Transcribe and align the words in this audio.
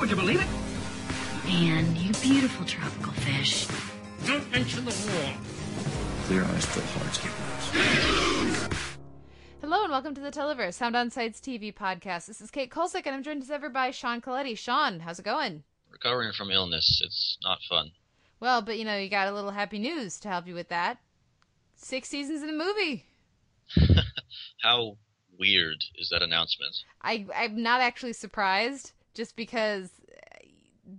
Would 0.00 0.10
you 0.10 0.16
believe 0.16 0.40
it? 0.40 0.46
Man, 1.46 1.96
you 1.96 2.12
beautiful 2.14 2.66
tropical 2.66 3.12
fish. 3.12 3.66
Don't 4.26 4.50
mention 4.50 4.84
the 4.84 4.90
war. 4.90 5.32
Clear 6.24 6.44
eyes, 6.44 6.66
full 6.66 6.82
hearts, 7.00 7.18
get 7.18 7.32
lost. 8.60 8.72
Hello 9.60 9.82
and 9.82 9.90
welcome 9.90 10.14
to 10.14 10.20
the 10.20 10.30
Televerse, 10.30 10.74
Sound 10.74 10.96
on 10.96 11.10
Sight's 11.10 11.40
TV 11.40 11.72
podcast. 11.74 12.26
This 12.26 12.40
is 12.40 12.50
Kate 12.50 12.70
Kulzick 12.70 13.06
and 13.06 13.14
I'm 13.14 13.22
joined 13.22 13.42
as 13.42 13.50
ever 13.50 13.68
by 13.68 13.90
Sean 13.90 14.20
Colletti. 14.20 14.56
Sean, 14.56 15.00
how's 15.00 15.18
it 15.18 15.24
going? 15.24 15.64
recovering 15.90 16.32
from 16.32 16.50
illness. 16.50 17.00
It's 17.02 17.38
not 17.42 17.58
fun. 17.68 17.92
Well, 18.38 18.60
but 18.60 18.78
you 18.78 18.84
know, 18.84 18.96
you 18.98 19.08
got 19.08 19.28
a 19.28 19.32
little 19.32 19.52
happy 19.52 19.78
news 19.78 20.20
to 20.20 20.28
help 20.28 20.46
you 20.46 20.54
with 20.54 20.68
that. 20.68 20.98
Six 21.74 22.08
seasons 22.08 22.42
in 22.42 22.48
the 22.48 22.64
movie. 22.64 23.06
How 24.62 24.98
weird 25.38 25.78
is 25.98 26.10
that 26.10 26.22
announcement? 26.22 26.76
I 27.02 27.26
I'm 27.34 27.62
not 27.62 27.80
actually 27.80 28.12
surprised, 28.12 28.92
just 29.16 29.34
because 29.34 29.90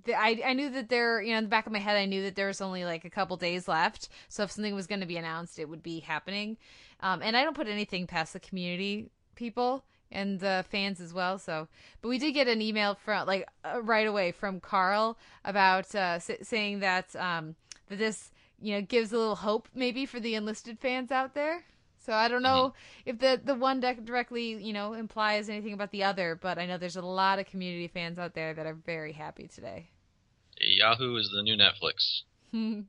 the, 0.06 0.14
I 0.16 0.42
I 0.46 0.54
knew 0.54 0.70
that 0.72 0.90
there, 0.90 1.22
you 1.22 1.32
know, 1.32 1.38
in 1.38 1.44
the 1.46 1.50
back 1.50 1.66
of 1.66 1.72
my 1.72 1.80
head, 1.80 1.96
I 1.96 2.06
knew 2.06 2.24
that 2.24 2.36
there 2.36 2.48
was 2.48 2.60
only 2.60 2.84
like 2.84 3.06
a 3.06 3.10
couple 3.10 3.38
days 3.38 3.68
left. 3.68 4.10
So 4.28 4.44
if 4.44 4.52
something 4.52 4.76
was 4.76 4.88
going 4.88 5.00
to 5.00 5.06
be 5.06 5.18
announced, 5.18 5.60
it 5.60 5.70
would 5.70 5.84
be 5.84 6.02
happening. 6.02 6.58
Um, 7.00 7.22
and 7.22 7.38
I 7.38 7.44
don't 7.44 7.56
put 7.56 7.68
anything 7.68 8.08
past 8.08 8.34
the 8.34 8.40
community 8.40 9.10
people 9.36 9.86
and 10.12 10.40
the 10.40 10.66
fans 10.70 11.00
as 11.00 11.14
well. 11.14 11.38
So, 11.38 11.68
but 12.02 12.10
we 12.10 12.18
did 12.18 12.34
get 12.34 12.48
an 12.48 12.62
email 12.62 12.96
from 12.96 13.28
like 13.28 13.48
uh, 13.64 13.82
right 13.82 14.08
away 14.08 14.32
from 14.32 14.60
Carl 14.60 15.18
about 15.46 15.94
uh, 15.96 16.20
s- 16.20 16.32
saying 16.42 16.80
that 16.80 17.16
um, 17.16 17.56
that 17.88 18.00
this 18.00 18.32
you 18.60 18.74
know 18.74 18.82
gives 18.82 19.14
a 19.14 19.18
little 19.18 19.36
hope 19.36 19.70
maybe 19.74 20.06
for 20.06 20.20
the 20.20 20.36
enlisted 20.36 20.80
fans 20.80 21.12
out 21.12 21.34
there. 21.34 21.64
So 22.08 22.14
I 22.14 22.30
don't 22.30 22.42
mm-hmm. 22.42 22.56
know 22.56 22.74
if 23.06 23.20
the 23.20 23.40
the 23.44 23.54
one 23.54 23.82
deck 23.82 24.04
directly 24.06 24.64
you 24.64 24.72
know 24.72 24.94
implies 24.94 25.50
anything 25.50 25.74
about 25.74 25.92
the 25.92 26.06
other, 26.06 26.40
but 26.42 26.58
I 26.58 26.66
know 26.66 26.78
there's 26.78 26.96
a 26.96 27.02
lot 27.02 27.38
of 27.38 27.46
community 27.46 27.90
fans 27.90 28.18
out 28.18 28.34
there 28.34 28.54
that 28.54 28.66
are 28.66 28.74
very 28.74 29.12
happy 29.12 29.48
today. 29.54 29.90
Yahoo 30.60 31.18
is 31.18 31.30
the 31.30 31.44
new 31.44 31.56
Netflix. 31.56 32.24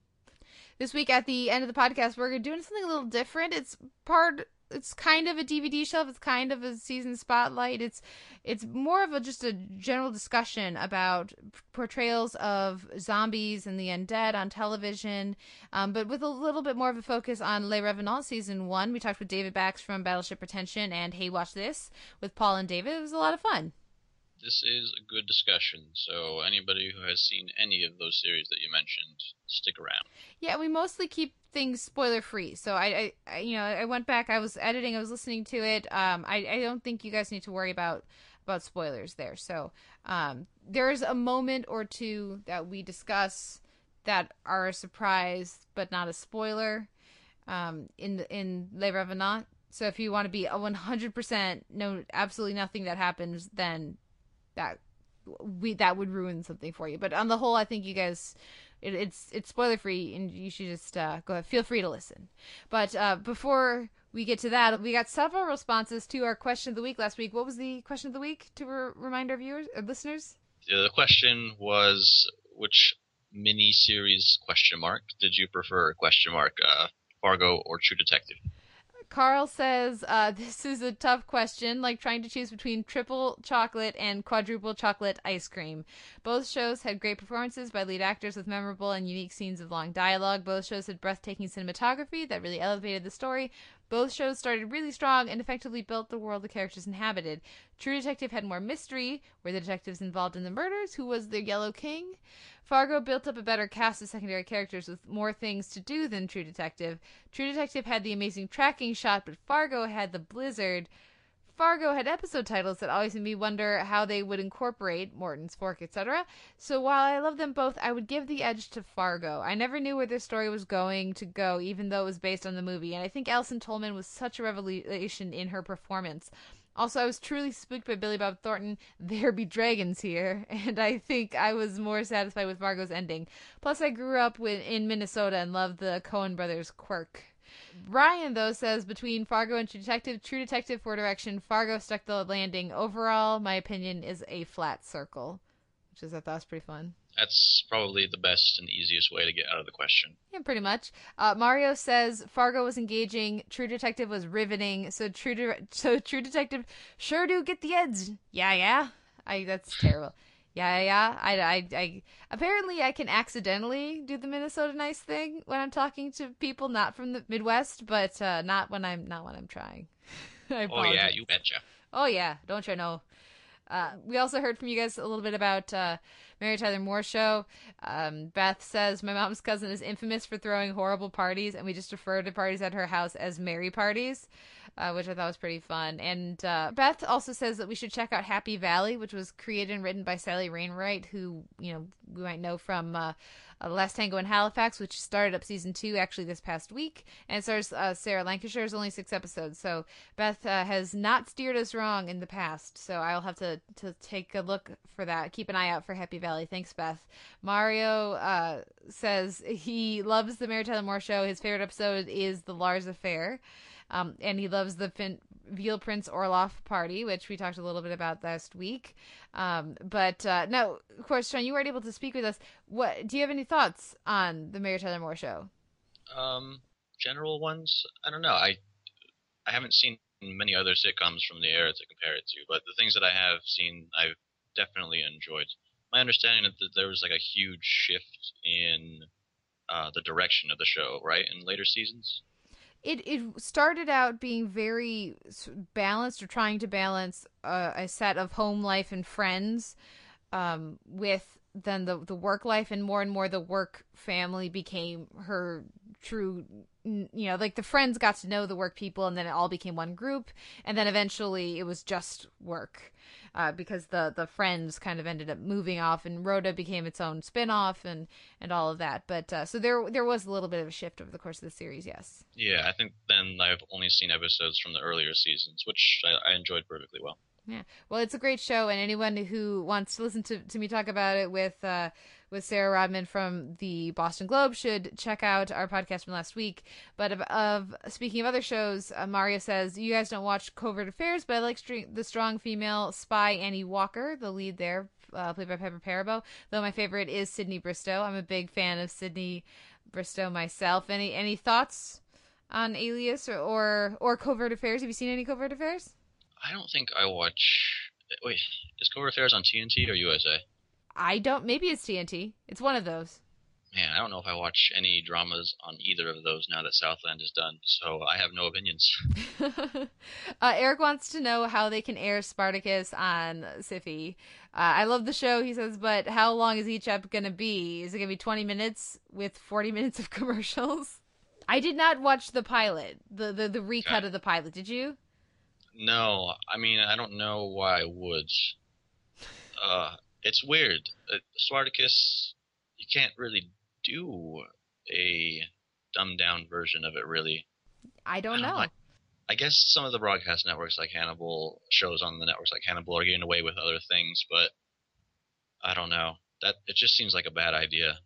This 0.79 0.95
week 0.95 1.11
at 1.11 1.27
the 1.27 1.51
end 1.51 1.65
of 1.65 1.75
the 1.75 1.79
podcast, 1.79 2.17
we're 2.17 2.39
doing 2.39 2.63
something 2.63 2.85
a 2.85 2.87
little 2.87 3.03
different. 3.03 3.53
It's 3.53 3.77
part. 4.05 4.49
It's 4.71 4.93
kind 4.95 5.29
of 5.29 5.39
a 5.39 5.45
DVD 5.45 5.87
shelf. 5.87 6.09
It's 6.09 6.19
kind 6.19 6.53
of 6.53 6.63
a 6.63 6.77
season 6.77 7.17
spotlight. 7.17 7.81
It's 7.81 8.03
it's 8.45 8.65
more 8.65 9.03
of 9.03 9.13
a 9.13 9.21
just 9.21 9.45
a 9.45 9.53
general 9.53 10.11
discussion 10.11 10.77
about 10.77 11.33
portrayals 11.73 12.35
of 12.37 12.87
zombies 12.99 13.67
and 13.67 13.79
the 13.79 13.89
undead 13.89 14.35
on 14.35 14.51
television, 14.51 15.37
um, 15.73 15.93
but 15.93 16.07
with 16.07 16.23
a 16.23 16.29
little 16.29 16.63
bit 16.63 16.77
more 16.77 16.91
of 16.91 16.97
a 16.97 17.03
focus 17.03 17.41
on 17.41 17.69
Les 17.69 17.81
Revenants 17.81 18.27
season 18.27 18.67
one. 18.67 18.93
We 18.93 19.01
talked 19.01 19.19
with 19.19 19.29
David 19.29 19.55
Bax 19.55 19.81
from 19.81 20.03
Battleship 20.03 20.39
Pretension 20.39 20.93
and 20.93 21.15
Hey 21.15 21.31
Watch 21.31 21.55
This 21.55 21.91
with 22.21 22.35
Paul 22.35 22.57
and 22.57 22.69
David. 22.69 22.95
It 22.97 23.01
was 23.01 23.13
a 23.13 23.19
lot 23.19 23.35
of 23.35 23.41
fun. 23.41 23.73
This 24.43 24.63
is 24.63 24.95
a 24.97 25.03
good 25.03 25.27
discussion, 25.27 25.89
so 25.95 26.41
anybody 26.41 26.93
who 26.95 27.03
has 27.03 27.21
seen 27.21 27.49
any 27.61 27.83
of 27.83 27.99
those 27.99 28.21
series 28.23 28.49
that 28.51 28.61
you 28.61 28.71
mentioned, 28.71 29.17
stick 29.49 29.75
around. 29.81 30.07
Yeah, 30.39 30.57
we 30.57 30.69
mostly 30.69 31.09
keep 31.09 31.35
things 31.53 31.83
spoiler 31.83 32.21
free. 32.21 32.55
So 32.55 32.75
I, 32.75 32.85
I, 32.85 33.13
I, 33.27 33.39
you 33.41 33.57
know, 33.57 33.63
I 33.63 33.85
went 33.85 34.07
back. 34.07 34.31
I 34.31 34.39
was 34.39 34.57
editing. 34.61 34.97
I 34.97 35.01
was 35.01 35.11
listening 35.11 35.45
to 35.45 35.57
it. 35.57 35.87
Um, 35.91 36.25
I, 36.27 36.47
I 36.51 36.61
don't 36.61 36.83
think 36.83 37.05
you 37.05 37.11
guys 37.11 37.31
need 37.31 37.43
to 37.45 37.53
worry 37.53 37.71
about 37.71 38.05
about 38.45 38.63
spoilers 38.63 39.15
there. 39.15 39.37
So, 39.37 39.73
um, 40.07 40.47
there's 40.67 41.03
a 41.03 41.15
moment 41.15 41.67
or 41.69 41.85
two 41.85 42.41
that 42.47 42.67
we 42.67 42.83
discuss 42.83 43.61
that 44.05 44.33
are 44.47 44.69
a 44.69 44.73
surprise 44.73 45.67
but 45.75 45.91
not 45.91 46.09
a 46.09 46.13
spoiler. 46.13 46.89
Um, 47.47 47.89
in 47.97 48.19
the 48.19 48.31
in 48.35 48.69
Les 48.75 48.91
Revenants. 48.91 49.47
So 49.71 49.87
if 49.87 49.99
you 49.99 50.13
want 50.13 50.27
to 50.27 50.31
be 50.31 50.47
a 50.47 50.53
100% 50.53 51.63
no, 51.71 52.05
absolutely 52.13 52.55
nothing 52.55 52.85
that 52.85 52.97
happens, 52.97 53.51
then 53.53 53.97
that 54.55 54.79
we 55.61 55.75
that 55.75 55.97
would 55.97 56.11
ruin 56.11 56.43
something 56.43 56.73
for 56.73 56.89
you. 56.89 56.99
But 56.99 57.13
on 57.13 57.29
the 57.29 57.39
whole, 57.39 57.55
I 57.55 57.65
think 57.65 57.85
you 57.85 57.95
guys 57.95 58.35
it, 58.81 58.95
it's 58.95 59.29
it's 59.33 59.49
spoiler 59.49 59.77
free, 59.77 60.15
and 60.15 60.31
you 60.31 60.51
should 60.51 60.67
just 60.67 60.97
uh, 60.97 61.21
go 61.25 61.35
ahead, 61.35 61.47
feel 61.47 61.63
free 61.63 61.81
to 61.81 61.89
listen. 61.89 62.29
But 62.71 62.95
uh, 62.95 63.17
before 63.17 63.91
we 64.13 64.25
get 64.25 64.39
to 64.41 64.51
that, 64.51 64.81
we 64.81 64.93
got 64.93 65.09
several 65.09 65.45
responses 65.45 66.07
to 66.09 66.25
our 66.25 66.35
question 66.35 66.71
of 66.71 66.77
the 66.77 66.83
week 66.83 66.99
last 66.99 67.19
week. 67.19 67.35
What 67.35 67.47
was 67.47 67.57
the 67.57 67.83
question 67.83 68.09
of 68.09 68.15
the 68.15 68.21
week 68.21 68.51
to 68.57 68.67
re- 68.67 68.93
remind 68.95 69.31
our 69.31 69.37
viewers 69.37 69.67
or 69.75 69.83
listeners? 69.83 70.37
The 70.69 70.83
the 70.83 70.91
question 70.91 71.57
was 71.59 72.31
which 72.55 72.95
mini 73.33 73.73
series 73.73 74.39
question 74.43 74.81
mark 74.81 75.03
did 75.21 75.37
you 75.37 75.47
prefer 75.47 75.93
question 75.95 76.33
mark 76.33 76.57
uh, 76.67 76.89
Fargo 77.21 77.63
or 77.67 77.79
True 77.83 77.97
Detective? 77.97 78.39
Carl 79.11 79.47
says, 79.47 80.05
uh, 80.07 80.31
This 80.37 80.65
is 80.65 80.83
a 80.83 80.93
tough 80.93 81.27
question, 81.27 81.81
like 81.81 82.01
trying 82.01 82.23
to 82.23 82.29
choose 82.29 82.51
between 82.51 82.85
triple 82.85 83.39
chocolate 83.43 83.97
and 83.99 84.25
quadruple 84.25 84.75
chocolate 84.75 85.19
ice 85.25 85.49
cream. 85.49 85.85
Both 86.23 86.47
shows 86.49 86.83
had 86.83 87.01
great 87.01 87.19
performances 87.19 87.71
by 87.71 87.85
lead 87.85 88.01
actors 88.01 88.37
with 88.37 88.47
memorable 88.47 88.93
and 88.93 89.09
unique 89.09 89.33
scenes 89.33 89.61
of 89.61 89.71
long 89.71 89.93
dialogue. 89.93 90.45
Both 90.45 90.67
shows 90.67 90.87
had 90.87 91.01
breathtaking 91.01 91.49
cinematography 91.49 92.29
that 92.29 92.43
really 92.43 92.61
elevated 92.61 93.05
the 93.05 93.11
story. 93.11 93.51
Both 93.89 94.13
shows 94.13 94.39
started 94.39 94.71
really 94.71 94.91
strong 94.91 95.29
and 95.29 95.41
effectively 95.41 95.81
built 95.81 96.11
the 96.11 96.19
world 96.19 96.43
the 96.43 96.49
characters 96.49 96.87
inhabited. 96.87 97.41
True 97.79 97.97
Detective 97.97 98.33
had 98.33 98.45
more 98.45 98.61
mystery, 98.61 99.23
were 99.43 99.53
the 99.53 99.61
detectives 99.61 100.01
involved 100.01 100.37
in 100.37 100.45
the 100.45 100.51
murders, 100.51 100.95
who 100.95 101.07
was 101.07 101.29
the 101.29 101.43
Yellow 101.43 101.73
King. 101.73 102.17
Fargo 102.63 103.01
built 103.01 103.27
up 103.27 103.39
a 103.39 103.43
better 103.43 103.67
cast 103.67 104.03
of 104.03 104.09
secondary 104.11 104.45
characters 104.45 104.89
with 104.89 105.09
more 105.09 105.33
things 105.33 105.69
to 105.71 105.81
do 105.81 106.07
than 106.07 106.29
True 106.29 106.45
Detective. 106.45 106.99
True 107.33 107.51
Detective 107.51 107.87
had 107.87 108.05
the 108.05 108.13
amazing 108.13 108.49
tracking 108.49 108.93
shot, 108.93 109.25
but 109.25 109.39
Fargo 109.39 109.87
had 109.87 110.13
the 110.13 110.19
blizzard. 110.19 110.89
Fargo 111.59 111.93
had 111.93 112.07
episode 112.07 112.47
titles 112.47 112.79
that 112.79 112.89
always 112.89 113.15
made 113.15 113.25
me 113.25 113.35
wonder 113.35 113.81
how 113.81 114.05
they 114.05 114.23
would 114.23 114.39
incorporate 114.39 115.17
Morton's 115.17 115.57
Fork, 115.57 115.83
etc. 115.83 116.25
So 116.57 116.81
while 116.81 117.03
I 117.03 117.19
love 117.19 117.37
them 117.37 117.53
both, 117.53 117.77
I 117.83 117.91
would 117.91 118.07
give 118.07 118.29
the 118.29 118.45
edge 118.45 118.71
to 118.71 118.85
Fargo. 118.85 119.41
I 119.41 119.57
never 119.57 119.81
knew 119.81 119.97
where 119.97 120.07
their 120.07 120.21
story 120.21 120.49
was 120.49 120.65
going 120.65 121.15
to 121.15 121.25
go, 121.25 121.59
even 121.61 121.89
though 121.89 122.03
it 122.03 122.05
was 122.05 122.21
based 122.21 122.47
on 122.47 122.55
the 122.55 122.63
movie, 122.63 122.95
and 122.95 123.03
I 123.03 123.09
think 123.09 123.29
Allison 123.29 123.59
Tolman 123.59 123.97
was 123.97 124.07
such 124.07 124.39
a 124.39 124.45
revelation 124.45 125.33
in 125.33 125.49
her 125.49 125.61
performance. 125.61 126.31
Also, 126.77 127.01
I 127.01 127.07
was 127.07 127.19
truly 127.19 127.51
spooked 127.51 127.89
by 127.89 127.97
Billy 127.97 128.19
Bob 128.19 128.39
Thornton. 128.41 128.79
There 129.01 129.33
be 129.33 129.45
dragons 129.45 130.01
here, 130.01 130.47
and 130.51 130.79
I 130.79 130.99
think 130.99 131.35
I 131.35 131.55
was 131.55 131.81
more 131.81 132.05
satisfied 132.05 132.47
with 132.47 132.61
Fargo's 132.61 132.93
ending. 132.93 133.27
Plus, 133.61 133.81
I 133.81 133.91
grew 133.91 134.21
up 134.21 134.39
with, 134.39 134.65
in 134.65 134.87
Minnesota 134.87 135.39
and 135.39 135.53
loved 135.53 135.79
the 135.79 136.01
Coen 136.05 136.37
brothers' 136.37 136.71
quirk. 136.71 137.25
Ryan, 137.89 138.35
though, 138.35 138.53
says 138.53 138.85
between 138.85 139.25
Fargo 139.25 139.57
and 139.57 139.69
True 139.69 139.81
Detective, 139.81 140.23
True 140.23 140.41
Detective 140.41 140.83
for 140.83 140.97
direction, 140.97 141.41
Fargo 141.41 141.79
stuck 141.79 142.05
the 142.05 142.25
landing. 142.25 142.73
Overall, 142.73 143.41
my 143.41 143.55
opinion 143.55 144.03
is 144.03 144.25
a 144.29 144.45
flat 144.45 144.85
circle, 144.85 145.41
which 145.91 146.03
is 146.03 146.15
I 146.15 146.21
thought 146.21 146.35
was 146.35 146.45
pretty 146.45 146.65
fun. 146.65 146.95
That's 147.17 147.65
probably 147.69 148.07
the 148.09 148.17
best 148.17 148.61
and 148.61 148.71
easiest 148.71 149.11
way 149.13 149.25
to 149.25 149.33
get 149.33 149.47
out 149.53 149.59
of 149.59 149.67
the 149.67 149.73
question. 149.73 150.17
Yeah, 150.33 150.39
pretty 150.45 150.61
much. 150.61 150.93
Uh, 151.19 151.35
Mario 151.37 151.75
says 151.75 152.25
Fargo 152.29 152.65
was 152.65 152.79
engaging, 152.79 153.43
True 153.51 153.67
Detective 153.67 154.09
was 154.09 154.27
riveting. 154.27 154.93
So 154.93 155.09
True, 155.09 155.35
De- 155.35 155.67
so 155.73 155.99
True 155.99 156.21
Detective 156.21 156.65
sure 156.97 157.27
do 157.27 157.43
get 157.43 157.61
the 157.61 157.75
edge. 157.75 158.11
Yeah, 158.31 158.53
yeah. 158.53 158.89
I 159.27 159.45
that's 159.45 159.77
terrible. 159.79 160.15
Yeah, 160.59 160.81
yeah. 160.81 161.19
I, 161.21 161.39
I, 161.39 161.69
I, 161.73 162.03
apparently 162.33 162.83
I 162.83 162.91
can 162.91 163.09
accidentally 163.09 164.03
do 164.05 164.19
the 164.19 164.27
Minnesota 164.27 164.73
nice 164.77 164.99
thing 164.99 165.43
when 165.47 165.61
I'm 165.61 165.71
talking 165.71 166.11
to 166.13 166.31
people 166.41 166.69
not 166.69 166.97
from 166.97 167.13
the 167.13 167.23
Midwest, 167.29 167.87
but 167.87 168.21
uh, 168.21 168.43
not 168.43 168.69
when 168.69 168.85
I'm 168.85 169.07
not 169.07 169.25
when 169.25 169.37
I'm 169.37 169.47
trying. 169.47 169.87
Oh 170.51 170.83
yeah, 170.83 171.11
you 171.11 171.27
betcha. 171.27 171.57
Oh 171.93 172.07
yeah, 172.07 172.37
don't 172.47 172.67
you 172.67 172.75
know? 172.75 173.03
Uh, 173.71 173.91
we 174.07 174.17
also 174.17 174.41
heard 174.41 174.59
from 174.59 174.69
you 174.69 174.77
guys 174.77 174.97
a 174.97 175.03
little 175.03 175.21
bit 175.21 175.35
about 175.35 175.75
uh, 175.75 175.99
Mary 176.41 176.57
Tyler 176.57 176.79
Moore 176.79 177.03
show. 177.03 177.45
Um, 177.83 178.29
Beth 178.29 178.63
says 178.63 179.03
my 179.03 179.13
mom's 179.13 179.43
cousin 179.43 179.71
is 179.71 179.83
infamous 179.83 180.25
for 180.25 180.39
throwing 180.39 180.73
horrible 180.73 181.11
parties, 181.11 181.55
and 181.55 181.67
we 181.67 181.75
just 181.75 181.93
refer 181.93 182.23
to 182.23 182.33
parties 182.33 182.63
at 182.63 182.73
her 182.73 182.87
house 182.87 183.15
as 183.15 183.39
Mary 183.39 183.71
parties. 183.71 184.27
Uh, 184.79 184.93
which 184.93 185.09
I 185.09 185.15
thought 185.15 185.27
was 185.27 185.37
pretty 185.37 185.59
fun. 185.59 186.01
And 186.01 186.43
uh, 186.45 186.71
Beth 186.73 187.05
also 187.07 187.33
says 187.33 187.59
that 187.59 187.69
we 187.69 187.75
should 187.75 187.93
check 187.93 188.13
out 188.13 188.25
Happy 188.25 188.57
Valley, 188.57 188.97
which 188.97 189.13
was 189.13 189.33
created 189.33 189.75
and 189.75 189.83
written 189.83 190.05
by 190.05 190.17
Sally 190.17 190.49
Wainwright, 190.49 191.07
who 191.07 191.43
you 191.59 191.73
know 191.73 191.87
we 192.15 192.23
might 192.23 192.41
know 192.41 192.57
from 192.57 192.95
uh, 192.95 193.13
uh, 193.61 193.69
Last 193.69 193.97
Tango 193.97 194.17
in 194.19 194.25
Halifax, 194.25 194.79
which 194.79 195.01
started 195.01 195.35
up 195.35 195.43
season 195.43 195.73
two 195.73 195.97
actually 195.97 196.25
this 196.25 196.41
past 196.41 196.71
week, 196.71 197.07
and 197.29 197.43
stars 197.43 197.73
uh, 197.73 197.93
Sarah 197.93 198.23
Lancashire. 198.23 198.65
It's 198.65 198.73
only 198.73 198.91
six 198.91 199.13
episodes, 199.13 199.59
so 199.59 199.85
Beth 200.17 200.47
uh, 200.47 200.65
has 200.65 200.95
not 200.95 201.29
steered 201.29 201.57
us 201.57 201.75
wrong 201.75 202.09
in 202.09 202.21
the 202.21 202.27
past. 202.27 202.79
So 202.79 202.95
I'll 202.95 203.21
have 203.21 203.37
to 203.37 203.61
to 203.77 203.95
take 204.01 204.37
a 204.37 204.41
look 204.41 204.71
for 204.95 205.05
that. 205.05 205.33
Keep 205.33 205.49
an 205.49 205.57
eye 205.57 205.71
out 205.71 205.85
for 205.85 205.95
Happy 205.95 206.19
Valley. 206.19 206.47
Thanks, 206.47 206.73
Beth. 206.73 207.05
Mario 207.43 208.63
says 208.89 209.43
he 209.45 210.03
loves 210.03 210.37
the 210.37 210.47
Mary 210.47 210.63
Tyler 210.63 210.83
Moore 210.83 211.01
Show. 211.01 211.27
His 211.27 211.41
favorite 211.41 211.63
episode 211.63 212.09
is 212.09 212.43
the 212.43 212.55
Lars 212.55 212.87
Affair. 212.87 213.41
Um, 213.91 214.15
and 214.21 214.39
he 214.39 214.49
loves 214.49 214.77
the 214.77 214.91
fin- 214.91 215.21
Veal 215.51 215.79
Prince 215.79 216.09
Orloff 216.09 216.53
party, 216.65 217.05
which 217.05 217.29
we 217.29 217.37
talked 217.37 217.59
a 217.59 217.63
little 217.63 217.83
bit 217.83 217.93
about 217.93 218.23
last 218.23 218.55
week. 218.55 218.95
Um, 219.35 219.77
but 219.83 220.25
uh, 220.27 220.47
no, 220.49 220.79
of 220.99 221.07
course, 221.07 221.31
Sean, 221.31 221.45
you 221.45 221.53
weren't 221.53 221.69
able 221.69 221.81
to 221.81 221.93
speak 221.93 222.15
with 222.15 222.25
us. 222.25 222.39
What 222.67 223.07
do 223.07 223.17
you 223.17 223.23
have 223.23 223.31
any 223.31 223.45
thoughts 223.45 223.95
on 224.07 224.51
the 224.53 224.61
Mary 224.61 224.79
Tyler 224.79 224.99
Moore 224.99 225.17
show? 225.17 225.49
Um, 226.15 226.61
general 226.99 227.41
ones, 227.41 227.85
I 228.05 228.11
don't 228.11 228.23
know. 228.23 228.35
I 228.35 228.59
I 229.47 229.53
haven't 229.53 229.73
seen 229.73 229.99
many 230.21 230.55
other 230.55 230.73
sitcoms 230.73 231.25
from 231.27 231.41
the 231.41 231.49
era 231.49 231.73
to 231.73 231.87
compare 231.87 232.17
it 232.17 232.27
to, 232.29 232.41
but 232.49 232.63
the 232.67 232.75
things 232.77 232.95
that 232.95 233.05
I 233.05 233.13
have 233.13 233.41
seen, 233.45 233.89
I've 233.99 234.17
definitely 234.55 235.03
enjoyed. 235.03 235.47
My 235.93 236.01
understanding 236.01 236.45
is 236.45 236.59
that 236.59 236.71
there 236.75 236.89
was 236.89 237.01
like 237.03 237.13
a 237.13 237.23
huge 237.35 237.63
shift 237.63 238.33
in 238.45 239.05
uh, 239.71 239.91
the 239.95 240.03
direction 240.03 240.51
of 240.51 240.59
the 240.59 240.67
show, 240.67 241.01
right, 241.03 241.25
in 241.25 241.47
later 241.47 241.65
seasons. 241.65 242.23
It 242.83 243.07
it 243.07 243.23
started 243.41 243.89
out 243.89 244.21
being 244.21 244.49
very 244.49 245.17
balanced 245.75 246.23
or 246.23 246.27
trying 246.27 246.59
to 246.59 246.67
balance 246.67 247.27
uh, 247.45 247.73
a 247.75 247.89
set 247.89 248.17
of 248.17 248.33
home 248.33 248.63
life 248.63 248.93
and 248.93 249.07
friends 249.07 249.77
um, 250.33 250.79
with 250.87 251.39
then 251.55 251.85
the 251.85 251.99
the 252.05 252.15
work 252.15 252.45
life 252.45 252.71
and 252.71 252.83
more 252.83 253.03
and 253.03 253.11
more 253.11 253.29
the 253.29 253.41
work 253.41 253.85
family 253.95 254.49
became 254.49 255.07
her 255.23 255.65
true 256.01 256.45
you 256.85 257.09
know 257.13 257.37
like 257.37 257.57
the 257.57 257.63
friends 257.63 257.99
got 257.99 258.17
to 258.17 258.29
know 258.29 258.47
the 258.47 258.57
work 258.57 258.77
people 258.77 259.07
and 259.07 259.17
then 259.17 259.27
it 259.27 259.31
all 259.31 259.49
became 259.49 259.75
one 259.75 259.95
group 259.95 260.31
and 260.65 260.79
then 260.79 260.87
eventually 260.87 261.59
it 261.59 261.65
was 261.65 261.83
just 261.83 262.27
work 262.41 262.93
uh, 263.39 263.53
because 263.53 263.87
the 263.87 264.13
the 264.15 264.27
friends 264.27 264.79
kind 264.79 265.01
of 265.01 265.07
ended 265.07 265.31
up 265.31 265.39
moving 265.39 265.79
off 265.79 266.05
and 266.05 266.27
Rhoda 266.27 266.53
became 266.53 266.85
its 266.85 267.01
own 267.01 267.23
spin-off 267.23 267.85
and 267.85 268.09
and 268.41 268.53
all 268.53 268.71
of 268.71 268.79
that 268.79 269.05
but 269.07 269.33
uh, 269.33 269.45
so 269.47 269.59
there 269.59 269.89
there 269.91 270.05
was 270.05 270.27
a 270.27 270.31
little 270.31 270.49
bit 270.49 270.61
of 270.61 270.67
a 270.67 270.73
shift 270.73 271.01
over 271.01 271.11
the 271.11 271.19
course 271.19 271.39
of 271.39 271.45
the 271.45 271.51
series 271.51 271.87
yes 271.87 272.25
Yeah, 272.35 272.69
I 272.69 272.73
think 272.73 272.93
then 273.09 273.39
I've 273.41 273.63
only 273.73 273.89
seen 273.89 274.11
episodes 274.11 274.59
from 274.59 274.73
the 274.73 274.81
earlier 274.81 275.15
seasons, 275.15 275.63
which 275.65 276.03
I, 276.05 276.33
I 276.33 276.35
enjoyed 276.35 276.65
perfectly 276.69 277.01
well. 277.03 277.19
Yeah. 277.47 277.63
Well, 277.89 278.01
it's 278.01 278.13
a 278.13 278.19
great 278.19 278.41
show, 278.41 278.69
and 278.69 278.79
anyone 278.79 279.17
who 279.17 279.63
wants 279.65 279.97
to 279.97 280.03
listen 280.03 280.23
to, 280.25 280.39
to 280.39 280.59
me 280.59 280.69
talk 280.69 280.87
about 280.87 281.17
it 281.17 281.31
with 281.33 281.63
uh, 281.65 281.91
with 282.31 282.45
Sarah 282.45 282.71
Rodman 282.71 283.07
from 283.07 283.57
the 283.59 283.91
Boston 283.93 284.27
Globe 284.27 284.55
should 284.55 284.97
check 284.99 285.23
out 285.23 285.51
our 285.51 285.69
podcast 285.69 286.05
from 286.05 286.13
last 286.13 286.37
week. 286.37 286.63
But 286.97 287.13
of, 287.13 287.21
of 287.23 287.75
speaking 287.89 288.21
of 288.21 288.27
other 288.27 288.43
shows, 288.43 288.93
uh, 288.95 289.07
Mario 289.07 289.39
says 289.39 289.79
you 289.79 289.93
guys 289.93 290.09
don't 290.09 290.25
watch 290.25 290.55
Covert 290.55 290.89
Affairs, 290.89 291.25
but 291.25 291.37
I 291.37 291.39
like 291.41 291.59
the 291.93 292.05
strong 292.05 292.39
female 292.39 292.93
spy 292.93 293.33
Annie 293.33 293.65
Walker, 293.65 294.17
the 294.19 294.31
lead 294.31 294.59
there, 294.59 294.89
uh, 295.13 295.33
played 295.33 295.49
by 295.49 295.57
Piper 295.57 295.81
Perabo. 295.85 296.23
Though 296.51 296.61
my 296.61 296.71
favorite 296.71 297.09
is 297.09 297.31
Sydney 297.31 297.59
Bristow. 297.59 298.03
I'm 298.03 298.15
a 298.15 298.23
big 298.23 298.51
fan 298.51 298.79
of 298.79 298.91
Sydney 298.91 299.45
Bristow 299.91 300.31
myself. 300.31 300.91
Any 300.91 301.15
any 301.15 301.37
thoughts 301.37 302.01
on 302.51 302.77
Alias 302.77 303.29
or 303.29 303.39
or, 303.39 303.97
or 304.01 304.17
Covert 304.17 304.53
Affairs? 304.53 304.83
Have 304.83 304.89
you 304.89 304.95
seen 304.95 305.11
any 305.11 305.25
Covert 305.25 305.53
Affairs? 305.53 305.95
I 306.47 306.53
don't 306.53 306.71
think 306.71 306.89
I 306.97 307.07
watch. 307.07 307.91
Wait, 308.25 308.39
is 308.81 308.89
Covert 308.95 309.13
Affairs 309.13 309.35
on 309.35 309.43
TNT 309.43 309.89
or 309.89 309.95
USA? 309.95 310.39
I 310.99 311.19
don't. 311.19 311.45
Maybe 311.45 311.69
it's 311.69 311.85
TNT. 311.87 312.33
It's 312.47 312.61
one 312.61 312.77
of 312.77 312.85
those. 312.85 313.21
Man, 313.75 313.91
I 313.95 313.99
don't 313.99 314.11
know 314.11 314.19
if 314.19 314.27
I 314.27 314.35
watch 314.35 314.73
any 314.75 315.03
dramas 315.07 315.55
on 315.63 315.77
either 315.79 316.09
of 316.09 316.25
those 316.25 316.47
now 316.51 316.63
that 316.63 316.73
Southland 316.73 317.21
is 317.21 317.31
done, 317.37 317.59
so 317.65 318.01
I 318.03 318.17
have 318.17 318.31
no 318.33 318.47
opinions. 318.47 318.91
uh, 319.41 319.87
Eric 320.43 320.81
wants 320.81 321.11
to 321.11 321.21
know 321.21 321.47
how 321.47 321.69
they 321.69 321.83
can 321.83 321.99
air 321.99 322.23
Spartacus 322.23 322.95
on 322.95 323.45
Syfy. 323.61 324.17
Uh, 324.55 324.81
I 324.81 324.85
love 324.85 325.05
the 325.05 325.13
show, 325.13 325.43
he 325.43 325.53
says, 325.53 325.77
but 325.77 326.09
how 326.09 326.33
long 326.33 326.57
is 326.57 326.67
each 326.67 326.89
ep 326.89 327.11
going 327.11 327.25
to 327.25 327.31
be? 327.31 327.83
Is 327.83 327.93
it 327.93 327.99
going 327.99 328.09
to 328.09 328.13
be 328.13 328.17
20 328.17 328.43
minutes 328.45 328.99
with 329.13 329.37
40 329.37 329.71
minutes 329.79 329.99
of 329.99 330.09
commercials? 330.09 331.01
I 331.47 331.61
did 331.61 331.77
not 331.77 332.01
watch 332.01 332.33
the 332.33 332.43
pilot, 332.43 332.97
the 333.11 333.33
the, 333.33 333.49
the 333.49 333.63
recut 333.63 333.99
Okay. 333.99 334.07
of 334.07 334.13
the 334.13 334.19
pilot. 334.21 334.55
Did 334.55 334.69
you? 334.69 334.97
No, 335.77 336.33
I 336.53 336.57
mean 336.59 336.81
I 336.81 336.97
don't 336.97 337.17
know 337.19 337.45
why 337.45 337.81
I 337.83 337.85
would. 337.87 338.29
Uh, 339.63 339.97
it's 340.29 340.45
weird. 340.45 340.81
Uh, 341.13 341.17
Spartacus, 341.37 342.35
you 342.77 342.87
can't 342.93 343.13
really 343.17 343.51
do 343.83 344.45
a 344.93 345.41
dumbed 345.95 346.19
down 346.19 346.47
version 346.49 346.85
of 346.85 346.95
it, 346.97 347.07
really. 347.07 347.47
I 348.05 348.21
don't 348.21 348.39
I 348.39 348.43
don't 348.43 348.51
know. 348.51 348.57
like- 348.57 348.71
I 349.31 349.35
guess 349.35 349.53
some 349.69 349.85
of 349.85 349.93
the 349.93 349.99
broadcast 349.99 350.47
networks 350.47 350.79
like 350.79 350.91
Hannibal 350.91 351.61
shows 351.71 352.01
on 352.03 352.19
the 352.19 352.25
networks 352.25 352.51
like 352.51 352.63
Hannibal 352.67 352.99
are 352.99 353.05
getting 353.05 353.23
away 353.23 353.43
with 353.43 353.57
other 353.59 353.79
things, 353.91 354.25
but 354.31 354.51
I 355.63 355.75
don't 355.75 355.91
know. 355.91 356.15
That 356.41 356.55
it 356.67 356.77
just 356.77 356.95
seems 356.95 357.13
like 357.13 357.27
a 357.27 357.31
bad 357.31 357.53
idea. 357.53 357.99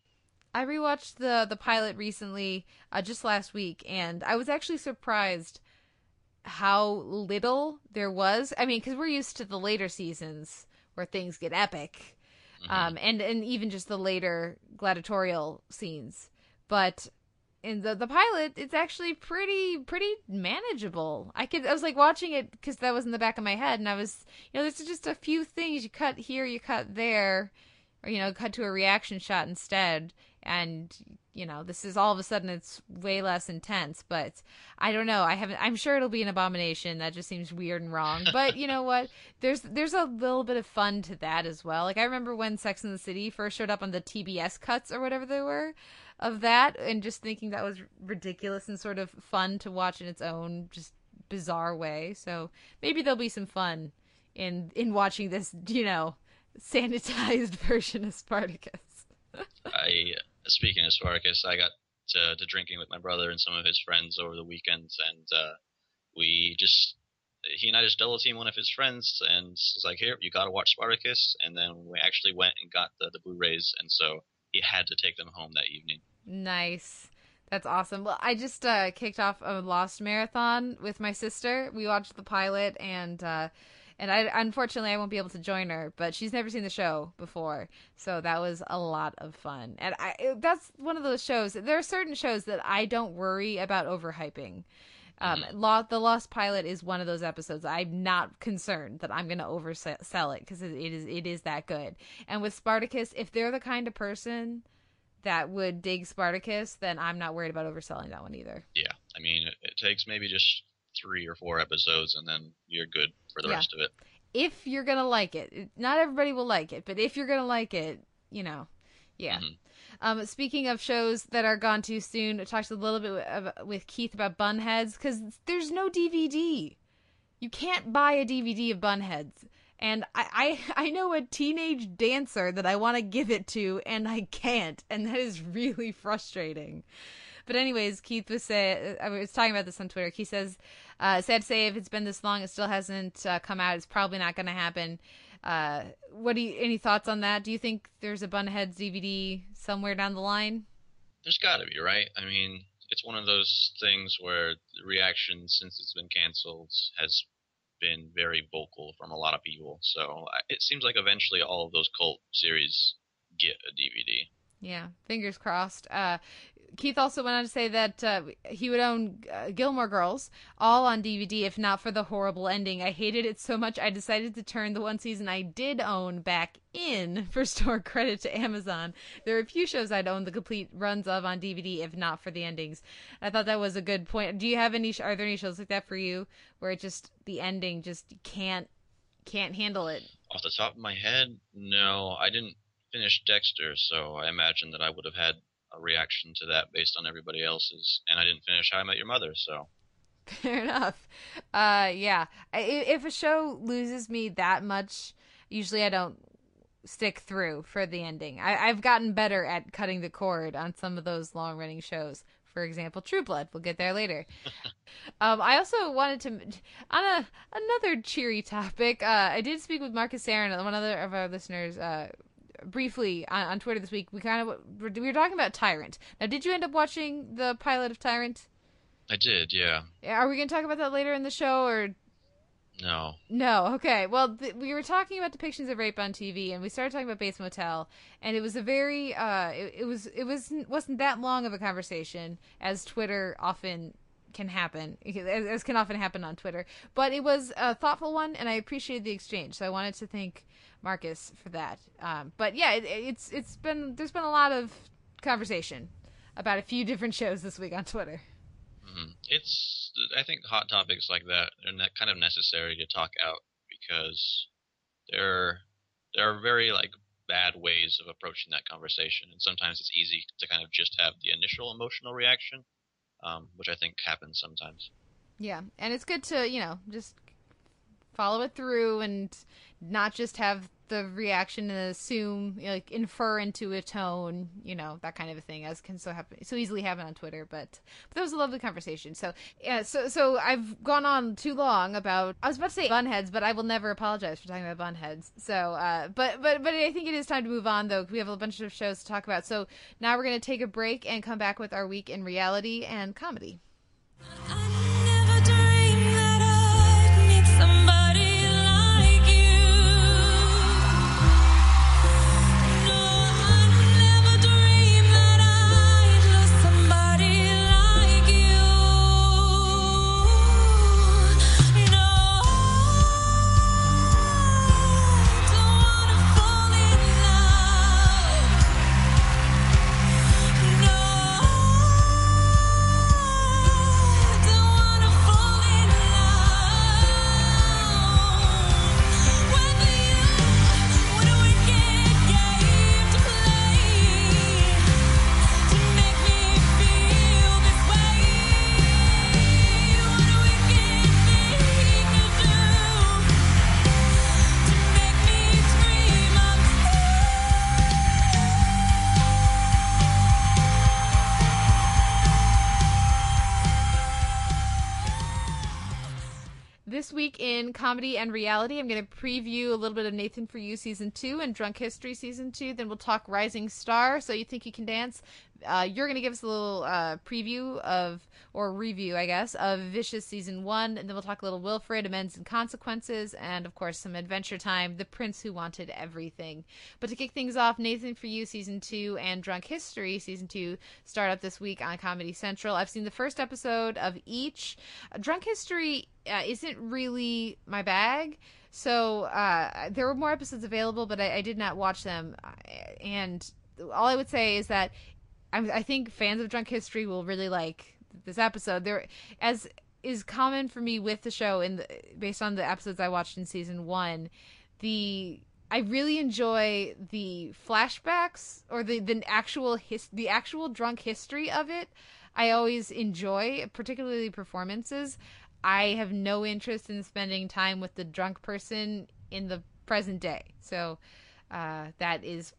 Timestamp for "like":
21.82-21.96, 41.84-41.98, 69.84-69.98, 115.06-115.34, 116.46-116.72, 117.46-117.74, 160.84-160.96, 185.58-185.68, 261.08-261.24, 266.72-266.90, 282.62-282.90, 407.48-407.94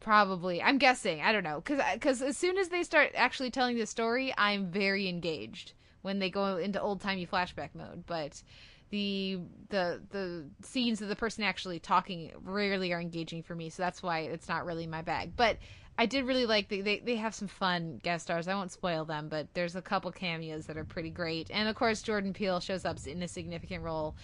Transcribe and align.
probably 0.00 0.62
I'm 0.62 0.78
guessing 0.78 1.20
I 1.20 1.32
don't 1.32 1.44
know 1.44 1.60
because 1.60 1.80
because 1.94 2.22
as 2.22 2.36
soon 2.36 2.58
as 2.58 2.68
they 2.68 2.82
start 2.82 3.12
actually 3.14 3.50
telling 3.50 3.76
the 3.76 3.86
story, 3.86 4.32
I'm 4.36 4.70
very 4.70 5.08
engaged 5.08 5.72
when 6.02 6.18
they 6.18 6.30
go 6.30 6.56
into 6.56 6.80
old 6.80 7.00
timey 7.00 7.26
flashback 7.26 7.74
mode. 7.74 8.04
But 8.06 8.42
the 8.90 9.40
the 9.68 10.00
the 10.10 10.44
scenes 10.62 11.02
of 11.02 11.08
the 11.08 11.16
person 11.16 11.44
actually 11.44 11.78
talking 11.78 12.32
rarely 12.42 12.92
are 12.92 13.00
engaging 13.00 13.42
for 13.42 13.54
me, 13.54 13.70
so 13.70 13.82
that's 13.82 14.02
why 14.02 14.20
it's 14.20 14.48
not 14.48 14.64
really 14.64 14.86
my 14.86 15.02
bag. 15.02 15.32
But 15.36 15.58
I 16.00 16.06
did 16.06 16.26
really 16.26 16.46
like 16.46 16.68
the, 16.68 16.80
they 16.80 17.00
they 17.00 17.16
have 17.16 17.34
some 17.34 17.48
fun 17.48 18.00
guest 18.02 18.26
stars. 18.26 18.48
I 18.48 18.54
won't 18.54 18.72
spoil 18.72 19.04
them, 19.04 19.28
but 19.28 19.52
there's 19.54 19.76
a 19.76 19.82
couple 19.82 20.12
cameos 20.12 20.66
that 20.66 20.76
are 20.76 20.84
pretty 20.84 21.10
great, 21.10 21.50
and 21.50 21.68
of 21.68 21.74
course 21.74 22.02
Jordan 22.02 22.32
Peele 22.32 22.60
shows 22.60 22.84
up 22.84 22.98
in 23.06 23.22
a 23.22 23.28
significant 23.28 23.82
role 23.82 24.14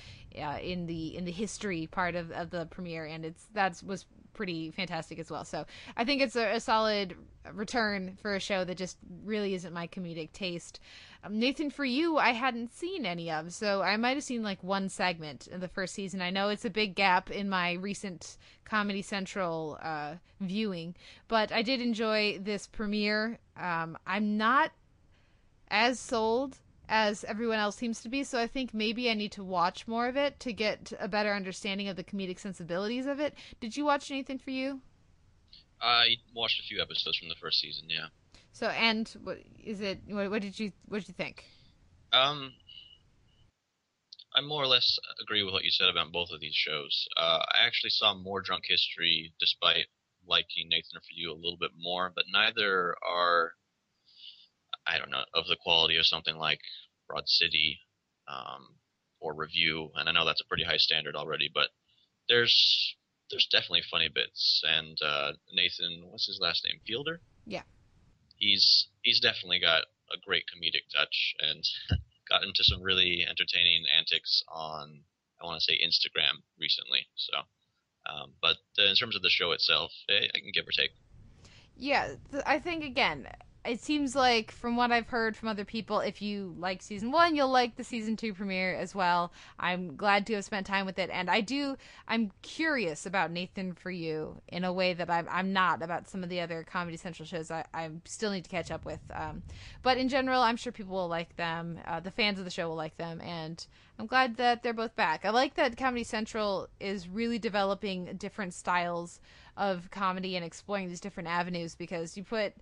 uh, 0.41 0.59
in 0.63 0.87
the 0.87 1.17
in 1.17 1.25
the 1.25 1.33
history 1.33 1.89
part 1.89 2.15
of, 2.15 2.31
of 2.31 2.51
the 2.51 2.67
premiere, 2.67 3.07
and 3.07 3.25
it's 3.25 3.47
that 3.55 3.83
was 3.85 4.07
pretty 4.35 4.71
fantastic 4.71 5.19
as 5.19 5.31
well. 5.31 5.45
So 5.45 5.65
I 5.97 6.05
think 6.05 6.21
it's 6.21 6.37
a, 6.37 6.57
a 6.57 6.61
solid 6.61 7.17
return 7.53 8.17
for 8.21 8.35
a 8.35 8.41
show 8.41 8.65
that 8.65 8.77
just 8.77 8.99
really 9.25 9.55
isn't 9.55 9.73
my 9.73 9.87
comedic 9.87 10.33
taste. 10.33 10.81
Um, 11.23 11.39
Nathan, 11.39 11.71
for 11.71 11.85
you, 11.85 12.19
I 12.19 12.33
hadn't 12.33 12.73
seen 12.73 13.07
any 13.07 13.31
of, 13.31 13.53
so 13.53 13.83
I 13.83 13.97
might 13.97 14.17
have 14.17 14.25
seen 14.25 14.43
like 14.43 14.63
one 14.63 14.89
segment 14.89 15.47
in 15.47 15.61
the 15.61 15.69
first 15.69 15.95
season. 15.95 16.21
I 16.21 16.31
know 16.31 16.49
it's 16.49 16.65
a 16.65 16.71
big 16.71 16.95
gap 16.95 17.31
in 17.31 17.49
my 17.49 17.73
recent 17.75 18.37
Comedy 18.65 19.03
Central 19.03 19.79
uh, 19.83 20.15
viewing, 20.41 20.95
but 21.29 21.53
I 21.53 21.63
did 21.63 21.81
enjoy 21.81 22.39
this 22.41 22.67
premiere. 22.67 23.39
Um, 23.57 23.97
I'm 24.07 24.37
not 24.37 24.73
as 25.69 25.99
sold 25.99 26.59
as 26.89 27.25
everyone 27.25 27.59
else 27.59 27.77
seems 27.77 28.03
to 28.03 28.09
be, 28.09 28.25
so 28.25 28.39
I 28.39 28.47
think 28.47 28.75
maybe 28.75 29.11
I 29.11 29.15
need 29.15 29.33
to 29.33 29.45
watch 29.45 29.87
more 29.87 30.07
of 30.09 30.17
it 30.17 30.39
to 30.41 30.53
get 30.53 30.93
a 31.01 31.09
better 31.09 31.33
understanding 31.33 31.89
of 31.89 31.97
the 31.97 32.05
comedic 32.05 32.39
sensibilities 32.39 33.07
of 33.07 33.21
it. 33.21 33.35
Did 33.61 33.77
you 33.77 33.85
watch 33.85 34.11
anything 34.11 34.39
for 34.39 34.51
you? 34.51 34.81
I 35.81 36.17
watched 36.35 36.61
a 36.61 36.63
few 36.63 36.81
episodes 36.81 37.19
from 37.19 37.29
the 37.29 37.35
first 37.41 37.61
season. 37.61 37.85
Yeah. 37.89 38.07
So, 38.53 38.69
and 38.69 39.09
what 39.23 39.39
is 39.63 39.81
it? 39.81 40.01
What, 40.07 40.31
what 40.31 40.43
did 40.43 40.59
you 40.59 40.73
What 40.87 41.01
did 41.01 41.09
you 41.09 41.15
think? 41.15 41.45
Um, 42.13 42.53
I 44.35 44.41
more 44.41 44.63
or 44.63 44.67
less 44.67 44.99
agree 45.21 45.43
with 45.43 45.53
what 45.53 45.65
you 45.65 45.71
said 45.71 45.89
about 45.89 46.13
both 46.13 46.31
of 46.31 46.41
these 46.41 46.55
shows. 46.55 47.07
Uh, 47.17 47.41
I 47.53 47.67
actually 47.67 47.91
saw 47.91 48.15
more 48.15 48.41
Drunk 48.41 48.65
History, 48.67 49.33
despite 49.41 49.87
liking 50.27 50.69
Nathan 50.69 51.01
for 51.01 51.13
You 51.15 51.33
a 51.33 51.35
little 51.35 51.59
bit 51.59 51.73
more, 51.79 52.13
but 52.15 52.25
neither 52.33 52.97
are, 53.07 53.53
I 54.87 54.99
don't 54.99 55.11
know, 55.11 55.25
of 55.35 55.47
the 55.47 55.57
quality 55.57 55.97
of 55.97 56.07
something 56.07 56.37
like 56.37 56.61
Broad 57.09 57.29
City 57.29 57.81
um, 58.29 58.77
or 59.21 59.35
Review. 59.35 59.91
And 59.95 60.09
I 60.09 60.13
know 60.13 60.25
that's 60.25 60.43
a 60.43 60.49
pretty 60.49 60.65
high 60.65 60.79
standard 60.79 61.17
already, 61.17 61.51
but 61.53 61.69
there's 62.29 62.97
there's 63.31 63.49
definitely 63.51 63.83
funny 63.91 64.09
bits. 64.09 64.63
And 64.67 64.97
uh, 65.03 65.33
Nathan, 65.53 66.05
what's 66.11 66.27
his 66.27 66.39
last 66.41 66.65
name? 66.65 66.81
Fielder. 66.87 67.21
Yeah 67.47 67.63
he's 68.37 68.89
he's 69.03 69.21
definitely 69.21 69.61
got 69.61 69.83
a 70.13 70.19
great 70.25 70.45
comedic 70.45 70.85
touch 70.95 71.35
and 71.41 71.65
got 72.29 72.43
into 72.43 72.63
some 72.63 72.83
really 72.83 73.25
entertaining 73.29 73.85
antics 73.97 74.43
on 74.49 75.03
I 75.41 75.47
want 75.47 75.61
to 75.61 75.65
say 75.65 75.79
Instagram 75.79 76.41
recently. 76.59 77.07
So, 77.17 77.37
um, 78.11 78.33
but 78.41 78.57
in 78.79 78.95
terms 78.95 79.17
of 79.17 79.23
the 79.23 79.31
show 79.31 79.51
itself, 79.51 79.91
eh, 80.09 80.29
I 80.35 80.39
can 80.39 80.53
give 80.55 80.65
or 80.67 80.71
take. 80.71 80.93
Yeah, 81.77 82.15
I 82.47 82.61
think 82.61 82.85
again, 82.85 83.27
it 83.65 83.81
seems 83.81 84.15
like 84.15 84.51
from 84.51 84.77
what 84.77 84.93
I've 84.93 85.09
heard 85.09 85.37
from 85.37 85.49
other 85.49 85.65
people, 85.65 86.01
if 86.01 86.21
you 86.21 86.55
like 86.59 86.83
season 86.83 87.11
one, 87.11 87.35
you'll 87.35 87.49
like 87.49 87.77
the 87.77 87.85
season 87.85 88.17
two 88.17 88.35
premiere 88.35 88.75
as 88.75 88.95
well. 88.95 89.33
I'm 89.59 89.97
glad 89.97 90.27
to 90.27 90.35
have 90.35 90.45
spent 90.45 90.67
time 90.67 90.85
with 90.85 90.99
it, 90.99 91.09
and 91.11 91.31
I 91.31 91.41
do. 91.41 91.77
I'm 92.07 92.31
curious 92.43 93.07
about 93.07 93.31
Nathan 93.31 93.73
for 93.73 93.91
you 93.91 94.41
in 94.49 94.65
a 94.65 94.73
way 94.73 94.93
that 94.93 95.09
I'm, 95.09 95.27
I'm 95.31 95.53
not 95.53 95.83
about 95.83 96.09
some 96.09 96.23
of 96.23 96.29
the 96.29 96.41
other 96.41 96.65
Comedy 96.65 96.99
Central 96.99 97.27
shows. 97.27 97.51
I, 97.51 97.65
I 97.73 97.89
still 98.05 98.33
need 98.33 98.45
to 98.45 98.51
catch 98.51 98.71
up 98.71 98.85
with. 98.85 99.01
Um, 99.15 99.43
but 99.83 99.97
in 99.97 100.09
general, 100.09 100.43
I'm 100.43 100.57
sure 100.57 100.73
people 100.73 100.95
will 100.95 101.09
like 101.09 101.35
them. 101.37 101.79
Uh, 101.87 102.01
the 102.01 102.11
fans 102.11 102.39
of 102.39 102.45
the 102.45 102.51
show 102.51 102.69
will 102.69 102.77
like 102.77 102.97
them, 102.99 103.21
and 103.23 103.67
I'm 103.99 104.07
glad 104.07 104.37
that 104.37 104.63
they're 104.63 104.75
both 104.75 104.95
back. 104.95 105.25
I 105.25 105.31
like 105.31 105.55
that 105.55 105.77
Comedy 105.77 106.05
Central 106.05 106.69
is 106.81 107.09
really 107.09 107.39
developing 107.39 108.17
different 108.19 108.53
styles 108.53 109.21
of 109.57 109.91
comedy 109.91 110.37
and 110.37 110.45
exploring 110.45 110.89
these 110.89 111.01
different 111.01 111.29
avenues 111.29 111.75
because 111.75 112.17
you 112.17 112.25
put 112.25 112.55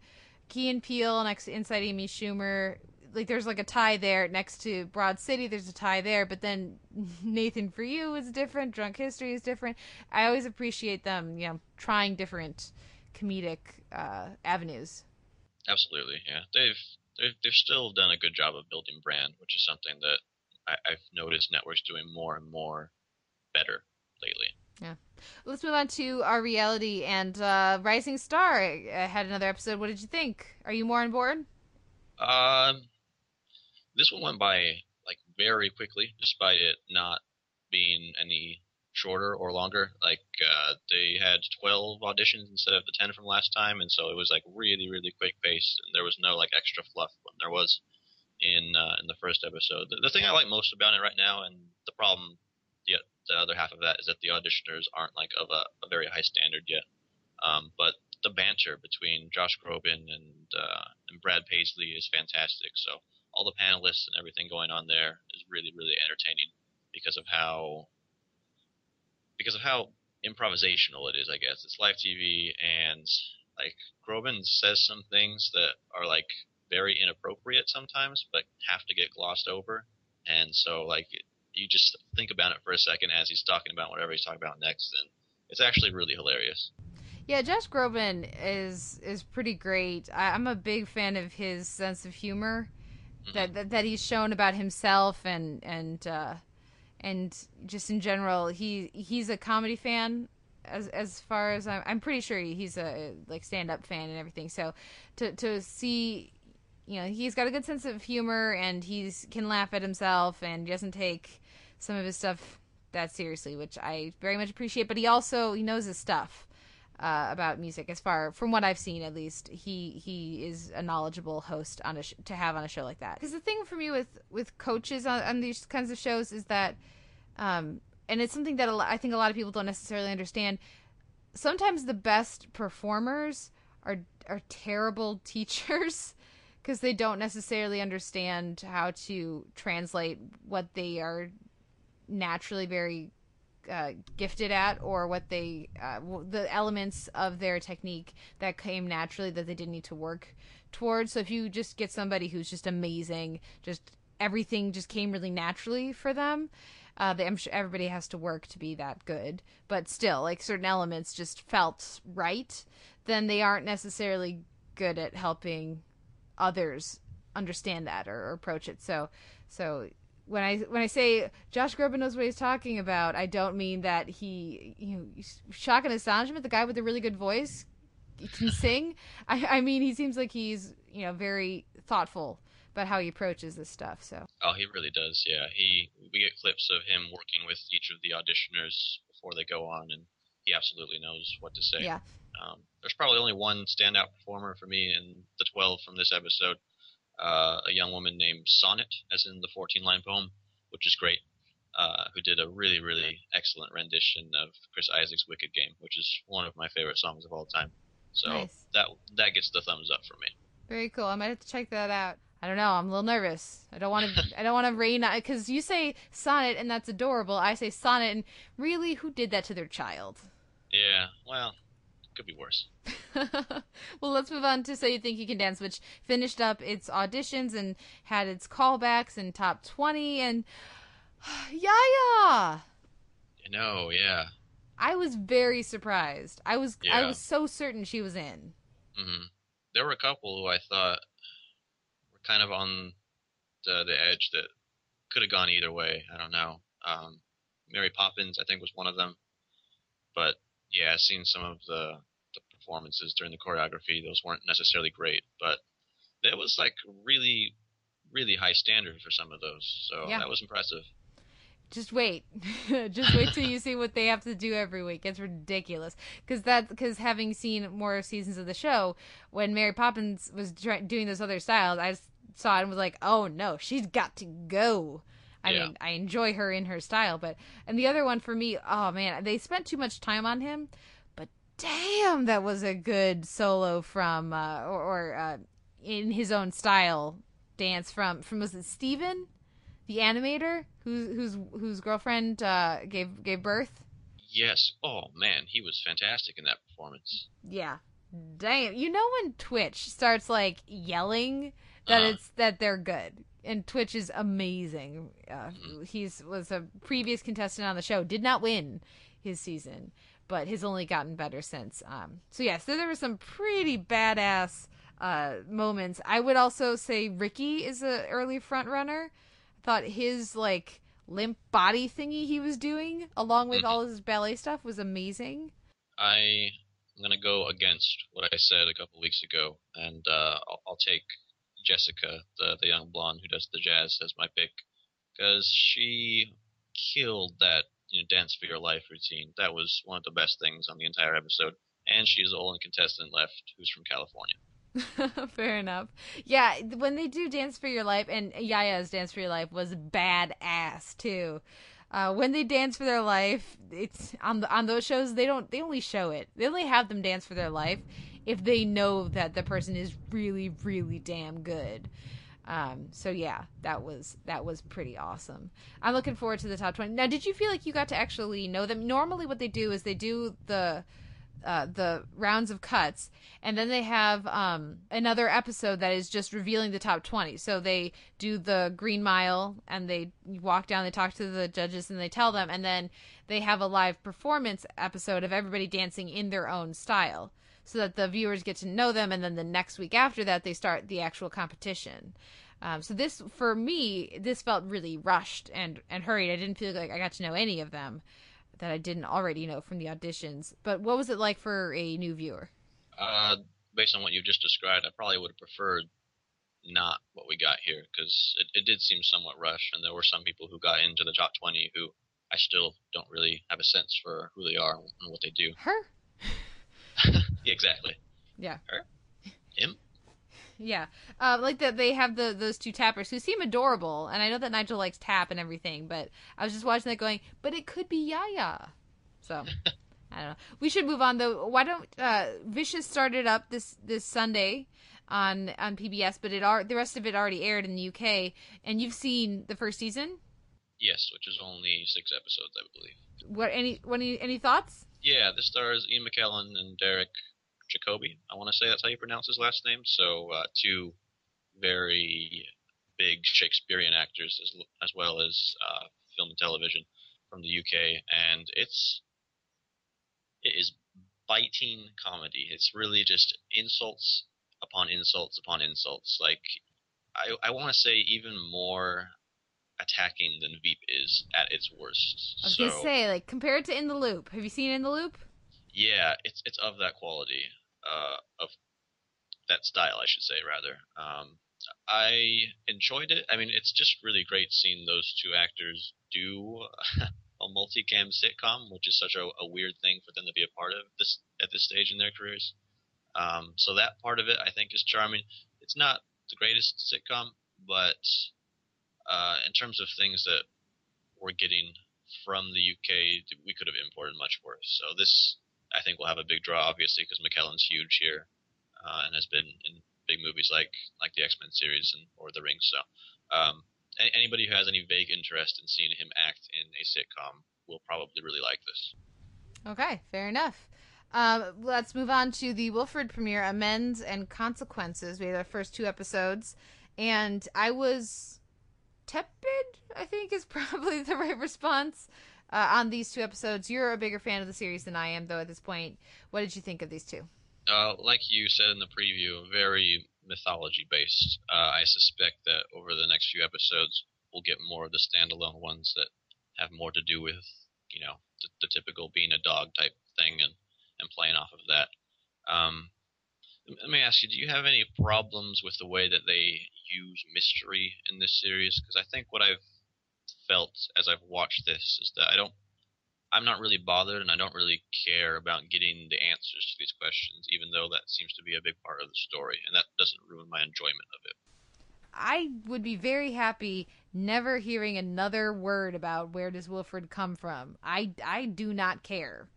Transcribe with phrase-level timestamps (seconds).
[0.49, 2.77] Key and Peele next to Inside Amy Schumer.
[3.15, 5.47] Like there's like a tie there next to Broad City.
[5.47, 6.79] There's a tie there, but then
[7.23, 8.73] Nathan for You is different.
[8.73, 9.77] Drunk History is different.
[10.11, 12.73] I always appreciate them, you know, trying different
[13.15, 13.59] comedic
[13.93, 15.05] uh, avenues.
[15.69, 16.41] Absolutely, yeah.
[16.55, 16.79] They've
[17.19, 20.19] they've they've still done a good job of building brand, which is something that
[20.67, 22.91] I, I've noticed networks doing more and more
[23.55, 23.85] better
[24.23, 24.49] lately.
[24.81, 24.95] Yeah.
[25.45, 29.79] Let's move on to our reality and uh, Rising Star had another episode.
[29.79, 30.47] What did you think?
[30.65, 31.45] Are you more on board?
[32.19, 32.83] Um,
[33.97, 37.21] this one went by like very quickly, despite it not
[37.71, 39.93] being any shorter or longer.
[40.03, 44.11] Like uh, they had 12 auditions instead of the 10 from last time, and so
[44.11, 47.35] it was like really, really quick pace, and there was no like extra fluff when
[47.41, 47.81] there was
[48.41, 49.89] in uh, in the first episode.
[49.91, 51.57] The, the thing I like most about it right now, and
[51.87, 52.39] the problem
[52.87, 52.95] the,
[53.29, 56.07] the other half of that is that the auditioners aren't like of a, a very
[56.07, 56.85] high standard yet.
[57.43, 62.73] Um, but the banter between Josh Groban and uh, and Brad Paisley is fantastic.
[62.75, 63.03] So
[63.35, 66.55] all the panelists and everything going on there is really really entertaining
[66.93, 67.89] because of how
[69.39, 69.91] because of how
[70.25, 71.29] improvisational it is.
[71.33, 73.07] I guess it's live TV and
[73.59, 73.77] like
[74.09, 76.31] Groban says some things that are like
[76.71, 79.85] very inappropriate sometimes, but have to get glossed over.
[80.27, 81.09] And so like
[81.55, 84.41] you just think about it for a second as he's talking about whatever he's talking
[84.41, 85.11] about next, and
[85.49, 86.71] it's actually really hilarious.
[87.27, 90.09] Yeah, Josh Groban is is pretty great.
[90.13, 92.69] I, am a big fan of his sense of humor
[93.25, 93.35] mm-hmm.
[93.35, 96.35] that, that, that he's shown about himself and and uh,
[97.01, 97.37] and
[97.67, 98.49] just in general.
[98.49, 100.29] He he's a comedy fan
[100.65, 104.19] as as far as I'm, I'm pretty sure he's a like stand up fan and
[104.19, 104.49] everything.
[104.49, 104.75] So
[105.17, 106.33] to to see
[106.87, 110.43] you know he's got a good sense of humor and he's can laugh at himself
[110.43, 111.41] and doesn't take
[111.83, 112.61] some of his stuff
[112.93, 114.89] that seriously, which I very much appreciate.
[114.89, 116.47] But he also he knows his stuff
[117.01, 117.91] uh, about music.
[117.91, 121.97] As far from what I've seen, at least he he is a knowledgeable host on
[121.97, 123.17] a sh- to have on a show like that.
[123.17, 126.45] Because the thing for me with with coaches on, on these kinds of shows is
[126.45, 126.77] that,
[127.39, 130.59] um, and it's something that I think a lot of people don't necessarily understand.
[131.35, 133.51] Sometimes the best performers
[133.85, 136.15] are are terrible teachers
[136.63, 141.29] because they don't necessarily understand how to translate what they are
[142.09, 143.11] naturally very
[143.71, 149.31] uh, gifted at or what they uh, the elements of their technique that came naturally
[149.31, 150.35] that they didn't need to work
[150.73, 151.13] towards.
[151.13, 155.93] So if you just get somebody who's just amazing, just everything just came really naturally
[155.93, 156.51] for them.
[156.97, 160.43] Uh, they, I'm sure everybody has to work to be that good, but still, like
[160.43, 162.65] certain elements just felt right.
[163.07, 164.41] Then they aren't necessarily
[164.75, 165.83] good at helping
[166.37, 167.01] others
[167.35, 168.83] understand that or, or approach it.
[168.83, 169.09] So,
[169.49, 169.89] so
[170.27, 173.83] when I when I say Josh Groban knows what he's talking about, I don't mean
[173.83, 175.07] that he you know
[175.51, 176.43] shock and astonishment.
[176.43, 177.65] The guy with the really good voice
[178.39, 178.95] can sing.
[179.29, 182.41] I, I mean, he seems like he's you know very thoughtful
[182.73, 184.03] about how he approaches this stuff.
[184.03, 185.25] So Oh, he really does.
[185.27, 185.91] Yeah, he.
[186.13, 189.89] We get clips of him working with each of the auditioners before they go on,
[189.91, 190.03] and
[190.45, 191.79] he absolutely knows what to say.
[191.83, 192.01] yeah,
[192.43, 196.57] Um, there's probably only one standout performer for me in the 12 from this episode.
[197.19, 200.31] Uh, a young woman named Sonnet, as in the 14 line poem,
[200.71, 201.19] which is great,
[201.79, 206.09] uh, who did a really, really excellent rendition of Chris Isaak's Wicked Game, which is
[206.27, 207.71] one of my favorite songs of all time.
[208.13, 208.65] So Nice.
[208.75, 210.29] that that gets the thumbs up for me.
[210.69, 211.05] very cool.
[211.05, 212.17] I might have to check that out.
[212.43, 212.71] I don't know.
[212.73, 213.67] I'm a little nervous.
[213.73, 214.23] I don't want to.
[214.39, 217.37] I don't want to rain because you say sonnet and that's adorable.
[217.37, 218.25] I say sonnet and
[218.59, 220.19] really, who did that to their child?
[220.73, 221.55] Yeah, well,
[222.15, 222.67] could be worse.
[223.15, 226.89] well, let's move on to So You Think You Can Dance, which finished up its
[226.89, 230.21] auditions and had its callbacks and top 20.
[230.21, 230.45] And
[231.51, 232.63] Yaya!
[233.45, 234.27] You know, yeah.
[234.79, 236.41] I was very surprised.
[236.45, 238.53] I was I was so certain she was in.
[238.97, 239.25] hmm
[239.75, 240.99] There were a couple who I thought
[242.13, 242.93] were kind of on
[243.65, 244.49] the, the edge that
[245.11, 246.05] could have gone either way.
[246.13, 246.61] I don't know.
[246.85, 247.21] Um,
[247.71, 249.17] Mary Poppins, I think, was one of them.
[250.15, 250.35] But
[250.73, 251.99] yeah, seeing some of the,
[252.35, 255.23] the performances during the choreography, those weren't necessarily great.
[255.41, 255.59] But
[256.23, 257.55] it was like really,
[258.13, 259.89] really high standard for some of those.
[259.91, 260.19] So Yeah.
[260.19, 260.83] that was impressive.
[261.71, 262.25] Just wait,
[262.91, 265.07] just wait till you see what they have to do every week.
[265.07, 268.95] It's ridiculous because that because having seen more seasons of the show,
[269.31, 271.97] when Mary Poppins was try- doing those other styles, I
[272.35, 275.01] saw it and was like, oh no, she's got to go.
[275.45, 275.65] I Yeah.
[275.67, 278.93] mean, I enjoy her in her style, but and the other one for me, oh
[278.93, 280.69] man, they spent too much time on him,
[281.17, 281.29] but
[281.59, 285.37] damn, that was a good solo from uh, or, or uh,
[285.83, 287.19] in his own style
[287.57, 289.27] dance from from was it Steven?
[289.89, 293.81] the animator whose whose whose girlfriend uh, gave gave birth.
[294.31, 294.73] Yes.
[294.83, 297.27] Oh man, he was fantastic in that performance.
[297.47, 297.79] Yeah,
[298.39, 298.75] damn.
[298.75, 301.53] You know when Twitch starts like yelling
[301.89, 302.13] that Uh-huh.
[302.15, 305.11] it's that they're good, and Twitch is amazing.
[305.31, 305.51] Uh,
[305.85, 308.81] He's was a previous contestant on the show, did not win
[309.21, 309.93] his season,
[310.29, 311.83] but has only gotten better since.
[311.87, 314.67] Um, so yeah, so there were some pretty badass
[315.01, 316.01] uh, moments.
[316.05, 319.11] I would also say Ricky is a early front runner.
[319.13, 324.37] I thought his like limp body thingy he was doing along with all his ballet
[324.37, 325.51] stuff was amazing.
[325.99, 326.49] I
[326.97, 330.77] am gonna go against what I said a couple weeks ago, and uh, I'll, I'll
[330.77, 331.03] take
[331.65, 334.51] Jessica, the the young blonde who does the jazz, as my pick,
[335.17, 336.37] because she
[336.95, 339.33] killed that you know dance for your life routine.
[339.37, 341.55] That was one of the best things on the entire episode,
[341.87, 344.37] and she's the only contestant left who's from California.
[345.37, 345.89] Fair enough.
[346.25, 349.75] Yeah, when they do Dance for Your Life, and Yaya's Dance for Your Life was
[349.75, 351.41] badass too.
[351.91, 355.15] Uh, when they dance for their life, it's on the, on those shows.
[355.15, 355.51] They don't.
[355.51, 356.29] They only show it.
[356.35, 357.81] They only have them dance for their life
[358.27, 361.89] if they know that the person is really, really damn good.
[362.47, 365.51] Um, so yeah, that was that was pretty awesome.
[365.81, 366.93] I'm looking forward to the top twenty.
[366.95, 368.87] Now, did you feel like you got to actually know them?
[368.87, 370.85] Normally, what they do is they do the
[371.45, 373.11] uh, the rounds of cuts,
[373.43, 377.37] and then they have um, another episode that is just revealing the top 20.
[377.37, 381.91] So they do the Green Mile, and they walk down, they talk to the judges,
[381.91, 382.91] and they tell them, and then
[383.27, 387.33] they have a live performance episode of everybody dancing in their own style,
[387.65, 390.45] so that the viewers get to know them, and then the next week after that,
[390.45, 392.15] they start the actual competition.
[392.61, 396.31] Um, so this, for me, this felt really rushed and and hurried.
[396.31, 398.03] I didn't feel like I got to know any of them
[398.59, 400.55] that I didn't already know from the auditions.
[400.63, 402.51] But what was it like for a new viewer?
[402.97, 403.37] Uh,
[403.75, 405.85] based on what you just described, I probably would have preferred
[406.65, 410.05] not what we got here because it, it did seem somewhat rushed, and there were
[410.05, 411.89] some people who got into the top 20 who
[412.31, 415.53] I still don't really have a sense for who they are and what they do.
[415.59, 415.87] Her?
[417.05, 417.21] Yeah,
[417.53, 417.97] exactly.
[418.39, 418.59] Yeah.
[418.67, 418.85] Her?
[419.57, 419.77] Him?
[420.59, 420.87] Yeah,
[421.21, 424.39] uh, like that they have the those two tappers who seem adorable, and I know
[424.39, 427.67] that Nigel likes tap and everything, but I was just watching that going, but it
[427.67, 428.69] could be Yaya.
[429.21, 429.45] So
[430.13, 430.37] I don't know.
[430.61, 431.47] We should move on though.
[431.47, 434.69] Why don't uh, Vicious started up this this Sunday
[435.09, 438.33] on on PBS, but it are the rest of it already aired in the UK,
[438.65, 440.19] and you've seen the first season.
[440.79, 443.37] Yes, which is only six episodes, I believe.
[443.37, 444.87] What any what any any thoughts?
[445.03, 447.11] Yeah, this stars Ian McKellen and Derek
[447.69, 448.19] Jacobi.
[448.31, 449.81] I want to say that's how you pronounce his last name.
[449.85, 450.95] So uh, two
[451.61, 452.47] very
[452.97, 456.85] big Shakespearean actors as as well as uh, film and television
[457.29, 459.03] from the UK, and it's
[460.45, 460.73] it is
[461.27, 462.47] biting comedy.
[462.51, 464.27] It's really just insults
[464.63, 466.19] upon insults upon insults.
[466.21, 466.43] Like
[467.17, 469.09] I I want to say even more
[469.83, 472.41] attacking than Veep is at its worst.
[472.43, 474.31] I was so, gonna say, like, compared to In the Loop.
[474.31, 475.19] Have you seen In the Loop?
[475.75, 477.45] Yeah, it's it's of that quality,
[477.85, 478.51] uh, of
[479.49, 480.79] that style, I should say, rather.
[480.97, 481.39] Um,
[481.89, 483.25] I enjoyed it.
[483.31, 486.67] I mean, it's just really great seeing those two actors do
[487.01, 490.57] a multicam sitcom, which is such a, a weird thing for them to be a
[490.59, 492.55] part of this at this stage in their careers.
[493.15, 495.23] Um, so that part of it, I think, is charming.
[495.61, 497.31] It's not the greatest sitcom,
[497.67, 498.01] but
[499.11, 500.45] uh, in terms of things that
[501.21, 501.75] we're getting
[502.25, 504.81] from the UK, we could have imported much worse.
[504.81, 505.37] So this,
[505.73, 508.27] I think, will have a big draw, obviously, because McKellen's huge here
[508.85, 512.29] uh, and has been in big movies like like the X Men series and or
[512.35, 512.59] The Ring.
[512.61, 512.79] So
[513.31, 513.65] um,
[514.15, 518.23] anybody who has any vague interest in seeing him act in a sitcom will probably
[518.23, 518.95] really like this.
[519.67, 520.69] Okay, fair enough.
[521.15, 525.21] Um, let's move on to the Wilfred premiere, Amends and Consequences.
[525.21, 526.57] We had our first two episodes,
[526.97, 528.41] and I was
[529.07, 532.09] tepid, I think is probably the right response
[532.53, 533.71] uh, on these two episodes.
[533.71, 535.99] You're a bigger fan of the series than I am, though, at this point.
[536.31, 537.23] What did you think of these two?
[537.69, 541.39] Uh, like you said in the preview, very mythology based.
[541.53, 545.61] Uh, I suspect that over the next few episodes, we'll get more of the standalone
[545.61, 546.09] ones that
[546.59, 547.45] have more to do with,
[547.91, 550.53] you know, the, the typical being a dog type thing and,
[551.01, 551.89] and playing off of that.
[552.53, 552.91] Um,
[553.69, 557.25] let me ask you, do you have any problems with the way that they use
[557.33, 558.81] mystery in this series?
[558.81, 559.63] Because I think what I've
[560.49, 562.53] felt as I've watched this is that I don't,
[563.33, 566.93] I'm not really bothered, and I don't really care about getting the answers to these
[567.01, 569.87] questions, even though that seems to be a big part of the story, and that
[569.99, 571.37] doesn't ruin my enjoyment of it.
[572.13, 577.79] I would be very happy never hearing another word about where does Wilfred come from.
[577.83, 579.49] I I do not care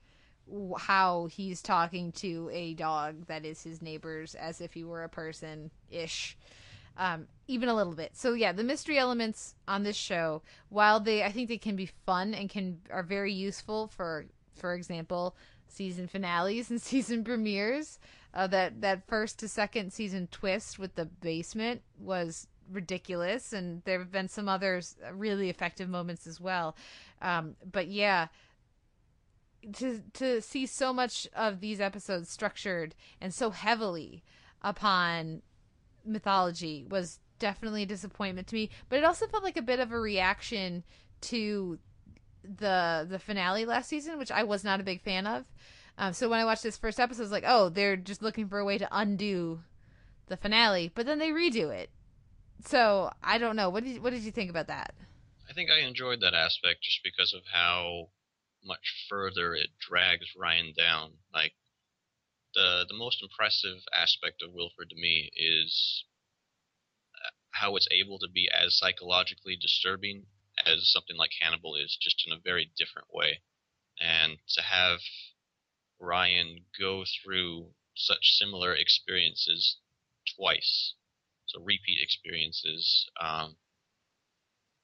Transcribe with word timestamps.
how 0.78 1.26
he's 1.26 1.62
talking 1.62 2.12
to 2.14 2.50
a 2.54 2.74
dog 2.76 3.26
that 3.28 3.46
is 3.46 3.64
his 3.64 3.82
neighbor's 3.82 4.36
as 4.36 4.62
if 4.62 4.74
he 4.74 4.84
were 4.84 5.04
a 5.04 5.10
person 5.10 5.72
ish 5.90 6.38
um, 6.98 7.28
even 7.48 7.68
a 7.68 7.76
little 7.76 7.94
bit. 7.94 8.12
So 8.16 8.34
yeah 8.34 8.52
the 8.52 8.64
mystery 8.64 8.98
elements 8.98 9.56
on 9.68 9.84
this 9.84 9.96
show 9.96 10.42
while 10.70 11.00
they 11.00 11.24
i 11.24 11.32
think 11.32 11.50
they 11.50 11.58
can 11.58 11.76
be 11.76 11.90
fun 12.06 12.34
and 12.34 12.50
can 12.50 12.80
are 12.90 13.04
very 13.04 13.34
useful 13.34 13.88
for 13.88 14.26
for 14.56 14.74
example 14.74 15.36
season 15.68 16.08
finales 16.08 16.70
and 16.70 16.82
season 16.92 17.24
premieres 17.24 18.00
uh, 18.34 18.48
that 18.48 18.82
that 18.82 19.08
first 19.08 19.40
to 19.40 19.48
second 19.48 19.92
season 19.92 20.28
twist 20.32 20.78
with 20.78 20.96
the 20.96 21.06
basement 21.06 21.82
was 22.00 22.48
ridiculous 22.72 23.54
and 23.54 23.82
there 23.86 24.00
have 24.00 24.12
been 24.12 24.28
some 24.28 24.50
others 24.50 24.96
really 25.14 25.50
effective 25.50 25.90
moments 25.90 26.28
as 26.28 26.40
well. 26.40 26.76
Um, 27.22 27.56
but 27.72 27.88
yeah 27.88 28.28
to 29.74 30.02
to 30.14 30.42
see 30.42 30.66
so 30.66 30.94
much 30.94 31.28
of 31.36 31.60
these 31.60 31.82
episodes 31.82 32.30
structured 32.30 32.96
and 33.20 33.34
so 33.34 33.50
heavily 33.50 34.24
upon 34.62 35.42
mythology 36.06 36.86
was 36.90 37.20
definitely 37.40 37.84
a 37.84 37.88
disappointment 37.88 38.48
to 38.48 38.56
me. 38.56 38.70
But 38.90 39.00
it 39.00 39.06
also 39.06 39.28
felt 39.28 39.44
like 39.44 39.58
a 39.58 39.62
bit 39.62 39.80
of 39.80 39.92
a 39.92 40.00
reaction 40.00 40.84
to 41.22 41.80
the 42.44 43.08
the 43.10 43.18
finale 43.18 43.66
last 43.66 43.90
season 43.90 44.20
which 44.20 44.30
i 44.32 44.44
was 44.44 44.64
not 44.64 44.80
a 44.80 44.84
big 44.84 45.02
fan 45.02 45.26
of. 45.26 45.46
Um, 45.98 46.14
so 46.14 46.30
when 46.30 46.40
i 46.40 46.46
watched 46.46 46.64
this 46.64 46.78
first 46.78 47.00
episode 47.00 47.24
i 47.24 47.26
was 47.26 47.32
like 47.32 47.46
oh 47.48 47.70
they're 47.70 47.98
just 47.98 48.22
looking 48.22 48.48
for 48.48 48.60
a 48.60 48.66
way 48.66 48.78
to 48.78 48.88
undo 48.92 49.62
the 50.28 50.38
finale 50.38 50.92
but 50.94 51.06
then 51.06 51.20
they 51.20 51.30
redo 51.30 51.70
it. 51.74 51.90
So 52.66 53.12
i 53.24 53.38
don't 53.38 53.56
know. 53.56 53.70
What 53.70 53.84
did 53.84 54.02
what 54.02 54.12
did 54.12 54.24
you 54.24 54.32
think 54.32 54.50
about 54.50 54.68
that? 54.68 54.94
I 55.50 55.54
think 55.54 55.70
i 55.70 55.86
enjoyed 55.86 56.22
that 56.22 56.34
aspect 56.34 56.84
just 56.84 57.02
because 57.04 57.34
of 57.34 57.42
how 57.52 58.10
much 58.66 59.06
further 59.10 59.54
it 59.54 59.70
drags 59.80 60.28
Ryan 60.36 60.74
down. 60.76 61.14
Like 61.34 61.54
the 62.54 62.86
the 62.88 62.98
most 62.98 63.22
impressive 63.22 63.80
aspect 63.94 64.42
of 64.42 64.54
Wilfred 64.54 64.90
to 64.90 64.96
me 64.96 65.32
is 65.36 66.06
uh, 67.14 67.30
how 67.52 67.76
it's 67.76 67.88
able 67.92 68.20
to 68.20 68.28
be 68.28 68.50
as 68.52 68.78
psychologically 68.78 69.56
disturbing 69.56 70.26
as 70.66 70.90
something 70.92 71.18
like 71.18 71.32
Hannibal 71.42 71.76
is, 71.76 71.98
just 72.02 72.24
in 72.26 72.34
a 72.34 72.40
very 72.40 72.72
different 72.78 73.10
way. 73.14 73.42
And 74.00 74.38
to 74.50 74.62
have 74.62 75.00
Ryan 76.00 76.66
go 76.80 77.04
through 77.06 77.74
such 77.96 78.38
similar 78.38 78.74
experiences 78.74 79.78
twice, 80.36 80.94
so 81.46 81.62
repeat 81.62 82.00
experiences, 82.02 83.10
um, 83.20 83.58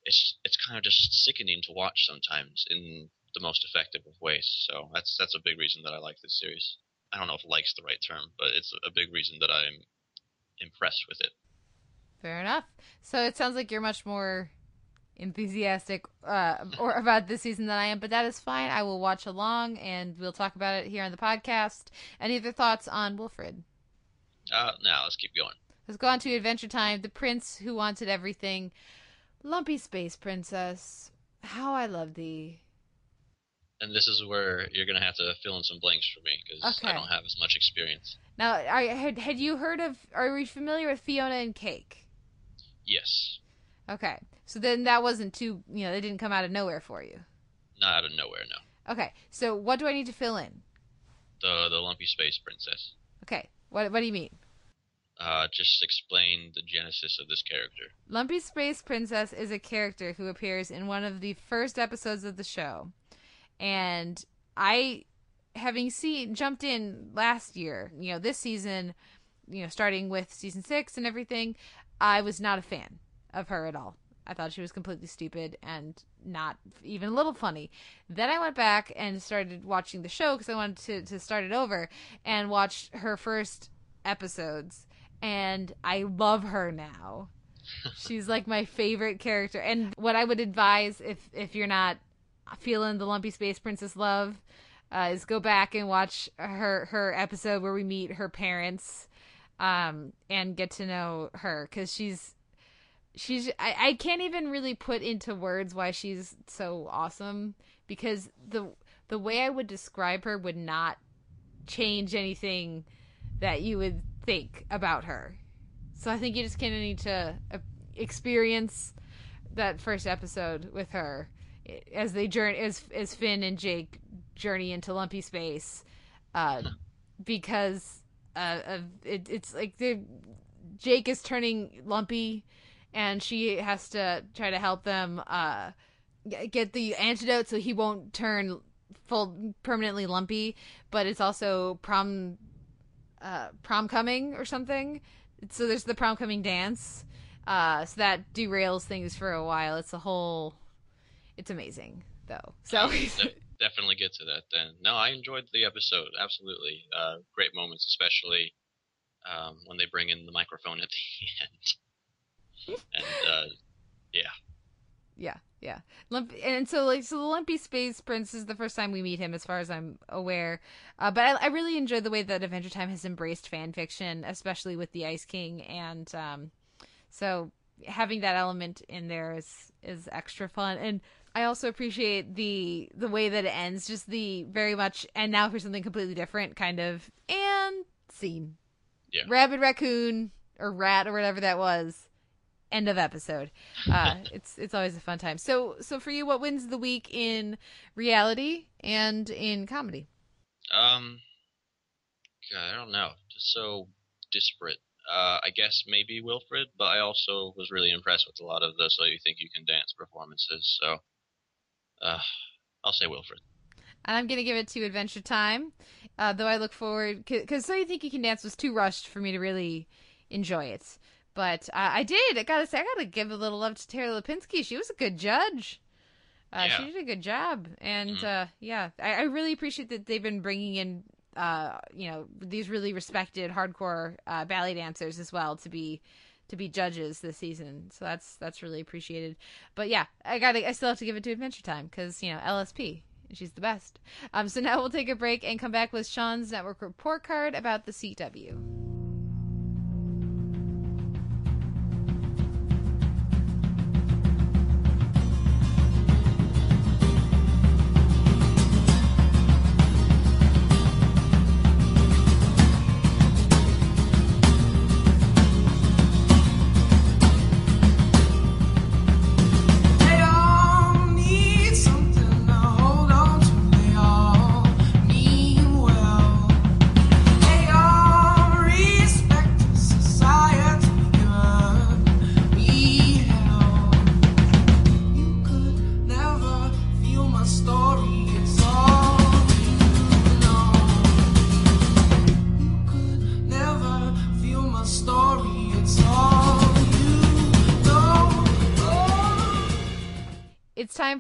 it's 0.04 0.38
it's 0.44 0.58
kind 0.58 0.78
of 0.78 0.84
just 0.84 1.14
sickening 1.14 1.62
to 1.64 1.74
watch 1.74 2.06
sometimes. 2.06 2.66
In 2.70 3.10
the 3.34 3.42
most 3.42 3.66
effective 3.66 4.02
of 4.08 4.20
ways. 4.22 4.48
So 4.70 4.90
that's 4.94 5.16
that's 5.20 5.36
a 5.36 5.44
big 5.44 5.58
reason 5.58 5.82
that 5.84 5.94
I 5.94 5.98
like 5.98 6.18
this 6.22 6.40
series. 6.40 6.78
I 7.14 7.18
don't 7.18 7.28
know 7.28 7.36
if 7.36 7.46
"like's" 7.46 7.74
the 7.74 7.84
right 7.84 8.00
term, 8.06 8.32
but 8.38 8.50
it's 8.56 8.74
a 8.86 8.92
big 8.92 9.14
reason 9.14 9.38
that 9.42 9.52
I'm 9.52 9.82
impressed 10.60 11.06
with 11.08 11.20
it. 11.22 11.32
Fair 12.22 12.40
enough. 12.40 12.66
So 13.02 13.20
it 13.24 13.36
sounds 13.36 13.56
like 13.56 13.72
you're 13.72 13.82
much 13.82 14.06
more 14.06 14.52
enthusiastic 15.16 16.06
uh, 16.24 16.66
or 16.80 16.94
about 16.94 17.28
this 17.28 17.42
season 17.42 17.68
than 17.68 17.78
I 17.78 17.86
am, 17.86 18.00
but 18.00 18.10
that 18.10 18.26
is 18.26 18.40
fine. 18.40 18.70
I 18.70 18.84
will 18.84 19.00
watch 19.00 19.26
along, 19.26 19.78
and 19.78 20.18
we'll 20.20 20.32
talk 20.32 20.56
about 20.56 20.84
it 20.84 20.88
here 20.90 21.04
on 21.04 21.12
the 21.12 21.18
podcast. 21.18 21.86
Any 22.20 22.38
other 22.38 22.52
thoughts 22.52 22.88
on 22.88 23.18
Wilfred? 23.18 23.64
Uh, 24.54 24.72
now 24.84 25.04
let's 25.04 25.16
keep 25.16 25.36
going. 25.36 25.56
Let's 25.88 25.98
go 25.98 26.08
on 26.08 26.20
to 26.20 26.36
Adventure 26.36 26.68
Time. 26.68 27.02
The 27.02 27.10
Prince 27.10 27.58
Who 27.58 27.76
Wanted 27.76 28.08
Everything. 28.08 28.72
Lumpy 29.44 29.78
Space 29.78 30.16
Princess. 30.16 31.12
How 31.44 31.74
I 31.74 31.88
love 31.88 32.14
thee 32.14 32.62
and 33.82 33.96
this 33.96 34.08
is 34.08 34.24
where 34.28 34.68
you're 34.72 34.86
going 34.86 35.00
to 35.00 35.06
have 35.06 35.16
to 35.16 35.34
fill 35.44 35.58
in 35.58 35.64
some 35.64 35.80
blanks 35.80 36.10
for 36.14 36.24
me 36.24 36.32
because 36.44 36.78
okay. 36.78 36.92
I 36.92 36.94
don't 36.94 37.08
have 37.08 37.26
as 37.26 37.36
much 37.40 37.56
experience. 37.56 38.18
Now, 38.38 38.54
I 38.54 38.84
had 38.84 39.18
had 39.18 39.40
you 39.40 39.58
heard 39.58 39.80
of? 39.80 39.98
Are 40.14 40.38
you 40.38 40.46
familiar 40.46 40.88
with 40.88 41.02
Fiona 41.02 41.36
and 41.36 41.56
Cake? 41.56 42.06
Yes. 42.86 43.40
Okay, 43.90 44.20
so 44.46 44.60
then 44.60 44.86
that 44.86 45.04
wasn't 45.04 45.34
too. 45.34 45.64
You 45.74 45.86
know, 45.86 45.92
they 45.92 46.02
didn't 46.02 46.20
come 46.20 46.32
out 46.32 46.46
of 46.46 46.52
nowhere 46.52 46.80
for 46.80 47.04
you. 47.04 47.20
Not 47.82 47.98
out 47.98 48.06
of 48.06 48.12
nowhere, 48.16 48.44
no. 48.50 48.94
Okay, 48.94 49.12
so 49.32 49.56
what 49.56 49.80
do 49.80 49.88
I 49.88 49.94
need 49.94 50.06
to 50.06 50.14
fill 50.14 50.38
in? 50.38 50.62
The 51.42 51.68
the 51.70 51.78
lumpy 51.78 52.06
space 52.06 52.40
princess. 52.44 52.94
Okay, 53.24 53.50
what 53.70 53.92
what 53.92 54.00
do 54.00 54.06
you 54.06 54.14
mean? 54.14 54.38
Uh, 55.20 55.48
just 55.54 55.84
explain 55.84 56.52
the 56.56 56.64
genesis 56.66 57.20
of 57.22 57.28
this 57.28 57.44
character. 57.44 57.84
Lumpy 58.10 58.40
Space 58.40 58.82
Princess 58.82 59.32
is 59.32 59.52
a 59.52 59.60
character 59.60 60.14
who 60.14 60.28
appears 60.28 60.72
in 60.72 60.88
one 60.88 61.04
of 61.04 61.22
the 61.22 61.34
first 61.48 61.78
episodes 61.78 62.24
of 62.24 62.38
the 62.38 62.44
show 62.44 62.92
and 63.62 64.26
I 64.58 65.06
having 65.56 65.90
seen 65.90 66.34
jumped 66.34 66.64
in 66.64 67.12
last 67.14 67.56
year, 67.56 67.92
you 67.98 68.12
know, 68.12 68.20
this 68.20 68.38
season, 68.38 68.94
you 69.50 69.62
know, 69.62 69.70
starting 69.70 70.10
with 70.10 70.34
season 70.34 70.64
6 70.64 70.98
and 70.98 71.06
everything, 71.06 71.56
I 72.00 72.22
was 72.22 72.42
not 72.42 72.58
a 72.58 72.64
fan 72.64 73.00
of 73.34 73.50
her 73.50 73.68
at 73.68 73.76
all. 73.76 73.96
I 74.26 74.34
thought 74.34 74.54
she 74.54 74.62
was 74.62 74.72
completely 74.72 75.08
stupid 75.08 75.58
and 75.62 76.02
not 76.26 76.58
even 76.84 77.10
a 77.10 77.14
little 77.14 77.34
funny. 77.34 77.70
Then 78.10 78.30
I 78.30 78.40
went 78.40 78.56
back 78.56 78.92
and 78.96 79.22
started 79.22 79.64
watching 79.64 80.02
the 80.02 80.10
show 80.10 80.36
because 80.36 80.50
I 80.50 80.56
wanted 80.56 80.78
to, 80.78 81.02
to 81.04 81.20
start 81.20 81.44
it 81.44 81.52
over 81.52 81.90
and 82.26 82.50
watched 82.50 82.96
her 82.96 83.18
first 83.18 83.70
episodes. 84.06 84.88
And 85.22 85.74
I 85.84 86.04
love 86.04 86.44
her 86.44 86.72
now. 86.72 87.30
She's 87.98 88.28
like 88.28 88.48
my 88.48 88.66
favorite 88.66 89.20
character. 89.20 89.60
And 89.60 89.94
what 89.98 90.16
I 90.16 90.24
would 90.24 90.40
advise 90.40 91.02
if 91.02 91.30
if 91.34 91.54
you're 91.56 91.68
not 91.68 91.98
feeling 92.60 92.98
the 92.98 93.06
Lumpy 93.06 93.30
Space 93.30 93.60
Princess 93.60 93.96
love 93.96 94.36
uh, 94.92 95.10
is 95.14 95.26
go 95.26 95.40
back 95.40 95.74
and 95.76 95.88
watch 95.88 96.30
her 96.38 96.86
her 96.92 97.14
episode 97.16 97.62
where 97.62 97.74
we 97.74 97.84
meet 97.84 98.14
her 98.14 98.30
parents 98.30 99.08
um, 99.60 100.12
and 100.30 100.56
get 100.56 100.72
to 100.72 100.86
know 100.86 101.30
her 101.34 101.68
because 101.70 101.94
she's 101.94 102.36
she's 103.16 103.50
I, 103.60 103.76
I 103.80 103.94
can't 103.94 104.22
even 104.22 104.50
really 104.50 104.76
put 104.76 105.02
into 105.02 105.34
words 105.36 105.74
why 105.74 105.92
she's 105.92 106.36
so 106.48 106.88
awesome 106.92 107.56
because 107.88 108.30
the 108.48 108.70
the 109.08 109.20
way 109.20 109.42
I 109.42 109.50
would 109.50 109.68
describe 109.68 110.24
her 110.24 110.38
would 110.38 110.58
not 110.58 110.98
change 111.68 112.16
anything 112.16 112.86
that 113.40 113.62
you 113.62 113.78
would 113.78 114.02
think 114.26 114.66
about 114.72 115.06
her. 115.06 115.38
So 115.94 116.10
I 116.10 116.18
think 116.18 116.36
you 116.36 116.44
just 116.44 116.60
kind 116.60 116.74
of 116.74 116.80
need 116.80 117.00
to 117.00 117.36
uh, 117.54 117.58
experience 117.96 118.94
that 119.54 119.82
first 119.82 120.08
episode 120.08 120.72
with 120.74 120.92
her 120.92 121.28
as 121.94 122.14
they 122.14 122.28
journey 122.28 122.58
as 122.58 122.84
as 122.94 123.16
Finn 123.16 123.44
and 123.44 123.58
Jake 123.58 124.00
journey 124.36 124.72
into 124.72 124.94
lumpy 124.94 125.22
space 125.22 125.84
uh 126.34 126.62
because 127.24 128.02
uh 128.36 128.60
of 128.66 128.82
it, 129.04 129.30
it's 129.30 129.54
like 129.54 129.78
the 129.78 130.00
Jake 130.78 131.08
is 131.08 131.22
turning 131.22 131.82
lumpy 131.86 132.44
and 132.94 133.22
she 133.22 133.58
has 133.58 133.90
to 133.90 134.24
try 134.34 134.50
to 134.50 134.58
help 134.58 134.84
them 134.84 135.22
uh 135.28 135.72
get 136.52 136.74
the 136.74 136.96
antidote 136.96 137.48
so 137.48 137.58
he 137.58 137.74
won't 137.74 138.14
turn 138.14 138.60
full 139.08 139.54
permanently 139.64 140.06
lumpy 140.06 140.56
but 140.90 141.06
it's 141.06 141.22
also 141.22 141.76
prom 141.82 142.38
uh 143.22 143.50
prom 143.64 143.88
coming 143.88 144.34
or 144.34 144.46
something. 144.46 145.02
So 145.50 145.68
there's 145.68 145.84
the 145.84 145.96
prom 145.96 146.16
coming 146.16 146.42
dance 146.42 147.06
uh 147.48 147.86
so 147.86 147.96
that 147.98 148.34
derails 148.34 148.84
things 148.84 149.16
for 149.16 149.32
a 149.32 149.46
while. 149.46 149.78
It's 149.78 149.94
a 149.94 150.00
whole 150.00 150.56
it's 151.42 151.52
amazing 151.52 152.04
though 152.28 152.54
so 152.64 152.90
definitely 153.62 153.96
get 153.96 154.12
to 154.14 154.26
that 154.26 154.44
then. 154.52 154.74
No, 154.82 154.96
I 154.96 155.10
enjoyed 155.10 155.46
the 155.54 155.64
episode. 155.64 156.10
Absolutely. 156.20 156.84
Uh, 156.98 157.18
great 157.34 157.54
moments, 157.54 157.86
especially 157.86 158.54
um, 159.32 159.58
when 159.68 159.78
they 159.78 159.86
bring 159.90 160.10
in 160.10 160.26
the 160.26 160.32
microphone 160.32 160.82
at 160.82 160.90
the 162.68 162.76
end. 162.76 162.80
and 162.96 163.30
uh, 163.30 163.46
yeah. 164.12 164.34
Yeah, 165.16 165.38
yeah. 165.62 165.80
Lump- 166.10 166.34
and 166.44 166.68
so 166.68 166.86
like 166.86 167.04
so 167.04 167.18
the 167.18 167.24
Lumpy 167.24 167.58
Space 167.58 168.02
Prince 168.02 168.34
is 168.34 168.48
the 168.48 168.56
first 168.56 168.76
time 168.76 168.92
we 168.92 169.04
meet 169.04 169.20
him, 169.20 169.36
as 169.36 169.46
far 169.46 169.60
as 169.60 169.70
I'm 169.70 170.00
aware. 170.10 170.60
Uh, 170.98 171.12
but 171.12 171.24
I, 171.24 171.46
I 171.46 171.48
really 171.48 171.78
enjoy 171.78 172.00
the 172.02 172.10
way 172.10 172.24
that 172.24 172.44
Adventure 172.44 172.70
Time 172.70 172.90
has 172.90 173.06
embraced 173.06 173.48
fan 173.48 173.72
fiction, 173.72 174.26
especially 174.26 174.76
with 174.76 174.92
the 174.94 175.06
Ice 175.06 175.26
King, 175.26 175.62
and 175.64 176.12
um, 176.16 176.52
so 177.12 177.52
having 177.86 178.22
that 178.22 178.36
element 178.36 178.82
in 178.90 179.08
there 179.10 179.34
is 179.36 179.72
is 179.84 180.10
extra 180.12 180.50
fun. 180.50 180.78
And 180.80 181.02
I 181.34 181.44
also 181.44 181.68
appreciate 181.70 182.36
the 182.36 182.90
the 182.94 183.08
way 183.08 183.30
that 183.30 183.46
it 183.46 183.56
ends, 183.56 183.88
just 183.88 184.10
the 184.10 184.44
very 184.44 184.76
much 184.76 185.06
and 185.16 185.32
now 185.32 185.50
for 185.50 185.60
something 185.60 185.84
completely 185.84 186.14
different 186.14 186.56
kind 186.56 186.80
of 186.80 187.10
and 187.30 187.86
scene. 188.10 188.58
Yeah. 189.12 189.24
Rabbit 189.28 189.60
raccoon 189.60 190.32
or 190.60 190.72
rat 190.72 191.08
or 191.08 191.14
whatever 191.14 191.40
that 191.42 191.58
was. 191.58 192.08
End 192.72 192.88
of 192.88 192.98
episode. 192.98 193.52
Uh, 193.90 194.16
it's 194.32 194.58
it's 194.58 194.74
always 194.74 194.96
a 194.96 195.02
fun 195.02 195.20
time. 195.20 195.38
So 195.38 195.76
so 195.82 196.00
for 196.00 196.12
you, 196.12 196.26
what 196.26 196.42
wins 196.42 196.68
the 196.68 196.78
week 196.78 197.14
in 197.14 197.58
reality 197.96 198.66
and 198.80 199.30
in 199.30 199.68
comedy? 199.68 200.08
Um, 200.74 201.20
God, 202.52 202.74
I 202.74 202.76
don't 202.76 202.92
know. 202.92 203.12
Just 203.30 203.52
so 203.54 203.88
disparate. 204.32 204.80
Uh, 205.12 205.40
I 205.44 205.50
guess 205.56 205.84
maybe 205.88 206.22
Wilfred, 206.22 206.68
but 206.78 206.86
I 206.86 207.00
also 207.00 207.54
was 207.58 207.72
really 207.72 207.92
impressed 207.92 208.28
with 208.28 208.40
a 208.40 208.46
lot 208.46 208.64
of 208.64 208.78
the 208.78 208.90
So 208.90 209.04
You 209.06 209.18
Think 209.24 209.38
You 209.40 209.50
Can 209.54 209.66
Dance 209.66 209.94
performances. 209.98 210.80
So, 210.82 211.00
uh, 212.04 212.20
I'll 212.84 212.94
say 212.94 213.08
Wilfred. 213.08 213.40
And 214.06 214.18
I'm 214.18 214.28
gonna 214.28 214.44
give 214.44 214.58
it 214.58 214.68
to 214.70 214.84
Adventure 214.84 215.22
Time, 215.22 215.74
uh, 216.18 216.34
though 216.34 216.48
I 216.48 216.58
look 216.58 216.74
forward 216.74 217.26
because 217.26 217.66
So 217.66 217.74
You 217.76 217.86
Think 217.86 218.04
You 218.04 218.12
Can 218.12 218.22
Dance 218.22 218.44
was 218.44 218.56
too 218.56 218.74
rushed 218.74 219.08
for 219.08 219.20
me 219.20 219.32
to 219.32 219.40
really 219.40 219.88
enjoy 220.30 220.66
it. 220.66 220.98
But 221.34 221.70
uh, 221.74 221.90
I 221.94 222.04
did. 222.04 222.38
I 222.38 222.44
gotta 222.44 222.66
say, 222.66 222.80
I 222.80 222.84
gotta 222.84 223.06
give 223.06 223.32
a 223.32 223.36
little 223.38 223.60
love 223.60 223.76
to 223.78 223.88
Tara 223.88 224.10
Lipinski. 224.22 224.66
She 224.66 224.78
was 224.78 224.90
a 224.90 224.94
good 224.96 225.18
judge. 225.18 225.80
Uh, 226.52 226.66
Yeah. 226.68 226.78
She 226.78 226.86
did 226.92 226.98
a 227.02 227.06
good 227.06 227.22
job, 227.22 227.68
and 227.80 228.18
Mhm. 228.18 228.24
uh, 228.24 228.46
yeah, 228.60 228.90
I, 229.00 229.14
I 229.14 229.22
really 229.24 229.54
appreciate 229.54 229.90
that 229.90 230.06
they've 230.06 230.22
been 230.22 230.42
bringing 230.42 230.76
in, 230.76 231.04
uh, 231.38 231.78
you 231.96 232.12
know, 232.12 232.28
these 232.42 232.70
really 232.70 232.92
respected 232.92 233.52
hardcore 233.52 234.18
uh, 234.28 234.44
ballet 234.46 234.74
dancers 234.74 235.18
as 235.20 235.32
well 235.32 235.56
to 235.58 235.70
be 235.70 236.02
to 236.52 236.56
be 236.56 236.70
judges 236.70 237.20
this 237.20 237.38
season. 237.38 237.90
So 237.92 238.06
that's 238.06 238.36
that's 238.36 238.62
really 238.62 238.80
appreciated. 238.80 239.36
But 239.74 239.90
yeah, 239.90 240.06
I 240.24 240.38
got 240.38 240.56
I 240.56 240.72
still 240.74 240.90
have 240.90 241.00
to 241.00 241.06
give 241.06 241.16
it 241.16 241.24
to 241.24 241.32
Adventure 241.32 241.64
Time 241.64 241.88
because 241.88 242.22
you 242.22 242.32
know 242.32 242.40
LSP. 242.40 243.02
She's 243.34 243.54
the 243.54 243.62
best. 243.62 244.00
Um, 244.34 244.50
so 244.50 244.60
now 244.60 244.80
we'll 244.80 244.90
take 244.90 245.08
a 245.08 245.16
break 245.16 245.46
and 245.46 245.58
come 245.58 245.72
back 245.72 245.94
with 245.94 246.06
Sean's 246.06 246.52
network 246.52 246.82
report 246.82 247.24
card 247.24 247.56
about 247.56 247.86
the 247.86 247.94
CW. 247.94 248.81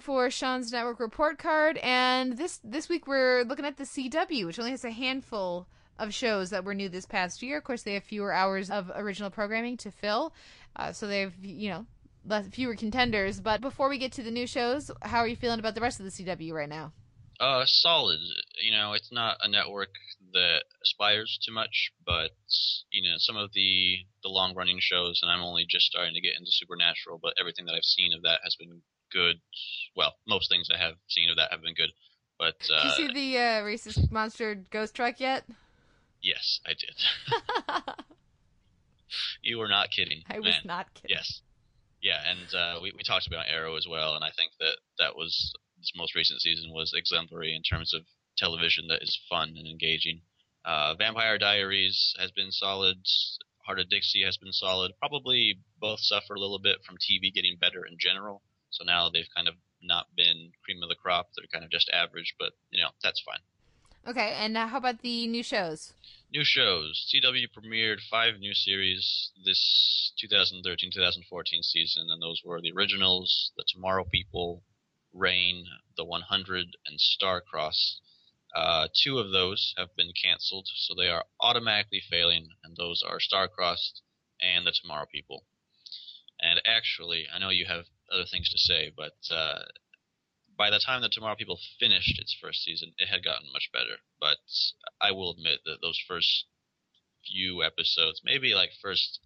For 0.01 0.29
Sean's 0.29 0.71
network 0.71 0.99
report 0.99 1.37
card, 1.37 1.77
and 1.77 2.37
this 2.37 2.59
this 2.63 2.89
week 2.89 3.07
we're 3.07 3.43
looking 3.43 3.65
at 3.65 3.77
the 3.77 3.83
CW, 3.83 4.45
which 4.45 4.59
only 4.59 4.71
has 4.71 4.83
a 4.83 4.91
handful 4.91 5.67
of 5.99 6.13
shows 6.13 6.49
that 6.49 6.65
were 6.65 6.73
new 6.73 6.89
this 6.89 7.05
past 7.05 7.43
year. 7.43 7.57
Of 7.59 7.63
course, 7.63 7.83
they 7.83 7.93
have 7.93 8.03
fewer 8.03 8.33
hours 8.33 8.69
of 8.69 8.91
original 8.95 9.29
programming 9.29 9.77
to 9.77 9.91
fill, 9.91 10.33
uh, 10.75 10.91
so 10.91 11.07
they 11.07 11.21
have 11.21 11.33
you 11.43 11.69
know 11.69 11.85
less, 12.25 12.47
fewer 12.47 12.75
contenders. 12.75 13.39
But 13.39 13.61
before 13.61 13.89
we 13.89 13.97
get 13.97 14.11
to 14.13 14.23
the 14.23 14.31
new 14.31 14.47
shows, 14.47 14.89
how 15.03 15.19
are 15.19 15.27
you 15.27 15.35
feeling 15.35 15.59
about 15.59 15.75
the 15.75 15.81
rest 15.81 15.99
of 15.99 16.05
the 16.05 16.11
CW 16.11 16.53
right 16.53 16.69
now? 16.69 16.93
Uh, 17.39 17.63
solid. 17.65 18.19
You 18.59 18.71
know, 18.71 18.93
it's 18.93 19.11
not 19.11 19.37
a 19.41 19.47
network 19.47 19.89
that 20.33 20.63
aspires 20.83 21.39
too 21.45 21.53
much, 21.53 21.91
but 22.05 22.31
you 22.91 23.09
know, 23.09 23.17
some 23.17 23.37
of 23.37 23.51
the 23.53 23.99
the 24.23 24.29
long 24.29 24.55
running 24.55 24.79
shows, 24.79 25.19
and 25.21 25.31
I'm 25.31 25.41
only 25.41 25.65
just 25.69 25.85
starting 25.85 26.13
to 26.15 26.21
get 26.21 26.37
into 26.37 26.51
Supernatural, 26.51 27.19
but 27.21 27.33
everything 27.39 27.65
that 27.65 27.75
I've 27.75 27.83
seen 27.83 28.13
of 28.13 28.23
that 28.23 28.41
has 28.43 28.55
been 28.55 28.81
good. 29.11 29.35
Well, 29.95 30.13
most 30.27 30.49
things 30.49 30.69
I 30.73 30.77
have 30.77 30.95
seen 31.07 31.29
of 31.29 31.37
that 31.37 31.51
have 31.51 31.61
been 31.61 31.75
good. 31.75 31.91
But 32.39 32.59
Did 32.59 32.71
uh, 32.71 32.83
you 32.83 32.91
see 32.91 33.13
the 33.13 33.37
uh, 33.37 33.61
racist 33.61 34.11
monster 34.11 34.55
ghost 34.71 34.95
truck 34.95 35.19
yet? 35.19 35.43
yes, 36.21 36.59
I 36.65 36.71
did. 36.73 37.95
you 39.41 39.57
were 39.57 39.67
not 39.67 39.91
kidding. 39.91 40.23
I 40.29 40.39
was 40.39 40.55
not 40.65 40.93
kidding. 40.93 41.15
Yes. 41.17 41.41
Yeah, 42.01 42.19
and 42.25 42.55
uh, 42.55 42.79
we 42.81 42.91
we 42.97 43.03
talked 43.03 43.27
about 43.27 43.45
Arrow 43.47 43.75
as 43.75 43.85
well, 43.87 44.15
and 44.15 44.25
I 44.25 44.31
think 44.35 44.53
that 44.59 44.77
that 44.97 45.15
was 45.15 45.53
this 45.77 45.91
most 45.95 46.15
recent 46.15 46.41
season 46.41 46.71
was 46.73 46.93
exemplary 46.95 47.55
in 47.55 47.61
terms 47.61 47.93
of 47.93 48.01
television 48.37 48.87
that 48.87 49.03
is 49.03 49.19
fun 49.29 49.53
and 49.55 49.67
engaging. 49.67 50.21
Uh, 50.65 50.95
Vampire 50.95 51.37
Diaries 51.37 52.15
has 52.19 52.31
been 52.31 52.51
solid. 52.51 52.97
Hart 53.65 53.79
of 53.79 53.89
Dixie 53.89 54.23
has 54.23 54.37
been 54.37 54.51
solid. 54.51 54.93
Probably 54.99 55.59
both 55.79 55.99
suffer 56.01 56.33
a 56.33 56.39
little 56.39 56.59
bit 56.59 56.83
from 56.83 56.97
TV 56.97 57.33
getting 57.33 57.57
better 57.59 57.85
in 57.85 57.97
general. 57.99 58.41
So 58.71 58.83
now 58.83 59.09
they've 59.09 59.29
kind 59.35 59.47
of 59.47 59.55
not 59.83 60.07
been 60.15 60.51
cream 60.63 60.81
of 60.83 60.89
the 60.89 60.95
crop. 60.95 61.29
They're 61.35 61.47
kind 61.51 61.65
of 61.65 61.71
just 61.71 61.89
average, 61.89 62.35
but 62.39 62.53
you 62.71 62.81
know 62.81 62.89
that's 63.03 63.21
fine. 63.21 63.41
Okay, 64.07 64.33
and 64.35 64.57
uh, 64.57 64.67
how 64.67 64.77
about 64.77 65.01
the 65.01 65.27
new 65.27 65.43
shows? 65.43 65.93
New 66.33 66.43
shows. 66.43 67.05
CW 67.13 67.47
premiered 67.55 67.99
five 68.09 68.39
new 68.39 68.53
series 68.53 69.31
this 69.45 70.11
2013-2014 70.23 71.61
season, 71.61 72.07
and 72.09 72.19
those 72.19 72.41
were 72.43 72.61
the 72.61 72.71
originals, 72.71 73.51
The 73.57 73.65
Tomorrow 73.67 74.05
People, 74.05 74.63
Reign, 75.13 75.65
The 75.97 76.05
100, 76.05 76.77
and 76.87 76.99
Starcross. 76.99 77.99
Uh, 78.55 78.87
two 79.03 79.19
of 79.19 79.31
those 79.31 79.75
have 79.77 79.95
been 79.95 80.13
canceled, 80.19 80.67
so 80.73 80.95
they 80.95 81.07
are 81.07 81.25
automatically 81.39 82.01
failing, 82.09 82.47
and 82.63 82.75
those 82.75 83.03
are 83.03 83.19
Starcrossed 83.19 84.01
and 84.41 84.65
The 84.65 84.71
Tomorrow 84.71 85.05
People. 85.13 85.45
And 86.39 86.59
actually, 86.65 87.27
I 87.31 87.37
know 87.37 87.49
you 87.49 87.67
have 87.67 87.85
other 88.13 88.25
things 88.29 88.49
to 88.49 88.57
say, 88.57 88.91
but 88.95 89.13
uh, 89.33 89.59
by 90.57 90.69
the 90.69 90.79
time 90.85 91.01
the 91.01 91.09
Tomorrow 91.09 91.35
People 91.35 91.59
finished 91.79 92.19
its 92.19 92.35
first 92.41 92.63
season, 92.63 92.91
it 92.97 93.07
had 93.07 93.23
gotten 93.23 93.51
much 93.53 93.69
better. 93.73 93.97
But 94.19 94.37
I 95.01 95.11
will 95.11 95.31
admit 95.31 95.59
that 95.65 95.77
those 95.81 95.99
first 96.07 96.45
few 97.25 97.63
episodes, 97.63 98.21
maybe 98.23 98.53
like 98.53 98.71
first 98.81 99.19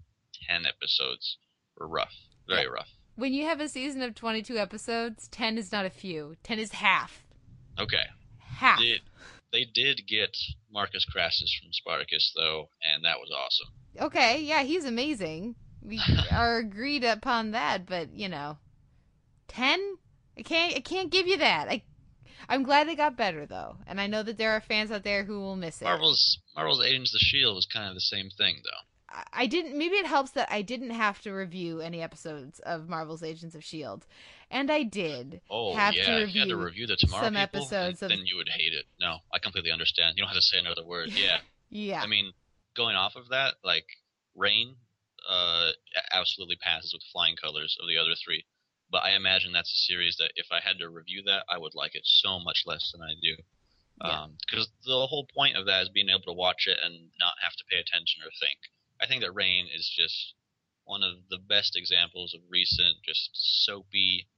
10 0.49 0.65
episodes, 0.65 1.37
were 1.77 1.87
rough. 1.87 2.13
Very 2.47 2.63
Yeah. 2.63 2.67
rough. 2.69 2.89
When 3.15 3.33
you 3.33 3.45
have 3.45 3.61
a 3.61 3.69
season 3.69 4.01
of 4.01 4.13
22 4.13 4.57
episodes, 4.57 5.27
10 5.29 5.57
is 5.57 5.71
not 5.71 5.85
a 5.85 5.89
few. 5.89 6.35
10 6.43 6.59
is 6.59 6.73
half. 6.73 7.23
Okay. 7.79 8.03
Half. 8.39 8.79
They, 8.79 8.99
they 9.51 9.65
did 9.73 10.05
get 10.07 10.35
Marcus 10.71 11.05
Crassus 11.05 11.53
from 11.61 11.71
Spartacus, 11.71 12.33
though, 12.35 12.69
and 12.83 13.03
that 13.05 13.19
was 13.19 13.31
awesome. 13.31 13.67
Okay, 14.07 14.41
yeah, 14.41 14.63
he's 14.63 14.83
amazing. 14.85 15.55
We 15.81 16.01
are 16.31 16.57
agreed 16.57 17.03
upon 17.05 17.51
that, 17.51 17.85
but 17.85 18.13
you 18.13 18.27
know, 18.27 18.57
ten? 19.47 19.97
I 20.37 20.41
can't. 20.41 20.75
I 20.75 20.79
can't 20.79 21.11
give 21.11 21.27
you 21.27 21.37
that. 21.37 21.67
I. 21.69 21.83
I'm 22.47 22.61
glad 22.63 22.87
they 22.87 22.95
got 22.95 23.17
better 23.17 23.45
though, 23.47 23.77
and 23.87 23.99
I 23.99 24.05
know 24.07 24.21
that 24.21 24.37
there 24.37 24.51
are 24.51 24.61
fans 24.61 24.91
out 24.91 25.03
there 25.03 25.23
who 25.23 25.39
will 25.39 25.55
miss 25.55 25.81
it. 25.81 25.85
Marvel's 25.85 26.37
Marvel's 26.55 26.83
Agents 26.85 27.13
of 27.15 27.19
Shield 27.21 27.55
was 27.55 27.65
kind 27.65 27.87
of 27.89 27.95
the 27.95 28.01
same 28.01 28.29
thing, 28.37 28.57
though. 28.63 29.17
I- 29.17 29.25
I 29.33 29.45
didn't. 29.47 29.77
Maybe 29.77 29.95
it 29.95 30.05
helps 30.05 30.31
that 30.31 30.51
I 30.51 30.61
didn't 30.61 30.91
have 30.91 31.21
to 31.21 31.31
review 31.31 31.79
any 31.81 32.01
episodes 32.03 32.59
of 32.59 32.87
Marvel's 32.87 33.23
Agents 33.23 33.55
of 33.55 33.63
Shield, 33.63 34.05
and 34.51 34.69
I 34.71 34.83
did 34.83 35.41
Oh 35.49 35.73
have 35.73 35.95
yeah, 35.95 36.05
to 36.05 36.11
review, 36.25 36.33
you 36.33 36.39
had 36.41 36.49
to 36.49 36.55
review 36.57 36.85
the 36.87 36.97
Tomorrow 36.97 37.23
some 37.23 37.33
People, 37.33 37.41
episodes 37.61 37.99
then, 38.01 38.11
of. 38.11 38.17
then 38.17 38.27
you 38.27 38.35
would 38.35 38.49
hate 38.49 38.73
it. 38.73 38.85
No, 38.99 39.19
I 39.33 39.39
completely 39.39 39.71
understand. 39.71 40.15
You 40.17 40.21
don't 40.23 40.29
have 40.29 40.37
to 40.37 40.41
say 40.43 40.59
another 40.59 40.85
word. 40.85 41.09
Yeah. 41.15 41.37
yeah. 41.69 42.01
I 42.03 42.07
mean, 42.07 42.31
going 42.75 42.95
off 42.95 43.15
of 43.15 43.29
that, 43.29 43.55
like 43.63 43.85
Reign, 44.35 44.75
uh, 45.27 45.71
absolutely 46.13 46.57
passes 46.57 46.93
with 46.93 47.01
flying 47.11 47.35
colors 47.37 47.75
of 47.81 47.87
the 47.87 47.97
other 47.97 48.13
three. 48.23 48.45
But 48.95 49.03
I 49.03 49.11
imagine 49.11 49.51
that's 49.51 49.73
a 49.73 49.85
series 49.91 50.15
that 50.23 50.31
if 50.37 50.47
I 50.55 50.61
had 50.63 50.79
to 50.79 50.87
review 50.87 51.21
that, 51.27 51.43
I 51.51 51.57
would 51.57 51.75
like 51.75 51.95
it 51.95 52.07
so 52.07 52.39
much 52.39 52.63
less 52.65 52.93
than 52.93 53.01
I 53.01 53.11
do. 53.21 53.35
Yeah. 54.01 54.27
Because 54.47 54.69
the 54.85 55.05
whole 55.11 55.27
point 55.35 55.57
of 55.57 55.65
that 55.65 55.83
is 55.83 55.89
being 55.89 56.07
able 56.07 56.23
to 56.31 56.31
watch 56.31 56.63
it 56.65 56.79
and 56.81 57.11
not 57.19 57.35
have 57.43 57.59
to 57.59 57.67
pay 57.69 57.75
attention 57.75 58.23
or 58.23 58.31
think. 58.39 58.55
I 59.01 59.05
think 59.05 59.19
that 59.19 59.35
Reign 59.35 59.67
is 59.67 59.91
just 59.91 60.35
one 60.85 61.03
of 61.03 61.27
the 61.29 61.39
best 61.43 61.75
examples 61.75 62.33
of 62.33 62.39
recent, 62.49 63.03
just 63.03 63.31
soapy, 63.33 64.29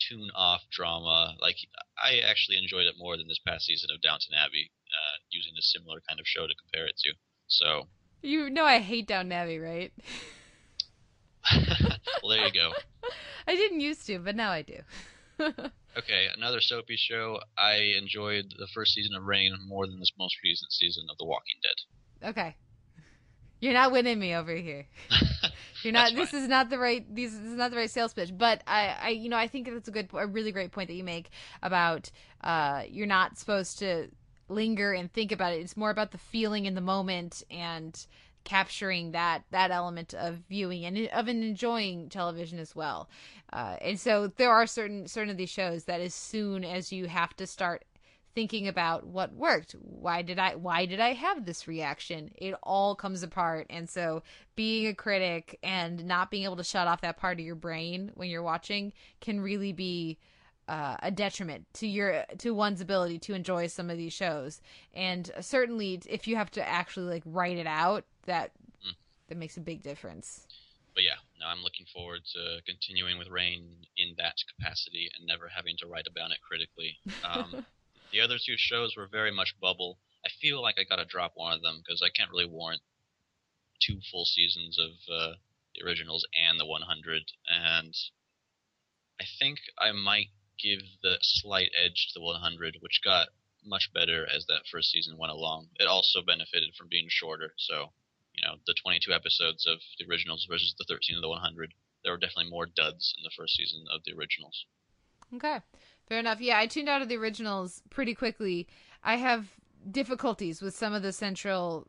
tune 0.00 0.30
off 0.34 0.62
drama. 0.72 1.36
Like, 1.38 1.56
I 2.02 2.20
actually 2.24 2.56
enjoyed 2.56 2.86
it 2.86 2.96
more 2.96 3.18
than 3.18 3.28
this 3.28 3.44
past 3.46 3.66
season 3.66 3.90
of 3.92 4.00
Downton 4.00 4.32
Abbey, 4.32 4.72
uh, 4.88 5.20
using 5.28 5.52
a 5.58 5.62
similar 5.76 6.00
kind 6.08 6.18
of 6.18 6.26
show 6.26 6.46
to 6.46 6.54
compare 6.56 6.86
it 6.86 6.96
to. 7.04 7.12
So, 7.48 7.88
You 8.22 8.48
know 8.48 8.64
I 8.64 8.78
hate 8.78 9.08
Downton 9.08 9.32
Abbey, 9.32 9.58
right? 9.58 9.92
well, 12.22 12.30
there 12.30 12.46
you 12.46 12.52
go. 12.52 12.72
I 13.46 13.56
didn't 13.56 13.80
used 13.80 14.06
to, 14.06 14.18
but 14.18 14.36
now 14.36 14.50
I 14.50 14.62
do. 14.62 14.80
Okay, 15.98 16.26
another 16.36 16.60
soapy 16.60 16.96
show. 16.96 17.40
I 17.58 17.94
enjoyed 17.98 18.54
the 18.56 18.68
first 18.72 18.94
season 18.94 19.16
of 19.16 19.24
Reign 19.24 19.52
more 19.66 19.88
than 19.88 19.98
this 19.98 20.12
most 20.16 20.36
recent 20.44 20.72
season 20.72 21.06
of 21.10 21.18
The 21.18 21.24
Walking 21.24 21.56
Dead. 21.62 22.28
Okay. 22.30 22.56
You're 23.60 23.72
not 23.72 23.90
winning 23.90 24.18
me 24.18 24.34
over 24.34 24.54
here. 24.54 24.86
You're 25.82 25.92
not. 25.92 26.14
This 26.14 26.32
is 26.32 26.46
not 26.46 26.70
the 26.70 26.78
right. 26.78 27.04
This 27.14 27.34
is 27.34 27.56
not 27.56 27.72
the 27.72 27.76
right 27.76 27.90
sales 27.90 28.14
pitch. 28.14 28.30
But 28.36 28.62
I, 28.66 28.96
I, 29.02 29.08
you 29.08 29.28
know, 29.28 29.36
I 29.36 29.48
think 29.48 29.68
that's 29.68 29.88
a 29.88 29.90
good, 29.90 30.08
a 30.14 30.26
really 30.26 30.52
great 30.52 30.70
point 30.70 30.88
that 30.88 30.94
you 30.94 31.04
make 31.04 31.30
about 31.62 32.10
uh, 32.42 32.84
you're 32.88 33.06
not 33.06 33.36
supposed 33.36 33.78
to 33.80 34.08
linger 34.48 34.92
and 34.92 35.12
think 35.12 35.32
about 35.32 35.52
it. 35.52 35.60
It's 35.60 35.76
more 35.76 35.90
about 35.90 36.12
the 36.12 36.18
feeling 36.18 36.66
in 36.66 36.74
the 36.74 36.80
moment 36.80 37.42
and 37.50 38.06
capturing 38.50 39.12
that 39.12 39.44
that 39.52 39.70
element 39.70 40.12
of 40.12 40.34
viewing 40.48 40.84
and 40.84 41.06
of 41.12 41.28
enjoying 41.28 42.08
television 42.08 42.58
as 42.58 42.74
well. 42.74 43.08
Uh, 43.52 43.76
and 43.80 44.00
so 44.00 44.26
there 44.26 44.50
are 44.50 44.66
certain 44.66 45.06
certain 45.06 45.30
of 45.30 45.36
these 45.36 45.48
shows 45.48 45.84
that 45.84 46.00
as 46.00 46.14
soon 46.14 46.64
as 46.64 46.90
you 46.90 47.06
have 47.06 47.32
to 47.36 47.46
start 47.46 47.84
thinking 48.34 48.66
about 48.66 49.06
what 49.06 49.32
worked 49.32 49.74
why 49.80 50.22
did 50.22 50.38
i 50.38 50.54
why 50.54 50.84
did 50.84 50.98
i 50.98 51.12
have 51.12 51.44
this 51.44 51.68
reaction? 51.68 52.32
It 52.34 52.56
all 52.64 52.96
comes 52.96 53.22
apart. 53.22 53.68
And 53.70 53.88
so 53.88 54.24
being 54.56 54.88
a 54.88 54.94
critic 54.94 55.56
and 55.62 56.04
not 56.04 56.32
being 56.32 56.42
able 56.42 56.56
to 56.56 56.64
shut 56.64 56.88
off 56.88 57.02
that 57.02 57.18
part 57.18 57.38
of 57.38 57.46
your 57.46 57.54
brain 57.54 58.10
when 58.14 58.28
you're 58.28 58.42
watching 58.42 58.92
can 59.20 59.40
really 59.40 59.72
be 59.72 60.18
uh, 60.66 60.96
a 61.04 61.12
detriment 61.12 61.66
to 61.74 61.86
your 61.86 62.24
to 62.38 62.52
one's 62.52 62.80
ability 62.80 63.20
to 63.20 63.34
enjoy 63.34 63.68
some 63.68 63.90
of 63.90 63.96
these 63.96 64.12
shows. 64.12 64.60
And 64.92 65.30
certainly 65.40 66.02
if 66.08 66.26
you 66.26 66.34
have 66.34 66.50
to 66.52 66.68
actually 66.68 67.06
like 67.06 67.22
write 67.24 67.56
it 67.56 67.68
out 67.68 68.04
that 68.26 68.52
Mm. 68.86 68.94
that 69.28 69.36
makes 69.38 69.56
a 69.56 69.60
big 69.60 69.82
difference 69.82 70.46
But 70.94 71.02
yeah, 71.04 71.16
no, 71.38 71.46
I'm 71.46 71.62
looking 71.62 71.86
forward 71.86 72.24
to 72.34 72.62
continuing 72.66 73.18
with 73.18 73.28
Reign 73.28 73.86
in 73.96 74.14
that 74.18 74.36
capacity 74.56 75.10
and 75.14 75.26
never 75.26 75.48
having 75.48 75.76
to 75.78 75.86
write 75.86 76.06
about 76.06 76.30
it 76.32 76.40
critically. 76.42 77.00
Um, 77.24 77.60
the 78.12 78.20
other 78.20 78.38
two 78.38 78.56
shows 78.56 78.96
were 78.96 79.06
very 79.08 79.30
much 79.32 79.58
bubble. 79.60 79.98
I 80.26 80.30
feel 80.40 80.60
like 80.62 80.78
I 80.78 80.84
got 80.84 80.96
to 80.96 81.04
drop 81.04 81.32
one 81.34 81.52
of 81.52 81.62
them 81.62 81.78
because 81.78 82.02
I 82.02 82.10
can't 82.10 82.30
really 82.30 82.46
warrant 82.46 82.82
two 83.80 84.00
full 84.10 84.24
seasons 84.24 84.78
of 84.78 84.90
uh, 85.12 85.34
the 85.74 85.84
originals 85.84 86.26
and 86.34 86.58
the 86.60 86.66
100. 86.66 87.32
And 87.48 87.94
I 89.20 89.24
think 89.38 89.60
I 89.78 89.92
might 89.92 90.30
give 90.58 90.80
the 91.02 91.18
slight 91.22 91.70
edge 91.76 92.08
to 92.08 92.14
the 92.18 92.22
100, 92.22 92.78
which 92.80 93.02
got 93.04 93.28
much 93.64 93.92
better 93.92 94.26
as 94.28 94.46
that 94.46 94.66
first 94.66 94.90
season 94.90 95.16
went 95.16 95.32
along. 95.32 95.70
It 95.76 95.86
also 95.86 96.22
benefited 96.22 96.74
from 96.74 96.88
being 96.88 97.08
shorter, 97.08 97.54
so 97.56 97.92
you 98.40 98.48
know 98.48 98.56
the 98.66 98.74
22 98.82 99.12
episodes 99.12 99.66
of 99.66 99.78
the 99.98 100.06
originals 100.10 100.46
versus 100.48 100.74
the 100.78 100.84
13 100.88 101.16
of 101.16 101.22
the 101.22 101.28
100. 101.28 101.74
There 102.04 102.12
were 102.12 102.18
definitely 102.18 102.50
more 102.50 102.66
duds 102.66 103.14
in 103.18 103.24
the 103.24 103.30
first 103.36 103.56
season 103.56 103.84
of 103.94 104.00
the 104.04 104.12
originals. 104.12 104.66
Okay, 105.34 105.58
fair 106.08 106.18
enough. 106.18 106.40
Yeah, 106.40 106.58
I 106.58 106.66
tuned 106.66 106.88
out 106.88 107.02
of 107.02 107.08
the 107.08 107.16
originals 107.16 107.82
pretty 107.90 108.14
quickly. 108.14 108.66
I 109.04 109.16
have 109.16 109.46
difficulties 109.90 110.60
with 110.60 110.74
some 110.74 110.92
of 110.92 111.02
the 111.02 111.12
central 111.12 111.88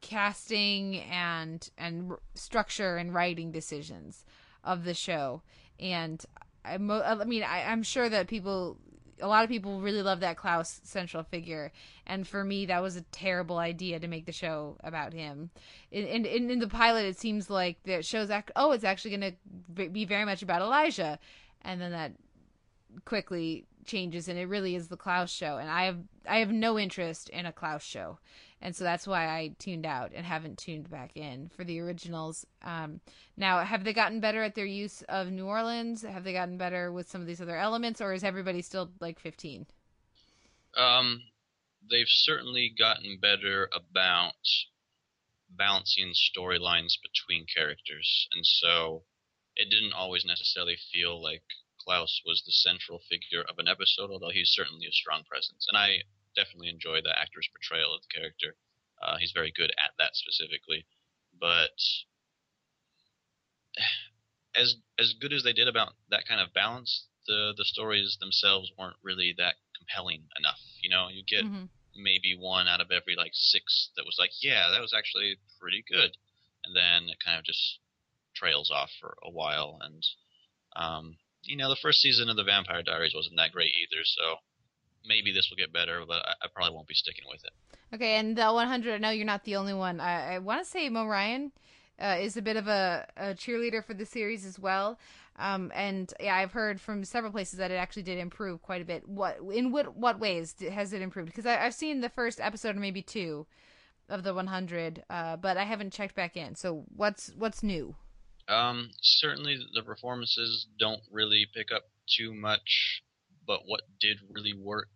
casting 0.00 0.96
and 0.96 1.68
and 1.78 2.12
structure 2.34 2.96
and 2.96 3.14
writing 3.14 3.50
decisions 3.50 4.24
of 4.62 4.84
the 4.84 4.94
show, 4.94 5.42
and 5.80 6.24
I, 6.64 6.78
mo- 6.78 7.02
I 7.02 7.24
mean, 7.24 7.42
I, 7.42 7.64
I'm 7.64 7.82
sure 7.82 8.08
that 8.08 8.26
people. 8.26 8.78
A 9.20 9.28
lot 9.28 9.44
of 9.44 9.50
people 9.50 9.80
really 9.80 10.02
love 10.02 10.20
that 10.20 10.36
Klaus 10.36 10.80
central 10.84 11.22
figure, 11.22 11.72
and 12.06 12.26
for 12.26 12.44
me, 12.44 12.66
that 12.66 12.82
was 12.82 12.96
a 12.96 13.02
terrible 13.12 13.58
idea 13.58 14.00
to 14.00 14.08
make 14.08 14.26
the 14.26 14.32
show 14.32 14.76
about 14.82 15.12
him. 15.12 15.50
In 15.90 16.04
in, 16.06 16.50
in, 16.50 16.58
the 16.58 16.68
pilot, 16.68 17.04
it 17.04 17.18
seems 17.18 17.48
like 17.48 17.82
the 17.84 18.02
show's 18.02 18.30
act. 18.30 18.50
Oh, 18.56 18.72
it's 18.72 18.84
actually 18.84 19.16
going 19.16 19.36
to 19.76 19.88
be 19.90 20.04
very 20.04 20.24
much 20.24 20.42
about 20.42 20.62
Elijah, 20.62 21.18
and 21.62 21.80
then 21.80 21.92
that 21.92 22.12
quickly 23.04 23.66
changes 23.84 24.28
and 24.28 24.38
it 24.38 24.48
really 24.48 24.74
is 24.74 24.88
the 24.88 24.96
Klaus 24.96 25.30
show 25.30 25.58
and 25.58 25.68
I 25.68 25.84
have 25.84 25.98
I 26.28 26.38
have 26.38 26.50
no 26.50 26.78
interest 26.78 27.28
in 27.28 27.46
a 27.46 27.52
Klaus 27.52 27.82
show. 27.82 28.18
And 28.64 28.74
so 28.74 28.82
that's 28.82 29.06
why 29.06 29.28
I 29.28 29.54
tuned 29.58 29.84
out 29.84 30.12
and 30.14 30.24
haven't 30.24 30.56
tuned 30.56 30.88
back 30.88 31.12
in 31.16 31.50
for 31.54 31.64
the 31.64 31.80
originals. 31.80 32.46
Um, 32.62 32.98
now, 33.36 33.62
have 33.62 33.84
they 33.84 33.92
gotten 33.92 34.20
better 34.20 34.42
at 34.42 34.54
their 34.54 34.64
use 34.64 35.02
of 35.02 35.30
New 35.30 35.44
Orleans? 35.44 36.00
Have 36.00 36.24
they 36.24 36.32
gotten 36.32 36.56
better 36.56 36.90
with 36.90 37.06
some 37.06 37.20
of 37.20 37.26
these 37.26 37.42
other 37.42 37.58
elements, 37.58 38.00
or 38.00 38.14
is 38.14 38.24
everybody 38.24 38.62
still 38.62 38.90
like 39.00 39.20
15? 39.20 39.66
Um, 40.78 41.24
they've 41.90 42.08
certainly 42.08 42.74
gotten 42.76 43.18
better 43.20 43.68
about 43.74 44.32
balancing 45.50 46.14
storylines 46.14 46.94
between 47.02 47.44
characters, 47.54 48.28
and 48.32 48.46
so 48.46 49.02
it 49.56 49.68
didn't 49.68 49.92
always 49.92 50.24
necessarily 50.24 50.78
feel 50.90 51.22
like 51.22 51.42
Klaus 51.78 52.22
was 52.24 52.42
the 52.46 52.52
central 52.52 53.02
figure 53.10 53.42
of 53.42 53.58
an 53.58 53.68
episode, 53.68 54.10
although 54.10 54.32
he's 54.32 54.54
certainly 54.54 54.86
a 54.86 54.92
strong 54.92 55.22
presence. 55.28 55.66
And 55.68 55.76
I 55.76 56.04
definitely 56.34 56.68
enjoy 56.68 57.00
the 57.02 57.18
actor's 57.18 57.48
portrayal 57.52 57.94
of 57.94 58.02
the 58.02 58.08
character. 58.14 58.56
Uh, 59.02 59.16
he's 59.18 59.32
very 59.32 59.52
good 59.54 59.70
at 59.82 59.92
that 59.98 60.16
specifically. 60.16 60.86
But 61.38 61.76
as 64.56 64.76
as 64.98 65.14
good 65.14 65.32
as 65.32 65.42
they 65.42 65.52
did 65.52 65.68
about 65.68 65.94
that 66.10 66.26
kind 66.26 66.40
of 66.40 66.52
balance, 66.54 67.06
the 67.26 67.54
the 67.56 67.64
stories 67.64 68.16
themselves 68.20 68.70
weren't 68.78 68.96
really 69.02 69.34
that 69.36 69.56
compelling 69.76 70.28
enough. 70.38 70.60
You 70.82 70.90
know, 70.90 71.08
you 71.08 71.22
get 71.24 71.44
Mhm. 71.44 71.68
maybe 71.94 72.36
one 72.36 72.68
out 72.68 72.80
of 72.80 72.90
every 72.90 73.16
like 73.16 73.32
six 73.34 73.90
that 73.96 74.04
was 74.06 74.16
like, 74.18 74.30
yeah, 74.42 74.70
that 74.70 74.80
was 74.80 74.92
actually 74.92 75.36
pretty 75.60 75.84
good, 75.88 76.16
and 76.64 76.74
then 76.76 77.08
it 77.10 77.18
kind 77.24 77.38
of 77.38 77.44
just 77.44 77.80
trails 78.34 78.70
off 78.70 78.90
for 79.00 79.16
a 79.22 79.30
while. 79.30 79.78
And 79.82 80.04
um, 80.76 81.18
you 81.42 81.56
know, 81.56 81.68
the 81.68 81.76
first 81.80 82.00
season 82.00 82.28
of 82.28 82.36
the 82.36 82.44
Vampire 82.44 82.82
Diaries 82.82 83.14
wasn't 83.14 83.36
that 83.36 83.52
great 83.52 83.72
either, 83.74 84.02
so 84.04 84.36
maybe 85.06 85.32
this 85.32 85.48
will 85.50 85.56
get 85.56 85.72
better, 85.72 86.02
but 86.06 86.24
I, 86.24 86.32
I 86.42 86.46
probably 86.54 86.74
won't 86.74 86.88
be 86.88 86.94
sticking 86.94 87.24
with 87.30 87.44
it. 87.44 87.52
Okay, 87.94 88.16
and 88.16 88.36
the 88.36 88.52
100. 88.52 88.94
I 88.94 88.98
know 88.98 89.10
you're 89.10 89.26
not 89.26 89.44
the 89.44 89.56
only 89.56 89.74
one. 89.74 90.00
I, 90.00 90.34
I 90.34 90.38
want 90.38 90.64
to 90.64 90.70
say 90.70 90.88
Mo 90.88 91.06
Ryan 91.06 91.52
uh, 92.00 92.16
is 92.20 92.36
a 92.36 92.42
bit 92.42 92.56
of 92.56 92.68
a, 92.68 93.06
a 93.16 93.24
cheerleader 93.34 93.84
for 93.84 93.94
the 93.94 94.06
series 94.06 94.44
as 94.44 94.58
well. 94.58 94.98
Um, 95.36 95.72
and 95.74 96.12
yeah, 96.20 96.36
I've 96.36 96.52
heard 96.52 96.80
from 96.80 97.04
several 97.04 97.32
places 97.32 97.58
that 97.58 97.70
it 97.70 97.74
actually 97.74 98.04
did 98.04 98.18
improve 98.18 98.62
quite 98.62 98.82
a 98.82 98.84
bit. 98.84 99.08
What 99.08 99.38
in 99.52 99.72
what 99.72 99.96
what 99.96 100.20
ways 100.20 100.54
has 100.70 100.92
it 100.92 101.02
improved? 101.02 101.26
Because 101.26 101.46
I've 101.46 101.74
seen 101.74 102.00
the 102.00 102.08
first 102.08 102.40
episode 102.40 102.76
or 102.76 102.80
maybe 102.80 103.02
two 103.02 103.46
of 104.08 104.22
the 104.22 104.34
100, 104.34 105.02
uh, 105.08 105.36
but 105.36 105.56
I 105.56 105.64
haven't 105.64 105.92
checked 105.92 106.14
back 106.14 106.36
in. 106.36 106.54
So 106.54 106.84
what's 106.94 107.32
what's 107.36 107.62
new? 107.62 107.96
Um, 108.48 108.90
certainly 109.00 109.56
the 109.74 109.82
performances 109.82 110.66
don't 110.78 111.00
really 111.10 111.46
pick 111.54 111.72
up 111.72 111.84
too 112.06 112.34
much, 112.34 113.02
but 113.46 113.60
what 113.66 113.82
did 114.00 114.18
really 114.30 114.54
work 114.54 114.88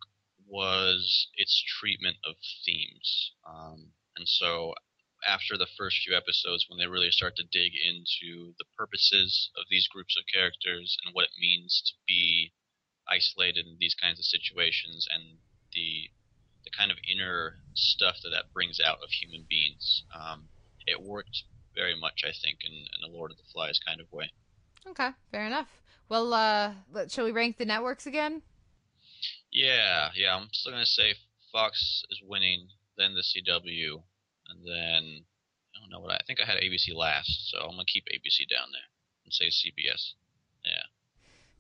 was 0.47 1.29
its 1.37 1.63
treatment 1.79 2.17
of 2.25 2.37
themes. 2.65 3.33
Um, 3.47 3.93
and 4.17 4.27
so 4.27 4.75
after 5.27 5.59
the 5.59 5.69
first 5.77 5.99
few 5.99 6.17
episodes, 6.17 6.67
when 6.69 6.79
they 6.79 6.87
really 6.87 7.11
start 7.11 7.37
to 7.37 7.45
dig 7.51 7.73
into 7.75 8.55
the 8.59 8.65
purposes 8.77 9.51
of 9.57 9.65
these 9.71 9.89
groups 9.89 10.17
of 10.17 10.25
characters 10.33 10.97
and 11.05 11.15
what 11.15 11.25
it 11.25 11.41
means 11.41 11.83
to 11.87 11.95
be 12.07 12.53
isolated 13.11 13.67
in 13.67 13.77
these 13.81 13.95
kinds 13.95 14.19
of 14.19 14.25
situations 14.25 15.09
and 15.13 15.39
the 15.73 16.11
the 16.65 16.71
kind 16.77 16.91
of 16.91 16.99
inner 17.09 17.57
stuff 17.75 18.17
that 18.23 18.31
that 18.31 18.53
brings 18.53 18.81
out 18.85 18.99
of 19.03 19.11
human 19.11 19.47
beings, 19.49 20.03
um, 20.13 20.49
it 20.87 21.01
worked 21.01 21.45
very 21.75 21.99
much, 21.99 22.23
I 22.25 22.33
think, 22.33 22.59
in, 22.65 22.73
in 22.73 23.01
a 23.09 23.15
Lord 23.15 23.31
of 23.31 23.37
the 23.37 23.45
Flies 23.53 23.79
kind 23.87 24.01
of 24.01 24.13
way. 24.13 24.31
Okay, 24.87 25.11
fair 25.31 25.47
enough. 25.47 25.69
Well, 26.09 26.33
uh, 26.33 26.73
shall 27.09 27.25
we 27.25 27.33
rank 27.33 27.59
the 27.59 27.65
networks 27.65 28.07
again? 28.07 28.43
Yeah, 29.51 30.11
yeah. 30.15 30.37
I'm 30.37 30.49
still 30.53 30.73
gonna 30.73 30.87
say 30.87 31.15
Fox 31.53 32.05
is 32.11 32.21
winning, 32.27 32.69
then 32.97 33.15
the 33.15 33.23
CW, 33.23 34.03
and 34.49 34.67
then 34.67 35.25
I 35.75 35.81
don't 35.81 35.91
know 35.91 36.01
what 36.01 36.13
I, 36.13 36.17
I 36.17 36.21
think 36.27 36.41
I 36.41 36.47
had 36.47 36.59
ABC 36.63 36.95
last, 36.95 37.51
so 37.51 37.59
I'm 37.59 37.73
gonna 37.73 37.85
keep 37.87 38.05
ABC 38.07 38.49
down 38.49 38.69
there 38.73 38.89
and 39.25 39.33
say 39.33 39.47
CBS. 39.49 40.15
Yeah. 40.65 40.83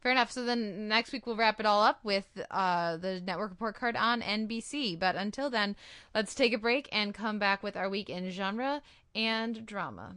Fair 0.01 0.13
enough. 0.13 0.31
So 0.31 0.45
then 0.45 0.89
next 0.89 1.13
week 1.13 1.27
we'll 1.27 1.37
wrap 1.37 1.59
it 1.59 1.67
all 1.67 1.83
up 1.83 2.05
with 2.05 2.27
uh, 2.51 2.97
the 2.99 3.21
network 3.21 3.51
report 3.51 3.77
card 3.77 3.97
on 3.97 4.23
NBC. 4.23 4.99
But 4.99 5.17
until 5.17 5.51
then, 5.51 5.75
let's 6.15 6.35
take 6.35 6.53
a 6.53 6.59
break 6.59 6.89
and 6.93 7.13
come 7.13 7.39
back 7.39 7.63
with 7.63 7.77
our 7.77 7.91
week 7.91 8.09
in 8.09 8.31
genre 8.31 8.83
and 9.15 9.67
drama. 9.67 10.17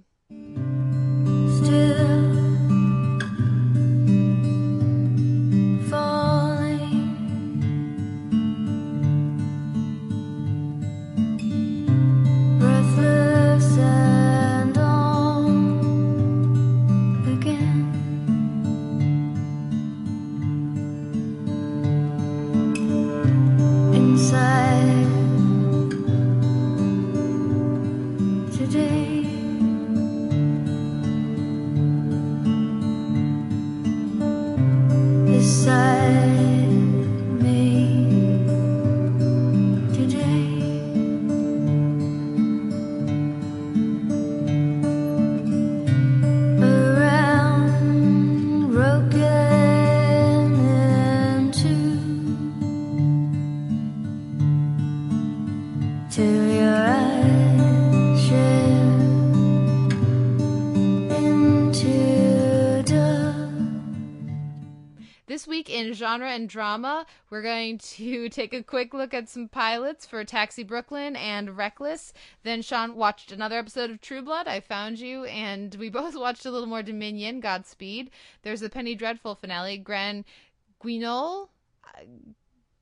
Genre 66.12 66.30
and 66.30 66.50
drama, 66.50 67.06
we're 67.30 67.42
going 67.42 67.78
to 67.78 68.28
take 68.30 68.54
a 68.54 68.62
quick 68.62 68.94
look 68.94 69.14
at 69.14 69.30
some 69.30 69.48
pilots 69.48 70.06
for 70.06 70.26
Taxi 70.26 70.62
Brooklyn 70.62 71.16
and 71.16 71.56
Reckless. 71.56 72.12
Then 72.44 72.62
Sean 72.62 72.96
watched 72.96 73.32
another 73.32 73.58
episode 73.58 73.90
of 73.90 74.02
True 74.02 74.22
Blood, 74.22 74.46
I 74.46 74.60
Found 74.60 75.00
You, 75.00 75.24
and 75.24 75.74
we 75.76 75.90
both 76.02 76.18
watched 76.18 76.46
a 76.46 76.52
little 76.52 76.68
more 76.68 76.84
Dominion, 76.84 77.40
Godspeed. 77.40 78.10
There's 78.42 78.60
the 78.60 78.70
Penny 78.70 78.94
Dreadful 78.94 79.36
finale, 79.36 79.78
Grand 79.78 80.26
Guignol? 80.84 81.48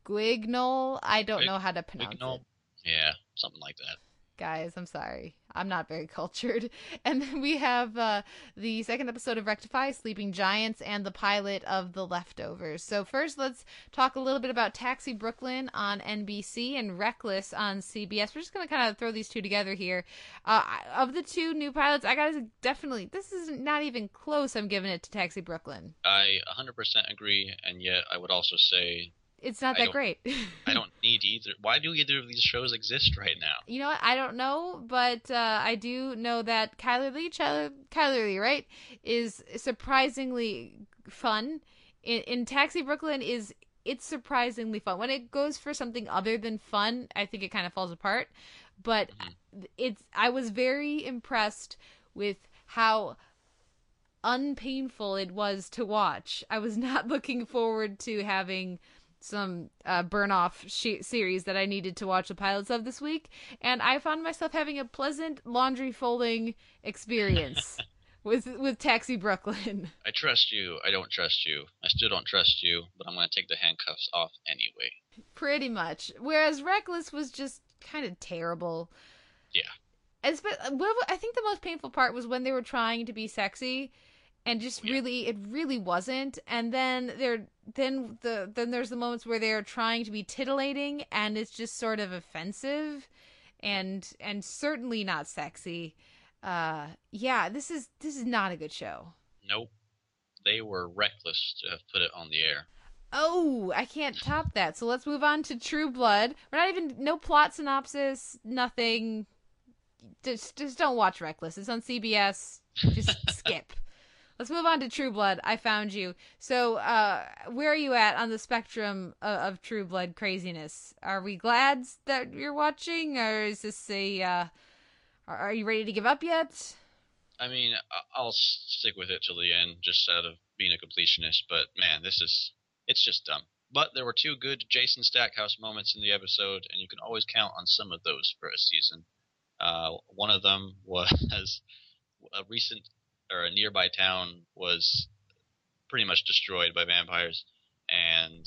Guignol? 0.05 0.99
I 1.03 1.21
don't 1.21 1.45
know 1.45 1.59
how 1.59 1.71
to 1.71 1.83
pronounce 1.83 2.15
Ignore- 2.15 2.35
it. 2.37 2.41
Yeah, 2.83 3.11
something 3.35 3.61
like 3.61 3.77
that. 3.77 3.97
Guys, 4.37 4.73
I'm 4.75 4.87
sorry. 4.87 5.35
I'm 5.59 5.67
not 5.67 5.87
very 5.87 6.07
cultured. 6.07 6.69
And 7.05 7.21
then 7.21 7.41
we 7.41 7.57
have 7.57 7.97
uh, 7.97 8.21
the 8.55 8.83
second 8.83 9.09
episode 9.09 9.37
of 9.37 9.47
Rectify, 9.47 9.91
Sleeping 9.91 10.31
Giants, 10.31 10.81
and 10.81 11.05
the 11.05 11.11
pilot 11.11 11.63
of 11.63 11.93
The 11.93 12.05
Leftovers. 12.05 12.83
So, 12.83 13.03
first, 13.03 13.37
let's 13.37 13.65
talk 13.91 14.15
a 14.15 14.19
little 14.19 14.39
bit 14.39 14.51
about 14.51 14.73
Taxi 14.73 15.13
Brooklyn 15.13 15.69
on 15.73 15.99
NBC 16.01 16.77
and 16.77 16.99
Reckless 16.99 17.53
on 17.53 17.79
CBS. 17.79 18.35
We're 18.35 18.41
just 18.41 18.53
going 18.53 18.67
to 18.67 18.73
kind 18.73 18.89
of 18.89 18.97
throw 18.97 19.11
these 19.11 19.29
two 19.29 19.41
together 19.41 19.73
here. 19.73 20.03
Uh, 20.45 20.63
of 20.95 21.13
the 21.13 21.23
two 21.23 21.53
new 21.53 21.71
pilots, 21.71 22.05
I 22.05 22.15
got 22.15 22.31
to 22.33 22.45
definitely, 22.61 23.09
this 23.11 23.31
is 23.31 23.49
not 23.49 23.83
even 23.83 24.09
close. 24.09 24.55
I'm 24.55 24.67
giving 24.67 24.91
it 24.91 25.03
to 25.03 25.11
Taxi 25.11 25.41
Brooklyn. 25.41 25.93
I 26.05 26.39
100% 26.57 27.11
agree, 27.11 27.53
and 27.63 27.81
yet 27.81 28.03
I 28.13 28.17
would 28.17 28.31
also 28.31 28.55
say 28.57 29.13
It's 29.41 29.61
not 29.61 29.77
that 29.77 29.91
great. 29.91 30.19
I 30.67 30.73
don't 30.73 30.91
need 31.03 31.23
either. 31.23 31.51
Why 31.61 31.79
do 31.79 31.93
either 31.93 32.19
of 32.19 32.27
these 32.27 32.41
shows 32.41 32.73
exist 32.73 33.17
right 33.17 33.37
now? 33.39 33.55
You 33.67 33.79
know 33.79 33.87
what? 33.87 33.99
I 34.01 34.15
don't 34.15 34.35
know, 34.35 34.83
but 34.85 35.29
uh, 35.31 35.59
I 35.61 35.75
do 35.75 36.15
know 36.15 36.41
that 36.41 36.77
Chyler 36.77 37.13
Leigh, 37.13 37.29
Kyler, 37.29 37.71
Chyler 37.91 38.25
Lee, 38.25 38.39
right, 38.39 38.65
is 39.03 39.43
surprisingly 39.55 40.75
fun. 41.07 41.61
In, 42.03 42.21
in 42.21 42.45
Taxi 42.45 42.81
Brooklyn 42.81 43.21
is 43.21 43.53
it's 43.85 44.05
surprisingly 44.05 44.79
fun. 44.79 44.99
When 44.99 45.09
it 45.09 45.31
goes 45.31 45.57
for 45.57 45.73
something 45.73 46.07
other 46.09 46.37
than 46.37 46.57
fun, 46.57 47.07
I 47.15 47.25
think 47.25 47.43
it 47.43 47.49
kind 47.49 47.65
of 47.65 47.73
falls 47.73 47.91
apart. 47.91 48.27
But 48.81 49.09
it's 49.77 50.03
I 50.13 50.29
was 50.29 50.51
very 50.51 51.05
impressed 51.05 51.77
with 52.13 52.37
how 52.67 53.17
unpainful 54.23 55.15
it 55.15 55.31
was 55.31 55.69
to 55.69 55.85
watch. 55.85 56.43
I 56.49 56.59
was 56.59 56.77
not 56.89 57.07
looking 57.07 57.45
forward 57.45 57.99
to 57.99 58.23
having 58.23 58.79
some 59.19 59.69
uh, 59.85 60.03
burn 60.03 60.31
off 60.31 60.63
sh- 60.67 61.01
series 61.01 61.43
that 61.45 61.57
I 61.57 61.65
needed 61.65 61.95
to 61.97 62.07
watch 62.07 62.27
the 62.27 62.35
pilots 62.35 62.69
of 62.69 62.85
this 62.85 63.01
week, 63.01 63.29
and 63.61 63.81
I 63.81 63.99
found 63.99 64.23
myself 64.23 64.53
having 64.53 64.79
a 64.79 64.85
pleasant 64.85 65.41
laundry 65.45 65.91
folding 65.91 66.55
experience 66.83 67.77
with 68.23 68.47
with 68.57 68.79
Taxi 68.79 69.15
Brooklyn. 69.15 69.91
I 70.05 70.11
trust 70.13 70.51
you. 70.51 70.79
I 70.85 70.91
don't 70.91 71.11
trust 71.11 71.45
you. 71.45 71.65
I 71.83 71.87
still 71.87 72.09
don't 72.09 72.25
trust 72.25 72.63
you, 72.63 72.83
but 72.97 73.07
I'm 73.07 73.15
going 73.15 73.27
to 73.29 73.35
take 73.35 73.47
the 73.47 73.57
handcuffs 73.57 74.09
off 74.13 74.31
anyway. 74.47 74.91
Pretty 75.35 75.69
much. 75.69 76.11
Whereas 76.19 76.61
Reckless 76.61 77.11
was 77.11 77.31
just 77.31 77.61
kind 77.81 78.05
of 78.05 78.19
terrible. 78.19 78.89
Yeah. 79.51 79.63
It's, 80.23 80.41
but 80.41 80.57
what 80.71 80.95
I 81.07 81.15
think 81.15 81.35
the 81.35 81.43
most 81.43 81.61
painful 81.61 81.89
part 81.89 82.13
was 82.13 82.27
when 82.27 82.43
they 82.43 82.51
were 82.51 82.61
trying 82.61 83.05
to 83.05 83.13
be 83.13 83.27
sexy, 83.27 83.91
and 84.45 84.61
just 84.61 84.83
really, 84.83 85.27
it 85.27 85.37
really 85.47 85.77
wasn't. 85.77 86.39
And 86.47 86.73
then 86.73 87.13
there, 87.17 87.45
then 87.75 88.17
the 88.21 88.49
then 88.53 88.71
there's 88.71 88.89
the 88.89 88.95
moments 88.95 89.25
where 89.25 89.39
they're 89.39 89.61
trying 89.61 90.03
to 90.05 90.11
be 90.11 90.23
titillating, 90.23 91.03
and 91.11 91.37
it's 91.37 91.51
just 91.51 91.77
sort 91.77 91.99
of 91.99 92.11
offensive, 92.11 93.07
and 93.59 94.07
and 94.19 94.43
certainly 94.43 95.03
not 95.03 95.27
sexy. 95.27 95.95
Uh, 96.41 96.87
yeah, 97.11 97.49
this 97.49 97.69
is 97.69 97.89
this 97.99 98.15
is 98.15 98.25
not 98.25 98.51
a 98.51 98.57
good 98.57 98.71
show. 98.71 99.13
Nope. 99.47 99.69
They 100.45 100.61
were 100.61 100.87
reckless 100.87 101.55
to 101.61 101.71
have 101.71 101.81
put 101.91 102.01
it 102.01 102.11
on 102.15 102.29
the 102.29 102.43
air. 102.43 102.67
Oh, 103.11 103.73
I 103.75 103.85
can't 103.85 104.19
top 104.19 104.53
that. 104.53 104.77
So 104.77 104.85
let's 104.85 105.07
move 105.07 105.23
on 105.23 105.43
to 105.43 105.59
True 105.59 105.89
Blood. 105.89 106.35
We're 106.51 106.59
not 106.59 106.69
even 106.69 106.95
no 106.99 107.17
plot 107.17 107.55
synopsis, 107.55 108.37
nothing. 108.43 109.25
Just 110.23 110.55
just 110.55 110.77
don't 110.77 110.95
watch 110.95 111.19
Reckless. 111.19 111.57
It's 111.57 111.69
on 111.69 111.81
CBS. 111.81 112.59
Just 112.75 113.17
skip. 113.37 113.73
Let's 114.39 114.49
move 114.49 114.65
on 114.65 114.79
to 114.79 114.87
True 114.87 115.11
Blood. 115.11 115.41
I 115.43 115.57
found 115.57 115.93
you. 115.93 116.15
So, 116.39 116.75
uh, 116.75 117.25
where 117.51 117.73
are 117.73 117.75
you 117.75 117.93
at 117.93 118.15
on 118.15 118.29
the 118.29 118.39
spectrum 118.39 119.13
of, 119.21 119.39
of 119.39 119.61
True 119.61 119.83
Blood 119.83 120.15
craziness? 120.15 120.93
Are 121.03 121.21
we 121.21 121.35
glad 121.35 121.83
that 122.05 122.33
you're 122.33 122.53
watching, 122.53 123.17
or 123.17 123.43
is 123.43 123.63
this 123.63 123.89
a? 123.89 124.23
Uh, 124.23 124.45
are, 125.27 125.53
you 125.53 125.65
ready 125.65 125.83
to 125.83 125.91
give 125.91 126.05
up 126.05 126.23
yet? 126.23 126.73
I 127.37 127.49
mean, 127.49 127.75
I'll 128.15 128.31
stick 128.31 128.95
with 128.95 129.09
it 129.09 129.23
till 129.27 129.35
the 129.35 129.53
end, 129.53 129.79
just 129.83 130.09
out 130.09 130.23
of 130.23 130.35
being 130.57 130.71
a 130.71 130.77
completionist. 130.77 131.43
But 131.49 131.67
man, 131.77 132.01
this 132.01 132.21
is 132.21 132.53
it's 132.87 133.03
just 133.03 133.25
dumb. 133.25 133.41
But 133.73 133.89
there 133.93 134.05
were 134.05 134.15
two 134.17 134.37
good 134.37 134.63
Jason 134.69 135.03
Stackhouse 135.03 135.57
moments 135.59 135.95
in 135.97 136.01
the 136.01 136.13
episode, 136.13 136.65
and 136.71 136.79
you 136.79 136.87
can 136.87 136.99
always 137.03 137.25
count 137.25 137.51
on 137.57 137.65
some 137.67 137.91
of 137.91 138.03
those 138.03 138.33
for 138.39 138.47
a 138.47 138.57
season. 138.57 139.03
Uh, 139.59 139.97
one 140.07 140.29
of 140.29 140.43
them 140.43 140.77
was 140.85 141.11
a 142.33 142.43
recent 142.47 142.87
or 143.31 143.43
a 143.45 143.51
nearby 143.51 143.87
town 143.89 144.43
was 144.55 145.07
pretty 145.89 146.05
much 146.05 146.23
destroyed 146.25 146.73
by 146.73 146.85
vampires, 146.85 147.45
and 147.89 148.45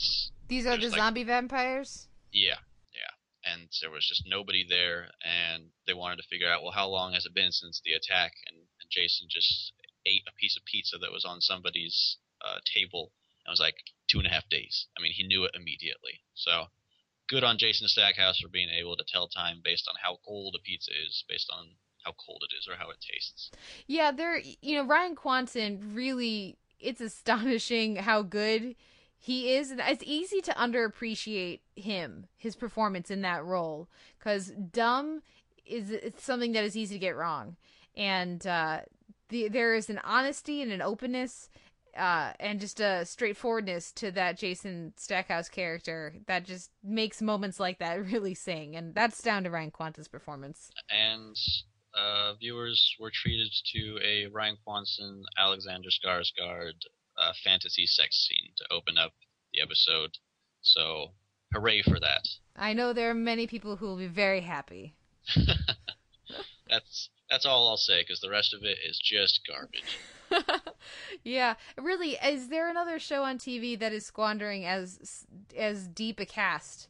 These 0.49 0.67
are 0.67 0.77
the 0.77 0.89
like- 0.89 0.99
zombie 0.99 1.25
vampires. 1.25 2.09
yeah, 2.33 2.59
yeah, 2.95 3.53
and 3.53 3.69
there 3.81 3.91
was 3.91 4.07
just 4.07 4.23
nobody 4.27 4.65
there, 4.69 5.11
and 5.25 5.71
they 5.87 5.95
wanted 5.95 6.17
to 6.17 6.29
figure 6.29 6.51
out 6.51 6.63
well 6.63 6.73
how 6.73 6.89
long 6.89 7.13
has 7.15 7.27
it 7.27 7.35
been 7.35 7.53
since 7.53 7.81
the 7.85 7.93
attack, 7.93 8.33
and, 8.47 8.57
and 8.57 8.91
Jason 8.91 9.29
just 9.31 9.73
ate 10.07 10.23
a 10.29 10.33
piece 10.41 10.57
of 10.57 10.65
pizza 10.65 10.99
that 10.99 11.13
was 11.13 11.25
on 11.25 11.41
somebody's 11.41 12.19
uh, 12.45 12.59
table. 12.75 13.13
And 13.45 13.51
it 13.51 13.55
was 13.55 13.61
like 13.61 13.77
two 14.11 14.19
and 14.19 14.27
a 14.27 14.31
half 14.31 14.49
days. 14.49 14.87
I 14.99 15.03
mean, 15.03 15.13
he 15.13 15.27
knew 15.27 15.45
it 15.45 15.55
immediately. 15.55 16.23
So 16.35 16.67
good 17.29 17.45
on 17.45 17.59
Jason 17.59 17.87
Stackhouse 17.89 18.39
for 18.41 18.49
being 18.49 18.69
able 18.69 18.97
to 18.97 19.05
tell 19.07 19.29
time 19.29 19.61
based 19.63 19.87
on 19.89 19.95
how 20.03 20.19
cold 20.27 20.57
a 20.59 20.63
pizza 20.63 20.91
is, 20.91 21.25
based 21.29 21.49
on 21.53 21.77
how 22.05 22.13
cold 22.13 22.43
it 22.49 22.55
is 22.57 22.69
or 22.69 22.77
how 22.77 22.91
it 22.91 22.99
tastes. 23.01 23.51
Yeah, 23.87 24.11
they're 24.13 24.41
you 24.61 24.77
know 24.77 24.85
Ryan 24.85 25.17
Kwanten 25.17 25.95
really. 25.95 26.57
It's 26.81 27.01
astonishing 27.01 27.97
how 27.97 28.23
good 28.23 28.75
he 29.19 29.55
is, 29.55 29.71
and 29.71 29.81
it's 29.81 30.03
easy 30.05 30.41
to 30.41 30.53
underappreciate 30.53 31.61
him, 31.77 32.27
his 32.37 32.57
performance 32.57 33.09
in 33.09 33.23
that 33.23 33.45
role, 33.45 33.89
because 34.19 34.49
dumb 34.49 35.23
is 35.65 35.93
it's 35.93 36.25
something 36.25 36.51
that 36.53 36.65
is 36.65 36.77
easy 36.77 36.97
to 36.97 36.99
get 36.99 37.17
wrong, 37.17 37.57
and 37.97 38.45
uh, 38.47 38.81
the, 39.29 39.49
there 39.49 39.75
is 39.75 39.89
an 39.89 40.01
honesty 40.05 40.61
and 40.63 40.73
an 40.73 40.83
openness. 40.83 41.49
Uh, 41.95 42.33
and 42.41 42.59
just 42.59 42.81
a 42.81 43.05
straightforwardness 43.05 43.93
to 43.93 44.11
that 44.11 44.39
Jason 44.39 44.95
Stackhouse 44.97 45.51
character 45.51 46.15
that 46.27 46.47
just 46.47 46.71
makes 46.83 47.21
moments 47.21 47.61
like 47.61 47.81
that 47.81 48.03
really 48.11 48.33
sing, 48.33 48.75
and 48.75 48.95
that's 48.95 49.21
down 49.21 49.45
to 49.45 49.51
Ryan 49.51 49.71
Kwanten's 49.71 50.09
performance. 50.09 50.71
And 50.89 51.37
uh, 51.95 52.35
viewers 52.35 52.95
were 52.99 53.11
treated 53.13 53.53
to 53.75 53.99
a 54.03 54.27
Ryan 54.27 54.57
Kwanten, 54.67 55.23
Alexander 55.39 55.89
Skarsgård 55.91 56.75
uh, 57.19 57.33
fantasy 57.45 57.87
sex 57.87 58.27
scene 58.27 58.53
to 58.57 58.65
open 58.73 58.99
up 58.99 59.13
the 59.53 59.61
episode. 59.61 60.17
So 60.63 61.13
hooray 61.53 61.83
for 61.83 62.01
that. 62.01 62.29
I 62.57 62.73
know 62.73 62.93
there 62.93 63.11
are 63.11 63.15
many 63.15 63.47
people 63.47 63.77
who 63.77 63.87
will 63.87 63.97
be 63.97 64.07
very 64.07 64.41
happy. 64.41 64.95
That's 66.73 67.11
that's 67.31 67.45
all 67.47 67.69
I'll 67.69 67.77
say 67.77 68.03
because 68.03 68.21
the 68.21 68.31
rest 68.31 68.55
of 68.55 68.63
it 68.63 68.79
is 68.87 68.99
just 68.99 69.47
garbage. 69.47 69.99
yeah, 71.25 71.55
really. 71.77 72.13
Is 72.25 72.49
there 72.49 72.69
another 72.69 72.99
show 72.99 73.25
on 73.25 73.39
TV 73.39 73.79
that 73.79 73.93
is 73.93 74.07
squandering 74.07 74.65
as 74.65 75.27
as 75.57 75.87
deep 75.87 76.19
a 76.19 76.27
cast 76.27 76.89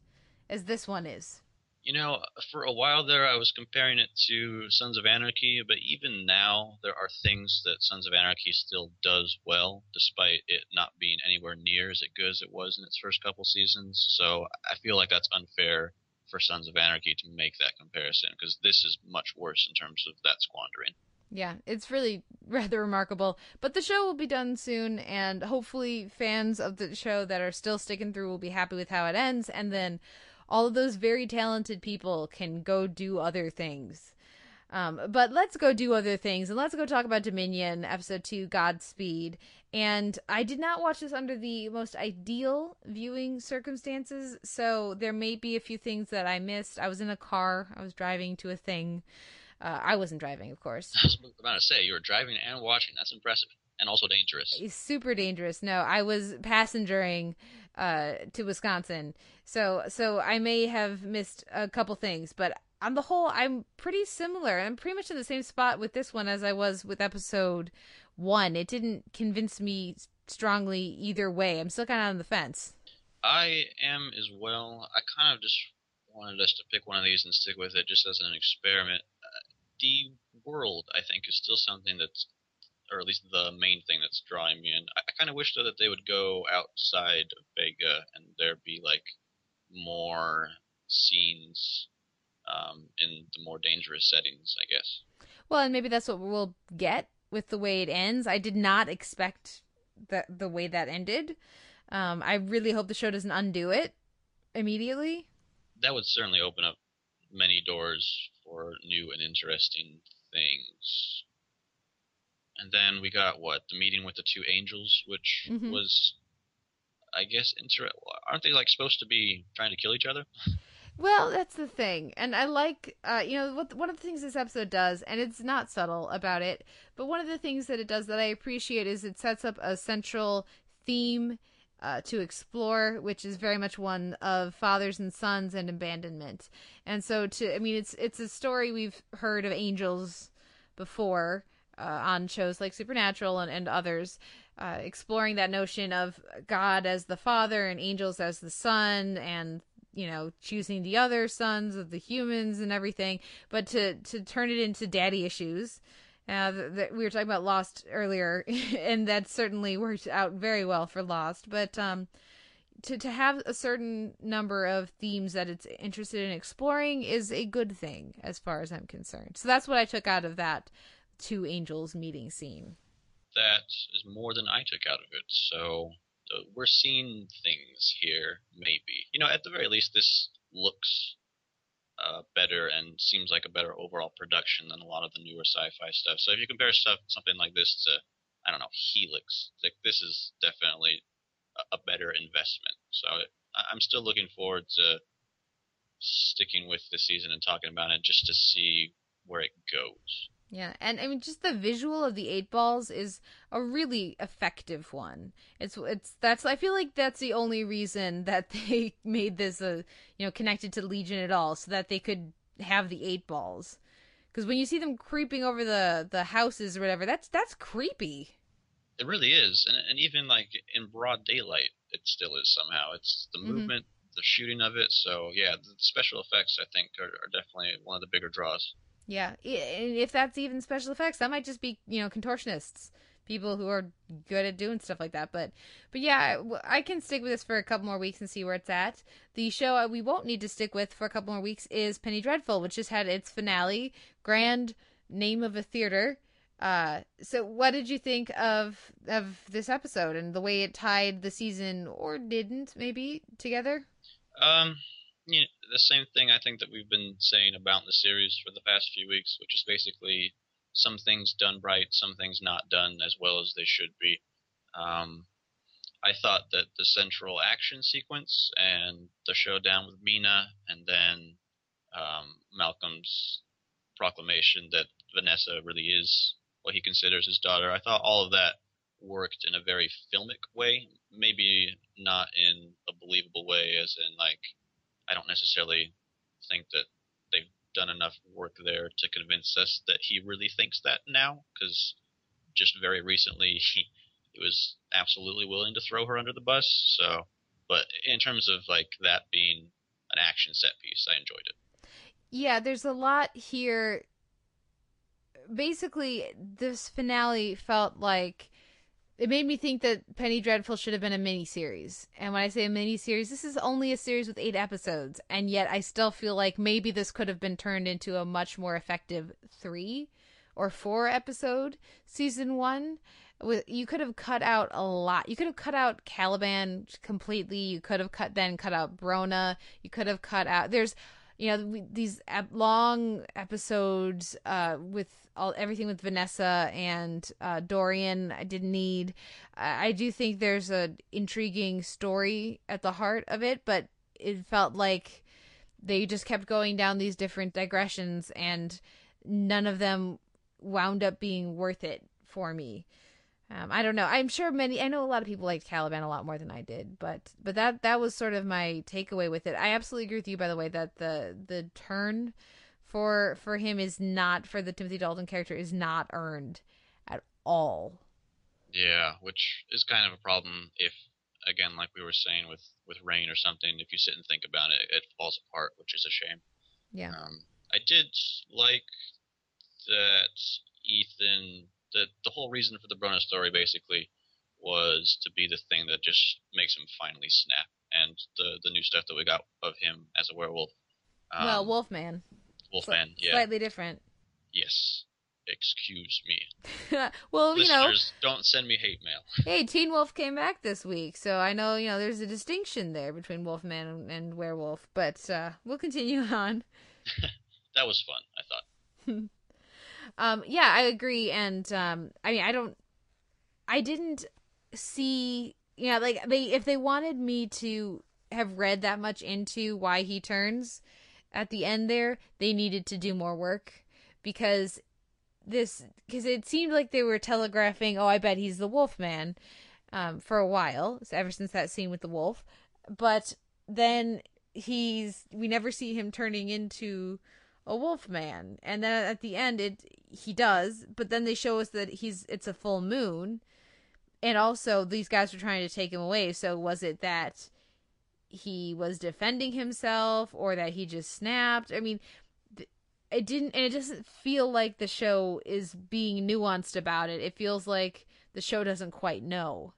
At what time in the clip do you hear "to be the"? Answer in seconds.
385.22-385.58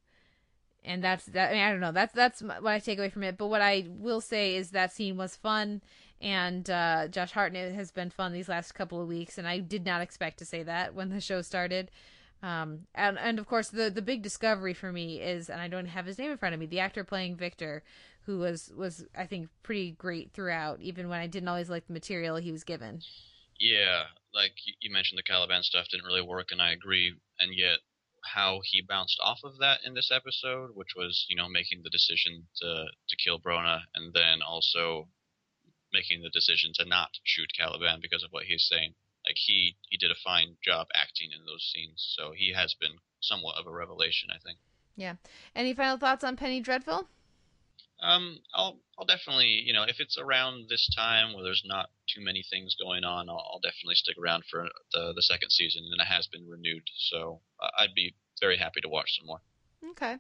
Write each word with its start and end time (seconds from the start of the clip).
and 0.84 1.02
that's 1.02 1.24
that. 1.26 1.50
I, 1.50 1.52
mean, 1.54 1.62
I 1.62 1.70
don't 1.70 1.80
know. 1.80 1.92
That's 1.92 2.12
that's 2.12 2.42
what 2.42 2.66
I 2.66 2.78
take 2.78 2.98
away 2.98 3.08
from 3.08 3.22
it. 3.22 3.38
But 3.38 3.46
what 3.46 3.62
I 3.62 3.86
will 3.88 4.20
say 4.20 4.54
is 4.54 4.70
that 4.70 4.92
scene 4.92 5.16
was 5.16 5.34
fun, 5.34 5.80
and 6.20 6.68
uh, 6.70 7.08
Josh 7.08 7.32
Hartnett 7.32 7.74
has 7.74 7.90
been 7.90 8.10
fun 8.10 8.32
these 8.32 8.48
last 8.48 8.72
couple 8.72 9.00
of 9.00 9.08
weeks, 9.08 9.38
and 9.38 9.46
I 9.46 9.58
did 9.58 9.84
not 9.84 10.00
expect 10.00 10.38
to 10.38 10.44
say 10.44 10.62
that 10.62 10.94
when 10.94 11.10
the 11.10 11.20
show 11.20 11.42
started. 11.42 11.90
Um, 12.42 12.80
and 12.94 13.18
and 13.18 13.38
of 13.38 13.46
course 13.46 13.68
the 13.68 13.88
the 13.88 14.02
big 14.02 14.22
discovery 14.22 14.74
for 14.74 14.92
me 14.92 15.20
is, 15.20 15.48
and 15.48 15.60
I 15.60 15.68
don't 15.68 15.86
have 15.86 16.04
his 16.04 16.18
name 16.18 16.30
in 16.30 16.36
front 16.36 16.54
of 16.54 16.60
me, 16.60 16.66
the 16.66 16.80
actor 16.80 17.02
playing 17.02 17.36
Victor, 17.36 17.82
who 18.26 18.38
was 18.38 18.70
was 18.76 19.06
I 19.16 19.24
think 19.26 19.48
pretty 19.62 19.92
great 19.92 20.32
throughout, 20.32 20.80
even 20.80 21.08
when 21.08 21.20
I 21.20 21.26
didn't 21.26 21.48
always 21.48 21.70
like 21.70 21.86
the 21.86 21.94
material 21.94 22.36
he 22.36 22.52
was 22.52 22.64
given. 22.64 23.00
Yeah, 23.58 24.04
like 24.34 24.52
you- 24.80 24.92
mentioned, 24.92 25.18
the 25.18 25.22
Caliban 25.22 25.62
stuff 25.62 25.88
didn't 25.88 26.06
really 26.06 26.22
work, 26.22 26.48
and 26.50 26.60
I 26.60 26.72
agree. 26.72 27.14
And 27.40 27.54
yet, 27.54 27.78
how 28.24 28.60
he 28.64 28.82
bounced 28.82 29.18
off 29.22 29.38
of 29.44 29.58
that 29.58 29.80
in 29.84 29.94
this 29.94 30.10
episode, 30.10 30.70
which 30.74 30.94
was 30.96 31.24
you 31.28 31.36
know 31.36 31.48
making 31.48 31.82
the 31.82 31.90
decision 31.90 32.46
to 32.60 32.86
to 33.08 33.16
kill 33.16 33.40
Brona, 33.40 33.80
and 33.94 34.12
then 34.12 34.42
also 34.42 35.08
making 35.94 36.20
the 36.20 36.30
decision 36.30 36.72
to 36.74 36.84
not 36.84 37.10
shoot 37.22 37.50
Caliban 37.56 38.00
because 38.02 38.22
of 38.22 38.30
what 38.32 38.44
he's 38.44 38.68
saying. 38.70 38.94
Like 39.24 39.36
he 39.38 39.76
he 39.88 39.96
did 39.96 40.10
a 40.10 40.22
fine 40.22 40.56
job 40.62 40.88
acting 40.94 41.30
in 41.32 41.46
those 41.46 41.64
scenes. 41.72 42.04
So 42.18 42.32
he 42.36 42.52
has 42.52 42.74
been 42.74 42.98
somewhat 43.20 43.56
of 43.56 43.66
a 43.66 43.72
revelation, 43.72 44.28
I 44.34 44.38
think. 44.44 44.58
Yeah. 44.96 45.14
Any 45.56 45.72
final 45.72 45.96
thoughts 45.96 46.24
on 46.24 46.36
Penny 46.36 46.60
Dreadful? 46.60 47.08
Um, 48.02 48.40
I'll 48.52 48.80
I'll 48.98 49.06
definitely 49.06 49.62
you 49.64 49.72
know 49.72 49.84
if 49.84 49.98
it's 49.98 50.18
around 50.18 50.68
this 50.68 50.90
time 50.94 51.32
where 51.32 51.44
there's 51.44 51.62
not 51.64 51.90
too 52.12 52.22
many 52.22 52.44
things 52.50 52.76
going 52.78 53.04
on, 53.04 53.30
I'll, 53.30 53.46
I'll 53.52 53.60
definitely 53.60 53.94
stick 53.94 54.16
around 54.22 54.44
for 54.50 54.68
the 54.92 55.12
the 55.14 55.22
second 55.22 55.50
season, 55.50 55.84
and 55.90 56.00
it 56.00 56.12
has 56.12 56.26
been 56.26 56.48
renewed, 56.48 56.84
so 56.96 57.40
uh, 57.62 57.70
I'd 57.78 57.94
be 57.94 58.14
very 58.40 58.58
happy 58.58 58.80
to 58.82 58.88
watch 58.88 59.16
some 59.16 59.26
more. 59.26 59.40
Okay. 59.96 60.16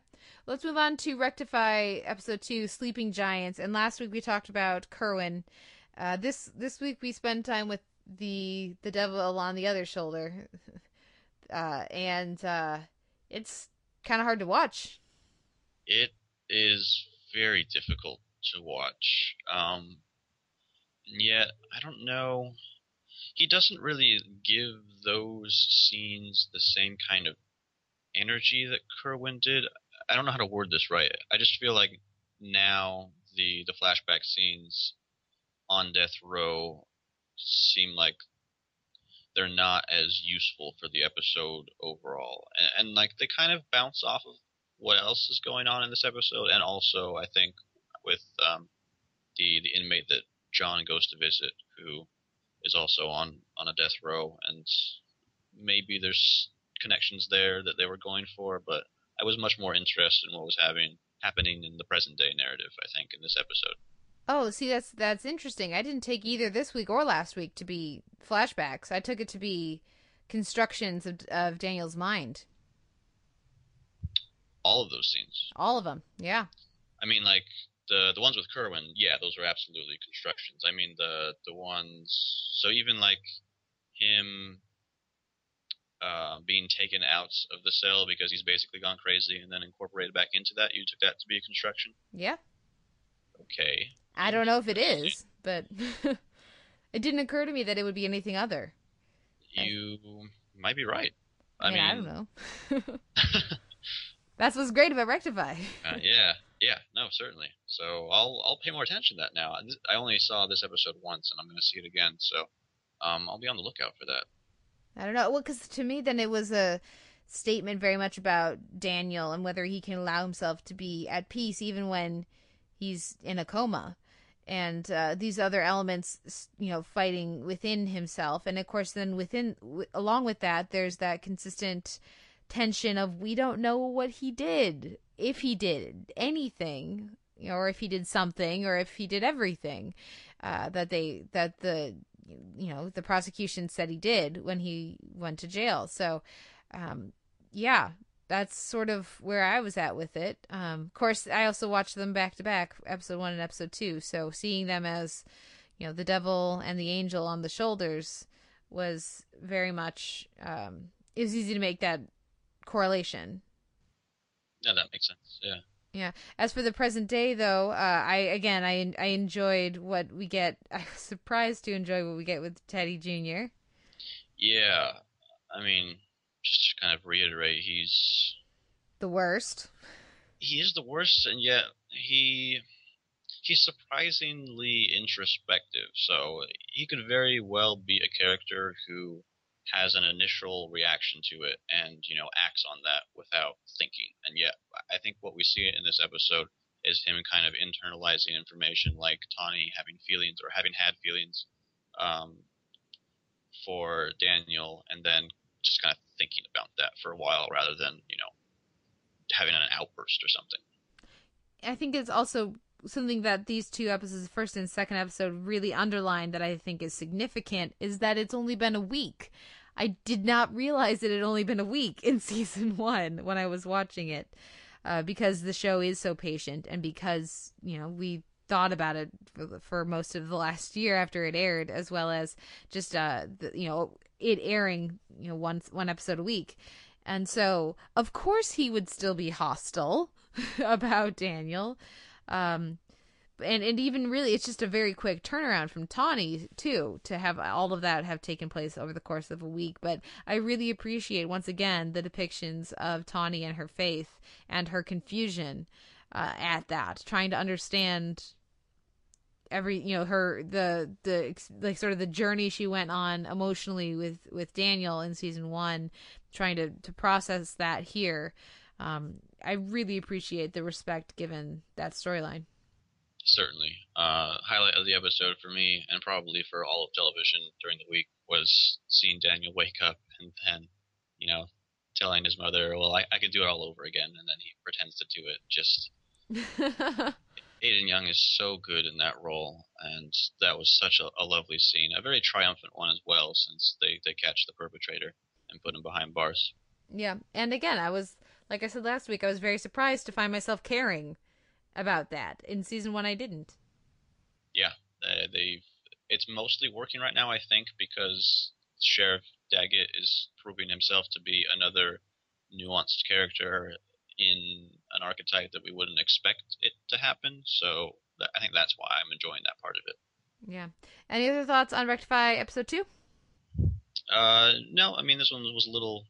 Let's 0.46 0.62
move 0.62 0.76
on 0.76 0.96
to 0.98 1.16
Rectify 1.16 1.98
episode 2.04 2.40
two, 2.40 2.68
Sleeping 2.68 3.10
Giants. 3.10 3.58
And 3.58 3.72
last 3.72 3.98
week 3.98 4.12
we 4.12 4.20
talked 4.20 4.48
about 4.48 4.88
Kerwin. 4.88 5.42
Uh, 5.98 6.16
this 6.16 6.48
this 6.56 6.80
week 6.80 6.98
we 7.02 7.10
spend 7.10 7.44
time 7.44 7.66
with 7.66 7.80
the 8.06 8.76
the 8.82 8.92
devil 8.92 9.18
on 9.36 9.56
the 9.56 9.66
other 9.66 9.84
shoulder, 9.84 10.46
uh, 11.52 11.86
and 11.90 12.44
uh, 12.44 12.78
it's 13.28 13.68
kind 14.04 14.20
of 14.20 14.26
hard 14.26 14.38
to 14.38 14.46
watch. 14.46 15.00
It 15.88 16.12
is 16.48 17.08
very 17.34 17.66
difficult 17.68 18.20
to 18.54 18.62
watch, 18.62 19.34
um, 19.52 19.96
and 21.08 21.20
yet 21.20 21.48
I 21.76 21.80
don't 21.80 22.04
know. 22.04 22.52
He 23.34 23.48
doesn't 23.48 23.80
really 23.80 24.20
give 24.44 24.76
those 25.04 25.66
scenes 25.68 26.46
the 26.52 26.60
same 26.60 26.96
kind 27.10 27.26
of 27.26 27.34
energy 28.14 28.66
that 28.70 28.80
Kerwin 29.02 29.40
did. 29.42 29.64
I 30.08 30.14
don't 30.14 30.24
know 30.24 30.32
how 30.32 30.38
to 30.38 30.46
word 30.46 30.70
this 30.70 30.90
right. 30.90 31.10
I 31.32 31.38
just 31.38 31.58
feel 31.58 31.74
like 31.74 32.00
now 32.40 33.10
the 33.36 33.64
the 33.66 33.72
flashback 33.72 34.22
scenes 34.22 34.94
on 35.68 35.92
death 35.92 36.12
row 36.22 36.86
seem 37.36 37.94
like 37.94 38.16
they're 39.34 39.48
not 39.48 39.84
as 39.90 40.22
useful 40.24 40.74
for 40.78 40.88
the 40.88 41.02
episode 41.02 41.70
overall, 41.82 42.46
and, 42.58 42.88
and 42.88 42.94
like 42.94 43.12
they 43.18 43.26
kind 43.36 43.52
of 43.52 43.70
bounce 43.72 44.02
off 44.04 44.22
of 44.26 44.36
what 44.78 44.98
else 44.98 45.28
is 45.30 45.40
going 45.44 45.66
on 45.66 45.82
in 45.82 45.90
this 45.90 46.04
episode, 46.04 46.50
and 46.50 46.62
also 46.62 47.16
I 47.16 47.26
think 47.26 47.54
with 48.04 48.24
um, 48.46 48.68
the 49.36 49.60
the 49.62 49.74
inmate 49.74 50.08
that 50.08 50.22
John 50.52 50.84
goes 50.86 51.06
to 51.08 51.16
visit, 51.16 51.52
who 51.78 52.06
is 52.62 52.74
also 52.74 53.08
on 53.08 53.40
on 53.58 53.68
a 53.68 53.72
death 53.72 53.94
row, 54.02 54.38
and 54.46 54.64
maybe 55.56 55.98
there's 56.00 56.50
connections 56.80 57.28
there 57.30 57.62
that 57.62 57.74
they 57.78 57.86
were 57.86 57.96
going 57.96 58.26
for, 58.36 58.60
but 58.64 58.84
I 59.20 59.24
was 59.24 59.38
much 59.38 59.58
more 59.58 59.74
interested 59.74 60.28
in 60.30 60.36
what 60.36 60.46
was 60.46 60.58
having 60.60 60.98
happening 61.20 61.64
in 61.64 61.76
the 61.78 61.84
present 61.84 62.18
day 62.18 62.32
narrative. 62.36 62.72
I 62.82 62.86
think 62.94 63.10
in 63.14 63.22
this 63.22 63.36
episode. 63.38 63.76
Oh, 64.28 64.50
see, 64.50 64.68
that's 64.68 64.90
that's 64.90 65.24
interesting. 65.24 65.74
I 65.74 65.82
didn't 65.82 66.02
take 66.02 66.24
either 66.24 66.48
this 66.48 66.72
week 66.72 66.88
or 66.88 67.04
last 67.04 67.36
week 67.36 67.54
to 67.56 67.64
be 67.64 68.02
flashbacks. 68.28 68.90
I 68.90 69.00
took 69.00 69.20
it 69.20 69.28
to 69.28 69.38
be 69.38 69.82
constructions 70.28 71.06
of, 71.06 71.20
of 71.30 71.58
Daniel's 71.58 71.96
mind. 71.96 72.44
All 74.64 74.82
of 74.82 74.90
those 74.90 75.12
scenes. 75.12 75.52
All 75.56 75.76
of 75.76 75.84
them, 75.84 76.02
yeah. 76.18 76.46
I 77.02 77.06
mean, 77.06 77.22
like 77.22 77.44
the 77.88 78.12
the 78.14 78.20
ones 78.22 78.36
with 78.36 78.46
Kerwin, 78.52 78.92
yeah, 78.96 79.16
those 79.20 79.36
are 79.38 79.44
absolutely 79.44 79.98
constructions. 80.02 80.62
I 80.66 80.72
mean, 80.72 80.94
the 80.96 81.34
the 81.46 81.54
ones. 81.54 82.56
So 82.60 82.70
even 82.70 82.98
like 82.98 83.20
him 83.92 84.60
uh, 86.02 86.38
being 86.46 86.68
taken 86.68 87.02
out 87.02 87.32
of 87.52 87.62
the 87.64 87.72
cell 87.72 88.06
because 88.06 88.30
he's 88.30 88.42
basically 88.42 88.80
gone 88.80 88.96
crazy 89.02 89.40
and 89.40 89.50
then 89.50 89.62
incorporated 89.62 90.14
back 90.14 90.28
into 90.32 90.52
that, 90.56 90.74
you 90.74 90.84
took 90.86 91.00
that 91.00 91.18
to 91.20 91.26
be 91.28 91.38
a 91.38 91.40
construction. 91.40 91.94
Yeah. 92.12 92.36
Okay. 93.40 93.88
I 94.16 94.30
don't 94.30 94.46
know 94.46 94.58
if 94.58 94.68
it 94.68 94.78
is, 94.78 95.24
but 95.42 95.66
it 96.92 97.02
didn't 97.02 97.20
occur 97.20 97.44
to 97.44 97.52
me 97.52 97.64
that 97.64 97.78
it 97.78 97.82
would 97.82 97.94
be 97.94 98.04
anything 98.04 98.36
other. 98.36 98.74
You 99.52 99.98
might 100.58 100.76
be 100.76 100.84
right. 100.84 101.12
I, 101.60 101.68
I 101.68 101.70
mean, 101.70 101.80
mean, 101.80 101.90
I 101.90 101.94
don't 101.94 102.88
know. 102.88 102.98
That's 104.36 104.56
what's 104.56 104.72
great 104.72 104.92
about 104.92 105.06
Rectify. 105.06 105.54
uh, 105.84 105.96
yeah, 106.02 106.32
yeah, 106.60 106.78
no, 106.94 107.06
certainly. 107.10 107.48
So 107.66 108.08
I'll 108.10 108.42
I'll 108.44 108.58
pay 108.62 108.72
more 108.72 108.82
attention 108.82 109.16
to 109.16 109.22
that 109.22 109.34
now. 109.34 109.54
I 109.90 109.94
only 109.94 110.18
saw 110.18 110.46
this 110.46 110.64
episode 110.64 110.96
once, 111.02 111.30
and 111.30 111.40
I'm 111.40 111.46
going 111.46 111.58
to 111.58 111.62
see 111.62 111.78
it 111.78 111.86
again. 111.86 112.14
So 112.18 112.48
um, 113.00 113.28
I'll 113.28 113.38
be 113.38 113.48
on 113.48 113.56
the 113.56 113.62
lookout 113.62 113.94
for 113.98 114.06
that. 114.06 114.24
I 114.96 115.04
don't 115.04 115.14
know. 115.14 115.30
Well, 115.30 115.42
because 115.42 115.66
to 115.68 115.84
me, 115.84 116.00
then 116.00 116.20
it 116.20 116.30
was 116.30 116.52
a 116.52 116.80
statement 117.26 117.80
very 117.80 117.96
much 117.96 118.18
about 118.18 118.58
Daniel 118.78 119.32
and 119.32 119.42
whether 119.42 119.64
he 119.64 119.80
can 119.80 119.98
allow 119.98 120.22
himself 120.22 120.64
to 120.66 120.74
be 120.74 121.08
at 121.08 121.28
peace 121.28 121.60
even 121.60 121.88
when 121.88 122.26
he's 122.78 123.16
in 123.22 123.38
a 123.38 123.44
coma. 123.44 123.96
And 124.46 124.90
uh, 124.90 125.14
these 125.16 125.38
other 125.38 125.62
elements, 125.62 126.48
you 126.58 126.68
know, 126.68 126.82
fighting 126.82 127.46
within 127.46 127.86
himself, 127.86 128.46
and 128.46 128.58
of 128.58 128.66
course, 128.66 128.92
then 128.92 129.16
within, 129.16 129.56
w- 129.60 129.86
along 129.94 130.24
with 130.26 130.40
that, 130.40 130.70
there's 130.70 130.98
that 130.98 131.22
consistent 131.22 131.98
tension 132.50 132.98
of 132.98 133.22
we 133.22 133.34
don't 133.34 133.58
know 133.58 133.78
what 133.78 134.10
he 134.10 134.30
did, 134.30 134.98
if 135.16 135.40
he 135.40 135.54
did 135.54 136.12
anything, 136.14 137.12
you 137.38 137.48
know, 137.48 137.54
or 137.54 137.70
if 137.70 137.78
he 137.78 137.88
did 137.88 138.06
something, 138.06 138.66
or 138.66 138.76
if 138.76 138.90
he 138.96 139.06
did 139.06 139.24
everything. 139.24 139.94
Uh, 140.42 140.68
that 140.68 140.90
they 140.90 141.24
that 141.32 141.60
the 141.60 141.94
you 142.26 142.72
know 142.72 142.90
the 142.90 143.02
prosecution 143.02 143.68
said 143.68 143.90
he 143.90 143.96
did 143.96 144.44
when 144.44 144.60
he 144.60 144.96
went 145.14 145.38
to 145.40 145.46
jail. 145.46 145.86
So, 145.86 146.22
um, 146.72 147.12
yeah, 147.52 147.90
that's 148.28 148.56
sort 148.56 148.90
of 148.90 149.18
where 149.20 149.44
I 149.44 149.60
was 149.60 149.76
at 149.76 149.96
with 149.96 150.16
it. 150.16 150.46
Um, 150.50 150.82
of 150.82 150.94
course, 150.94 151.26
I 151.26 151.46
also 151.46 151.68
watched 151.68 151.94
them 151.94 152.12
back 152.12 152.34
to 152.36 152.42
back, 152.42 152.74
episode 152.86 153.18
one 153.18 153.32
and 153.32 153.40
episode 153.40 153.72
two. 153.72 154.00
So 154.00 154.30
seeing 154.30 154.66
them 154.66 154.86
as 154.86 155.24
you 155.78 155.86
know 155.86 155.92
the 155.92 156.04
devil 156.04 156.62
and 156.64 156.78
the 156.78 156.90
angel 156.90 157.26
on 157.26 157.42
the 157.42 157.48
shoulders 157.48 158.26
was 158.70 159.24
very 159.40 159.72
much 159.72 160.28
um, 160.42 160.90
it 161.14 161.22
was 161.22 161.36
easy 161.36 161.54
to 161.54 161.60
make 161.60 161.80
that 161.80 162.00
correlation. 162.64 163.42
Yeah, 164.62 164.72
that 164.74 164.86
makes 164.92 165.06
sense. 165.08 165.38
Yeah. 165.42 165.60
Yeah. 165.94 166.10
As 166.38 166.52
for 166.52 166.60
the 166.60 166.72
present 166.72 167.06
day, 167.08 167.34
though, 167.34 167.70
uh, 167.70 168.02
I 168.06 168.16
again 168.16 168.64
I 168.64 168.92
I 168.98 169.06
enjoyed 169.06 169.76
what 169.78 170.12
we 170.12 170.26
get. 170.26 170.58
I 170.72 170.78
was 170.78 171.00
surprised 171.00 171.64
to 171.64 171.72
enjoy 171.72 172.06
what 172.06 172.16
we 172.16 172.24
get 172.24 172.42
with 172.42 172.64
Teddy 172.66 172.98
Jr. 172.98 173.52
Yeah. 174.36 174.90
I 175.54 175.62
mean, 175.62 175.96
just 176.44 176.74
to 176.76 176.80
kind 176.84 176.98
of 176.98 177.06
reiterate, 177.06 177.62
he's 177.62 178.34
The 178.98 179.08
worst. 179.08 179.68
he 180.38 180.56
is 180.56 180.72
the 180.74 180.82
worst, 180.82 181.26
and 181.26 181.40
yet 181.40 181.62
he 181.88 182.60
he's 183.42 183.64
surprisingly 183.64 184.88
introspective. 184.96 185.88
So 185.94 186.40
he 186.72 186.86
could 186.88 187.06
very 187.06 187.38
well 187.40 187.76
be 187.76 188.00
a 188.04 188.18
character 188.20 188.74
who 188.88 189.22
has 189.72 189.94
an 189.94 190.04
initial 190.04 190.68
reaction 190.70 191.20
to 191.30 191.42
it 191.42 191.56
and 191.70 192.04
you 192.08 192.16
know 192.16 192.28
acts 192.36 192.64
on 192.68 192.78
that 192.84 193.08
without 193.16 193.56
thinking. 193.78 194.12
And 194.26 194.36
yet, 194.36 194.54
I 194.90 194.98
think 194.98 195.16
what 195.20 195.36
we 195.36 195.42
see 195.42 195.66
in 195.68 195.84
this 195.84 196.00
episode 196.02 196.48
is 196.84 197.02
him 197.04 197.16
kind 197.30 197.46
of 197.46 197.54
internalizing 197.56 198.36
information, 198.36 198.96
like 198.96 199.20
Tawney 199.32 199.72
having 199.76 199.98
feelings 200.06 200.38
or 200.44 200.50
having 200.54 200.72
had 200.76 200.94
feelings 201.02 201.46
um, 201.98 202.36
for 203.64 204.10
Daniel, 204.20 204.84
and 204.90 205.02
then 205.02 205.28
just 205.62 205.80
kind 205.80 205.92
of 205.92 205.98
thinking 206.18 206.44
about 206.54 206.68
that 206.76 206.92
for 207.02 207.12
a 207.12 207.16
while 207.16 207.48
rather 207.50 207.74
than 207.78 208.00
you 208.08 208.16
know 208.20 208.32
having 209.32 209.54
an 209.54 209.62
outburst 209.72 210.22
or 210.22 210.28
something. 210.28 210.60
I 211.62 211.74
think 211.74 211.94
it's 211.94 212.10
also 212.10 212.54
something 212.86 213.22
that 213.22 213.46
these 213.46 213.70
two 213.70 213.88
episodes, 213.88 214.28
first 214.28 214.56
and 214.56 214.68
second 214.68 214.96
episode, 214.96 215.44
really 215.44 215.72
underline 215.72 216.30
that 216.32 216.42
I 216.42 216.56
think 216.56 216.82
is 216.82 216.94
significant 216.94 217.74
is 217.80 217.98
that 217.98 218.18
it's 218.18 218.34
only 218.34 218.54
been 218.54 218.76
a 218.76 218.80
week. 218.80 219.32
I 219.76 219.96
did 220.04 220.24
not 220.24 220.54
realize 220.54 221.02
it 221.02 221.10
had 221.10 221.22
only 221.22 221.44
been 221.44 221.60
a 221.60 221.64
week 221.64 222.02
in 222.02 222.20
season 222.20 222.76
one 222.76 223.24
when 223.24 223.38
I 223.38 223.46
was 223.46 223.66
watching 223.66 224.08
it, 224.08 224.28
uh, 224.84 225.02
because 225.02 225.42
the 225.42 225.52
show 225.52 225.80
is 225.80 225.98
so 225.98 226.14
patient 226.14 226.66
and 226.70 226.82
because 226.82 227.52
you 227.62 227.78
know 227.78 227.88
we 227.88 228.22
thought 228.48 228.72
about 228.72 228.96
it 228.96 229.10
for, 229.32 229.58
for 229.60 229.84
most 229.84 230.14
of 230.14 230.28
the 230.28 230.36
last 230.36 230.76
year 230.76 230.96
after 230.96 231.24
it 231.24 231.34
aired, 231.34 231.70
as 231.70 231.90
well 231.90 232.10
as 232.10 232.36
just 232.70 232.94
uh, 232.94 233.26
the, 233.38 233.50
you 233.54 233.68
know 233.68 233.92
it 234.20 234.38
airing 234.42 234.98
you 235.18 235.28
know 235.28 235.36
one 235.36 235.62
one 235.72 235.88
episode 235.88 236.18
a 236.18 236.24
week. 236.24 236.56
And 237.06 237.28
so, 237.28 237.76
of 237.96 238.14
course, 238.14 238.52
he 238.52 238.70
would 238.70 238.88
still 238.88 239.14
be 239.14 239.28
hostile 239.30 240.08
about 240.58 241.16
Daniel. 241.16 241.76
Um, 242.28 242.78
and, 243.42 243.62
and 243.64 243.80
even 243.80 244.10
really, 244.10 244.32
it's 244.32 244.44
just 244.44 244.62
a 244.62 244.66
very 244.66 244.94
quick 244.94 245.22
turnaround 245.22 245.70
from 245.70 245.86
Tawney, 245.86 246.48
too, 246.56 247.00
to 247.02 247.18
have 247.18 247.38
all 247.38 247.72
of 247.72 247.80
that 247.80 248.04
have 248.04 248.22
taken 248.22 248.48
place 248.48 248.78
over 248.78 248.92
the 248.92 249.00
course 249.00 249.30
of 249.30 249.42
a 249.42 249.48
week. 249.48 249.80
But 249.80 250.00
I 250.26 250.36
really 250.36 250.70
appreciate, 250.70 251.24
once 251.24 251.48
again, 251.48 251.92
the 251.92 252.02
depictions 252.02 252.72
of 252.74 253.06
Tawney 253.06 253.42
and 253.42 253.56
her 253.56 253.66
faith 253.66 254.20
and 254.48 254.68
her 254.68 254.82
confusion 254.82 255.66
uh, 256.12 256.32
at 256.38 256.68
that, 256.68 257.02
trying 257.04 257.30
to 257.30 257.36
understand 257.36 258.34
every 259.50 259.78
you 259.78 259.96
know 259.96 260.04
her 260.04 260.42
the 260.42 260.90
the 261.02 261.34
like 261.60 261.78
sort 261.78 261.92
of 261.92 261.98
the 261.98 262.06
journey 262.06 262.48
she 262.48 262.66
went 262.66 262.90
on 262.90 263.26
emotionally 263.26 263.94
with 263.94 264.18
with 264.32 264.54
Daniel 264.54 265.00
in 265.00 265.14
season 265.14 265.50
1 265.50 265.90
trying 266.32 266.56
to 266.56 266.70
to 266.82 266.92
process 266.92 267.52
that 267.52 267.84
here 267.84 268.32
um 268.80 269.14
I 269.44 269.52
really 269.52 269.96
appreciate 269.96 270.52
the 270.52 270.62
respect 270.62 271.16
given 271.16 271.62
that 271.76 271.92
storyline 271.92 272.44
Certainly. 273.24 273.72
Uh, 273.96 274.36
highlight 274.46 274.74
of 274.74 274.84
the 274.84 274.94
episode 274.94 275.36
for 275.40 275.48
me, 275.48 275.86
and 275.88 276.02
probably 276.02 276.44
for 276.50 276.62
all 276.64 276.84
of 276.84 276.92
television 276.92 277.40
during 277.62 277.78
the 277.78 277.88
week, 277.88 278.08
was 278.28 278.78
seeing 278.86 279.18
Daniel 279.18 279.54
wake 279.54 279.80
up 279.80 279.96
and 280.20 280.30
then, 280.44 280.68
you 281.18 281.26
know, 281.26 281.46
telling 281.96 282.24
his 282.24 282.36
mother, 282.36 282.76
"Well, 282.76 282.94
I, 282.94 283.06
I 283.10 283.18
can 283.18 283.30
do 283.30 283.42
it 283.42 283.46
all 283.46 283.64
over 283.64 283.84
again," 283.84 284.12
and 284.18 284.28
then 284.28 284.36
he 284.40 284.52
pretends 284.62 284.96
to 284.96 285.06
do 285.14 285.26
it. 285.26 285.38
Just 285.48 285.90
Aden 287.62 287.88
Young 287.88 288.08
is 288.08 288.36
so 288.36 288.58
good 288.58 288.84
in 288.84 288.98
that 288.98 289.18
role, 289.22 289.64
and 289.80 290.12
that 290.42 290.58
was 290.58 290.76
such 290.78 291.00
a, 291.00 291.08
a 291.18 291.24
lovely 291.24 291.58
scene, 291.58 291.92
a 291.96 292.02
very 292.02 292.20
triumphant 292.20 292.76
one 292.76 292.90
as 292.90 293.00
well, 293.06 293.32
since 293.32 293.78
they 293.80 294.00
they 294.04 294.12
catch 294.12 294.44
the 294.46 294.52
perpetrator 294.52 295.14
and 295.48 295.62
put 295.62 295.74
him 295.74 295.82
behind 295.82 296.12
bars. 296.12 296.52
Yeah, 296.94 297.14
and 297.32 297.54
again, 297.54 297.78
I 297.78 297.88
was 297.88 298.16
like 298.50 298.62
I 298.62 298.66
said 298.66 298.84
last 298.84 299.08
week, 299.08 299.24
I 299.24 299.28
was 299.28 299.38
very 299.38 299.58
surprised 299.58 300.06
to 300.06 300.12
find 300.12 300.32
myself 300.32 300.62
caring 300.62 301.16
about 301.74 302.10
that. 302.10 302.42
In 302.46 302.64
season 302.64 302.92
one, 302.92 303.06
I 303.06 303.14
didn't. 303.14 303.54
Yeah, 304.54 304.72
uh, 305.02 305.26
they've. 305.32 305.62
It's 306.08 306.26
mostly 306.28 306.68
working 306.68 307.00
right 307.00 307.14
now, 307.14 307.30
I 307.30 307.38
think, 307.38 307.68
because 307.78 308.52
Sheriff 308.80 309.22
Daggett 309.50 309.90
is 309.98 310.28
proving 310.42 310.68
himself 310.68 311.06
to 311.12 311.20
be 311.20 311.44
another 311.54 312.00
nuanced 312.52 313.08
character 313.08 313.72
in 314.18 314.70
an 314.92 315.02
archetype 315.02 315.50
that 315.52 315.64
we 315.64 315.72
wouldn't 315.72 315.98
expect 315.98 316.42
it 316.60 316.72
to 316.90 316.98
happen. 316.98 317.42
So 317.46 317.96
that, 318.18 318.30
I 318.36 318.40
think 318.40 318.52
that's 318.54 318.74
why 318.76 318.88
I'm 318.90 319.12
enjoying 319.12 319.42
that 319.44 319.60
part 319.60 319.76
of 319.76 319.82
it. 319.86 319.96
Yeah. 320.46 320.68
Any 321.08 321.28
other 321.30 321.44
thoughts 321.44 321.72
on 321.72 321.88
Rectify 321.88 322.34
episode 322.34 322.68
two? 322.68 322.84
Uh, 324.12 324.52
no, 324.70 324.94
I 324.94 325.02
mean 325.02 325.18
this 325.18 325.32
one 325.32 325.42
was 325.42 325.66
a 325.66 325.72
little 325.72 326.04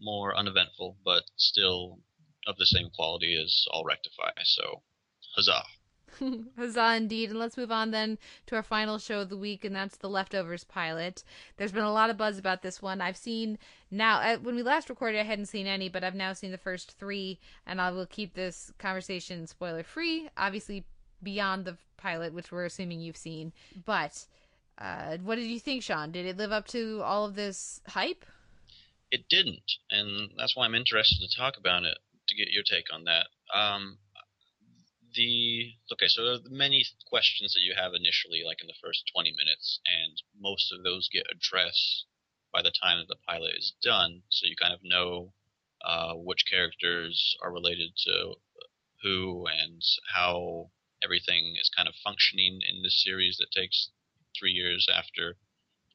more 0.00 0.36
uneventful, 0.36 0.96
but 1.04 1.24
still 1.36 2.00
of 2.46 2.56
the 2.58 2.66
same 2.66 2.90
quality 2.90 3.40
as 3.42 3.64
all 3.70 3.84
Rectify. 3.84 4.30
So, 4.44 4.82
huzzah! 5.34 5.62
Huzzah 6.58 6.94
indeed. 6.96 7.30
And 7.30 7.38
let's 7.38 7.56
move 7.56 7.70
on 7.70 7.90
then 7.90 8.18
to 8.46 8.56
our 8.56 8.62
final 8.62 8.98
show 8.98 9.20
of 9.20 9.28
the 9.28 9.36
week, 9.36 9.64
and 9.64 9.74
that's 9.74 9.96
the 9.96 10.08
Leftovers 10.08 10.64
pilot. 10.64 11.24
There's 11.56 11.72
been 11.72 11.82
a 11.82 11.92
lot 11.92 12.10
of 12.10 12.16
buzz 12.16 12.38
about 12.38 12.62
this 12.62 12.80
one. 12.80 13.00
I've 13.00 13.16
seen 13.16 13.58
now, 13.90 14.20
uh, 14.20 14.38
when 14.38 14.56
we 14.56 14.62
last 14.62 14.88
recorded, 14.88 15.20
I 15.20 15.24
hadn't 15.24 15.46
seen 15.46 15.66
any, 15.66 15.88
but 15.88 16.04
I've 16.04 16.14
now 16.14 16.32
seen 16.32 16.50
the 16.50 16.58
first 16.58 16.92
three, 16.98 17.38
and 17.66 17.80
I 17.80 17.90
will 17.90 18.06
keep 18.06 18.34
this 18.34 18.72
conversation 18.78 19.46
spoiler 19.46 19.82
free, 19.82 20.28
obviously 20.36 20.84
beyond 21.22 21.64
the 21.64 21.76
pilot, 21.96 22.32
which 22.32 22.52
we're 22.52 22.64
assuming 22.64 23.00
you've 23.00 23.16
seen. 23.16 23.52
But 23.84 24.26
uh, 24.78 25.18
what 25.22 25.36
did 25.36 25.46
you 25.46 25.60
think, 25.60 25.82
Sean? 25.82 26.12
Did 26.12 26.26
it 26.26 26.36
live 26.36 26.52
up 26.52 26.66
to 26.68 27.02
all 27.04 27.24
of 27.26 27.34
this 27.34 27.80
hype? 27.88 28.24
It 29.10 29.28
didn't, 29.28 29.72
and 29.90 30.30
that's 30.36 30.56
why 30.56 30.64
I'm 30.64 30.74
interested 30.74 31.20
to 31.20 31.36
talk 31.36 31.56
about 31.56 31.84
it 31.84 31.98
to 32.28 32.34
get 32.34 32.50
your 32.50 32.64
take 32.64 32.92
on 32.92 33.04
that. 33.04 33.28
Um, 33.54 33.98
the 35.14 35.74
okay, 35.92 36.08
so 36.08 36.38
many 36.50 36.84
questions 37.06 37.54
that 37.54 37.62
you 37.62 37.74
have 37.76 37.94
initially, 37.94 38.42
like 38.44 38.60
in 38.60 38.66
the 38.66 38.80
first 38.82 39.10
20 39.14 39.32
minutes, 39.32 39.80
and 39.86 40.22
most 40.38 40.72
of 40.72 40.82
those 40.82 41.08
get 41.08 41.26
addressed 41.30 42.06
by 42.52 42.62
the 42.62 42.72
time 42.72 42.98
that 42.98 43.08
the 43.08 43.22
pilot 43.28 43.54
is 43.56 43.74
done. 43.82 44.22
So 44.28 44.46
you 44.46 44.56
kind 44.56 44.74
of 44.74 44.80
know 44.82 45.32
uh, 45.84 46.14
which 46.14 46.44
characters 46.50 47.36
are 47.42 47.52
related 47.52 47.92
to 48.06 48.34
who 49.02 49.46
and 49.46 49.82
how 50.14 50.70
everything 51.02 51.54
is 51.60 51.70
kind 51.74 51.88
of 51.88 51.94
functioning 52.02 52.60
in 52.68 52.82
this 52.82 53.02
series 53.04 53.36
that 53.38 53.52
takes 53.52 53.90
three 54.38 54.52
years 54.52 54.88
after 54.92 55.36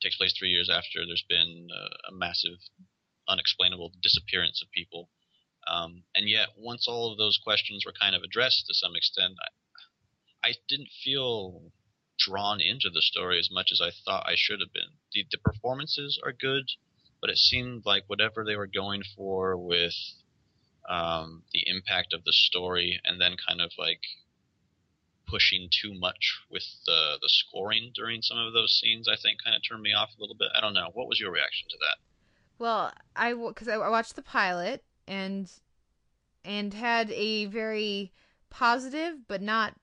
takes 0.02 0.18
place 0.18 0.34
three 0.38 0.50
years 0.50 0.70
after 0.70 1.06
there's 1.06 1.26
been 1.30 1.68
a, 1.72 2.10
a 2.10 2.12
massive 2.12 2.58
unexplainable 3.32 3.92
disappearance 4.02 4.62
of 4.62 4.70
people 4.72 5.10
um, 5.68 6.04
and 6.16 6.28
yet, 6.28 6.50
once 6.58 6.88
all 6.88 7.12
of 7.12 7.18
those 7.18 7.38
questions 7.38 7.84
were 7.86 7.94
kind 7.94 8.16
of 8.16 8.24
addressed 8.24 8.66
to 8.68 8.74
some 8.74 8.96
extent, 8.96 9.38
I, 10.44 10.50
I 10.50 10.54
didn't 10.68 10.90
feel 11.04 11.72
drawn 12.18 12.62
into 12.62 12.90
the 12.90 13.02
story 13.02 13.40
as 13.40 13.50
much 13.52 13.70
as 13.72 13.82
I 13.82 13.92
thought 13.92 14.28
I 14.28 14.36
should 14.36 14.60
have 14.60 14.74
been. 14.74 14.98
The, 15.14 15.26
the 15.32 15.38
performances 15.38 16.20
are 16.24 16.34
good, 16.34 16.66
but 17.20 17.30
it 17.30 17.38
seemed 17.38 17.86
like 17.86 18.04
whatever 18.08 18.44
they 18.44 18.56
were 18.56 18.68
going 18.68 19.04
for 19.16 19.56
with 19.58 19.96
um, 20.90 21.44
the 21.54 21.64
impact 21.68 22.14
of 22.14 22.24
the 22.24 22.34
story, 22.34 23.00
and 23.06 23.22
then 23.22 23.36
kind 23.48 23.62
of 23.62 23.72
like 23.78 24.02
pushing 25.28 25.70
too 25.72 25.94
much 25.94 26.42
with 26.50 26.66
the 26.86 27.18
the 27.22 27.30
scoring 27.30 27.92
during 27.96 28.22
some 28.22 28.38
of 28.38 28.54
those 28.54 28.80
scenes, 28.80 29.08
I 29.08 29.16
think 29.16 29.44
kind 29.44 29.56
of 29.56 29.62
turned 29.62 29.84
me 29.84 29.94
off 29.94 30.10
a 30.18 30.22
little 30.22 30.36
bit. 30.36 30.50
I 30.56 30.62
don't 30.62 30.74
know. 30.74 30.90
What 30.94 31.08
was 31.08 31.20
your 31.20 31.32
reaction 31.32 31.70
to 31.70 31.78
that? 31.78 32.11
Well, 32.62 32.92
I 33.16 33.34
because 33.34 33.68
I 33.68 33.90
watched 33.90 34.16
the 34.16 34.22
pilot 34.22 34.84
and 35.08 35.52
and 36.46 36.72
had 36.76 37.10
a 37.10 37.46
very 37.48 38.12
positive 38.52 39.28
but 39.28 39.42
not 39.42 39.74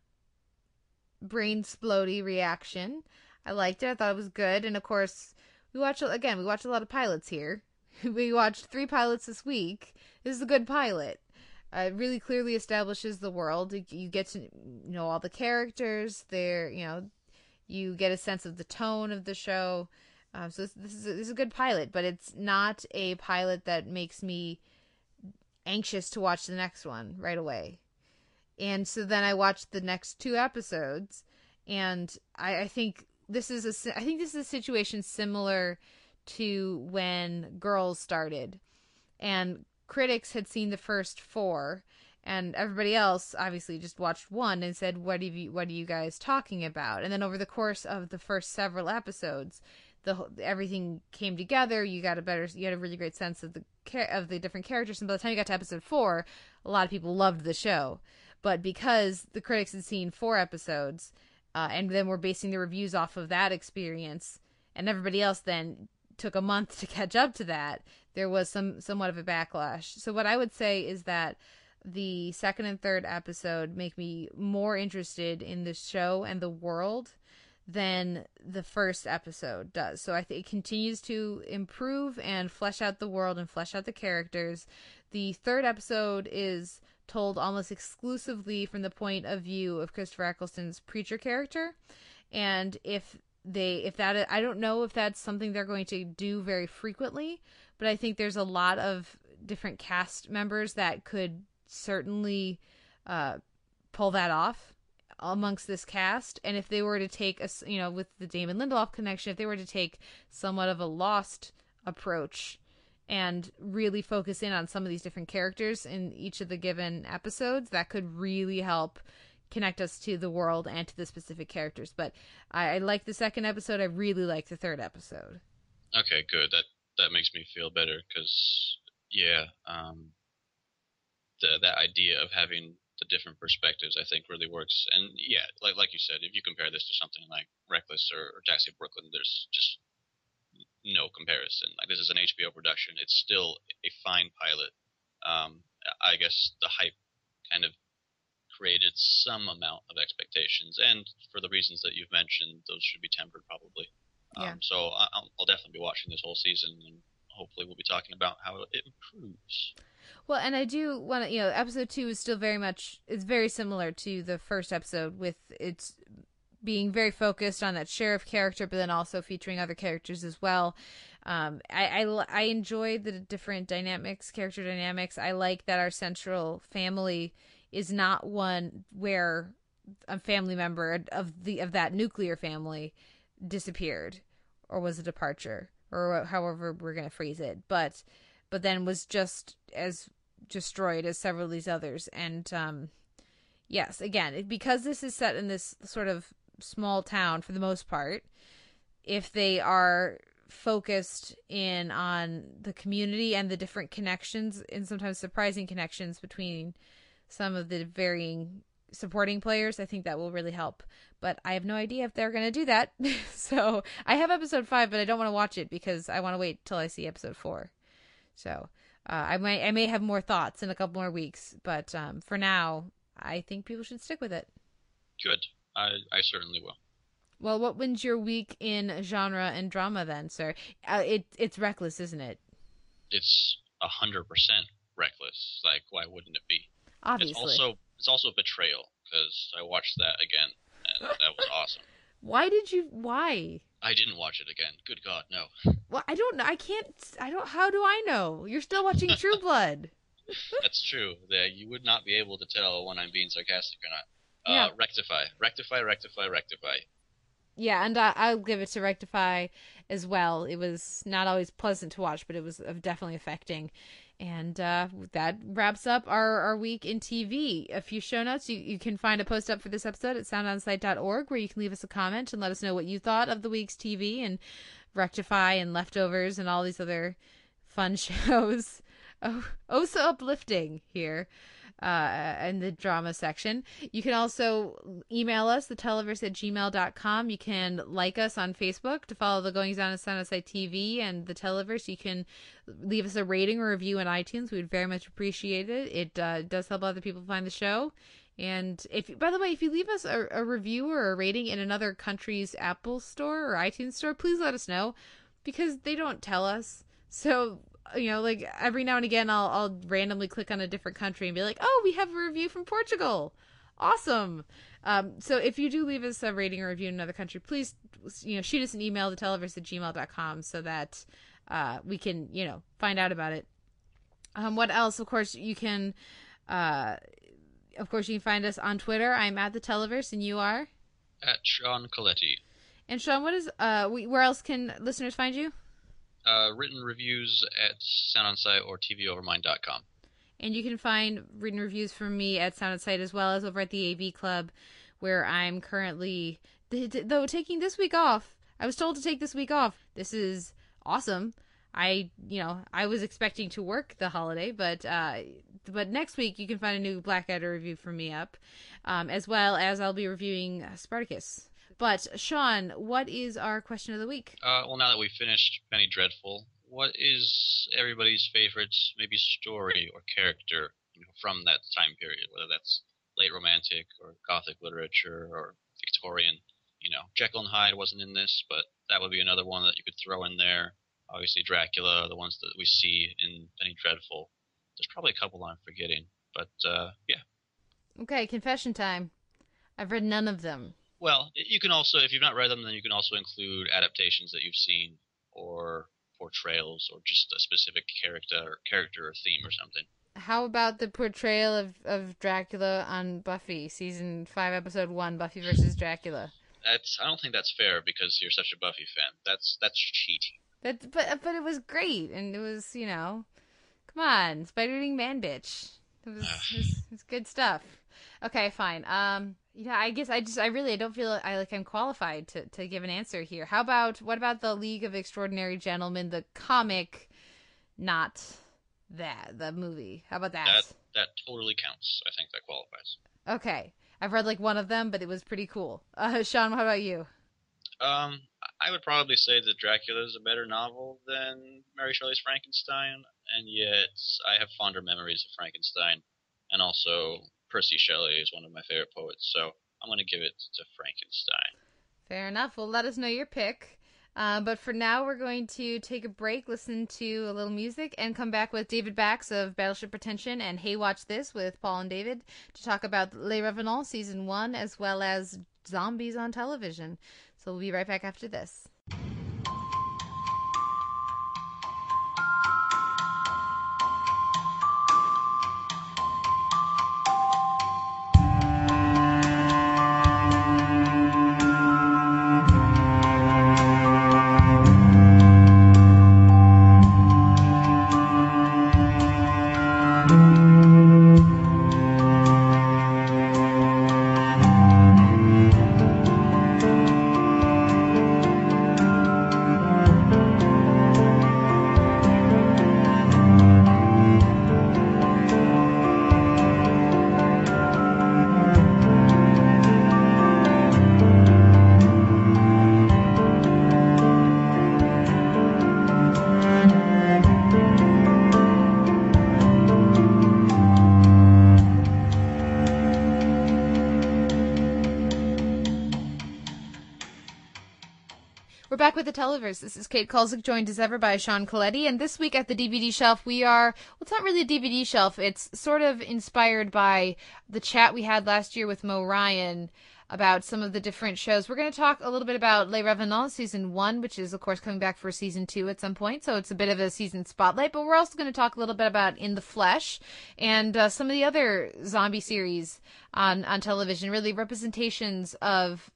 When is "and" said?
4.65-4.77, 28.59-28.87, 31.67-32.17, 39.19-39.65, 42.23-42.55, 44.63-44.77, 47.03-47.13, 55.01-55.09, 61.71-61.91, 64.77-64.89, 72.67-72.81, 76.25-76.41, 82.19-82.51, 83.39-83.49, 92.33-92.79, 106.45-106.57, 113.09-113.51, 120.69-120.87, 134.93-135.11, 150.83-151.07, 156.87-156.99, 160.41-160.55, 192.09-192.51, 203.37-203.51, 204.73-204.89, 229.51-229.71, 241.01-241.09, 257.85-257.97, 264.21-264.59, 272.33-272.43, 274.25-274.41, 275.53-275.73, 276.39-276.49, 291.01-291.27, 298.39-298.85, 308.97-309.05, 311.29-311.35, 330.13-330.23, 332.89-333.03, 340.41-340.55, 377.41-377.49, 412.11-412.35, 443.37-443.49, 446.53-446.63, 457.99-458.17, 460.41-460.59, 461.81-461.91, 531.89-531.99, 550.37-550.77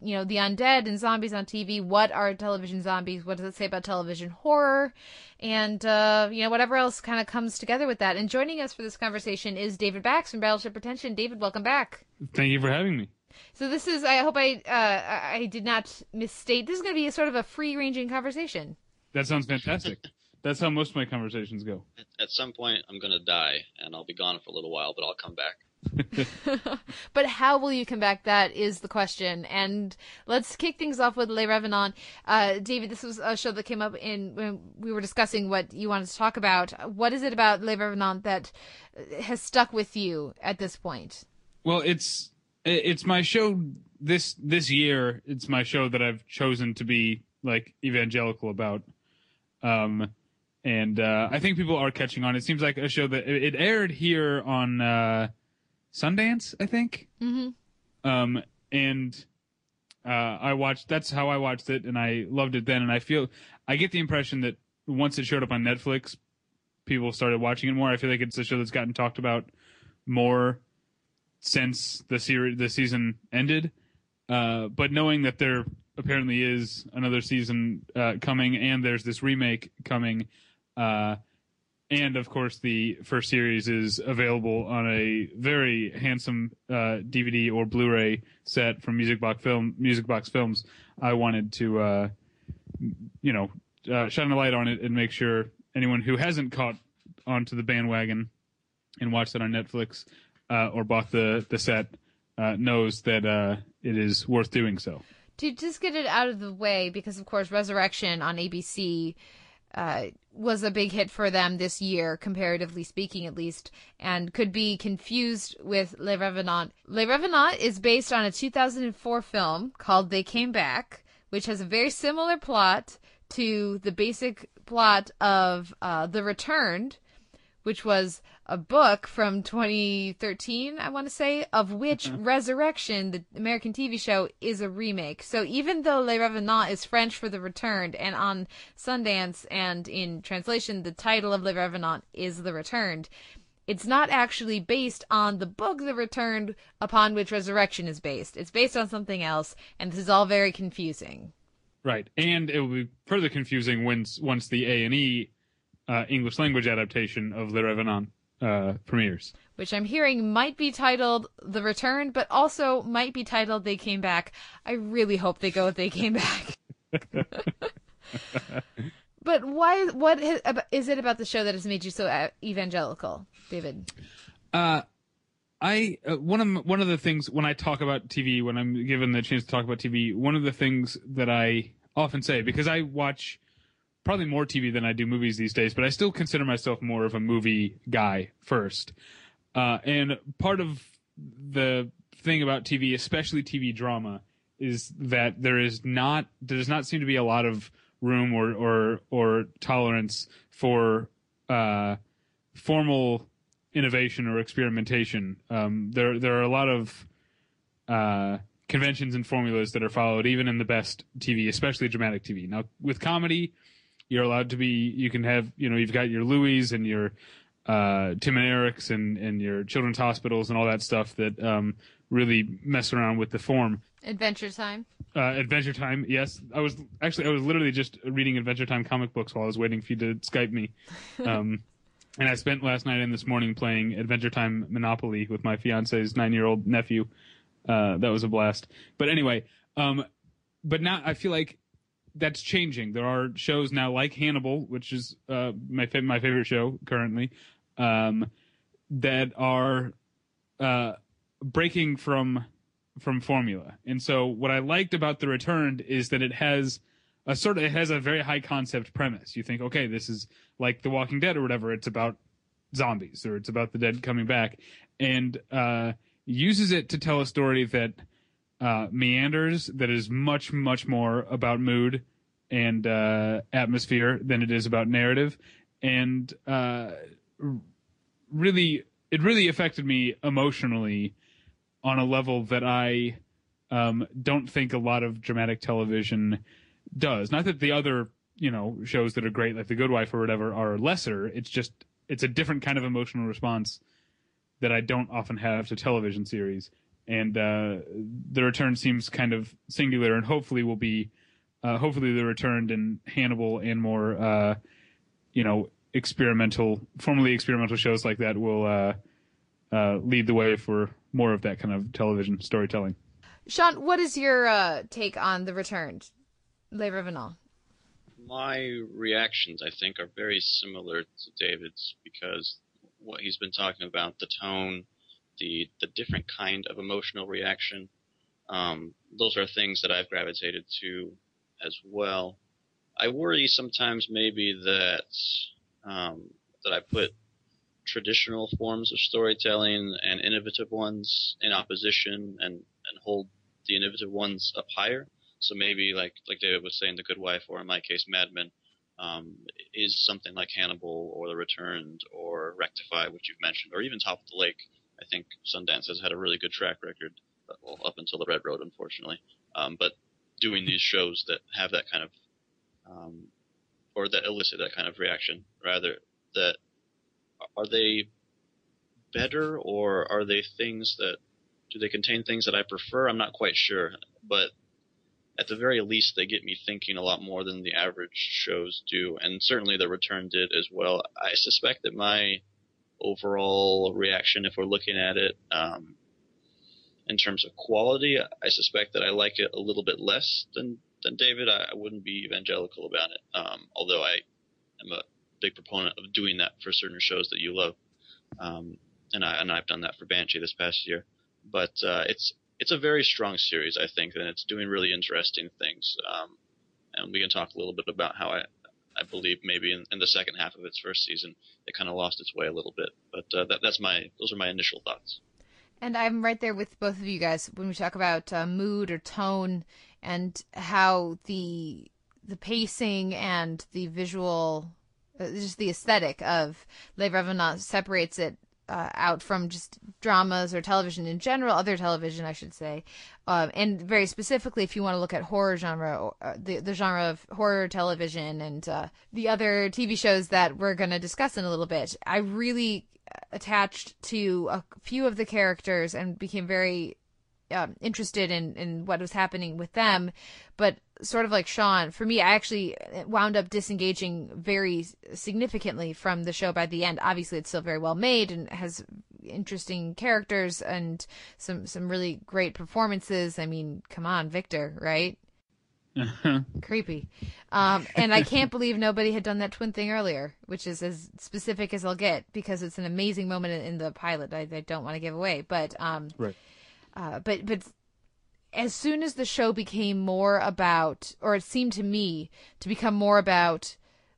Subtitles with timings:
[0.00, 1.82] you know the undead and zombies on TV.
[1.82, 3.24] What are television zombies?
[3.24, 4.94] What does it say about television horror?
[5.40, 8.16] And uh, you know whatever else kind of comes together with that.
[8.16, 11.14] And joining us for this conversation is David Bax from Battleship Pretension.
[11.14, 12.04] David, welcome back.
[12.34, 13.08] Thank you for having me.
[13.52, 14.04] So this is.
[14.04, 16.66] I hope I uh, I did not misstate.
[16.66, 18.76] This is going to be a sort of a free ranging conversation.
[19.12, 19.98] That sounds fantastic.
[20.42, 21.82] That's how most of my conversations go.
[22.20, 25.04] At some point, I'm gonna die, and I'll be gone for a little while, but
[25.04, 25.56] I'll come back.
[27.14, 28.24] but how will you come back?
[28.24, 29.44] That is the question.
[29.46, 29.96] And
[30.26, 31.96] let's kick things off with Les Revenants.
[32.24, 35.72] Uh, David, this was a show that came up in when we were discussing what
[35.72, 36.72] you wanted to talk about.
[36.90, 38.52] What is it about Les Revenants that
[39.20, 41.24] has stuck with you at this point?
[41.64, 42.30] Well, it's
[42.64, 43.60] it's my show
[44.00, 45.22] this this year.
[45.26, 48.82] It's my show that I've chosen to be like evangelical about.
[49.62, 50.10] Um,
[50.64, 52.34] and uh, I think people are catching on.
[52.34, 54.80] It seems like a show that it aired here on.
[54.80, 55.28] Uh,
[55.96, 57.08] Sundance, I think.
[57.22, 58.08] Mm-hmm.
[58.08, 59.24] Um, and
[60.04, 60.08] uh,
[60.40, 60.88] I watched.
[60.88, 62.82] That's how I watched it, and I loved it then.
[62.82, 63.28] And I feel
[63.66, 64.56] I get the impression that
[64.86, 66.16] once it showed up on Netflix,
[66.84, 67.90] people started watching it more.
[67.90, 69.46] I feel like it's a show that's gotten talked about
[70.04, 70.60] more
[71.40, 73.72] since the series the season ended.
[74.28, 75.64] Uh, but knowing that there
[75.96, 80.26] apparently is another season uh, coming, and there's this remake coming.
[80.76, 81.16] Uh,
[81.90, 87.64] and of course the first series is available on a very handsome uh, DVD or
[87.64, 90.64] Blu-ray set from Music Box Film Music Box Films.
[91.00, 92.08] I wanted to, uh,
[93.22, 93.50] you know,
[93.92, 96.76] uh, shine a light on it and make sure anyone who hasn't caught
[97.26, 98.30] onto the bandwagon
[99.00, 100.04] and watched it on Netflix
[100.50, 101.86] uh, or bought the the set
[102.38, 105.02] uh, knows that uh, it is worth doing so.
[105.38, 109.14] To just get it out of the way, because of course Resurrection on ABC
[110.36, 114.76] was a big hit for them this year, comparatively speaking, at least, and could be
[114.76, 116.72] confused with Les Revenants.
[116.86, 121.64] Les Revenants is based on a 2004 film called They Came Back, which has a
[121.64, 122.98] very similar plot
[123.30, 126.98] to the basic plot of uh, The Returned,
[127.62, 132.24] which was a book from 2013, I want to say, of which mm-hmm.
[132.24, 135.22] Resurrection, the American TV show, is a remake.
[135.22, 138.46] So even though Les Revenants is French for The Returned, and on
[138.78, 143.08] Sundance and in translation, the title of Les Revenants is The Returned,
[143.66, 148.36] it's not actually based on the book The Returned upon which Resurrection is based.
[148.36, 151.32] It's based on something else, and this is all very confusing.
[151.82, 155.30] Right, and it will be further confusing once once the A and E
[155.88, 158.08] uh, English language adaptation of Le Revenant
[158.40, 159.32] uh, premieres.
[159.56, 164.00] Which I'm hearing might be titled The Return, but also might be titled They Came
[164.00, 164.32] Back.
[164.64, 166.58] I really hope they go with They Came Back.
[169.22, 169.86] but why?
[169.86, 170.20] What
[170.70, 173.90] is it about the show that has made you so uh, evangelical, David?
[174.52, 174.82] Uh,
[175.60, 178.86] I uh, one of one of the things when I talk about TV, when I'm
[178.86, 182.42] given the chance to talk about TV, one of the things that I often say
[182.42, 183.40] because I watch
[184.06, 187.04] probably more TV than I do movies these days, but I still consider myself more
[187.04, 188.92] of a movie guy first.
[189.52, 190.80] Uh, and part of
[191.50, 191.90] the
[192.22, 194.22] thing about TV, especially TV drama,
[194.60, 197.70] is that there is not there does not seem to be a lot of
[198.00, 201.08] room or or or tolerance for
[201.48, 201.96] uh,
[202.54, 203.26] formal
[203.74, 205.36] innovation or experimentation.
[205.50, 207.06] Um, there there are a lot of
[207.88, 208.38] uh,
[208.68, 212.48] conventions and formulas that are followed even in the best TV, especially dramatic TV.
[212.48, 213.52] Now with comedy,
[214.08, 217.12] you're allowed to be you can have you know you've got your Louie and your
[217.66, 221.74] uh, Tim and Eric's and and your Children's Hospitals and all that stuff that um,
[222.10, 223.82] really mess around with the form.
[224.04, 224.86] Adventure Time.
[225.16, 226.40] Uh, Adventure Time, yes.
[226.54, 229.58] I was actually I was literally just reading Adventure Time comic books while I was
[229.58, 230.70] waiting for you to Skype me.
[231.26, 231.62] Um,
[232.18, 236.16] and I spent last night and this morning playing Adventure Time Monopoly with my fiance's
[236.16, 237.06] nine year old nephew.
[237.68, 238.68] Uh, that was a blast.
[238.96, 239.44] But anyway,
[239.76, 240.04] um,
[240.64, 241.58] but now I feel like
[242.18, 242.92] that's changing.
[242.92, 247.30] There are shows now like Hannibal, which is uh, my fa- my favorite show currently,
[247.78, 248.30] um,
[248.90, 249.92] that are
[250.60, 250.92] uh,
[251.42, 252.44] breaking from
[252.98, 253.76] from formula.
[253.84, 256.80] And so what I liked about The Returned is that it has
[257.26, 259.36] a sort of it has a very high concept premise.
[259.36, 260.26] You think, okay, this is
[260.58, 261.72] like The Walking Dead or whatever.
[261.72, 262.16] It's about
[262.74, 264.58] zombies or it's about the dead coming back,
[264.98, 265.92] and uh,
[266.24, 267.92] uses it to tell a story that
[268.60, 272.02] uh, meanders that is much much more about mood
[272.50, 275.36] and uh, atmosphere than it is about narrative,
[275.82, 276.92] and uh,
[278.32, 281.14] really it really affected me emotionally
[281.84, 283.18] on a level that I
[283.70, 286.44] um, don't think a lot of dramatic television
[286.96, 287.30] does.
[287.30, 288.08] Not that the other
[288.38, 291.26] you know shows that are great like The Good Wife or whatever are lesser.
[291.26, 291.72] It's just
[292.08, 293.80] it's a different kind of emotional response
[294.60, 296.70] that I don't often have to television series.
[297.08, 297.76] And uh,
[298.32, 301.10] the return seems kind of singular, and hopefully will be,
[301.62, 304.54] uh, hopefully the returned and Hannibal and more, uh,
[305.32, 308.94] you know, experimental, formerly experimental shows like that will uh,
[309.72, 312.94] uh, lead the way for more of that kind of television storytelling.
[313.48, 316.10] Sean, what is your uh, take on the returned,
[316.72, 317.36] Les Revenants?
[318.26, 322.56] My reactions, I think, are very similar to David's because
[322.98, 324.84] what he's been talking about, the tone,
[325.38, 327.88] the the different kind of emotional reaction,
[328.48, 331.12] um, those are things that I've gravitated to
[331.64, 332.38] as well.
[332.98, 335.04] I worry sometimes maybe that
[335.84, 336.30] um,
[336.64, 337.10] that I put
[337.86, 343.28] traditional forms of storytelling and innovative ones in opposition and, and hold
[343.66, 345.06] the innovative ones up higher.
[345.38, 348.28] So maybe like like David was saying, The Good Wife, or in my case, Mad
[348.32, 348.50] Men,
[348.98, 349.36] um,
[349.74, 354.20] is something like Hannibal or The Returned or Rectify, which you've mentioned, or even Top
[354.20, 354.56] of the Lake.
[355.00, 357.12] I think Sundance has had a really good track record,
[357.62, 359.20] well, up until The Red Road, unfortunately.
[359.54, 359.92] Um, but
[360.40, 362.10] doing these shows that have that kind of,
[362.90, 363.28] um,
[363.94, 365.96] or that elicit that kind of reaction, rather
[366.34, 366.56] that
[367.56, 368.08] are they
[369.12, 371.16] better or are they things that
[371.70, 373.08] do they contain things that I prefer?
[373.08, 373.92] I'm not quite sure,
[374.22, 374.50] but
[375.38, 378.82] at the very least, they get me thinking a lot more than the average shows
[378.90, 381.02] do, and certainly the return did as well.
[381.20, 382.40] I suspect that my
[383.00, 385.94] overall reaction, if we're looking at it um,
[387.06, 390.78] in terms of quality, I suspect that I like it a little bit less than
[391.02, 391.48] than David.
[391.48, 394.16] I, I wouldn't be evangelical about it, um, although I
[394.82, 395.02] am a
[395.40, 397.74] big proponent of doing that for certain shows that you love,
[398.40, 398.78] um,
[399.12, 401.04] and I and I've done that for Banshee this past year.
[401.44, 405.50] But uh, it's it's a very strong series, I think, and it's doing really interesting
[405.58, 405.96] things.
[406.10, 406.38] Um,
[406.94, 408.44] and we can talk a little bit about how I,
[408.98, 411.34] I believe maybe in, in the second half of its first season,
[411.66, 412.90] it kind of lost its way a little bit.
[413.12, 415.20] But uh, that, that's my those are my initial thoughts.
[415.80, 418.90] And I'm right there with both of you guys when we talk about uh, mood
[418.90, 419.64] or tone
[420.02, 421.90] and how the
[422.26, 424.72] the pacing and the visual,
[425.20, 426.66] uh, just the aesthetic of
[426.96, 428.36] Les Revenants separates it
[428.68, 432.84] uh, out from just dramas or television in general, other television, I should say,
[433.26, 436.74] um, and very specifically, if you want to look at horror genre, uh, the the
[436.74, 441.36] genre of horror television and uh, the other TV shows that we're going to discuss
[441.36, 442.86] in a little bit, I really
[443.32, 446.96] attached to a few of the characters and became very
[447.50, 450.10] um, interested in, in what was happening with them.
[450.56, 456.24] But sort of like Sean, for me, I actually wound up disengaging very significantly from
[456.24, 456.98] the show by the end.
[457.02, 458.84] Obviously, it's still very well made and has
[459.22, 461.06] interesting characters and
[461.38, 463.38] some some really great performances.
[463.38, 465.18] I mean, come on, Victor, right?
[466.62, 467.08] Creepy.
[467.52, 471.10] Um, and I can't believe nobody had done that twin thing earlier, which is as
[471.18, 474.60] specific as I'll get because it's an amazing moment in, in the pilot I, I
[474.60, 475.42] don't want to give away.
[475.46, 476.36] But um, right.
[476.94, 477.62] Uh, but but
[478.56, 482.30] as soon as the show became more about, or it seemed to me
[482.60, 483.76] to become more about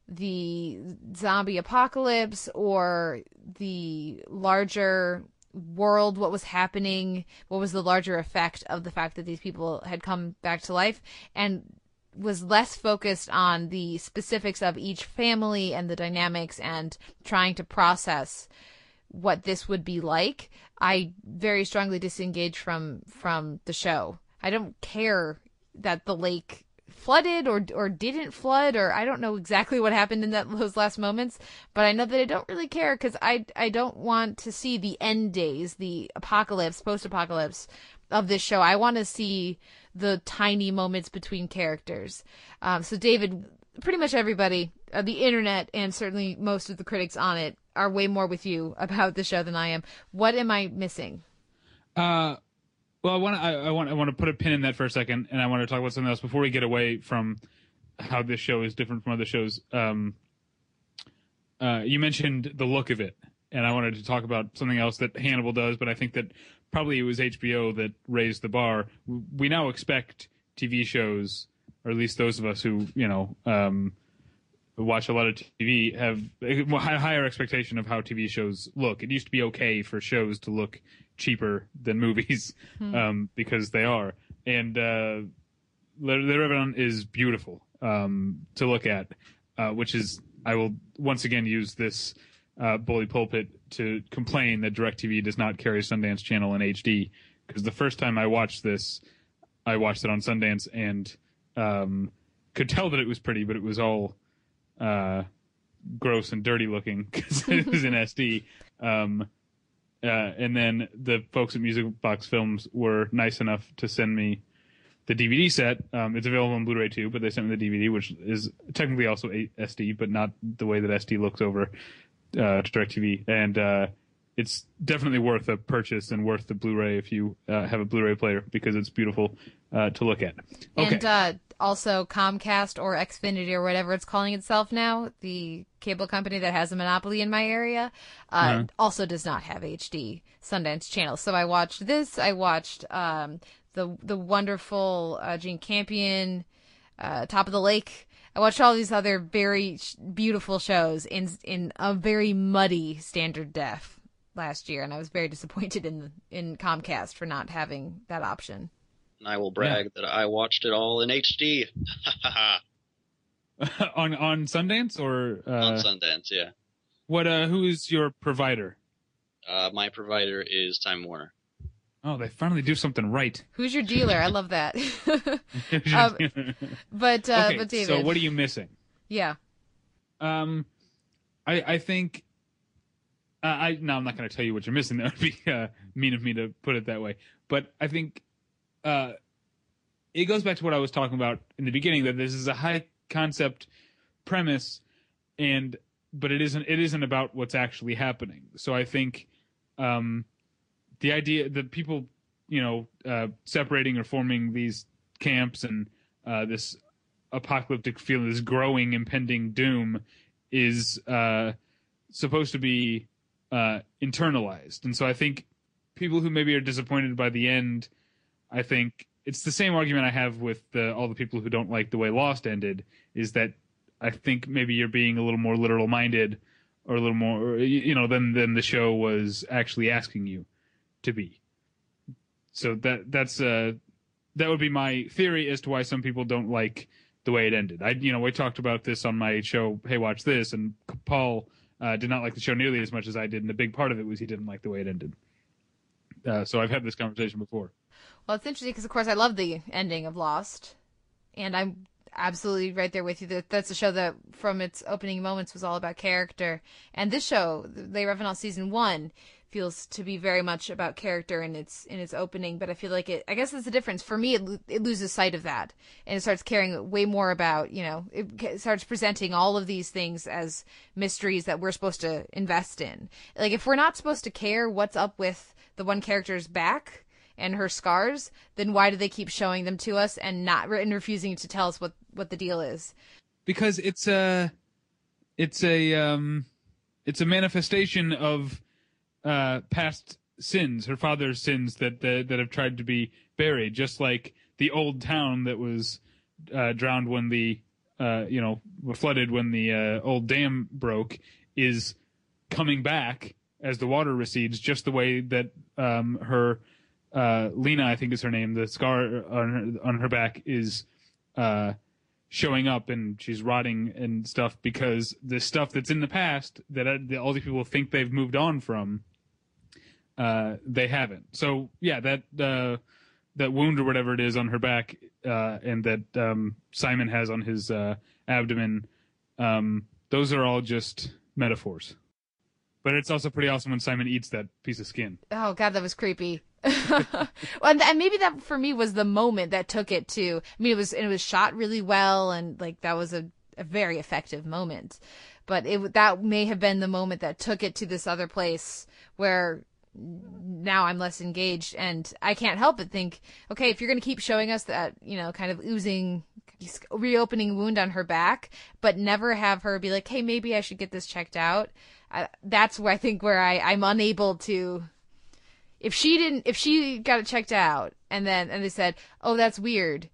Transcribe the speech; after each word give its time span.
the 0.08 0.78
zombie 1.14 1.58
apocalypse 1.58 2.48
or 2.54 3.20
the 3.58 4.22
larger 4.28 5.24
world, 5.74 6.16
what 6.16 6.30
was 6.30 6.44
happening, 6.44 7.24
what 7.48 7.58
was 7.58 7.72
the 7.72 7.82
larger 7.82 8.16
effect 8.16 8.62
of 8.70 8.84
the 8.84 8.90
fact 8.90 9.16
that 9.16 9.26
these 9.26 9.40
people 9.40 9.82
had 9.84 10.02
come 10.02 10.36
back 10.40 10.62
to 10.62 10.72
life, 10.72 11.02
and 11.34 11.64
was 12.16 12.42
less 12.42 12.76
focused 12.76 13.28
on 13.30 13.68
the 13.68 13.98
specifics 13.98 14.62
of 14.62 14.78
each 14.78 15.04
family 15.04 15.74
and 15.74 15.90
the 15.90 15.96
dynamics 15.96 16.58
and 16.60 16.96
trying 17.24 17.54
to 17.54 17.64
process 17.64 18.48
what 19.08 19.44
this 19.44 19.68
would 19.68 19.84
be 19.84 20.00
like. 20.00 20.50
I 20.80 21.12
very 21.24 21.64
strongly 21.64 21.98
disengage 21.98 22.58
from 22.58 23.02
from 23.08 23.60
the 23.64 23.72
show. 23.72 24.18
I 24.48 24.50
don't 24.50 24.80
care 24.80 25.38
that 25.74 26.06
the 26.06 26.16
lake 26.16 26.64
flooded 26.88 27.46
or 27.46 27.64
or 27.74 27.90
didn't 27.90 28.30
flood 28.30 28.76
or 28.76 28.94
I 28.94 29.04
don't 29.04 29.20
know 29.20 29.36
exactly 29.36 29.78
what 29.78 29.92
happened 29.92 30.24
in 30.24 30.30
that 30.30 30.50
those 30.50 30.74
last 30.74 30.98
moments, 30.98 31.38
but 31.74 31.84
I 31.84 31.92
know 31.92 32.06
that 32.06 32.18
I 32.18 32.24
don't 32.24 32.48
really 32.48 32.66
care 32.66 32.96
cuz 32.96 33.14
I 33.20 33.44
I 33.54 33.68
don't 33.68 33.98
want 33.98 34.38
to 34.38 34.50
see 34.50 34.78
the 34.78 34.96
end 35.02 35.34
days, 35.34 35.74
the 35.74 36.10
apocalypse, 36.16 36.80
post-apocalypse 36.80 37.68
of 38.10 38.28
this 38.28 38.40
show. 38.40 38.62
I 38.62 38.76
want 38.76 38.96
to 38.96 39.04
see 39.04 39.58
the 39.94 40.22
tiny 40.24 40.70
moments 40.70 41.10
between 41.10 41.46
characters. 41.46 42.24
Um, 42.62 42.82
so 42.82 42.96
David, 42.96 43.44
pretty 43.82 43.98
much 43.98 44.14
everybody, 44.14 44.72
uh, 44.94 45.02
the 45.02 45.24
internet 45.24 45.68
and 45.74 45.94
certainly 45.94 46.36
most 46.40 46.70
of 46.70 46.78
the 46.78 46.84
critics 46.84 47.18
on 47.18 47.36
it 47.36 47.58
are 47.76 47.90
way 47.90 48.06
more 48.06 48.26
with 48.26 48.46
you 48.46 48.74
about 48.78 49.14
the 49.14 49.24
show 49.24 49.42
than 49.42 49.54
I 49.54 49.68
am. 49.68 49.82
What 50.10 50.34
am 50.34 50.50
I 50.50 50.68
missing? 50.68 51.22
Uh, 51.94 52.36
well, 53.02 53.14
I 53.14 53.16
want 53.16 53.36
to 53.36 53.42
I, 53.42 53.52
I 53.52 53.70
want 53.70 53.88
I 53.88 53.92
want 53.92 54.10
to 54.10 54.16
put 54.16 54.28
a 54.28 54.34
pin 54.34 54.52
in 54.52 54.62
that 54.62 54.76
for 54.76 54.84
a 54.84 54.90
second, 54.90 55.28
and 55.30 55.40
I 55.40 55.46
want 55.46 55.62
to 55.62 55.66
talk 55.66 55.78
about 55.78 55.92
something 55.92 56.10
else 56.10 56.20
before 56.20 56.40
we 56.40 56.50
get 56.50 56.62
away 56.62 56.98
from 56.98 57.38
how 57.98 58.22
this 58.22 58.40
show 58.40 58.62
is 58.62 58.74
different 58.74 59.04
from 59.04 59.12
other 59.12 59.24
shows. 59.24 59.60
Um, 59.72 60.14
uh, 61.60 61.82
you 61.84 61.98
mentioned 61.98 62.52
the 62.54 62.64
look 62.64 62.90
of 62.90 63.00
it, 63.00 63.16
and 63.52 63.66
I 63.66 63.72
wanted 63.72 63.94
to 63.96 64.04
talk 64.04 64.24
about 64.24 64.56
something 64.56 64.78
else 64.78 64.98
that 64.98 65.16
Hannibal 65.16 65.52
does, 65.52 65.76
but 65.76 65.88
I 65.88 65.94
think 65.94 66.14
that 66.14 66.32
probably 66.72 66.98
it 66.98 67.02
was 67.02 67.18
HBO 67.18 67.74
that 67.76 67.92
raised 68.06 68.42
the 68.42 68.48
bar. 68.48 68.86
We 69.36 69.48
now 69.48 69.68
expect 69.68 70.28
TV 70.56 70.84
shows, 70.84 71.46
or 71.84 71.92
at 71.92 71.96
least 71.96 72.18
those 72.18 72.38
of 72.38 72.46
us 72.46 72.62
who 72.62 72.86
you 72.94 73.06
know 73.06 73.36
um, 73.46 73.92
watch 74.76 75.08
a 75.08 75.12
lot 75.12 75.26
of 75.26 75.40
TV, 75.60 75.96
have 75.96 76.22
a 76.42 76.98
higher 76.98 77.24
expectation 77.24 77.78
of 77.78 77.86
how 77.86 78.00
TV 78.00 78.28
shows 78.28 78.68
look. 78.74 79.02
It 79.02 79.10
used 79.10 79.26
to 79.26 79.32
be 79.32 79.42
okay 79.42 79.82
for 79.82 80.00
shows 80.00 80.38
to 80.40 80.50
look 80.50 80.80
cheaper 81.18 81.66
than 81.82 81.98
movies 82.00 82.54
Hmm. 82.78 82.94
um, 82.94 83.28
because 83.34 83.70
they 83.70 83.84
are, 83.84 84.14
and 84.46 84.78
uh, 84.78 85.20
the, 86.00 86.16
the 86.26 86.38
Revenant 86.38 86.78
is 86.78 87.04
beautiful 87.04 87.60
um, 87.82 88.46
to 88.54 88.66
look 88.66 88.86
at, 88.86 89.08
uh, 89.58 89.70
which 89.70 89.94
is 89.94 90.20
I 90.46 90.54
will 90.54 90.74
once 90.96 91.24
again 91.24 91.44
use 91.44 91.74
this 91.74 92.14
uh, 92.60 92.76
bully 92.78 93.06
pulpit 93.06 93.48
to 93.70 94.02
complain 94.10 94.60
that 94.62 94.74
DirecTV 94.74 95.22
does 95.22 95.36
not 95.38 95.58
carry 95.58 95.80
Sundance 95.80 96.22
Channel 96.22 96.54
in 96.54 96.60
HD 96.62 97.10
because 97.46 97.62
the 97.62 97.70
first 97.70 97.98
time 97.98 98.16
I 98.18 98.26
watched 98.26 98.62
this, 98.62 99.00
I 99.66 99.76
watched 99.76 100.04
it 100.04 100.10
on 100.10 100.20
Sundance 100.20 100.66
and 100.72 101.14
um, 101.56 102.10
could 102.54 102.68
tell 102.68 102.90
that 102.90 103.00
it 103.00 103.06
was 103.08 103.18
pretty, 103.18 103.44
but 103.44 103.56
it 103.56 103.62
was 103.62 103.78
all 103.78 104.14
uh, 104.80 105.22
gross 105.98 106.32
and 106.32 106.42
dirty 106.42 106.66
looking 106.66 107.02
because 107.10 107.48
it 107.48 107.66
was 107.66 107.84
in 107.84 107.92
SD. 108.04 108.44
Um, 108.80 109.28
uh, 110.02 110.06
and 110.06 110.56
then 110.56 110.88
the 110.94 111.24
folks 111.32 111.54
at 111.56 111.60
Music 111.60 112.00
Box 112.00 112.26
Films 112.26 112.68
were 112.72 113.08
nice 113.12 113.40
enough 113.40 113.66
to 113.78 113.88
send 113.88 114.14
me 114.14 114.42
the 115.06 115.14
DVD 115.14 115.50
set. 115.50 115.78
Um, 115.92 116.16
it's 116.16 116.26
available 116.26 116.54
on 116.54 116.64
Blu-ray 116.64 116.90
too, 116.90 117.10
but 117.10 117.22
they 117.22 117.30
sent 117.30 117.48
me 117.48 117.56
the 117.56 117.68
DVD, 117.68 117.92
which 117.92 118.12
is 118.24 118.50
technically 118.74 119.06
also 119.06 119.28
SD, 119.28 119.96
but 119.96 120.10
not 120.10 120.30
the 120.42 120.66
way 120.66 120.80
that 120.80 120.90
SD 120.90 121.18
looks 121.18 121.40
over 121.40 121.70
uh, 122.36 122.62
to 122.62 122.70
DirecTV. 122.70 123.24
And 123.26 123.58
uh, 123.58 123.86
it's 124.36 124.66
definitely 124.84 125.18
worth 125.18 125.48
a 125.48 125.56
purchase 125.56 126.10
and 126.10 126.24
worth 126.24 126.46
the 126.46 126.54
Blu-ray 126.54 126.98
if 126.98 127.10
you 127.10 127.36
uh, 127.48 127.66
have 127.66 127.80
a 127.80 127.84
Blu-ray 127.84 128.14
player 128.14 128.44
because 128.50 128.76
it's 128.76 128.90
beautiful 128.90 129.34
uh, 129.72 129.90
to 129.90 130.04
look 130.04 130.22
at. 130.22 130.34
Okay. 130.76 130.94
And 130.94 131.04
uh, 131.04 131.32
also 131.60 132.04
Comcast 132.06 132.80
or 132.82 132.94
Xfinity 132.96 133.52
or 133.52 133.62
whatever 133.62 133.92
it's 133.92 134.04
calling 134.04 134.34
itself 134.34 134.72
now, 134.72 135.10
the 135.20 135.64
cable 135.80 136.06
company 136.06 136.38
that 136.38 136.52
has 136.54 136.72
a 136.72 136.76
monopoly 136.76 137.20
in 137.20 137.30
my 137.30 137.44
area, 137.46 137.92
uh, 138.32 138.34
Uh-huh. 138.34 138.64
also 138.78 139.06
does 139.06 139.24
not 139.24 139.42
have 139.42 139.62
HD 139.62 140.22
Sundance 140.42 140.90
Channel. 140.90 141.16
So 141.16 141.34
I 141.34 141.44
watched 141.44 141.86
this. 141.86 142.18
I 142.18 142.32
watched 142.32 142.84
um, 142.90 143.40
the 143.74 143.96
the 144.02 144.16
wonderful 144.16 145.18
uh, 145.20 145.36
Jane 145.36 145.58
Campion, 145.58 146.44
uh, 146.98 147.26
Top 147.26 147.46
of 147.46 147.52
the 147.52 147.60
Lake. 147.60 148.08
I 148.34 148.40
watched 148.40 148.60
all 148.60 148.74
these 148.74 148.92
other 148.92 149.18
very 149.18 149.78
sh- 149.78 149.94
beautiful 150.14 150.58
shows 150.58 151.06
in 151.06 151.28
in 151.44 151.72
a 151.76 151.92
very 151.92 152.32
muddy 152.32 152.98
standard 152.98 153.52
def 153.52 153.98
last 154.36 154.68
year, 154.68 154.82
and 154.84 154.94
I 154.94 154.98
was 154.98 155.08
very 155.08 155.28
disappointed 155.34 155.84
in 155.84 156.12
in 156.30 156.56
Comcast 156.56 157.14
for 157.14 157.26
not 157.26 157.50
having 157.50 158.02
that 158.08 158.22
option. 158.22 158.70
And 159.20 159.28
I 159.28 159.36
will 159.38 159.50
brag 159.50 159.90
that 159.94 160.04
I 160.04 160.26
watched 160.26 160.64
it 160.64 160.72
all 160.72 161.00
in 161.00 161.08
HD. 161.10 161.64
on 163.96 164.14
on 164.14 164.46
Sundance 164.46 165.00
or 165.00 165.42
uh, 165.46 165.66
on 165.66 165.78
Sundance, 165.78 166.30
yeah. 166.30 166.50
what? 167.06 167.26
Uh, 167.26 167.46
who 167.48 167.64
is 167.64 167.90
your 167.90 168.10
provider? 168.20 168.76
Uh, 169.48 169.70
my 169.72 169.88
provider 169.88 170.44
is 170.48 170.78
Time 170.78 171.04
Warner. 171.04 171.32
Oh, 172.04 172.16
they 172.16 172.28
finally 172.28 172.62
do 172.62 172.76
something 172.76 173.10
right. 173.10 173.42
Who's 173.52 173.74
your 173.74 173.82
dealer? 173.82 174.16
I 174.16 174.28
love 174.28 174.50
that. 174.50 174.76
Um, 175.94 176.16
but 176.92 177.28
uh, 177.28 177.46
okay, 177.48 177.58
but 177.58 177.68
David, 177.68 177.88
so 177.88 178.00
what 178.00 178.16
are 178.16 178.20
you 178.20 178.30
missing? 178.30 178.68
yeah, 179.08 179.34
Um, 180.20 180.64
I 181.46 181.62
I 181.66 181.78
think. 181.78 182.24
Uh, 183.42 183.46
I 183.46 183.78
no, 183.80 183.94
I'm 183.94 184.04
not 184.04 184.16
going 184.16 184.28
to 184.28 184.34
tell 184.34 184.44
you 184.44 184.54
what 184.54 184.66
you're 184.66 184.74
missing. 184.74 184.98
That 184.98 185.12
would 185.12 185.20
be 185.20 185.36
uh, 185.50 185.68
mean 185.94 186.14
of 186.14 186.22
me 186.22 186.34
to 186.34 186.54
put 186.62 186.76
it 186.76 186.86
that 186.86 187.00
way. 187.02 187.16
But 187.48 187.72
I 187.80 187.88
think 187.88 188.22
uh, 188.84 189.12
it 190.14 190.24
goes 190.26 190.42
back 190.42 190.56
to 190.58 190.64
what 190.64 190.74
I 190.74 190.78
was 190.78 190.90
talking 190.90 191.14
about 191.14 191.40
in 191.58 191.64
the 191.64 191.70
beginning 191.70 192.04
that 192.04 192.16
this 192.16 192.34
is 192.34 192.48
a 192.48 192.54
high 192.54 192.84
concept 193.10 193.66
premise, 194.24 194.80
and 195.38 195.76
but 196.12 196.32
it 196.32 196.40
isn't 196.40 196.66
it 196.68 196.78
isn't 196.78 197.02
about 197.02 197.34
what's 197.34 197.54
actually 197.54 197.94
happening. 197.94 198.42
So 198.56 198.74
I 198.74 198.84
think 198.84 199.26
um, 199.78 200.24
the 201.00 201.12
idea 201.12 201.48
that 201.48 201.70
people 201.70 202.06
you 202.48 202.62
know 202.62 202.88
uh, 203.04 203.28
separating 203.44 203.98
or 203.98 204.04
forming 204.04 204.52
these 204.52 204.86
camps 205.18 205.64
and 205.64 205.88
uh, 206.26 206.44
this 206.44 206.76
apocalyptic 207.32 207.98
feeling, 207.98 208.30
this 208.30 208.40
growing 208.40 208.92
impending 208.92 209.52
doom, 209.52 210.00
is 210.50 210.98
uh, 211.06 211.52
supposed 212.10 212.52
to 212.52 212.58
be 212.58 213.06
uh, 213.52 213.80
internalized. 214.02 214.84
And 214.84 214.96
so 214.96 215.06
I 215.06 215.12
think 215.12 215.46
people 215.94 216.20
who 216.20 216.30
maybe 216.30 216.54
are 216.54 216.60
disappointed 216.60 217.16
by 217.16 217.28
the 217.28 217.48
end, 217.48 217.88
I 218.50 218.62
think 218.62 219.06
it's 219.24 219.42
the 219.42 219.52
same 219.52 219.74
argument 219.74 220.06
I 220.06 220.10
have 220.10 220.40
with 220.40 220.62
the, 220.72 220.94
all 220.94 221.08
the 221.08 221.14
people 221.14 221.40
who 221.40 221.50
don't 221.50 221.70
like 221.70 221.90
the 221.90 221.98
way 221.98 222.10
Lost 222.10 222.46
ended. 222.46 222.84
Is 223.14 223.32
that 223.32 223.52
I 224.00 224.10
think 224.10 224.48
maybe 224.48 224.74
you're 224.74 224.88
being 224.88 225.18
a 225.18 225.22
little 225.22 225.38
more 225.38 225.56
literal 225.56 225.86
minded, 225.86 226.38
or 226.86 226.96
a 226.96 227.00
little 227.00 227.14
more, 227.14 227.58
you 227.58 227.94
know, 227.94 228.06
than 228.06 228.32
than 228.32 228.54
the 228.54 228.62
show 228.62 228.94
was 228.94 229.44
actually 229.50 229.90
asking 229.90 230.26
you 230.26 230.46
to 231.02 231.12
be. 231.12 231.40
So 232.52 232.74
that 232.76 233.10
that's 233.10 233.40
uh 233.40 233.72
that 234.36 234.48
would 234.48 234.60
be 234.60 234.68
my 234.68 235.04
theory 235.10 235.50
as 235.50 235.60
to 235.62 235.70
why 235.70 235.82
some 235.82 236.00
people 236.00 236.24
don't 236.24 236.48
like 236.48 236.88
the 237.24 237.32
way 237.32 237.46
it 237.46 237.52
ended. 237.52 237.82
I 237.82 237.90
you 237.90 238.12
know 238.12 238.20
we 238.20 238.32
talked 238.32 238.58
about 238.58 238.84
this 238.84 239.04
on 239.04 239.16
my 239.16 239.40
show. 239.42 239.78
Hey, 239.86 239.98
watch 239.98 240.24
this, 240.24 240.54
and 240.54 240.74
Paul 241.04 241.48
uh, 241.80 241.96
did 241.96 242.08
not 242.08 242.22
like 242.22 242.34
the 242.34 242.40
show 242.40 242.54
nearly 242.54 242.80
as 242.80 242.92
much 242.92 243.06
as 243.06 243.16
I 243.16 243.26
did, 243.26 243.42
and 243.42 243.50
a 243.50 243.54
big 243.54 243.74
part 243.74 243.92
of 243.92 243.98
it 243.98 244.06
was 244.06 244.18
he 244.18 244.26
didn't 244.26 244.46
like 244.46 244.62
the 244.62 244.70
way 244.70 244.80
it 244.80 244.88
ended. 244.88 245.12
Uh, 246.26 246.44
so 246.44 246.60
I've 246.60 246.70
had 246.70 246.84
this 246.84 246.94
conversation 246.94 247.38
before. 247.38 247.70
Well, 248.28 248.36
it's 248.36 248.46
interesting 248.46 248.70
because 248.70 248.84
of 248.84 248.90
course 248.90 249.08
I 249.08 249.14
love 249.14 249.36
the 249.36 249.62
ending 249.72 250.04
of 250.04 250.14
Lost, 250.14 250.74
and 251.34 251.56
I'm 251.56 251.86
absolutely 252.14 252.72
right 252.72 252.92
there 252.92 253.02
with 253.02 253.22
you. 253.22 253.26
That 253.28 253.48
that's 253.48 253.70
a 253.70 253.74
show 253.74 253.90
that 253.92 254.16
from 254.32 254.60
its 254.60 254.84
opening 254.86 255.22
moments 255.22 255.54
was 255.54 255.64
all 255.64 255.76
about 255.76 255.96
character, 255.96 256.60
and 256.92 257.10
this 257.10 257.26
show, 257.26 257.66
Les 257.74 258.04
Revenants 258.04 258.38
season 258.38 258.70
one, 258.70 259.12
feels 259.50 259.86
to 259.86 260.04
be 260.04 260.18
very 260.18 260.42
much 260.42 260.68
about 260.68 260.94
character 260.94 261.40
in 261.40 261.56
its 261.56 261.86
in 261.86 261.98
its 262.00 262.12
opening. 262.12 262.58
But 262.58 262.68
I 262.68 262.74
feel 262.74 262.90
like 262.90 263.08
it. 263.08 263.24
I 263.26 263.34
guess 263.34 263.52
that's 263.52 263.64
the 263.64 263.70
difference 263.70 264.02
for 264.02 264.18
me. 264.18 264.34
It, 264.34 264.60
it 264.68 264.82
loses 264.82 265.10
sight 265.10 265.34
of 265.34 265.44
that, 265.44 265.72
and 266.06 266.18
it 266.18 266.20
starts 266.20 266.42
caring 266.42 266.90
way 266.90 267.06
more 267.06 267.30
about 267.30 267.70
you 267.70 267.82
know. 267.82 268.04
It 268.12 268.60
starts 268.60 268.84
presenting 268.84 269.32
all 269.32 269.56
of 269.56 269.66
these 269.66 269.88
things 269.88 270.26
as 270.26 270.66
mysteries 270.94 271.46
that 271.46 271.60
we're 271.60 271.72
supposed 271.72 272.02
to 272.02 272.26
invest 272.34 272.82
in. 272.82 273.08
Like 273.38 273.52
if 273.52 273.64
we're 273.64 273.74
not 273.74 273.96
supposed 273.96 274.24
to 274.24 274.30
care 274.30 274.68
what's 274.68 274.96
up 274.96 275.18
with 275.18 275.54
the 275.76 275.84
one 275.84 276.02
character's 276.02 276.46
back 276.46 277.04
and 277.38 277.54
her 277.54 277.68
scars, 277.68 278.30
then 278.56 278.72
why 278.72 278.90
do 278.90 278.96
they 278.96 279.08
keep 279.08 279.28
showing 279.28 279.64
them 279.64 279.78
to 279.78 279.96
us 279.96 280.18
and 280.18 280.44
not 280.44 280.70
and 280.70 280.92
refusing 280.92 281.36
to 281.36 281.48
tell 281.48 281.68
us 281.68 281.80
what 281.80 281.92
what 282.12 282.30
the 282.30 282.36
deal 282.36 282.60
is? 282.60 282.94
because 283.48 283.78
it's 283.78 284.06
a 284.06 284.52
it's 285.38 285.64
a 285.64 285.94
um 285.94 286.44
it's 287.06 287.22
a 287.22 287.24
manifestation 287.24 288.12
of 288.12 288.60
uh 289.24 289.60
past 289.70 290.18
sins 290.38 290.84
her 290.84 290.98
father's 290.98 291.40
sins 291.40 291.76
that 291.76 292.02
that, 292.02 292.26
that 292.28 292.38
have 292.38 292.50
tried 292.50 292.76
to 292.76 292.84
be 292.84 293.10
buried 293.38 293.72
just 293.72 294.00
like 294.00 294.34
the 294.58 294.70
old 294.70 295.00
town 295.00 295.44
that 295.44 295.58
was 295.58 295.98
uh 296.54 296.74
drowned 296.74 297.08
when 297.08 297.30
the 297.30 297.58
uh 297.98 298.26
you 298.28 298.38
know 298.38 298.60
flooded 298.94 299.30
when 299.30 299.50
the 299.50 299.72
uh 299.72 300.00
old 300.02 300.26
dam 300.26 300.68
broke 300.70 301.18
is 301.56 301.94
coming 302.50 302.82
back 302.82 303.34
as 303.60 303.78
the 303.78 303.86
water 303.86 304.14
recedes, 304.14 304.58
just 304.58 304.84
the 304.84 304.92
way 304.92 305.20
that 305.20 305.50
um, 305.76 306.18
her 306.22 306.60
uh, 307.12 307.50
Lena, 307.54 307.86
I 307.86 307.96
think 307.96 308.12
is 308.12 308.22
her 308.22 308.30
name, 308.30 308.54
the 308.54 308.66
scar 308.66 309.02
on 309.30 309.78
her, 309.82 309.88
on 309.88 309.98
her 310.00 310.08
back 310.08 310.42
is 310.44 310.84
uh, 311.36 311.74
showing 312.28 312.68
up 312.68 312.90
and 312.90 313.20
she's 313.20 313.42
rotting 313.42 313.92
and 313.96 314.26
stuff 314.26 314.56
because 314.62 315.14
the 315.22 315.40
stuff 315.40 315.70
that's 315.70 315.90
in 315.90 316.00
the 316.00 316.08
past 316.08 316.60
that, 316.70 316.86
uh, 316.86 316.98
that 317.08 317.18
all 317.18 317.32
these 317.32 317.44
people 317.44 317.64
think 317.64 317.90
they've 317.90 318.12
moved 318.12 318.36
on 318.36 318.60
from, 318.60 319.02
uh, 320.18 320.56
they 320.66 320.88
haven't. 320.88 321.24
So 321.32 321.70
yeah, 321.80 322.00
that 322.00 322.22
uh, 322.38 322.78
that 323.36 323.52
wound 323.52 323.78
or 323.78 323.84
whatever 323.84 324.12
it 324.14 324.20
is 324.20 324.36
on 324.36 324.48
her 324.48 324.58
back, 324.58 324.96
uh, 325.24 325.58
and 325.62 325.84
that 325.84 326.16
um, 326.16 326.56
Simon 326.72 327.08
has 327.08 327.30
on 327.30 327.40
his 327.40 327.70
uh, 327.70 327.94
abdomen, 328.26 328.86
um, 329.38 329.86
those 330.10 330.32
are 330.32 330.44
all 330.44 330.60
just 330.60 331.12
metaphors. 331.36 331.94
But 332.82 332.94
it's 332.94 333.10
also 333.10 333.30
pretty 333.30 333.48
awesome 333.48 333.70
when 333.70 333.80
Simon 333.80 334.08
eats 334.08 334.28
that 334.30 334.46
piece 334.62 334.80
of 334.80 334.86
skin. 334.86 335.18
Oh 335.30 335.54
god, 335.54 335.72
that 335.74 335.82
was 335.82 335.94
creepy. 335.94 336.42
and, 336.64 337.82
and 337.82 337.98
maybe 337.98 338.16
that 338.18 338.42
for 338.42 338.58
me 338.58 338.72
was 338.72 338.94
the 338.94 339.04
moment 339.04 339.52
that 339.52 339.68
took 339.68 339.92
it 339.92 340.08
to. 340.08 340.42
I 340.44 340.62
mean, 340.62 340.72
it 340.72 340.76
was 340.76 340.92
it 340.92 341.06
was 341.06 341.20
shot 341.20 341.54
really 341.54 341.82
well, 341.82 342.30
and 342.32 342.60
like 342.60 342.80
that 342.80 342.96
was 342.96 343.12
a, 343.12 343.26
a 343.56 343.64
very 343.64 343.98
effective 343.98 344.44
moment. 344.44 344.98
But 345.46 345.66
it 345.66 345.94
that 345.94 346.22
may 346.22 346.46
have 346.46 346.60
been 346.60 346.80
the 346.80 346.88
moment 346.88 347.20
that 347.20 347.38
took 347.38 347.62
it 347.62 347.74
to 347.76 347.86
this 347.86 348.06
other 348.06 348.26
place 348.26 348.86
where 349.16 349.62
now 349.94 350.84
I'm 350.84 350.98
less 350.98 351.20
engaged, 351.20 351.74
and 351.74 352.12
I 352.22 352.34
can't 352.34 352.58
help 352.58 352.76
but 352.76 352.90
think, 352.90 353.20
okay, 353.50 353.70
if 353.70 353.80
you're 353.80 353.88
going 353.88 354.00
to 354.00 354.04
keep 354.04 354.20
showing 354.20 354.50
us 354.50 354.64
that, 354.64 354.94
you 355.02 355.16
know, 355.16 355.32
kind 355.32 355.50
of 355.50 355.60
oozing, 355.60 356.22
reopening 356.90 357.56
wound 357.56 357.78
on 357.78 357.90
her 357.90 358.04
back, 358.04 358.50
but 358.80 358.98
never 358.98 359.34
have 359.34 359.62
her 359.62 359.78
be 359.78 359.90
like, 359.90 360.06
hey, 360.06 360.22
maybe 360.22 360.54
I 360.54 360.60
should 360.60 360.78
get 360.78 360.90
this 360.90 361.06
checked 361.06 361.36
out. 361.36 361.70
I, 362.10 362.28
that's 362.42 362.78
where 362.78 362.92
I 362.92 362.96
think 362.96 363.22
where 363.22 363.40
I 363.40 363.58
I'm 363.58 363.84
unable 363.84 364.36
to. 364.36 364.84
If 365.80 365.94
she 365.94 366.18
didn't, 366.18 366.42
if 366.46 366.56
she 366.56 366.98
got 366.98 367.20
it 367.20 367.26
checked 367.26 367.52
out, 367.52 367.94
and 368.10 368.26
then 368.26 368.50
and 368.50 368.64
they 368.64 368.68
said, 368.68 368.96
oh, 369.22 369.36
that's 369.36 369.58
weird, 369.58 370.08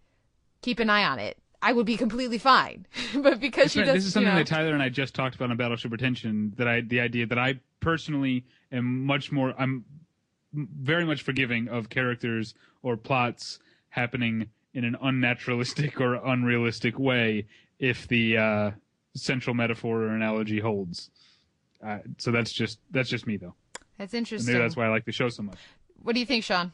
keep 0.62 0.78
an 0.78 0.90
eye 0.90 1.04
on 1.04 1.18
it. 1.18 1.38
I 1.62 1.72
would 1.72 1.86
be 1.86 1.96
completely 1.96 2.36
fine, 2.36 2.86
but 3.16 3.40
because 3.40 3.72
she 3.72 3.80
This 3.80 3.88
does, 3.88 4.06
is 4.06 4.12
something 4.12 4.28
you 4.28 4.32
know, 4.32 4.38
that 4.44 4.46
Tyler 4.46 4.74
and 4.74 4.82
I 4.82 4.90
just 4.90 5.14
talked 5.14 5.34
about 5.34 5.50
on 5.50 5.56
Battleship 5.56 5.90
Pretension. 5.90 6.52
That 6.56 6.68
I, 6.68 6.82
the 6.82 7.00
idea 7.00 7.26
that 7.26 7.38
I 7.38 7.60
personally 7.80 8.44
am 8.70 9.06
much 9.06 9.32
more, 9.32 9.54
I'm 9.58 9.84
very 10.52 11.06
much 11.06 11.22
forgiving 11.22 11.68
of 11.68 11.88
characters 11.88 12.54
or 12.82 12.96
plots 12.96 13.58
happening 13.88 14.48
in 14.74 14.84
an 14.84 14.96
unnaturalistic 15.02 16.00
or 16.00 16.16
unrealistic 16.16 16.98
way 16.98 17.46
if 17.78 18.06
the 18.08 18.36
uh, 18.36 18.70
central 19.16 19.54
metaphor 19.54 20.02
or 20.02 20.08
analogy 20.08 20.60
holds. 20.60 21.10
Uh, 21.84 21.98
so 22.18 22.30
that's 22.30 22.52
just 22.52 22.78
that's 22.90 23.08
just 23.08 23.26
me 23.26 23.36
though. 23.36 23.54
That's 23.98 24.12
And 24.12 24.18
interesting. 24.20 24.54
maybe 24.54 24.62
that's 24.62 24.76
why 24.76 24.86
I 24.86 24.88
like 24.90 25.04
the 25.04 25.12
show 25.12 25.28
so 25.28 25.42
much. 25.42 25.58
What 26.02 26.14
do 26.14 26.20
you 26.20 26.26
think, 26.26 26.44
Sean? 26.44 26.72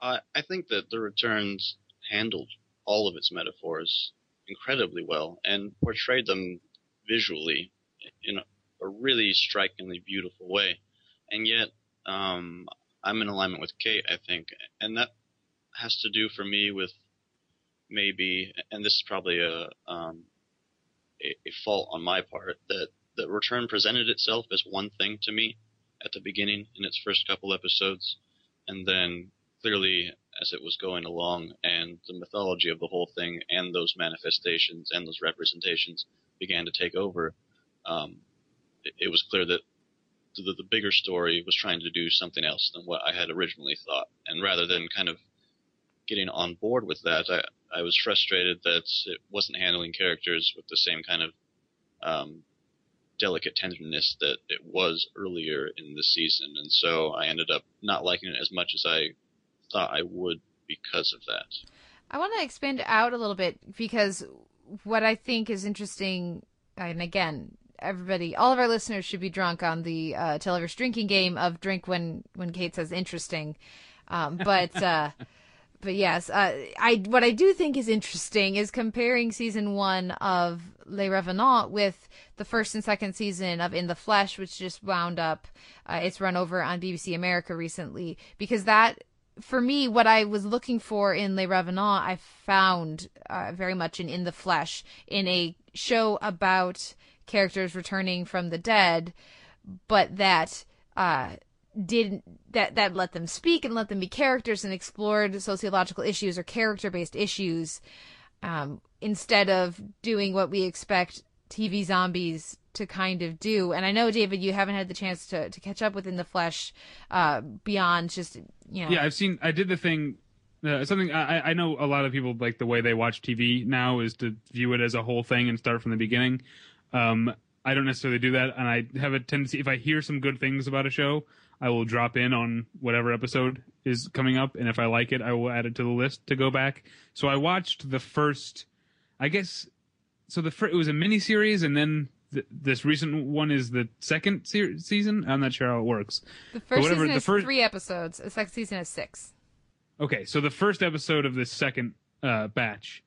I 0.00 0.20
I 0.34 0.42
think 0.42 0.68
that 0.68 0.90
the 0.90 1.00
returns 1.00 1.76
handled 2.10 2.48
all 2.84 3.08
of 3.08 3.16
its 3.16 3.32
metaphors 3.32 4.12
incredibly 4.48 5.04
well 5.04 5.40
and 5.44 5.72
portrayed 5.82 6.26
them 6.26 6.60
visually 7.08 7.72
in 8.22 8.38
a, 8.38 8.44
a 8.84 8.88
really 8.88 9.32
strikingly 9.32 10.02
beautiful 10.06 10.48
way. 10.48 10.78
And 11.30 11.46
yet, 11.46 11.68
um, 12.06 12.68
I'm 13.02 13.20
in 13.22 13.28
alignment 13.28 13.60
with 13.60 13.72
Kate, 13.78 14.04
I 14.08 14.18
think, 14.24 14.48
and 14.80 14.96
that 14.96 15.08
has 15.80 16.00
to 16.02 16.10
do 16.10 16.28
for 16.28 16.44
me 16.44 16.70
with 16.70 16.92
maybe, 17.90 18.52
and 18.70 18.84
this 18.84 18.94
is 18.94 19.04
probably 19.06 19.40
a 19.40 19.68
um, 19.90 20.24
a, 21.22 21.28
a 21.46 21.52
fault 21.64 21.88
on 21.92 22.02
my 22.02 22.20
part 22.20 22.58
that 22.68 22.88
the 23.16 23.28
return 23.28 23.66
presented 23.68 24.08
itself 24.08 24.46
as 24.52 24.62
one 24.68 24.90
thing 24.98 25.18
to 25.22 25.32
me 25.32 25.56
at 26.04 26.12
the 26.12 26.20
beginning 26.20 26.66
in 26.76 26.84
its 26.84 27.00
first 27.04 27.26
couple 27.26 27.52
episodes, 27.52 28.16
and 28.68 28.86
then 28.86 29.30
clearly 29.60 30.12
as 30.40 30.52
it 30.52 30.62
was 30.62 30.76
going 30.76 31.04
along 31.04 31.52
and 31.64 31.98
the 32.06 32.18
mythology 32.18 32.68
of 32.68 32.78
the 32.78 32.86
whole 32.86 33.10
thing 33.14 33.40
and 33.48 33.74
those 33.74 33.94
manifestations 33.96 34.90
and 34.92 35.06
those 35.06 35.20
representations 35.22 36.04
began 36.38 36.64
to 36.66 36.72
take 36.72 36.94
over, 36.94 37.34
um, 37.86 38.16
it, 38.84 38.94
it 38.98 39.10
was 39.10 39.24
clear 39.30 39.46
that 39.46 39.60
the, 40.36 40.54
the 40.56 40.68
bigger 40.70 40.92
story 40.92 41.42
was 41.46 41.56
trying 41.56 41.80
to 41.80 41.90
do 41.90 42.10
something 42.10 42.44
else 42.44 42.70
than 42.74 42.84
what 42.84 43.00
I 43.06 43.12
had 43.12 43.30
originally 43.30 43.76
thought. 43.86 44.08
And 44.26 44.42
rather 44.42 44.66
than 44.66 44.88
kind 44.94 45.08
of 45.08 45.16
getting 46.06 46.28
on 46.28 46.54
board 46.54 46.86
with 46.86 47.00
that, 47.04 47.26
I, 47.30 47.78
I 47.78 47.82
was 47.82 47.98
frustrated 48.02 48.60
that 48.64 48.84
it 49.06 49.18
wasn't 49.30 49.58
handling 49.58 49.92
characters 49.92 50.52
with 50.56 50.66
the 50.68 50.76
same 50.76 51.02
kind 51.02 51.22
of 51.22 51.30
um, 52.02 52.42
delicate 53.18 53.56
tenderness 53.56 54.16
that 54.20 54.38
it 54.48 54.60
was 54.64 55.08
earlier 55.16 55.68
in 55.76 55.94
the 55.94 56.02
season. 56.02 56.54
And 56.56 56.70
so 56.70 57.10
I 57.10 57.26
ended 57.26 57.50
up 57.50 57.62
not 57.82 58.04
liking 58.04 58.30
it 58.30 58.40
as 58.40 58.50
much 58.52 58.72
as 58.74 58.84
I 58.86 59.08
thought 59.72 59.90
I 59.92 60.02
would 60.02 60.40
because 60.66 61.12
of 61.14 61.20
that. 61.26 61.46
I 62.10 62.18
want 62.18 62.34
to 62.36 62.44
expand 62.44 62.82
out 62.84 63.12
a 63.12 63.16
little 63.16 63.34
bit 63.34 63.58
because 63.76 64.24
what 64.84 65.02
I 65.02 65.14
think 65.14 65.50
is 65.50 65.64
interesting, 65.64 66.44
and 66.76 67.02
again, 67.02 67.56
everybody, 67.78 68.36
all 68.36 68.52
of 68.52 68.58
our 68.58 68.68
listeners 68.68 69.04
should 69.04 69.20
be 69.20 69.30
drunk 69.30 69.62
on 69.62 69.82
the 69.82 70.14
uh, 70.14 70.38
Televerse 70.38 70.76
drinking 70.76 71.08
game 71.08 71.36
of 71.36 71.60
drink 71.60 71.88
when 71.88 72.24
when 72.34 72.52
Kate 72.52 72.74
says 72.74 72.92
interesting, 72.92 73.56
um, 74.08 74.36
but. 74.44 74.82
Uh, 74.82 75.10
but 75.80 75.94
yes, 75.94 76.30
uh, 76.30 76.56
I 76.78 77.02
what 77.06 77.24
I 77.24 77.30
do 77.30 77.52
think 77.52 77.76
is 77.76 77.88
interesting 77.88 78.56
is 78.56 78.70
comparing 78.70 79.32
season 79.32 79.74
one 79.74 80.12
of 80.12 80.62
Les 80.86 81.08
Revenants 81.08 81.70
with 81.70 82.08
the 82.36 82.44
first 82.44 82.74
and 82.74 82.84
second 82.84 83.14
season 83.14 83.60
of 83.60 83.74
In 83.74 83.86
the 83.86 83.94
Flesh, 83.94 84.38
which 84.38 84.58
just 84.58 84.82
wound 84.82 85.18
up. 85.18 85.46
Uh, 85.86 86.00
it's 86.02 86.20
run 86.20 86.36
over 86.36 86.62
on 86.62 86.80
BBC 86.80 87.14
America 87.14 87.54
recently 87.54 88.18
because 88.38 88.64
that 88.64 89.04
for 89.40 89.60
me, 89.60 89.86
what 89.86 90.06
I 90.06 90.24
was 90.24 90.46
looking 90.46 90.78
for 90.78 91.14
in 91.14 91.36
Les 91.36 91.46
Revenants, 91.46 92.06
I 92.06 92.18
found 92.46 93.08
uh, 93.28 93.52
very 93.52 93.74
much 93.74 94.00
in 94.00 94.08
In 94.08 94.24
the 94.24 94.32
Flesh, 94.32 94.82
in 95.06 95.28
a 95.28 95.54
show 95.74 96.18
about 96.22 96.94
characters 97.26 97.74
returning 97.74 98.24
from 98.24 98.48
the 98.48 98.58
dead, 98.58 99.12
but 99.88 100.16
that 100.16 100.64
uh, 100.96 101.36
didn't 101.84 102.24
that 102.50 102.74
that 102.76 102.94
let 102.94 103.12
them 103.12 103.26
speak 103.26 103.64
and 103.64 103.74
let 103.74 103.88
them 103.88 104.00
be 104.00 104.08
characters 104.08 104.64
and 104.64 104.72
explored 104.72 105.40
sociological 105.42 106.04
issues 106.04 106.38
or 106.38 106.42
character 106.42 106.90
based 106.90 107.14
issues 107.14 107.80
um, 108.42 108.80
instead 109.00 109.50
of 109.50 109.80
doing 110.02 110.32
what 110.32 110.50
we 110.50 110.62
expect 110.62 111.22
TV 111.50 111.84
zombies 111.84 112.58
to 112.74 112.86
kind 112.86 113.22
of 113.22 113.38
do. 113.38 113.72
And 113.72 113.84
I 113.86 113.92
know, 113.92 114.10
David, 114.10 114.42
you 114.42 114.52
haven't 114.52 114.74
had 114.74 114.88
the 114.88 114.94
chance 114.94 115.26
to, 115.28 115.48
to 115.48 115.60
catch 115.60 115.82
up 115.82 115.94
with 115.94 116.06
In 116.06 116.16
the 116.16 116.24
Flesh 116.24 116.74
uh, 117.10 117.40
beyond 117.40 118.10
just, 118.10 118.36
you 118.36 118.84
know. 118.84 118.90
Yeah, 118.90 119.02
I've 119.02 119.14
seen. 119.14 119.38
I 119.42 119.50
did 119.50 119.68
the 119.68 119.76
thing. 119.76 120.16
Uh, 120.64 120.84
something 120.84 121.12
I, 121.12 121.50
I 121.50 121.52
know 121.54 121.76
a 121.78 121.86
lot 121.86 122.04
of 122.04 122.12
people 122.12 122.34
like 122.38 122.58
the 122.58 122.66
way 122.66 122.80
they 122.80 122.94
watch 122.94 123.22
TV 123.22 123.64
now 123.64 124.00
is 124.00 124.14
to 124.16 124.34
view 124.52 124.72
it 124.72 124.80
as 124.80 124.94
a 124.94 125.02
whole 125.02 125.22
thing 125.22 125.48
and 125.48 125.58
start 125.58 125.82
from 125.82 125.90
the 125.90 125.96
beginning. 125.96 126.42
Um, 126.92 127.34
I 127.64 127.74
don't 127.74 127.84
necessarily 127.84 128.18
do 128.18 128.32
that, 128.32 128.54
and 128.56 128.68
I 128.68 128.86
have 128.98 129.12
a 129.12 129.20
tendency 129.20 129.58
if 129.58 129.68
I 129.68 129.76
hear 129.76 130.00
some 130.00 130.20
good 130.20 130.38
things 130.38 130.66
about 130.66 130.86
a 130.86 130.90
show, 130.90 131.24
I 131.60 131.70
will 131.70 131.84
drop 131.84 132.16
in 132.16 132.32
on 132.32 132.66
whatever 132.80 133.12
episode 133.12 133.62
is 133.84 134.08
coming 134.08 134.36
up, 134.36 134.56
and 134.56 134.68
if 134.68 134.78
I 134.78 134.86
like 134.86 135.12
it, 135.12 135.22
I 135.22 135.32
will 135.32 135.50
add 135.50 135.64
it 135.66 135.74
to 135.76 135.82
the 135.82 135.88
list 135.90 136.26
to 136.26 136.36
go 136.36 136.50
back. 136.50 136.84
So 137.14 137.28
I 137.28 137.36
watched 137.36 137.90
the 137.90 137.98
first, 137.98 138.66
I 139.18 139.28
guess, 139.28 139.66
so 140.28 140.40
the 140.40 140.50
fir- 140.50 140.66
it 140.68 140.74
was 140.74 140.88
a 140.88 140.92
mini 140.92 141.18
series, 141.18 141.62
and 141.62 141.76
then 141.76 142.08
th- 142.32 142.46
this 142.50 142.84
recent 142.84 143.24
one 143.26 143.50
is 143.50 143.70
the 143.70 143.88
second 144.00 144.44
se- 144.44 144.78
season. 144.78 145.24
I'm 145.28 145.40
not 145.40 145.54
sure 145.54 145.68
how 145.68 145.78
it 145.78 145.84
works. 145.84 146.20
the 146.52 146.60
first 146.60 146.82
whatever, 146.82 146.94
season 147.02 147.08
the 147.08 147.14
is 147.14 147.24
first- 147.24 147.44
three 147.44 147.62
episodes, 147.62 148.18
the 148.18 148.30
second 148.30 148.52
season 148.52 148.78
is 148.78 148.88
six. 148.88 149.32
Okay, 149.98 150.24
so 150.26 150.40
the 150.42 150.50
first 150.50 150.82
episode 150.82 151.24
of 151.24 151.34
this 151.34 151.50
second 151.50 151.94
uh, 152.22 152.48
batch, 152.48 153.02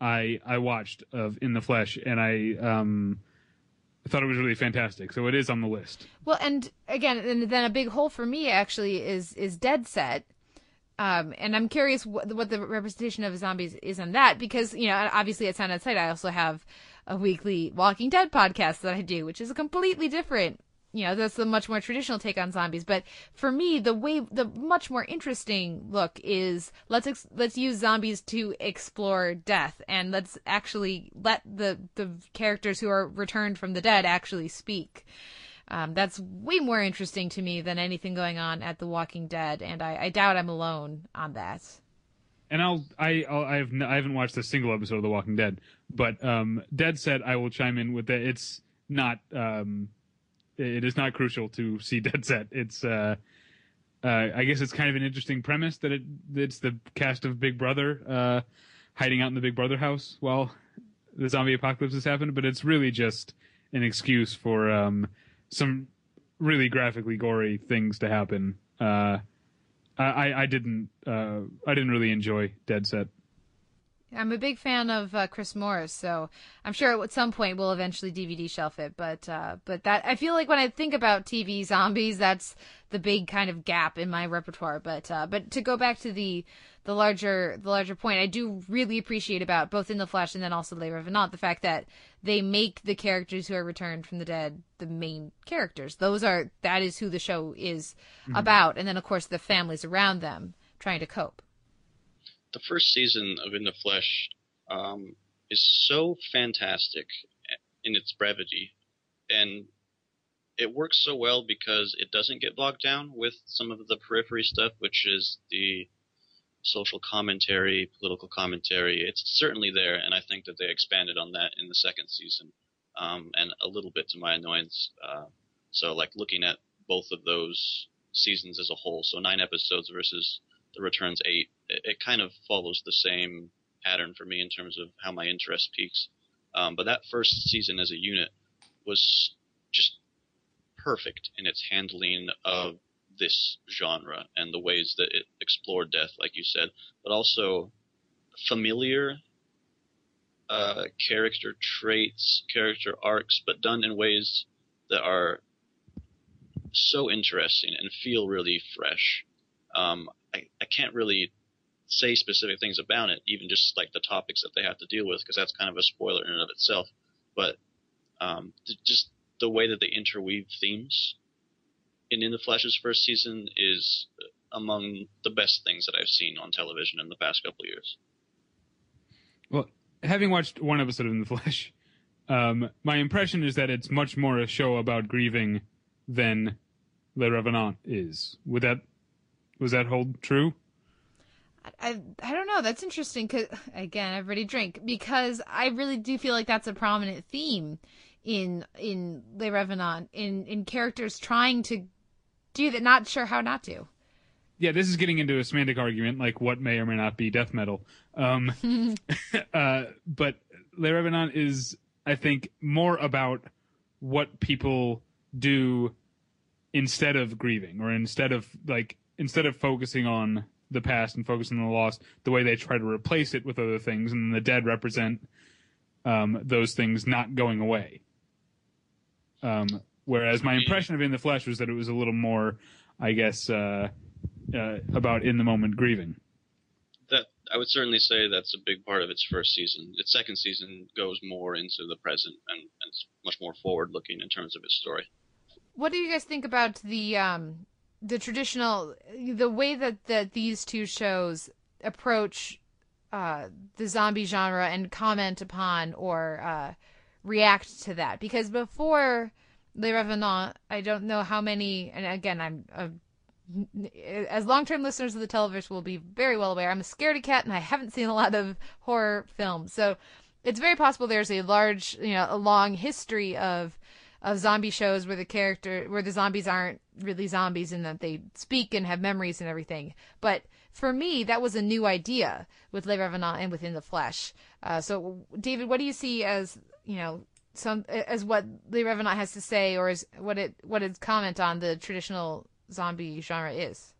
I 0.00 0.40
I 0.44 0.58
watched 0.58 1.04
of 1.12 1.38
In 1.40 1.52
the 1.52 1.60
Flesh, 1.60 1.96
and 2.04 2.18
I 2.18 2.54
um, 2.60 3.20
thought 4.08 4.22
it 4.22 4.26
was 4.26 4.38
really 4.38 4.54
fantastic. 4.54 5.12
So 5.12 5.26
it 5.26 5.34
is 5.34 5.48
on 5.48 5.60
the 5.60 5.68
list. 5.68 6.06
Well, 6.24 6.38
and 6.40 6.70
again, 6.88 7.18
and 7.18 7.48
then 7.48 7.64
a 7.64 7.70
big 7.70 7.88
hole 7.88 8.10
for 8.10 8.26
me 8.26 8.50
actually 8.50 9.02
is 9.02 9.32
is 9.34 9.56
Dead 9.56 9.86
Set. 9.86 10.24
Um, 10.98 11.34
and 11.38 11.56
I'm 11.56 11.68
curious 11.68 12.04
what, 12.04 12.32
what 12.32 12.50
the 12.50 12.64
representation 12.64 13.24
of 13.24 13.36
zombies 13.36 13.74
is 13.82 13.98
on 13.98 14.12
that 14.12 14.38
because 14.38 14.74
you 14.74 14.86
know 14.88 15.08
obviously 15.12 15.48
at 15.48 15.56
Sound 15.56 15.80
Sight 15.80 15.96
I 15.96 16.08
also 16.10 16.28
have 16.28 16.64
a 17.06 17.16
weekly 17.16 17.72
Walking 17.74 18.10
Dead 18.10 18.30
podcast 18.30 18.80
that 18.82 18.94
I 18.94 19.02
do, 19.02 19.24
which 19.24 19.40
is 19.40 19.50
a 19.50 19.54
completely 19.54 20.08
different. 20.08 20.60
You 20.92 21.06
know, 21.06 21.14
that's 21.14 21.36
the 21.36 21.46
much 21.46 21.68
more 21.68 21.80
traditional 21.80 22.18
take 22.18 22.36
on 22.36 22.52
zombies. 22.52 22.84
But 22.84 23.04
for 23.32 23.50
me, 23.50 23.78
the 23.78 23.94
way 23.94 24.20
the 24.20 24.44
much 24.44 24.90
more 24.90 25.04
interesting 25.04 25.86
look 25.88 26.20
is 26.22 26.70
let's 26.88 27.06
ex- 27.06 27.26
let's 27.34 27.56
use 27.56 27.78
zombies 27.78 28.20
to 28.22 28.54
explore 28.60 29.34
death, 29.34 29.80
and 29.88 30.10
let's 30.10 30.36
actually 30.46 31.10
let 31.14 31.40
the 31.44 31.78
the 31.94 32.10
characters 32.34 32.80
who 32.80 32.88
are 32.88 33.08
returned 33.08 33.58
from 33.58 33.72
the 33.72 33.80
dead 33.80 34.04
actually 34.04 34.48
speak. 34.48 35.06
Um, 35.68 35.94
that's 35.94 36.20
way 36.20 36.58
more 36.58 36.82
interesting 36.82 37.30
to 37.30 37.40
me 37.42 37.62
than 37.62 37.78
anything 37.78 38.12
going 38.14 38.36
on 38.36 38.62
at 38.62 38.78
The 38.78 38.86
Walking 38.86 39.26
Dead, 39.26 39.62
and 39.62 39.80
I, 39.80 39.96
I 39.96 40.08
doubt 40.10 40.36
I'm 40.36 40.50
alone 40.50 41.06
on 41.14 41.32
that. 41.32 41.62
And 42.50 42.60
I'll 42.60 42.84
I 42.98 43.24
I'll, 43.30 43.44
I 43.44 43.56
have 43.56 43.72
n- 43.72 43.80
I 43.80 43.94
haven't 43.94 44.12
watched 44.12 44.36
a 44.36 44.42
single 44.42 44.74
episode 44.74 44.96
of 44.96 45.02
The 45.02 45.08
Walking 45.08 45.36
Dead, 45.36 45.62
but 45.88 46.22
um, 46.22 46.62
Dead 46.74 46.98
Set 46.98 47.26
I 47.26 47.36
will 47.36 47.48
chime 47.48 47.78
in 47.78 47.94
with 47.94 48.06
that. 48.08 48.20
It's 48.20 48.60
not 48.90 49.20
um, 49.34 49.88
It 50.62 50.84
is 50.84 50.96
not 50.96 51.12
crucial 51.12 51.48
to 51.50 51.78
see 51.80 52.00
Dead 52.00 52.24
Set. 52.24 52.46
It's 52.50 52.84
uh, 52.84 53.16
uh, 54.04 54.28
I 54.34 54.44
guess 54.44 54.60
it's 54.60 54.72
kind 54.72 54.90
of 54.90 54.96
an 54.96 55.02
interesting 55.02 55.42
premise 55.42 55.78
that 55.78 55.92
it 55.92 56.02
it's 56.34 56.58
the 56.58 56.76
cast 56.94 57.24
of 57.24 57.38
Big 57.38 57.58
Brother 57.58 58.02
uh, 58.08 58.40
hiding 58.94 59.22
out 59.22 59.28
in 59.28 59.34
the 59.34 59.40
Big 59.40 59.54
Brother 59.54 59.76
house 59.76 60.16
while 60.20 60.50
the 61.16 61.28
zombie 61.28 61.54
apocalypse 61.54 61.94
has 61.94 62.04
happened, 62.04 62.34
but 62.34 62.44
it's 62.44 62.64
really 62.64 62.90
just 62.90 63.34
an 63.72 63.82
excuse 63.82 64.34
for 64.34 64.70
um, 64.70 65.06
some 65.50 65.88
really 66.38 66.68
graphically 66.68 67.16
gory 67.16 67.58
things 67.58 67.98
to 68.00 68.08
happen. 68.08 68.56
Uh, 68.80 69.18
I, 69.98 70.32
I 70.34 70.46
didn't 70.46 70.88
uh, 71.06 71.40
I 71.66 71.74
didn't 71.74 71.90
really 71.90 72.10
enjoy 72.10 72.52
Dead 72.66 72.86
Set. 72.86 73.08
I'm 74.14 74.32
a 74.32 74.38
big 74.38 74.58
fan 74.58 74.90
of 74.90 75.14
uh, 75.14 75.26
Chris 75.26 75.54
Morris, 75.54 75.92
so 75.92 76.28
I'm 76.64 76.72
sure 76.72 77.02
at 77.02 77.12
some 77.12 77.32
point 77.32 77.56
we'll 77.56 77.72
eventually 77.72 78.12
DVD 78.12 78.48
shelf 78.50 78.78
it. 78.78 78.94
But 78.96 79.28
uh, 79.28 79.56
but 79.64 79.84
that 79.84 80.04
I 80.04 80.16
feel 80.16 80.34
like 80.34 80.48
when 80.48 80.58
I 80.58 80.68
think 80.68 80.94
about 80.94 81.24
TV 81.26 81.64
zombies, 81.64 82.18
that's 82.18 82.54
the 82.90 82.98
big 82.98 83.26
kind 83.26 83.48
of 83.48 83.64
gap 83.64 83.98
in 83.98 84.10
my 84.10 84.26
repertoire. 84.26 84.80
But 84.80 85.10
uh, 85.10 85.26
but 85.26 85.50
to 85.52 85.60
go 85.62 85.76
back 85.76 85.98
to 86.00 86.12
the 86.12 86.44
the 86.84 86.94
larger 86.94 87.56
the 87.62 87.70
larger 87.70 87.94
point, 87.94 88.18
I 88.18 88.26
do 88.26 88.62
really 88.68 88.98
appreciate 88.98 89.40
about 89.42 89.70
both 89.70 89.90
in 89.90 89.98
the 89.98 90.06
Flesh 90.06 90.34
and 90.34 90.42
then 90.42 90.52
also 90.52 90.76
Les 90.76 90.90
Revenants 90.90 91.30
the 91.32 91.38
fact 91.38 91.62
that 91.62 91.86
they 92.22 92.42
make 92.42 92.82
the 92.82 92.94
characters 92.94 93.48
who 93.48 93.54
are 93.54 93.64
returned 93.64 94.06
from 94.06 94.18
the 94.18 94.24
dead 94.24 94.62
the 94.78 94.86
main 94.86 95.32
characters. 95.46 95.96
Those 95.96 96.22
are 96.22 96.50
that 96.62 96.82
is 96.82 96.98
who 96.98 97.08
the 97.08 97.18
show 97.18 97.54
is 97.56 97.94
Mhm. 98.28 98.38
about, 98.38 98.76
and 98.78 98.86
then 98.86 98.96
of 98.96 99.04
course 99.04 99.26
the 99.26 99.38
families 99.38 99.84
around 99.84 100.20
them 100.20 100.54
trying 100.78 101.00
to 101.00 101.06
cope. 101.06 101.40
The 102.52 102.60
first 102.60 102.86
season 102.92 103.36
of 103.44 103.54
In 103.54 103.64
the 103.64 103.72
Flesh 103.82 104.28
um, 104.70 105.16
is 105.50 105.86
so 105.86 106.16
fantastic 106.32 107.06
in 107.84 107.96
its 107.96 108.12
brevity, 108.12 108.72
and 109.28 109.66
it 110.58 110.74
works 110.74 111.02
so 111.02 111.16
well 111.16 111.44
because 111.46 111.96
it 111.98 112.10
doesn't 112.10 112.40
get 112.40 112.56
bogged 112.56 112.82
down 112.82 113.12
with 113.14 113.34
some 113.46 113.70
of 113.70 113.86
the 113.88 113.96
periphery 113.96 114.42
stuff, 114.42 114.72
which 114.78 115.04
is 115.06 115.38
the 115.50 115.88
social 116.62 117.00
commentary, 117.00 117.90
political 117.98 118.28
commentary. 118.28 119.02
It's 119.02 119.22
certainly 119.24 119.70
there, 119.74 119.96
and 119.96 120.14
I 120.14 120.20
think 120.20 120.44
that 120.44 120.56
they 120.58 120.70
expanded 120.70 121.18
on 121.18 121.32
that 121.32 121.52
in 121.60 121.68
the 121.68 121.74
second 121.74 122.08
season, 122.08 122.52
um, 122.96 123.30
and 123.34 123.52
a 123.62 123.68
little 123.68 123.90
bit 123.90 124.08
to 124.10 124.18
my 124.18 124.34
annoyance. 124.34 124.90
Uh, 125.02 125.24
so, 125.70 125.94
like 125.94 126.10
looking 126.14 126.44
at 126.44 126.58
both 126.86 127.06
of 127.10 127.24
those 127.24 127.88
seasons 128.12 128.60
as 128.60 128.70
a 128.70 128.76
whole, 128.76 129.02
so 129.02 129.18
nine 129.18 129.40
episodes 129.40 129.90
versus 129.92 130.40
the 130.74 130.82
returns 130.82 131.20
eight, 131.24 131.48
it, 131.68 131.80
it 131.84 131.96
kind 132.04 132.20
of 132.20 132.30
follows 132.46 132.82
the 132.84 132.92
same 132.92 133.50
pattern 133.84 134.14
for 134.16 134.24
me 134.24 134.40
in 134.40 134.48
terms 134.48 134.78
of 134.78 134.88
how 135.02 135.12
my 135.12 135.26
interest 135.26 135.70
peaks. 135.76 136.08
Um, 136.54 136.76
but 136.76 136.86
that 136.86 137.00
first 137.10 137.48
season 137.48 137.78
as 137.78 137.90
a 137.90 137.96
unit 137.96 138.30
was 138.86 139.34
just 139.72 139.96
perfect 140.78 141.30
in 141.38 141.46
its 141.46 141.64
handling 141.70 142.28
of 142.44 142.76
this 143.18 143.58
genre 143.70 144.26
and 144.36 144.52
the 144.52 144.58
ways 144.58 144.94
that 144.98 145.08
it 145.12 145.26
explored 145.40 145.90
death, 145.90 146.10
like 146.18 146.36
you 146.36 146.44
said, 146.44 146.70
but 147.04 147.12
also 147.12 147.70
familiar 148.48 149.16
uh, 150.48 150.84
character 151.08 151.54
traits, 151.60 152.42
character 152.52 152.94
arcs, 153.02 153.42
but 153.46 153.60
done 153.60 153.84
in 153.84 153.96
ways 153.96 154.44
that 154.90 155.00
are 155.02 155.40
so 156.72 157.10
interesting 157.10 157.74
and 157.78 157.90
feel 158.02 158.28
really 158.28 158.62
fresh. 158.76 159.24
Um, 159.74 160.08
I, 160.34 160.46
I 160.60 160.64
can't 160.64 160.94
really 160.94 161.32
say 161.86 162.14
specific 162.14 162.58
things 162.60 162.78
about 162.78 163.10
it, 163.10 163.20
even 163.26 163.48
just 163.48 163.76
like 163.76 163.92
the 163.92 164.00
topics 164.00 164.42
that 164.42 164.50
they 164.56 164.62
have 164.62 164.78
to 164.78 164.86
deal 164.86 165.06
with, 165.06 165.20
because 165.20 165.36
that's 165.36 165.52
kind 165.52 165.70
of 165.70 165.76
a 165.76 165.82
spoiler 165.82 166.24
in 166.24 166.30
and 166.30 166.40
of 166.40 166.48
itself. 166.50 166.86
But 167.36 167.56
um, 168.20 168.52
th- 168.66 168.78
just 168.84 169.08
the 169.40 169.48
way 169.48 169.68
that 169.68 169.80
they 169.80 169.88
interweave 169.88 170.46
themes 170.60 171.16
in 172.12 172.22
In 172.22 172.30
the 172.30 172.38
Flesh's 172.38 172.78
first 172.80 173.02
season 173.02 173.48
is 173.56 174.06
among 174.52 175.06
the 175.24 175.30
best 175.30 175.62
things 175.64 175.86
that 175.86 175.94
I've 175.98 176.08
seen 176.08 176.36
on 176.38 176.52
television 176.52 177.00
in 177.00 177.08
the 177.08 177.16
past 177.16 177.42
couple 177.42 177.64
years. 177.64 177.96
Well, 179.50 179.66
having 180.02 180.30
watched 180.30 180.60
one 180.60 180.80
episode 180.80 181.06
of 181.06 181.12
In 181.12 181.20
the 181.20 181.26
Flesh, 181.26 181.72
um, 182.28 182.68
my 182.84 182.96
impression 182.96 183.42
is 183.42 183.54
that 183.54 183.70
it's 183.70 183.90
much 183.90 184.16
more 184.16 184.38
a 184.38 184.46
show 184.46 184.76
about 184.76 185.08
grieving 185.08 185.62
than 186.06 186.58
Le 187.16 187.30
Revenant 187.30 187.78
is. 187.84 188.36
Would 188.44 188.62
that 188.62 188.82
was 189.62 189.70
that 189.70 189.86
hold 189.86 190.20
true? 190.20 190.52
I 191.80 192.00
I 192.22 192.32
don't 192.32 192.46
know. 192.46 192.60
That's 192.60 192.82
interesting 192.82 193.26
because 193.26 193.46
again, 193.74 194.14
everybody 194.14 194.44
drink 194.44 194.80
because 194.84 195.40
I 195.46 195.68
really 195.68 195.96
do 195.96 196.18
feel 196.18 196.34
like 196.34 196.46
that's 196.46 196.66
a 196.66 196.74
prominent 196.74 197.24
theme 197.26 197.78
in 198.24 198.64
in 198.78 199.22
Les 199.36 199.50
Revenants 199.50 200.08
in 200.12 200.44
in 200.46 200.64
characters 200.64 201.18
trying 201.18 201.62
to 201.64 201.84
do 202.54 202.70
that, 202.70 202.82
not 202.82 203.08
sure 203.08 203.24
how 203.24 203.40
not 203.40 203.62
to. 203.64 203.86
Yeah, 204.58 204.72
this 204.72 204.88
is 204.88 204.96
getting 204.96 205.18
into 205.18 205.38
a 205.38 205.44
semantic 205.44 205.78
argument, 205.78 206.18
like 206.18 206.40
what 206.40 206.60
may 206.60 206.78
or 206.78 206.86
may 206.86 206.96
not 206.96 207.16
be 207.16 207.30
death 207.30 207.52
metal. 207.54 207.82
Um, 208.14 208.52
uh, 209.54 209.84
but 210.06 210.36
Le 210.76 210.92
Revenant 210.92 211.34
is, 211.34 211.76
I 212.06 212.14
think, 212.14 212.50
more 212.60 212.96
about 212.96 213.42
what 214.00 214.40
people 214.40 215.02
do 215.36 215.94
instead 216.72 217.16
of 217.16 217.38
grieving, 217.38 217.80
or 217.80 217.92
instead 217.92 218.32
of 218.32 218.46
like 218.66 218.96
instead 219.18 219.46
of 219.46 219.56
focusing 219.56 220.06
on 220.06 220.44
the 220.70 220.80
past 220.80 221.16
and 221.16 221.26
focusing 221.26 221.58
on 221.58 221.66
the 221.66 221.72
lost, 221.72 222.02
the 222.24 222.30
way 222.30 222.42
they 222.42 222.56
try 222.56 222.78
to 222.78 222.88
replace 222.88 223.34
it 223.34 223.44
with 223.44 223.58
other 223.58 223.78
things, 223.78 224.12
and 224.12 224.34
the 224.34 224.40
dead 224.40 224.66
represent 224.66 225.28
um, 226.04 226.40
those 226.42 226.72
things 226.74 227.06
not 227.06 227.34
going 227.34 227.60
away. 227.60 228.00
Um, 229.42 229.82
whereas 230.04 230.42
my 230.42 230.54
impression 230.54 230.94
of 230.94 231.00
In 231.00 231.10
the 231.10 231.18
Flesh 231.18 231.46
was 231.46 231.58
that 231.58 231.68
it 231.68 231.74
was 231.74 231.88
a 231.88 231.94
little 231.94 232.12
more, 232.12 232.56
I 233.00 233.12
guess, 233.12 233.50
uh, 233.50 233.88
uh, 234.54 234.76
about 234.94 235.24
in 235.24 235.38
the 235.38 235.44
moment 235.44 235.76
grieving. 235.76 236.16
That 237.10 237.26
I 237.52 237.58
would 237.58 237.68
certainly 237.68 237.98
say 237.98 238.28
that's 238.28 238.54
a 238.54 238.58
big 238.64 238.84
part 238.84 239.02
of 239.02 239.10
its 239.10 239.26
first 239.30 239.52
season. 239.52 239.92
Its 239.98 240.12
second 240.12 240.36
season 240.36 240.88
goes 240.96 241.18
more 241.22 241.54
into 241.54 241.86
the 241.88 241.96
present 242.02 242.34
and, 242.48 242.60
and 242.60 242.88
it's 242.88 243.06
much 243.24 243.36
more 243.40 243.54
forward 243.62 243.90
looking 243.92 244.20
in 244.20 244.28
terms 244.28 244.56
of 244.56 244.62
its 244.64 244.78
story. 244.80 245.04
What 245.74 245.92
do 245.92 245.98
you 245.98 246.10
guys 246.10 246.24
think 246.24 246.44
about 246.44 246.76
the 246.76 247.16
um 247.16 247.66
the 248.02 248.18
traditional 248.18 248.94
the 249.16 249.48
way 249.48 249.74
that 249.74 250.04
that 250.06 250.32
these 250.32 250.64
two 250.64 250.86
shows 250.86 251.48
approach 251.84 252.60
uh 253.12 253.46
the 253.76 253.86
zombie 253.86 254.24
genre 254.24 254.68
and 254.68 254.90
comment 254.90 255.40
upon 255.40 255.94
or 255.94 256.40
uh 256.42 256.74
react 257.22 257.82
to 257.82 257.94
that? 257.94 258.18
Because 258.18 258.50
before 258.50 259.32
Les 259.74 259.92
Revenants, 259.92 260.54
I 260.68 260.80
don't 260.80 261.04
know 261.04 261.22
how 261.22 261.40
many 261.40 261.90
and 261.94 262.04
again 262.04 262.40
I'm 262.40 262.64
uh, 262.74 262.88
as 264.28 264.46
long-term 264.46 264.82
listeners 264.82 265.14
of 265.14 265.20
the 265.20 265.26
television 265.26 265.74
will 265.74 265.82
be 265.82 265.98
very 265.98 266.36
well 266.36 266.52
aware, 266.52 266.70
I'm 266.70 266.80
a 266.80 266.84
scaredy 266.84 267.22
cat 267.22 267.44
and 267.44 267.52
I 267.52 267.58
haven't 267.58 267.92
seen 267.92 268.08
a 268.08 268.14
lot 268.14 268.34
of 268.34 268.56
horror 268.80 269.26
films. 269.36 269.72
So 269.72 269.96
it's 270.44 270.60
very 270.60 270.76
possible 270.76 271.06
there's 271.06 271.30
a 271.30 271.42
large, 271.42 271.96
you 272.00 272.14
know, 272.14 272.26
a 272.28 272.36
long 272.36 272.74
history 272.74 273.36
of 273.36 273.78
of 274.22 274.38
zombie 274.38 274.70
shows 274.70 275.06
where 275.06 275.16
the 275.16 275.24
character 275.24 275.86
where 275.88 276.02
the 276.02 276.12
zombies 276.12 276.46
aren't 276.46 276.80
really 277.00 277.26
zombies 277.26 277.72
and 277.72 277.84
that 277.84 278.00
they 278.00 278.20
speak 278.34 278.72
and 278.72 278.86
have 278.86 279.00
memories 279.00 279.40
and 279.40 279.50
everything. 279.50 279.94
But 280.20 280.42
for 280.72 280.92
me, 280.92 281.24
that 281.24 281.42
was 281.42 281.54
a 281.54 281.62
new 281.62 281.84
idea 281.86 282.46
with 282.70 282.86
Le 282.86 282.96
Revenant 282.96 283.40
and 283.40 283.52
within 283.52 283.74
the 283.74 283.82
Flesh. 283.82 284.32
Uh, 284.62 284.80
so, 284.80 285.18
David, 285.38 285.68
what 285.68 285.78
do 285.78 285.84
you 285.84 285.92
see 285.92 286.24
as 286.24 286.56
you 286.84 286.96
know 286.96 287.22
some 287.54 287.84
as 287.88 288.24
what 288.24 288.46
Le 288.70 288.84
Revenant 288.84 289.18
has 289.18 289.32
to 289.32 289.40
say, 289.40 289.76
or 289.76 289.88
as 289.88 290.06
what 290.18 290.38
it 290.38 290.54
what 290.62 290.82
its 290.82 290.98
comment 290.98 291.40
on 291.40 291.58
the 291.58 291.76
traditional 291.76 292.46
zombie 292.70 293.20
genre 293.20 293.52
is? 293.52 293.92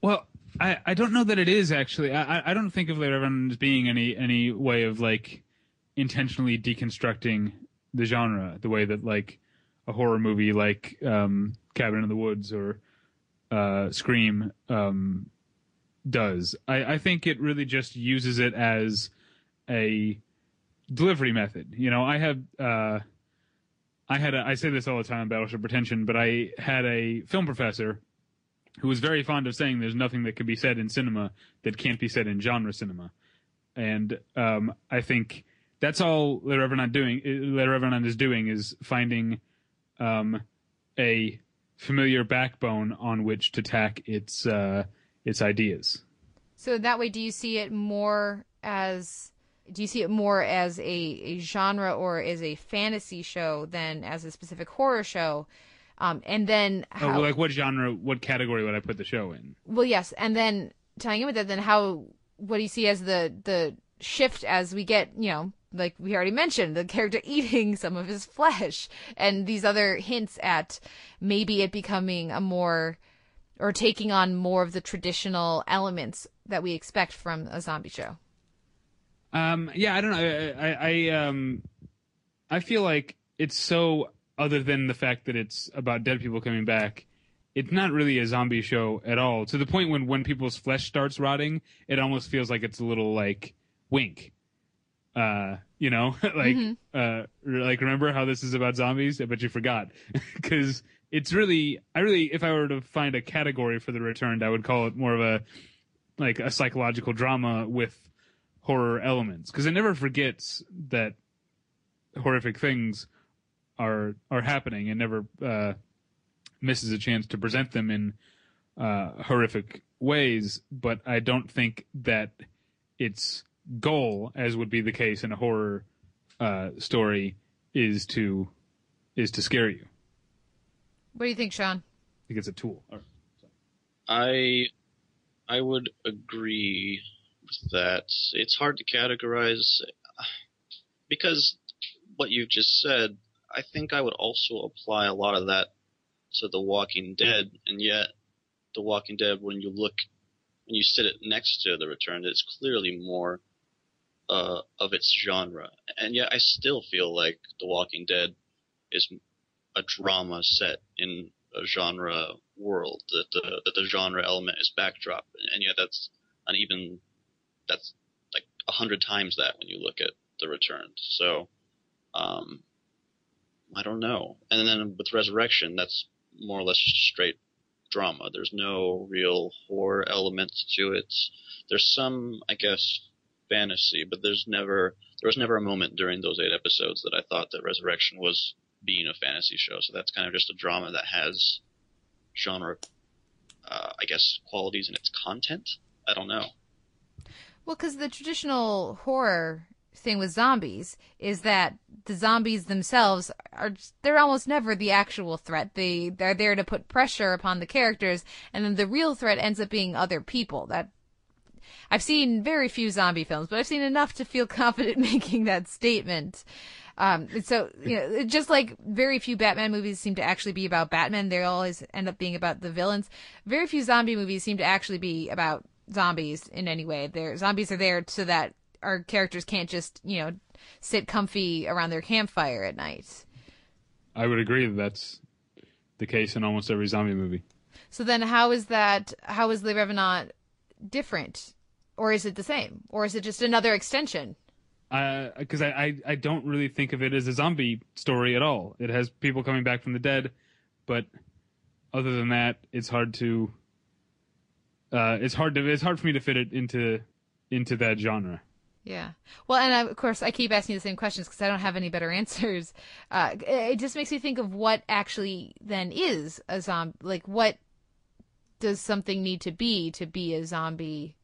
Well, 0.00 0.26
I, 0.60 0.78
I 0.86 0.94
don't 0.94 1.12
know 1.12 1.24
that 1.24 1.38
it 1.38 1.48
is 1.48 1.72
actually. 1.72 2.12
I- 2.14 2.50
I 2.50 2.54
don't 2.54 2.70
think 2.70 2.88
of 2.88 2.98
Le 2.98 3.10
Revenant 3.10 3.50
as 3.52 3.56
being 3.56 3.88
any 3.88 4.16
any 4.16 4.52
way 4.52 4.84
of 4.84 5.00
like 5.00 5.42
intentionally 5.96 6.58
deconstructing 6.58 7.52
the 7.96 8.04
genre 8.04 8.58
the 8.60 8.68
way 8.68 8.84
that 8.84 9.04
like 9.04 9.38
a 9.88 9.92
horror 9.92 10.18
movie 10.18 10.52
like 10.52 10.96
um, 11.04 11.54
Cabin 11.74 12.02
in 12.02 12.08
the 12.08 12.16
Woods 12.16 12.52
or 12.52 12.80
uh, 13.50 13.90
Scream 13.90 14.52
um, 14.68 15.30
does. 16.08 16.56
I, 16.66 16.94
I 16.94 16.98
think 16.98 17.26
it 17.26 17.40
really 17.40 17.64
just 17.64 17.96
uses 17.96 18.38
it 18.38 18.54
as 18.54 19.10
a 19.68 20.18
delivery 20.92 21.32
method. 21.32 21.72
You 21.76 21.90
know, 21.90 22.04
I 22.04 22.18
have 22.18 22.38
uh, 22.58 23.00
I 24.08 24.18
had 24.18 24.34
a, 24.34 24.44
I 24.46 24.54
say 24.54 24.70
this 24.70 24.88
all 24.88 24.98
the 24.98 25.04
time 25.04 25.28
Battleship 25.28 25.60
Pretension, 25.60 26.04
but 26.04 26.16
I 26.16 26.50
had 26.58 26.84
a 26.84 27.22
film 27.22 27.46
professor 27.46 28.00
who 28.80 28.88
was 28.88 29.00
very 29.00 29.22
fond 29.22 29.46
of 29.46 29.54
saying 29.54 29.80
there's 29.80 29.94
nothing 29.94 30.24
that 30.24 30.36
can 30.36 30.46
be 30.46 30.56
said 30.56 30.78
in 30.78 30.88
cinema 30.88 31.32
that 31.62 31.78
can't 31.78 31.98
be 31.98 32.08
said 32.08 32.26
in 32.26 32.40
genre 32.40 32.72
cinema, 32.72 33.10
and 33.74 34.18
um, 34.36 34.74
I 34.90 35.00
think 35.00 35.44
that's 35.80 36.00
all 36.00 36.40
Le 36.44 36.58
Revenant 36.58 36.92
doing. 36.92 37.20
Le 37.24 37.68
Revenant 37.68 38.06
is 38.06 38.16
doing 38.16 38.48
is 38.48 38.74
finding 38.82 39.40
um, 40.00 40.40
a 40.98 41.38
familiar 41.76 42.24
backbone 42.24 42.96
on 42.98 43.24
which 43.24 43.52
to 43.52 43.62
tack 43.62 44.02
its 44.06 44.46
uh, 44.46 44.84
its 45.24 45.42
ideas. 45.42 46.02
So 46.56 46.78
that 46.78 46.98
way, 46.98 47.08
do 47.10 47.20
you 47.20 47.30
see 47.30 47.58
it 47.58 47.70
more 47.72 48.44
as 48.62 49.32
do 49.72 49.82
you 49.82 49.88
see 49.88 50.02
it 50.02 50.10
more 50.10 50.42
as 50.42 50.78
a, 50.78 50.82
a 50.82 51.38
genre 51.40 51.92
or 51.94 52.20
as 52.22 52.42
a 52.42 52.54
fantasy 52.54 53.22
show 53.22 53.66
than 53.66 54.04
as 54.04 54.24
a 54.24 54.30
specific 54.30 54.68
horror 54.68 55.02
show? 55.04 55.46
Um, 55.98 56.22
and 56.26 56.46
then 56.46 56.86
Oh, 57.00 57.08
well, 57.08 57.20
like 57.22 57.36
what 57.36 57.50
genre, 57.50 57.90
what 57.92 58.20
category 58.20 58.64
would 58.64 58.74
I 58.74 58.80
put 58.80 58.96
the 58.98 59.04
show 59.04 59.32
in? 59.32 59.54
well, 59.66 59.84
yes, 59.84 60.12
and 60.18 60.36
then 60.36 60.72
tying 60.98 61.20
in 61.22 61.26
with 61.26 61.34
that, 61.36 61.48
then 61.48 61.58
how 61.58 62.04
what 62.36 62.56
do 62.58 62.62
you 62.62 62.68
see 62.68 62.86
as 62.86 63.02
the 63.02 63.32
the 63.44 63.76
shift 64.00 64.44
as 64.44 64.74
we 64.74 64.84
get, 64.84 65.10
you 65.18 65.30
know, 65.30 65.52
like 65.76 65.94
we 65.98 66.14
already 66.14 66.30
mentioned, 66.30 66.76
the 66.76 66.84
character 66.84 67.20
eating 67.24 67.76
some 67.76 67.96
of 67.96 68.06
his 68.06 68.24
flesh, 68.24 68.88
and 69.16 69.46
these 69.46 69.64
other 69.64 69.96
hints 69.96 70.38
at 70.42 70.80
maybe 71.20 71.62
it 71.62 71.72
becoming 71.72 72.30
a 72.30 72.40
more 72.40 72.98
or 73.58 73.72
taking 73.72 74.12
on 74.12 74.34
more 74.34 74.62
of 74.62 74.72
the 74.72 74.80
traditional 74.80 75.64
elements 75.66 76.26
that 76.46 76.62
we 76.62 76.72
expect 76.72 77.12
from 77.12 77.46
a 77.46 77.60
zombie 77.60 77.88
show. 77.88 78.16
Um, 79.32 79.70
yeah, 79.74 79.94
I 79.94 80.00
don't 80.00 80.10
know. 80.10 80.54
I, 80.58 80.68
I, 80.68 80.90
I, 80.90 81.08
um, 81.10 81.62
I 82.50 82.60
feel 82.60 82.82
like 82.82 83.16
it's 83.38 83.58
so 83.58 84.10
other 84.38 84.62
than 84.62 84.86
the 84.86 84.94
fact 84.94 85.26
that 85.26 85.36
it's 85.36 85.70
about 85.74 86.04
dead 86.04 86.20
people 86.20 86.40
coming 86.40 86.64
back. 86.64 87.06
It's 87.54 87.72
not 87.72 87.90
really 87.90 88.18
a 88.18 88.26
zombie 88.26 88.60
show 88.60 89.00
at 89.04 89.18
all. 89.18 89.46
To 89.46 89.56
the 89.56 89.66
point 89.66 89.90
when 89.90 90.06
when 90.06 90.24
people's 90.24 90.56
flesh 90.56 90.86
starts 90.86 91.18
rotting, 91.18 91.62
it 91.88 91.98
almost 91.98 92.28
feels 92.28 92.50
like 92.50 92.62
it's 92.62 92.80
a 92.80 92.84
little 92.84 93.14
like 93.14 93.54
wink. 93.88 94.32
Uh, 95.14 95.56
you 95.78 95.90
know, 95.90 96.16
like 96.34 96.56
uh, 96.94 97.24
like 97.44 97.80
remember 97.80 98.12
how 98.12 98.24
this 98.24 98.42
is 98.42 98.54
about 98.54 98.76
zombies? 98.76 99.20
but 99.26 99.42
you 99.42 99.48
forgot 99.48 99.88
because 100.34 100.82
it's 101.10 101.32
really. 101.32 101.78
I 101.94 102.00
really, 102.00 102.24
if 102.32 102.42
I 102.42 102.52
were 102.52 102.68
to 102.68 102.80
find 102.80 103.14
a 103.14 103.22
category 103.22 103.78
for 103.78 103.92
the 103.92 104.00
returned, 104.00 104.42
I 104.42 104.48
would 104.48 104.64
call 104.64 104.86
it 104.86 104.96
more 104.96 105.14
of 105.14 105.20
a 105.20 105.44
like 106.18 106.38
a 106.38 106.50
psychological 106.50 107.12
drama 107.12 107.68
with 107.68 107.98
horror 108.62 109.00
elements 109.00 109.50
because 109.50 109.66
it 109.66 109.72
never 109.72 109.94
forgets 109.94 110.62
that 110.88 111.14
horrific 112.20 112.58
things 112.58 113.06
are 113.78 114.16
are 114.30 114.42
happening 114.42 114.88
and 114.90 114.98
never 114.98 115.26
uh, 115.44 115.74
misses 116.60 116.90
a 116.90 116.98
chance 116.98 117.26
to 117.26 117.38
present 117.38 117.72
them 117.72 117.90
in 117.90 118.14
uh, 118.78 119.22
horrific 119.22 119.82
ways. 120.00 120.62
But 120.72 121.00
I 121.06 121.20
don't 121.20 121.50
think 121.50 121.86
that 121.94 122.32
its 122.98 123.44
goal, 123.80 124.32
as 124.34 124.56
would 124.56 124.70
be 124.70 124.80
the 124.80 124.92
case 124.92 125.24
in 125.24 125.32
a 125.32 125.36
horror 125.36 125.84
uh, 126.40 126.70
story, 126.78 127.36
is 127.74 128.06
to 128.06 128.48
is 129.16 129.30
to 129.32 129.42
scare 129.42 129.68
you. 129.68 129.86
What 131.14 131.26
do 131.26 131.30
you 131.30 131.34
think, 131.34 131.52
Sean? 131.52 131.78
I 131.78 132.22
think 132.28 132.38
it's 132.38 132.48
a 132.48 132.52
tool. 132.52 132.82
Or- 132.90 133.00
I 134.08 134.66
I 135.48 135.60
would 135.60 135.90
agree 136.04 137.00
with 137.42 137.70
that. 137.72 138.04
It's 138.32 138.56
hard 138.56 138.76
to 138.78 138.84
categorize 138.84 139.80
because 141.08 141.56
what 142.16 142.30
you've 142.30 142.50
just 142.50 142.80
said. 142.80 143.16
I 143.54 143.62
think 143.72 143.92
I 143.92 144.02
would 144.02 144.12
also 144.18 144.58
apply 144.58 145.06
a 145.06 145.14
lot 145.14 145.34
of 145.34 145.46
that 145.46 145.68
to 146.34 146.48
The 146.48 146.60
Walking 146.60 147.14
Dead, 147.16 147.52
and 147.66 147.80
yet 147.80 148.08
The 148.74 148.82
Walking 148.82 149.16
Dead, 149.16 149.38
when 149.40 149.60
you 149.62 149.70
look, 149.70 149.94
when 150.66 150.74
you 150.74 150.82
sit 150.82 151.06
it 151.06 151.16
next 151.22 151.62
to 151.62 151.76
The 151.78 151.86
Return, 151.86 152.24
it's 152.24 152.44
clearly 152.58 152.98
more 152.98 153.40
uh, 154.28 154.62
of 154.80 154.92
its 154.92 155.14
genre, 155.24 155.70
and 155.96 156.14
yet 156.14 156.32
I 156.32 156.38
still 156.38 156.82
feel 156.90 157.14
like 157.14 157.38
The 157.60 157.66
Walking 157.66 158.06
Dead 158.06 158.34
is 158.90 159.08
a 159.76 159.82
drama 159.86 160.42
set 160.42 160.78
in 160.96 161.30
a 161.54 161.66
genre 161.66 162.32
world 162.56 163.02
that 163.10 163.26
the 163.32 163.62
that 163.64 163.74
the 163.74 163.86
genre 163.86 164.24
element 164.24 164.58
is 164.60 164.72
backdrop. 164.76 165.26
And 165.52 165.62
yet 165.62 165.74
that's 165.76 166.10
an 166.46 166.56
even 166.56 167.00
that's 167.68 167.92
like 168.34 168.44
a 168.68 168.72
hundred 168.72 169.02
times 169.06 169.36
that 169.36 169.58
when 169.58 169.68
you 169.68 169.78
look 169.82 170.00
at 170.00 170.12
the 170.40 170.48
return 170.48 170.92
so 170.96 171.48
um 172.14 172.62
i 173.74 173.82
don't 173.82 174.00
know. 174.00 174.36
And 174.50 174.66
then 174.66 174.96
with 174.98 175.12
resurrection 175.12 175.76
that's 175.76 176.06
more 176.38 176.60
or 176.60 176.64
less 176.64 176.78
straight 176.78 177.38
drama. 177.90 178.28
There's 178.32 178.50
no 178.52 179.06
real 179.08 179.50
horror 179.66 180.06
element 180.08 180.52
to 180.76 180.92
it. 180.92 181.12
There's 181.68 181.92
some 181.94 182.40
i 182.48 182.54
guess 182.54 183.00
fantasy 183.48 184.04
but 184.08 184.20
there's 184.22 184.44
never 184.46 184.94
there 185.22 185.28
was 185.28 185.36
never 185.36 185.56
a 185.56 185.62
moment 185.62 185.96
during 185.96 186.20
those 186.20 186.38
eight 186.40 186.52
episodes 186.52 187.02
that 187.02 187.14
i 187.16 187.22
thought 187.28 187.48
that 187.52 187.62
resurrection 187.62 188.18
was 188.18 188.54
being 188.86 189.06
a 189.06 189.14
fantasy 189.14 189.56
show. 189.58 189.76
So 189.80 189.92
that's 189.92 190.10
kind 190.10 190.26
of 190.26 190.32
just 190.32 190.50
a 190.50 190.54
drama 190.54 190.92
that 190.92 191.04
has 191.12 191.60
genre, 192.36 192.76
uh, 193.68 193.92
I 194.00 194.04
guess, 194.06 194.40
qualities 194.48 194.88
in 194.88 194.94
its 194.94 195.10
content. 195.24 195.68
I 196.08 196.14
don't 196.14 196.28
know. 196.28 196.46
Well, 197.66 197.76
because 197.76 197.96
the 197.96 198.08
traditional 198.08 198.94
horror 199.02 199.66
thing 199.94 200.18
with 200.18 200.30
zombies 200.30 200.96
is 201.18 201.40
that 201.40 201.74
the 202.04 202.14
zombies 202.14 202.66
themselves 202.66 203.32
are 203.52 203.72
they're 204.02 204.18
almost 204.18 204.46
never 204.46 204.76
the 204.76 204.92
actual 204.92 205.36
threat. 205.36 205.74
They 205.74 206.10
they're 206.10 206.34
there 206.34 206.54
to 206.54 206.62
put 206.62 206.86
pressure 206.86 207.32
upon 207.32 207.58
the 207.58 207.66
characters, 207.66 208.24
and 208.52 208.64
then 208.64 208.76
the 208.76 208.86
real 208.86 209.16
threat 209.16 209.38
ends 209.38 209.58
up 209.58 209.68
being 209.68 209.96
other 209.96 210.20
people. 210.20 210.66
That 210.66 210.90
I've 211.90 212.02
seen 212.02 212.42
very 212.42 212.68
few 212.68 212.90
zombie 212.90 213.24
films, 213.24 213.48
but 213.48 213.58
I've 213.58 213.66
seen 213.66 213.82
enough 213.82 214.14
to 214.14 214.24
feel 214.24 214.46
confident 214.62 214.98
making 214.98 215.44
that 215.44 215.68
statement. 215.68 216.44
Um, 216.98 217.28
so 217.42 217.70
you 217.84 217.96
know, 217.96 218.24
just 218.24 218.48
like 218.48 218.76
very 218.84 219.18
few 219.18 219.36
Batman 219.36 219.70
movies 219.70 220.00
seem 220.00 220.14
to 220.14 220.22
actually 220.22 220.52
be 220.52 220.66
about 220.66 220.90
Batman, 220.90 221.28
they 221.28 221.42
always 221.42 221.82
end 221.92 222.08
up 222.08 222.18
being 222.18 222.34
about 222.34 222.60
the 222.60 222.70
villains. 222.70 223.10
Very 223.44 223.66
few 223.66 223.82
zombie 223.82 224.16
movies 224.16 224.42
seem 224.42 224.56
to 224.56 224.64
actually 224.64 224.98
be 224.98 225.28
about 225.28 225.64
zombies 225.92 226.48
in 226.48 226.68
any 226.68 226.86
way. 226.86 227.06
Their 227.06 227.36
zombies 227.36 227.70
are 227.70 227.76
there 227.76 228.02
so 228.06 228.24
that 228.24 228.54
our 228.82 229.00
characters 229.00 229.44
can't 229.44 229.68
just 229.68 230.00
you 230.04 230.18
know 230.18 230.32
sit 230.80 231.06
comfy 231.06 231.68
around 231.68 231.90
their 231.90 232.00
campfire 232.00 232.64
at 232.64 232.76
night. 232.76 233.26
I 234.14 234.26
would 234.26 234.38
agree 234.38 234.66
that 234.66 234.76
that's 234.76 235.20
the 235.98 236.06
case 236.06 236.36
in 236.36 236.44
almost 236.44 236.70
every 236.70 236.86
zombie 236.86 237.14
movie. 237.14 237.42
So 237.90 238.04
then, 238.04 238.22
how 238.22 238.50
is 238.50 238.66
that? 238.66 239.12
How 239.22 239.50
is 239.50 239.62
Le 239.62 239.74
Revenant 239.74 240.32
different, 240.88 241.54
or 241.96 242.12
is 242.12 242.24
it 242.24 242.34
the 242.34 242.42
same, 242.42 242.82
or 242.88 243.04
is 243.04 243.14
it 243.14 243.22
just 243.22 243.42
another 243.42 243.74
extension? 243.74 244.36
because 244.88 245.62
I, 245.62 245.68
I 245.68 245.96
I 246.06 246.14
don't 246.14 246.44
really 246.44 246.68
think 246.68 246.92
of 246.92 247.02
it 247.02 247.12
as 247.12 247.26
a 247.26 247.32
zombie 247.32 247.82
story 247.96 248.36
at 248.36 248.42
all. 248.42 248.76
It 248.78 248.90
has 248.90 249.10
people 249.10 249.42
coming 249.42 249.64
back 249.64 249.82
from 249.82 249.92
the 249.92 249.98
dead, 249.98 250.30
but 250.86 251.06
other 251.92 252.16
than 252.16 252.28
that, 252.28 252.58
it's 252.72 252.88
hard 252.88 253.14
to. 253.14 253.52
Uh, 254.92 255.18
it's 255.20 255.34
hard 255.34 255.54
to 255.56 255.66
it's 255.68 255.82
hard 255.82 255.98
for 255.98 256.06
me 256.06 256.12
to 256.12 256.20
fit 256.20 256.36
it 256.36 256.52
into 256.52 257.00
into 257.50 257.76
that 257.76 257.98
genre. 257.98 258.40
Yeah. 258.84 259.10
Well, 259.48 259.58
and 259.58 259.74
I, 259.74 259.80
of 259.80 259.96
course, 259.96 260.22
I 260.22 260.30
keep 260.30 260.52
asking 260.52 260.76
the 260.76 260.80
same 260.80 260.94
questions 260.94 261.26
because 261.26 261.42
I 261.42 261.48
don't 261.48 261.58
have 261.58 261.74
any 261.74 261.88
better 261.88 262.10
answers. 262.12 262.72
Uh, 263.10 263.34
it 263.46 263.80
just 263.80 263.96
makes 263.96 264.12
me 264.12 264.20
think 264.20 264.38
of 264.38 264.54
what 264.54 264.82
actually 264.88 265.56
then 265.60 265.90
is 265.90 266.40
a 266.48 266.60
zombie. 266.60 266.96
Like, 267.02 267.26
what 267.26 267.56
does 268.60 268.80
something 268.80 269.22
need 269.22 269.40
to 269.42 269.50
be 269.50 269.90
to 269.90 270.06
be 270.06 270.34
a 270.34 270.46
zombie 270.46 271.16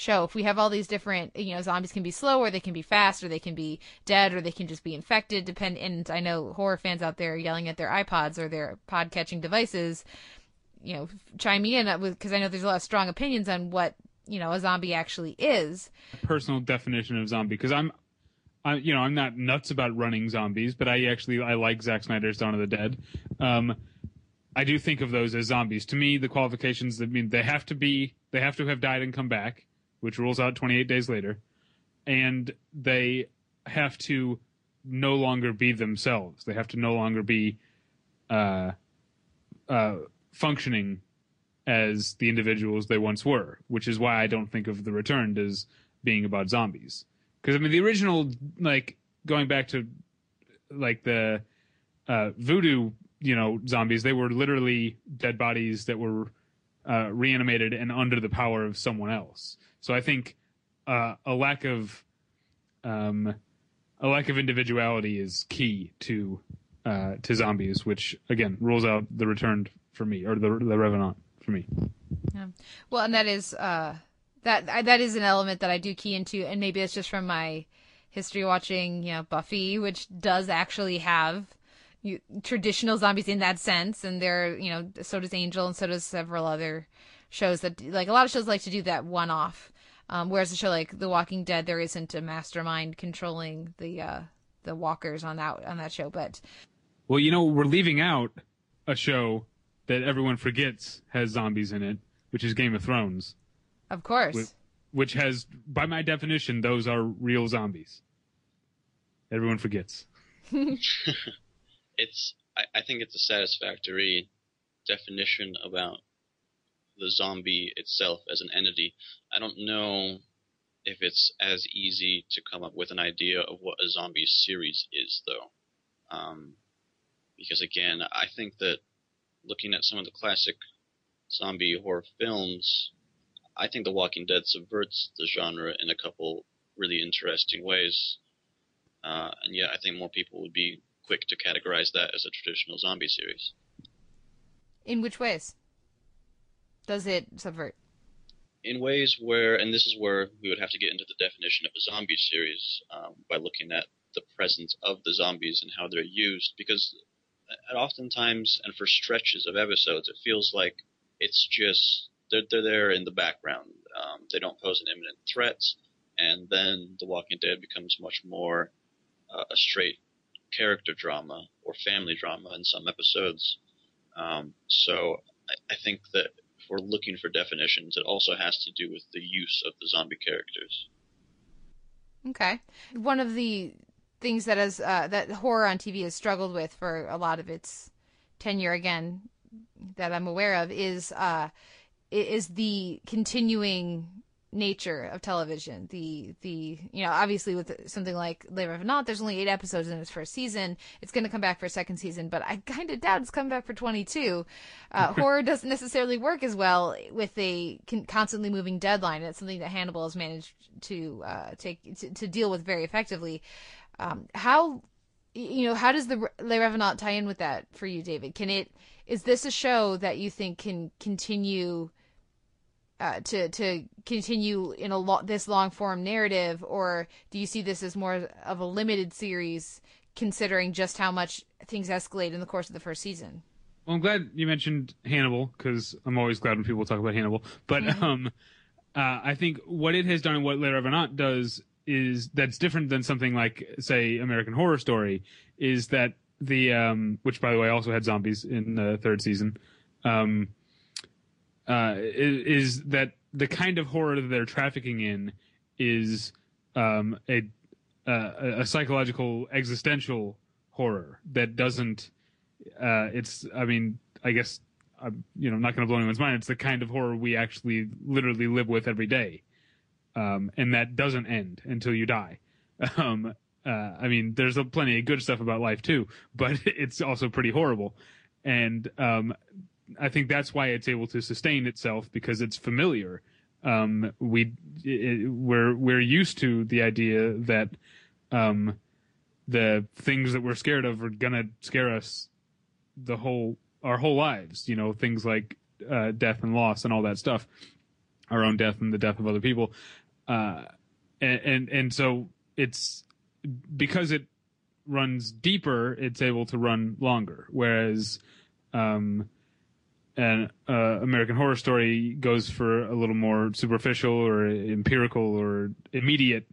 show? 0.00 0.24
If 0.24 0.34
we 0.34 0.42
have 0.44 0.58
all 0.58 0.70
these 0.70 0.86
different, 0.86 1.36
you 1.36 1.54
know, 1.54 1.62
zombies 1.62 1.92
can 1.92 2.02
be 2.02 2.10
slow, 2.10 2.40
or 2.40 2.50
they 2.50 2.60
can 2.60 2.72
be 2.72 2.82
fast, 2.82 3.22
or 3.22 3.28
they 3.28 3.38
can 3.38 3.54
be 3.54 3.78
dead, 4.04 4.34
or 4.34 4.40
they 4.40 4.52
can 4.52 4.66
just 4.66 4.82
be 4.82 4.94
infected. 4.94 5.44
Depend. 5.44 5.78
And 5.78 6.10
I 6.10 6.20
know 6.20 6.52
horror 6.52 6.78
fans 6.78 7.02
out 7.02 7.18
there 7.18 7.36
yelling 7.36 7.68
at 7.68 7.76
their 7.76 7.88
iPods 7.88 8.38
or 8.38 8.48
their 8.48 8.78
pod 8.86 9.10
catching 9.10 9.40
devices. 9.40 10.04
You 10.82 10.94
know, 10.94 11.08
chime 11.38 11.62
me 11.62 11.76
in 11.76 11.86
because 12.00 12.32
I 12.32 12.38
know 12.38 12.48
there's 12.48 12.62
a 12.62 12.66
lot 12.66 12.76
of 12.76 12.82
strong 12.82 13.08
opinions 13.08 13.48
on 13.48 13.70
what 13.70 13.94
you 14.26 14.38
know 14.38 14.52
a 14.52 14.60
zombie 14.60 14.94
actually 14.94 15.32
is. 15.38 15.90
Personal 16.22 16.60
definition 16.60 17.20
of 17.20 17.28
zombie 17.28 17.56
because 17.56 17.72
I'm. 17.72 17.92
I, 18.62 18.74
you 18.74 18.92
know, 18.92 19.00
I'm 19.00 19.14
not 19.14 19.38
nuts 19.38 19.70
about 19.70 19.96
running 19.96 20.28
zombies, 20.28 20.74
but 20.74 20.86
I 20.86 21.06
actually 21.06 21.40
I 21.40 21.54
like 21.54 21.82
Zack 21.82 22.04
Snyder's 22.04 22.36
Dawn 22.36 22.52
of 22.52 22.60
the 22.60 22.66
Dead. 22.66 22.98
Um, 23.38 23.74
I 24.54 24.64
do 24.64 24.78
think 24.78 25.00
of 25.00 25.10
those 25.10 25.34
as 25.34 25.46
zombies. 25.46 25.86
To 25.86 25.96
me, 25.96 26.18
the 26.18 26.28
qualifications 26.28 26.98
that 26.98 27.10
mean 27.10 27.30
they 27.30 27.42
have 27.42 27.64
to 27.66 27.74
be 27.74 28.14
they 28.32 28.40
have 28.40 28.56
to 28.56 28.66
have 28.66 28.80
died 28.80 29.02
and 29.02 29.14
come 29.14 29.28
back, 29.28 29.64
which 30.00 30.18
rules 30.18 30.40
out 30.40 30.54
28 30.54 30.86
days 30.86 31.08
later, 31.08 31.38
and 32.06 32.52
they 32.72 33.26
have 33.66 33.96
to 33.98 34.38
no 34.84 35.14
longer 35.14 35.52
be 35.52 35.72
themselves. 35.72 36.44
They 36.44 36.54
have 36.54 36.68
to 36.68 36.78
no 36.78 36.94
longer 36.94 37.22
be 37.22 37.58
uh, 38.28 38.72
uh, 39.68 39.96
functioning 40.32 41.02
as 41.66 42.14
the 42.14 42.28
individuals 42.28 42.86
they 42.86 42.98
once 42.98 43.24
were, 43.24 43.58
which 43.68 43.86
is 43.86 43.98
why 43.98 44.20
I 44.20 44.26
don't 44.26 44.50
think 44.50 44.66
of 44.66 44.84
the 44.84 44.92
returned 44.92 45.38
as 45.38 45.66
being 46.02 46.24
about 46.24 46.48
zombies. 46.48 47.04
Because 47.40 47.56
I 47.56 47.58
mean, 47.58 47.70
the 47.70 47.80
original, 47.80 48.30
like 48.58 48.96
going 49.26 49.48
back 49.48 49.68
to 49.68 49.86
like 50.70 51.02
the 51.04 51.42
uh, 52.08 52.30
voodoo, 52.36 52.90
you 53.20 53.36
know, 53.36 53.60
zombies, 53.66 54.02
they 54.02 54.12
were 54.12 54.30
literally 54.30 54.96
dead 55.16 55.36
bodies 55.36 55.84
that 55.86 55.98
were 55.98 56.32
uh, 56.88 57.10
reanimated 57.12 57.72
and 57.72 57.92
under 57.92 58.20
the 58.20 58.28
power 58.28 58.64
of 58.64 58.76
someone 58.76 59.10
else. 59.10 59.56
So 59.80 59.94
I 59.94 60.00
think 60.00 60.36
uh, 60.86 61.14
a 61.24 61.34
lack 61.34 61.64
of 61.64 62.04
um, 62.84 63.34
a 64.00 64.08
lack 64.08 64.28
of 64.28 64.38
individuality 64.38 65.18
is 65.18 65.46
key 65.48 65.92
to 66.00 66.40
uh, 66.84 67.14
to 67.22 67.34
zombies, 67.34 67.84
which 67.84 68.16
again 68.28 68.56
rules 68.60 68.84
out 68.84 69.04
the 69.10 69.26
returned 69.26 69.70
for 69.92 70.04
me 70.04 70.24
or 70.24 70.34
the 70.34 70.48
the 70.48 70.78
revenant 70.78 71.16
for 71.42 71.50
me. 71.50 71.66
Yeah. 72.34 72.46
Well, 72.90 73.04
and 73.04 73.14
that 73.14 73.26
is 73.26 73.54
uh, 73.54 73.96
that 74.42 74.66
that 74.66 75.00
is 75.00 75.16
an 75.16 75.22
element 75.22 75.60
that 75.60 75.70
I 75.70 75.78
do 75.78 75.94
key 75.94 76.14
into, 76.14 76.46
and 76.46 76.60
maybe 76.60 76.80
it's 76.80 76.94
just 76.94 77.10
from 77.10 77.26
my 77.26 77.66
history 78.10 78.44
watching, 78.44 79.02
you 79.02 79.12
know, 79.12 79.22
Buffy, 79.22 79.78
which 79.78 80.08
does 80.18 80.48
actually 80.48 80.98
have 80.98 81.46
you, 82.02 82.20
traditional 82.42 82.98
zombies 82.98 83.28
in 83.28 83.38
that 83.38 83.58
sense, 83.58 84.04
and 84.04 84.20
there, 84.20 84.56
you 84.58 84.70
know, 84.70 84.90
so 85.02 85.20
does 85.20 85.34
Angel, 85.34 85.66
and 85.66 85.76
so 85.76 85.86
does 85.86 86.04
several 86.04 86.46
other 86.46 86.88
shows 87.30 87.62
that 87.62 87.80
like 87.80 88.08
a 88.08 88.12
lot 88.12 88.26
of 88.26 88.30
shows 88.30 88.46
like 88.46 88.62
to 88.62 88.70
do 88.70 88.82
that 88.82 89.04
one 89.04 89.30
off. 89.30 89.72
Um, 90.08 90.28
whereas 90.28 90.50
a 90.50 90.56
show 90.56 90.68
like 90.68 90.98
The 90.98 91.08
Walking 91.08 91.44
Dead, 91.44 91.66
there 91.66 91.78
isn't 91.78 92.14
a 92.14 92.20
mastermind 92.20 92.98
controlling 92.98 93.74
the 93.78 94.02
uh, 94.02 94.20
the 94.64 94.74
walkers 94.74 95.24
on 95.24 95.36
that 95.36 95.64
on 95.64 95.78
that 95.78 95.92
show. 95.92 96.10
But 96.10 96.40
Well, 97.08 97.20
you 97.20 97.30
know, 97.30 97.44
we're 97.44 97.64
leaving 97.64 98.00
out 98.00 98.32
a 98.86 98.96
show 98.96 99.46
that 99.86 100.02
everyone 100.02 100.36
forgets 100.36 101.02
has 101.08 101.30
zombies 101.30 101.72
in 101.72 101.82
it, 101.82 101.98
which 102.30 102.44
is 102.44 102.54
Game 102.54 102.74
of 102.74 102.84
Thrones, 102.84 103.34
of 103.88 104.02
course, 104.02 104.34
which, 104.34 104.46
which 104.92 105.12
has, 105.14 105.46
by 105.66 105.86
my 105.86 106.02
definition, 106.02 106.60
those 106.60 106.86
are 106.86 107.02
real 107.02 107.46
zombies. 107.48 108.02
Everyone 109.32 109.58
forgets. 109.58 110.06
it's 111.96 112.34
I, 112.56 112.62
I 112.74 112.82
think 112.82 113.02
it's 113.02 113.14
a 113.14 113.20
satisfactory 113.20 114.28
definition 114.86 115.54
about 115.64 115.98
the 117.00 117.10
zombie 117.10 117.72
itself 117.76 118.20
as 118.30 118.40
an 118.40 118.50
entity. 118.56 118.94
I 119.32 119.38
don't 119.40 119.58
know 119.58 120.18
if 120.84 120.98
it's 121.00 121.32
as 121.40 121.66
easy 121.72 122.24
to 122.30 122.42
come 122.50 122.62
up 122.62 122.74
with 122.74 122.90
an 122.90 122.98
idea 122.98 123.40
of 123.40 123.58
what 123.60 123.78
a 123.84 123.88
zombie 123.88 124.26
series 124.26 124.86
is, 124.92 125.22
though. 125.26 125.50
Um, 126.16 126.54
because 127.36 127.60
again, 127.62 128.00
I 128.12 128.26
think 128.36 128.58
that 128.58 128.78
looking 129.44 129.74
at 129.74 129.84
some 129.84 129.98
of 129.98 130.04
the 130.04 130.10
classic 130.10 130.56
zombie 131.30 131.78
horror 131.82 132.04
films, 132.18 132.92
I 133.56 133.68
think 133.68 133.84
The 133.84 133.92
Walking 133.92 134.26
Dead 134.26 134.42
subverts 134.46 135.10
the 135.18 135.26
genre 135.26 135.74
in 135.78 135.90
a 135.90 135.94
couple 135.94 136.44
really 136.76 137.02
interesting 137.02 137.64
ways. 137.64 138.18
Uh, 139.02 139.30
and 139.44 139.54
yet, 139.54 139.70
I 139.70 139.78
think 139.82 139.96
more 139.96 140.10
people 140.10 140.40
would 140.42 140.52
be 140.52 140.82
quick 141.06 141.22
to 141.28 141.36
categorize 141.36 141.92
that 141.92 142.14
as 142.14 142.24
a 142.26 142.30
traditional 142.30 142.78
zombie 142.78 143.08
series. 143.08 143.52
in 144.84 145.02
which 145.02 145.18
ways 145.20 145.54
does 146.90 147.06
it 147.06 147.24
subvert? 147.36 147.74
in 148.62 148.80
ways 148.80 149.16
where, 149.20 149.54
and 149.56 149.72
this 149.72 149.86
is 149.86 149.96
where 149.98 150.28
we 150.42 150.48
would 150.48 150.60
have 150.60 150.70
to 150.70 150.78
get 150.78 150.90
into 150.90 151.04
the 151.08 151.24
definition 151.24 151.66
of 151.66 151.72
a 151.74 151.80
zombie 151.80 152.16
series 152.16 152.82
um, 152.90 153.14
by 153.28 153.36
looking 153.36 153.72
at 153.72 153.86
the 154.14 154.22
presence 154.36 154.76
of 154.82 154.98
the 155.04 155.14
zombies 155.14 155.60
and 155.62 155.72
how 155.78 155.88
they're 155.88 156.02
used, 156.02 156.52
because 156.58 156.94
oftentimes 157.74 158.60
and 158.64 158.74
for 158.74 158.86
stretches 158.86 159.46
of 159.46 159.56
episodes, 159.56 160.08
it 160.08 160.16
feels 160.22 160.52
like 160.54 160.76
it's 161.20 161.46
just 161.50 162.08
they're 162.30 162.42
they're 162.50 162.62
there 162.62 162.90
in 162.90 163.04
the 163.04 163.10
background. 163.10 163.70
Um, 163.96 164.20
they 164.32 164.38
don't 164.38 164.60
pose 164.60 164.80
an 164.80 164.92
imminent 164.92 165.18
threat, 165.32 165.60
and 166.18 166.48
then 166.50 166.96
The 167.00 167.06
Walking 167.06 167.38
Dead 167.40 167.60
becomes 167.60 167.96
much 168.00 168.22
more 168.24 168.70
uh, 169.32 169.44
a 169.50 169.56
straight 169.56 169.98
character 170.56 170.92
drama 170.96 171.48
or 171.62 171.74
family 171.84 172.16
drama 172.18 172.50
in 172.54 172.64
some 172.64 172.88
episodes. 172.88 173.58
Um, 174.16 174.54
so 174.68 175.22
I, 175.48 175.74
I 175.74 175.76
think 175.82 176.00
that 176.12 176.30
we're 176.70 176.78
looking 176.78 177.16
for 177.16 177.28
definitions, 177.28 177.96
it 177.96 178.04
also 178.06 178.32
has 178.36 178.64
to 178.64 178.72
do 178.72 178.90
with 178.90 179.02
the 179.12 179.20
use 179.20 179.62
of 179.66 179.74
the 179.80 179.88
zombie 179.88 180.16
characters. 180.16 180.88
Okay. 182.28 182.60
One 182.94 183.18
of 183.18 183.34
the 183.34 183.74
things 184.20 184.44
that 184.44 184.56
has 184.56 184.80
uh, 184.80 185.08
that 185.08 185.30
horror 185.30 185.66
on 185.66 185.78
TV 185.78 186.02
has 186.04 186.14
struggled 186.14 186.54
with 186.54 186.72
for 186.74 187.06
a 187.08 187.16
lot 187.16 187.40
of 187.40 187.48
its 187.50 187.90
tenure 188.38 188.72
again 188.72 189.22
that 189.96 190.12
I'm 190.12 190.26
aware 190.26 190.54
of 190.54 190.70
is 190.70 191.12
uh 191.12 191.48
is 192.10 192.48
the 192.48 193.00
continuing 193.06 194.06
nature 194.52 195.04
of 195.04 195.22
television. 195.22 195.86
The 195.90 196.34
the 196.40 196.78
you 196.92 197.04
know 197.04 197.10
obviously 197.10 197.54
with 197.54 197.88
something 197.88 198.14
like 198.14 198.44
Les 198.50 198.66
Revenants, 198.66 199.06
there's 199.06 199.20
only 199.20 199.38
eight 199.38 199.48
episodes 199.48 199.88
in 199.88 199.98
its 199.98 200.10
first 200.10 200.32
season. 200.32 200.76
It's 201.00 201.12
going 201.12 201.24
to 201.24 201.30
come 201.30 201.40
back 201.40 201.60
for 201.60 201.66
a 201.66 201.70
second 201.70 201.98
season, 201.98 202.28
but 202.28 202.42
I 202.44 202.56
kind 202.66 202.90
of 202.90 203.00
doubt 203.00 203.22
it's 203.22 203.30
coming 203.30 203.50
back 203.50 203.66
for 203.66 203.74
22. 203.74 204.44
Uh, 204.92 205.12
horror 205.12 205.42
doesn't 205.42 205.68
necessarily 205.68 206.18
work 206.18 206.42
as 206.42 206.56
well 206.56 206.96
with 207.12 207.36
a 207.38 207.78
con- 207.86 208.06
constantly 208.06 208.50
moving 208.50 208.78
deadline. 208.78 209.22
It's 209.22 209.38
something 209.38 209.60
that 209.60 209.68
Hannibal 209.68 210.04
has 210.04 210.16
managed 210.16 210.52
to 210.82 211.22
uh, 211.24 211.50
take 211.56 211.98
to, 211.98 212.10
to 212.10 212.26
deal 212.26 212.50
with 212.50 212.64
very 212.64 212.84
effectively. 212.84 213.42
Um, 213.98 214.26
how 214.34 214.82
you 215.34 215.66
know 215.66 215.74
how 215.74 215.92
does 215.92 216.08
the 216.08 216.28
Les 216.40 216.58
Revenants 216.58 217.00
tie 217.00 217.12
in 217.12 217.26
with 217.26 217.38
that 217.38 217.66
for 217.72 217.86
you, 217.86 218.02
David? 218.02 218.34
Can 218.34 218.50
it 218.50 218.70
is 219.06 219.22
this 219.22 219.44
a 219.44 219.50
show 219.50 219.96
that 219.98 220.18
you 220.18 220.30
think 220.30 220.58
can 220.58 220.90
continue? 220.98 221.90
Uh, 223.00 223.18
to 223.20 223.48
to 223.48 223.82
continue 224.04 224.72
in 224.72 224.92
a 224.92 224.98
lo- 224.98 225.22
this 225.24 225.48
long 225.48 225.70
form 225.70 226.04
narrative, 226.04 226.62
or 226.62 227.08
do 227.30 227.38
you 227.38 227.46
see 227.46 227.62
this 227.62 227.82
as 227.82 227.96
more 227.96 228.28
of 228.44 228.60
a 228.60 228.64
limited 228.66 229.14
series, 229.14 229.80
considering 230.14 230.74
just 230.74 230.98
how 230.98 231.10
much 231.10 231.42
things 231.66 231.88
escalate 231.88 232.32
in 232.34 232.40
the 232.40 232.46
course 232.46 232.68
of 232.68 232.74
the 232.74 232.80
first 232.80 233.00
season? 233.00 233.42
Well, 233.86 233.94
I'm 233.94 234.02
glad 234.02 234.30
you 234.34 234.46
mentioned 234.46 234.92
Hannibal 235.06 235.50
because 235.56 235.96
I'm 236.04 236.18
always 236.18 236.38
glad 236.40 236.56
when 236.58 236.64
people 236.64 236.84
talk 236.84 236.98
about 236.98 237.14
Hannibal. 237.14 237.42
But 237.66 237.84
Mm-hmm. 237.84 238.04
um, 238.04 238.30
uh, 238.94 239.20
I 239.24 239.34
think 239.34 239.58
what 239.64 239.94
it 239.94 240.04
has 240.04 240.20
done 240.20 240.34
and 240.34 240.44
what 240.44 240.58
Les 240.58 240.68
Revenants 240.68 241.14
does 241.14 241.62
is 241.86 242.28
that's 242.34 242.58
different 242.58 242.90
than 242.90 243.02
something 243.02 243.34
like, 243.34 243.66
say, 243.78 244.18
American 244.18 244.52
Horror 244.52 244.76
Story. 244.76 245.22
Is 245.56 245.88
that 245.88 246.12
the 246.40 246.74
um, 246.74 247.18
which 247.22 247.40
by 247.40 247.52
the 247.52 247.58
way 247.58 247.70
also 247.70 247.92
had 247.92 248.04
zombies 248.04 248.44
in 248.44 248.74
the 248.74 248.98
third 249.02 249.22
season. 249.22 249.56
Um, 250.04 250.48
uh, 251.70 251.94
is, 251.96 252.82
that 252.84 253.12
the 253.32 253.46
kind 253.46 253.78
of 253.78 253.86
horror 253.86 254.20
that 254.20 254.28
they're 254.28 254.44
trafficking 254.44 255.00
in 255.00 255.32
is 255.78 256.32
um, 256.74 257.16
a, 257.28 257.42
uh, 258.08 258.32
a 258.58 258.66
psychological 258.66 259.46
existential 259.52 260.36
horror 260.72 261.20
that 261.32 261.54
doesn't. 261.54 262.10
Uh, 262.78 263.08
it's 263.14 263.46
I 263.54 263.64
mean 263.64 263.98
I 264.24 264.32
guess 264.32 264.60
I'm 265.00 265.24
you 265.36 265.50
know 265.50 265.58
not 265.58 265.76
going 265.76 265.86
to 265.86 265.90
blow 265.90 265.96
anyone's 265.96 266.18
mind. 266.18 266.36
It's 266.36 266.48
the 266.48 266.56
kind 266.56 266.82
of 266.82 266.90
horror 266.90 267.14
we 267.14 267.36
actually 267.36 267.88
literally 268.04 268.48
live 268.48 268.68
with 268.68 268.88
every 268.88 269.06
day, 269.06 269.42
um, 270.16 270.50
and 270.56 270.74
that 270.74 270.96
doesn't 270.96 271.26
end 271.26 271.62
until 271.64 271.94
you 271.94 272.06
die. 272.06 272.38
Um, 272.96 273.34
uh, 273.66 273.68
I 273.68 274.08
mean, 274.08 274.32
there's 274.34 274.56
a, 274.56 274.64
plenty 274.64 274.98
of 274.98 275.04
good 275.04 275.20
stuff 275.20 275.40
about 275.40 275.60
life 275.60 275.82
too, 275.82 276.08
but 276.34 276.52
it's 276.66 277.02
also 277.02 277.28
pretty 277.28 277.50
horrible, 277.50 277.94
and 278.44 278.90
um, 278.98 279.34
I 279.98 280.08
think 280.08 280.28
that's 280.28 280.54
why 280.54 280.68
it's 280.68 280.88
able 280.88 281.06
to 281.08 281.20
sustain 281.20 281.66
itself 281.66 282.10
because 282.12 282.40
it's 282.40 282.56
familiar. 282.56 283.22
Um, 283.62 284.12
we 284.18 284.52
it, 284.84 285.30
we're 285.30 285.74
we're 285.74 286.00
used 286.00 286.38
to 286.38 286.64
the 286.64 286.82
idea 286.82 287.32
that 287.34 287.68
um, 288.32 288.78
the 289.48 289.84
things 289.96 290.32
that 290.32 290.42
we're 290.42 290.54
scared 290.54 290.84
of 290.84 291.02
are 291.02 291.10
gonna 291.10 291.44
scare 291.60 291.94
us 291.94 292.28
the 292.96 293.16
whole 293.16 293.56
our 293.82 293.98
whole 293.98 294.16
lives. 294.16 294.68
You 294.68 294.76
know, 294.76 294.92
things 294.92 295.24
like 295.24 295.56
uh, 295.88 296.12
death 296.12 296.42
and 296.42 296.54
loss 296.54 296.84
and 296.84 296.92
all 296.92 297.02
that 297.02 297.18
stuff, 297.18 297.46
our 298.30 298.44
own 298.44 298.56
death 298.56 298.80
and 298.80 298.92
the 298.92 298.98
death 298.98 299.18
of 299.18 299.26
other 299.26 299.40
people, 299.40 299.72
uh, 300.28 300.62
and, 301.20 301.40
and 301.40 301.68
and 301.68 301.94
so 301.94 302.28
it's 302.56 303.04
because 303.76 304.10
it 304.10 304.24
runs 304.86 305.32
deeper, 305.32 305.92
it's 305.94 306.20
able 306.22 306.46
to 306.46 306.58
run 306.58 306.96
longer. 307.00 307.46
Whereas 307.50 308.18
um, 308.72 309.28
an 310.20 310.50
uh, 310.68 311.00
American 311.02 311.34
Horror 311.34 311.56
Story 311.56 312.12
goes 312.12 312.50
for 312.50 312.84
a 312.84 312.94
little 312.94 313.14
more 313.14 313.52
superficial 313.54 314.12
or 314.12 314.46
empirical 314.46 315.34
or 315.34 315.70
immediate 315.92 316.46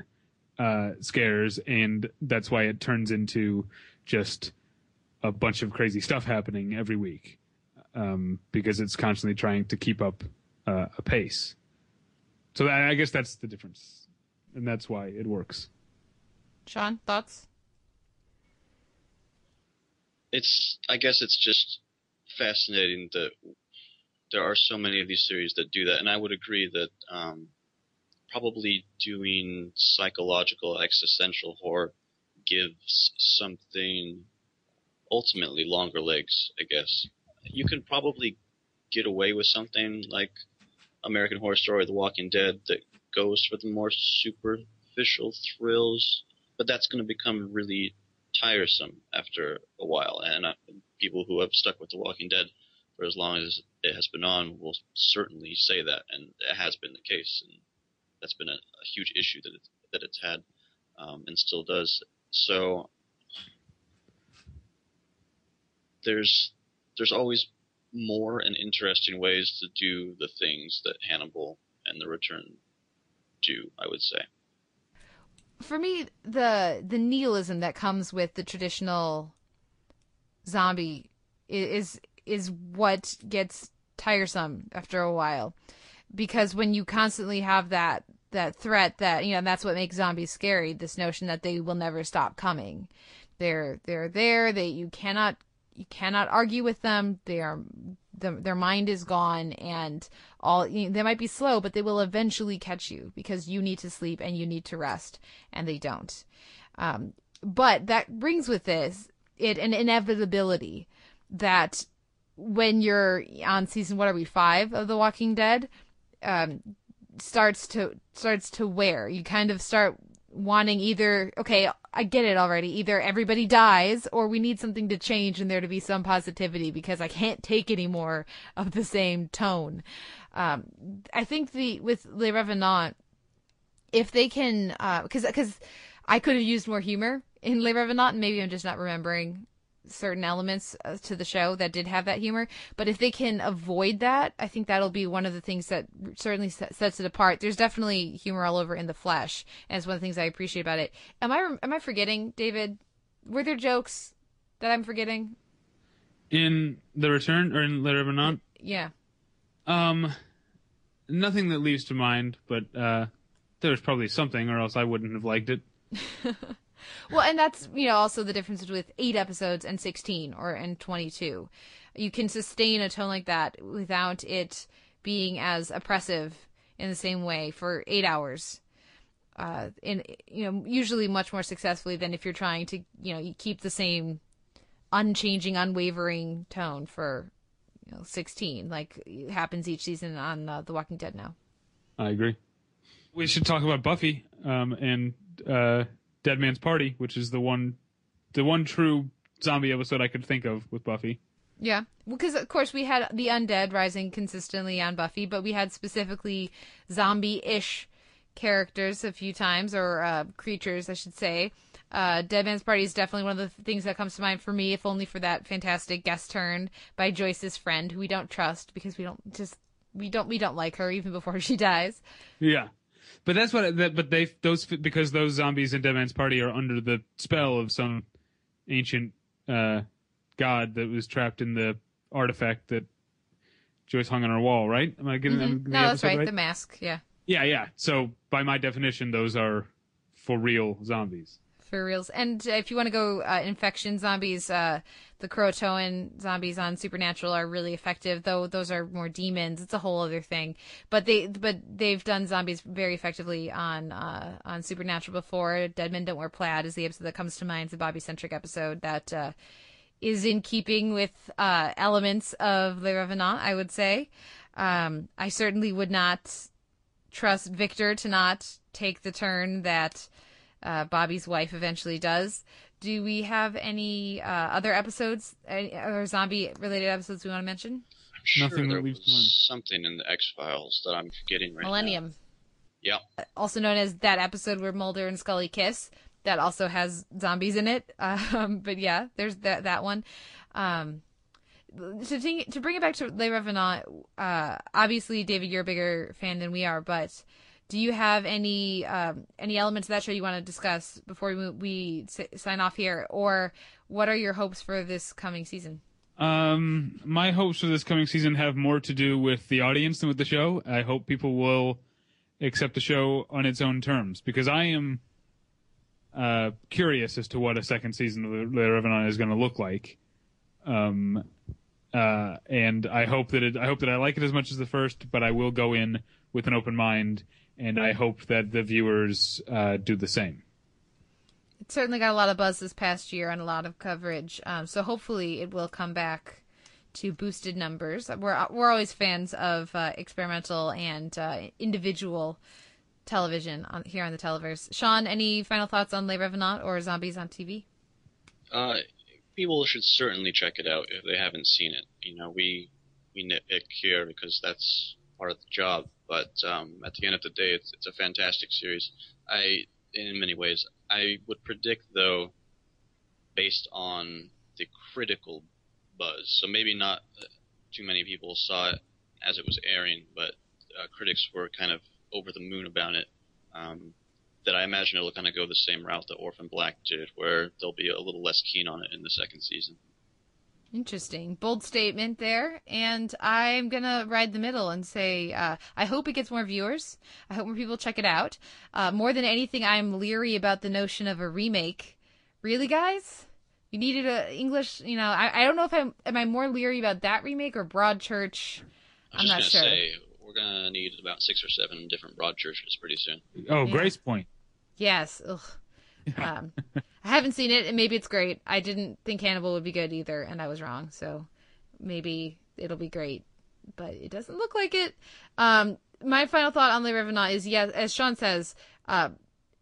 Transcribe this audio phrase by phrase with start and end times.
[0.58, 3.66] uh, scares, and that's why it turns into
[4.06, 4.54] just
[5.22, 7.40] a bunch of crazy stuff happening every week
[7.94, 10.24] um, because it's constantly trying to keep up
[10.66, 11.56] uh, a pace.
[12.56, 14.08] So I I guess that's the difference,
[14.56, 15.68] and that's why it works.
[16.66, 17.48] Sean, thoughts?
[20.32, 21.80] It's I guess it's just
[22.38, 23.32] fascinating that
[24.32, 26.90] there are so many of these series that do that, and I would agree that
[27.10, 27.48] um,
[28.32, 31.94] probably doing psychological existential horror
[32.46, 34.24] gives something
[35.12, 36.52] ultimately longer legs.
[36.60, 37.08] I guess
[37.44, 38.38] you can probably
[38.92, 40.32] get away with something like
[41.04, 42.80] American Horror Story, The Walking Dead, that
[43.16, 46.24] goes for the more superficial thrills,
[46.58, 47.96] but that's going to become really
[48.40, 50.22] tiresome after a while.
[50.24, 50.54] And uh,
[51.00, 52.48] people who have stuck with The Walking Dead
[52.96, 56.76] for as long as it has been on will certainly say that, and it has
[56.78, 57.60] been the case, and
[58.22, 60.44] that's been a, a huge issue that it's that it's had.
[60.98, 62.02] um, and still does.
[62.32, 62.90] So
[66.04, 66.52] there's
[66.98, 67.48] there's always
[67.94, 72.44] more and interesting ways to do the things that Hannibal and the Return
[73.44, 73.72] do.
[73.80, 74.22] I would say.
[75.62, 79.34] For me, the the nihilism that comes with the traditional
[80.48, 81.10] zombie
[81.48, 85.54] is is what gets tiresome after a while.
[86.14, 90.32] Because when you constantly have that that threat that you know that's what makes zombies
[90.32, 92.88] scary this notion that they will never stop coming.
[93.40, 95.38] They're they're there they you cannot
[95.76, 97.20] you cannot argue with them.
[97.26, 97.60] They are
[98.18, 100.08] the, their mind is gone and
[100.40, 103.62] all you know, they might be slow but they will eventually catch you because you
[103.62, 105.20] need to sleep and you need to rest
[105.54, 106.24] and they don't.
[106.78, 107.14] Um,
[107.44, 110.88] but that brings with this it an inevitability
[111.30, 111.86] that
[112.36, 115.70] when you're on season what are we five of The Walking Dead,
[116.24, 116.62] um,
[117.20, 119.10] starts to starts to wear.
[119.10, 119.98] You kind of start
[120.30, 122.80] wanting either okay, I get it already.
[122.80, 126.72] Either everybody dies, or we need something to change and there to be some positivity
[126.72, 129.84] because I can't take any more of the same tone.
[130.34, 130.66] Um,
[131.14, 132.96] I think the with Les Revenant,
[133.92, 135.60] if they can, because because
[136.08, 139.46] I could have used more humor in Les Revenants, and maybe I'm just not remembering
[139.90, 142.48] certain elements uh, to the show that did have that humor.
[142.76, 145.86] But if they can avoid that, I think that'll be one of the things that
[146.16, 147.40] certainly sets it apart.
[147.40, 150.26] There's definitely humor all over in the flesh, and it's one of the things I
[150.26, 150.94] appreciate about it.
[151.22, 152.78] Am I am I forgetting, David?
[153.26, 154.14] Were there jokes
[154.60, 155.36] that I'm forgetting?
[156.32, 158.90] In the return or in Le Revenant, Yeah.
[159.66, 160.12] um,
[161.08, 163.06] nothing that leaves to mind, but uh,
[163.62, 165.62] there was probably something, or else I wouldn't have liked it.
[167.12, 170.80] Well, and that's you know also the difference with eight episodes and sixteen or and
[170.80, 171.50] twenty two.
[171.96, 174.68] You can sustain a tone like that without it
[175.04, 176.48] being as oppressive
[176.78, 178.62] in the same way for eight hours.
[179.36, 183.20] Uh, in you know usually much more successfully than if you're trying to you know
[183.20, 184.20] you keep the same
[184.92, 187.32] unchanging, unwavering tone for
[187.86, 191.36] you know sixteen like it happens each season on uh, The Walking Dead now.
[191.98, 192.36] I agree.
[193.14, 195.14] We should talk about Buffy um, and
[195.48, 195.86] uh,
[196.24, 197.78] Dead Man's Party, which is the one,
[198.34, 199.10] the one true
[199.44, 201.20] zombie episode I could think of with Buffy.
[201.60, 205.72] Yeah, because of course we had the undead rising consistently on Buffy, but we had
[205.72, 206.52] specifically
[206.92, 207.88] zombie-ish
[208.36, 211.52] characters a few times, or uh, creatures, I should say.
[211.92, 214.54] Uh, Dead Man's Party is definitely one of the things that comes to mind for
[214.54, 218.74] me, if only for that fantastic guest turn by Joyce's friend, who we don't trust
[218.74, 219.58] because we don't just
[219.94, 222.02] we don't we don't like her even before she dies.
[222.40, 222.68] Yeah,
[223.28, 223.78] but that's what.
[223.78, 227.60] That, but they those because those zombies in Dead Man's Party are under the spell
[227.60, 228.04] of some
[228.70, 229.14] ancient
[229.48, 229.82] uh,
[230.38, 231.78] god that was trapped in the
[232.12, 232.86] artifact that
[233.86, 234.68] Joyce hung on her wall.
[234.68, 234.96] Right?
[235.00, 235.64] Am I getting Mhm.
[235.66, 236.78] the No, that's episode right, the mask.
[236.82, 237.68] Yeah, Yeah, yeah.
[237.76, 239.68] So by my definition, those are
[240.16, 241.40] for real zombies.
[241.60, 242.10] for reals.
[242.12, 244.80] And if you want to go uh, infection zombies, uh,
[245.20, 248.24] the Croatoan zombies on Supernatural are really effective.
[248.24, 249.62] Though those are more demons.
[249.62, 250.56] It's a whole other thing.
[250.90, 255.68] But they but they've done zombies very effectively on uh, on Supernatural before.
[255.70, 257.68] Dead Men Don't Wear Plaid is the episode that comes to mind.
[257.68, 259.32] It's a Bobby centric episode that uh,
[260.02, 263.42] is in keeping with uh, elements of Le Revenant.
[263.42, 264.10] I would say.
[264.56, 266.48] Um, I certainly would not
[267.12, 270.08] trust Victor to not take the turn that
[270.64, 272.44] uh, Bobby's wife eventually does.
[272.80, 275.56] Do we have any uh, other episodes uh,
[275.86, 277.84] or zombie related episodes we want to mention?
[278.16, 281.56] I'm sure Nothing that there leaves was something in the X Files that I'm forgetting
[281.56, 281.70] right now.
[281.70, 282.12] Millennium, now.
[283.18, 283.26] Yeah.
[283.36, 285.90] also known as that episode where Mulder and Scully kiss,
[286.24, 287.94] that also has zombies in it.
[288.00, 290.04] Um, but yeah, there's that that one.
[290.54, 291.02] Um,
[291.76, 293.86] to think, to bring it back to Le Revenant,
[294.18, 297.24] uh, obviously David, you're a bigger fan than we are, but
[297.70, 301.36] do you have any um, any elements of that show you want to discuss before
[301.36, 303.54] we, we s- sign off here, or
[303.88, 305.82] what are your hopes for this coming season?
[306.18, 310.08] Um, my hopes for this coming season have more to do with the audience than
[310.08, 310.64] with the show.
[310.66, 311.80] I hope people will
[312.42, 315.00] accept the show on its own terms because I am
[316.16, 319.60] uh, curious as to what a second season of The Revenant is going to look
[319.60, 319.98] like.
[320.66, 321.24] Um,
[321.94, 324.58] uh, and I hope that it, I hope that I like it as much as
[324.58, 326.00] the first, but I will go in
[326.34, 327.24] with an open mind,
[327.58, 330.44] and I hope that the viewers uh, do the same.
[331.60, 334.40] It certainly got a lot of buzz this past year and a lot of coverage.
[334.46, 336.42] Um, so hopefully it will come back
[336.94, 338.10] to boosted numbers.
[338.10, 342.38] We're we're always fans of uh, experimental and uh, individual
[343.06, 344.74] television on here on the Televerse.
[344.74, 347.64] Sean, any final thoughts on Les Revenant or Zombies on TV?
[348.52, 348.76] Uh,
[349.36, 351.86] people should certainly check it out if they haven't seen it.
[352.02, 352.70] You know, we
[353.16, 357.22] we nitpick here because that's part of the job, but um, at the end of
[357.22, 358.92] the day, it's it's a fantastic series.
[359.30, 362.32] I, in many ways, I would predict though,
[363.36, 365.44] based on the critical
[365.98, 367.26] buzz, so maybe not uh,
[367.74, 368.80] too many people saw it
[369.28, 370.36] as it was airing, but
[370.80, 371.82] uh, critics were kind of
[372.14, 373.08] over the moon about it.
[373.54, 373.94] Um,
[374.46, 377.52] that I imagine it'll kind of go the same route that Orphan Black did, where
[377.60, 379.76] they'll be a little less keen on it in the second season.
[380.74, 381.36] Interesting.
[381.36, 382.62] Bold statement there.
[382.68, 386.44] And I'm going to ride the middle and say uh, I hope it gets more
[386.46, 386.98] viewers.
[387.30, 388.38] I hope more people check it out.
[388.74, 391.98] Uh, more than anything, I'm leery about the notion of a remake.
[392.42, 393.26] Really, guys?
[393.72, 396.48] You needed a English, you know, I, I don't know if I'm, am I more
[396.48, 398.62] leery about that remake or Broadchurch?
[399.12, 399.62] I I'm was not sure.
[399.62, 399.92] gonna say
[400.26, 403.22] we're gonna need about six or seven different broad churches pretty soon.
[403.50, 403.74] Oh, Yeah.
[403.74, 404.26] Gracepoint.
[404.78, 405.22] Yes.
[405.28, 405.42] Ugh.
[406.18, 406.52] Um,
[407.04, 408.42] I haven't seen it, and maybe it's great.
[408.46, 410.90] I didn't think Hannibal would be good either, and I was wrong.
[410.92, 411.26] So
[411.80, 413.24] maybe it'll be great,
[413.76, 414.96] but it doesn't look like it.
[415.38, 418.56] Um, my final thought on Le Revenant is yes, as Sean says,
[418.88, 419.10] uh,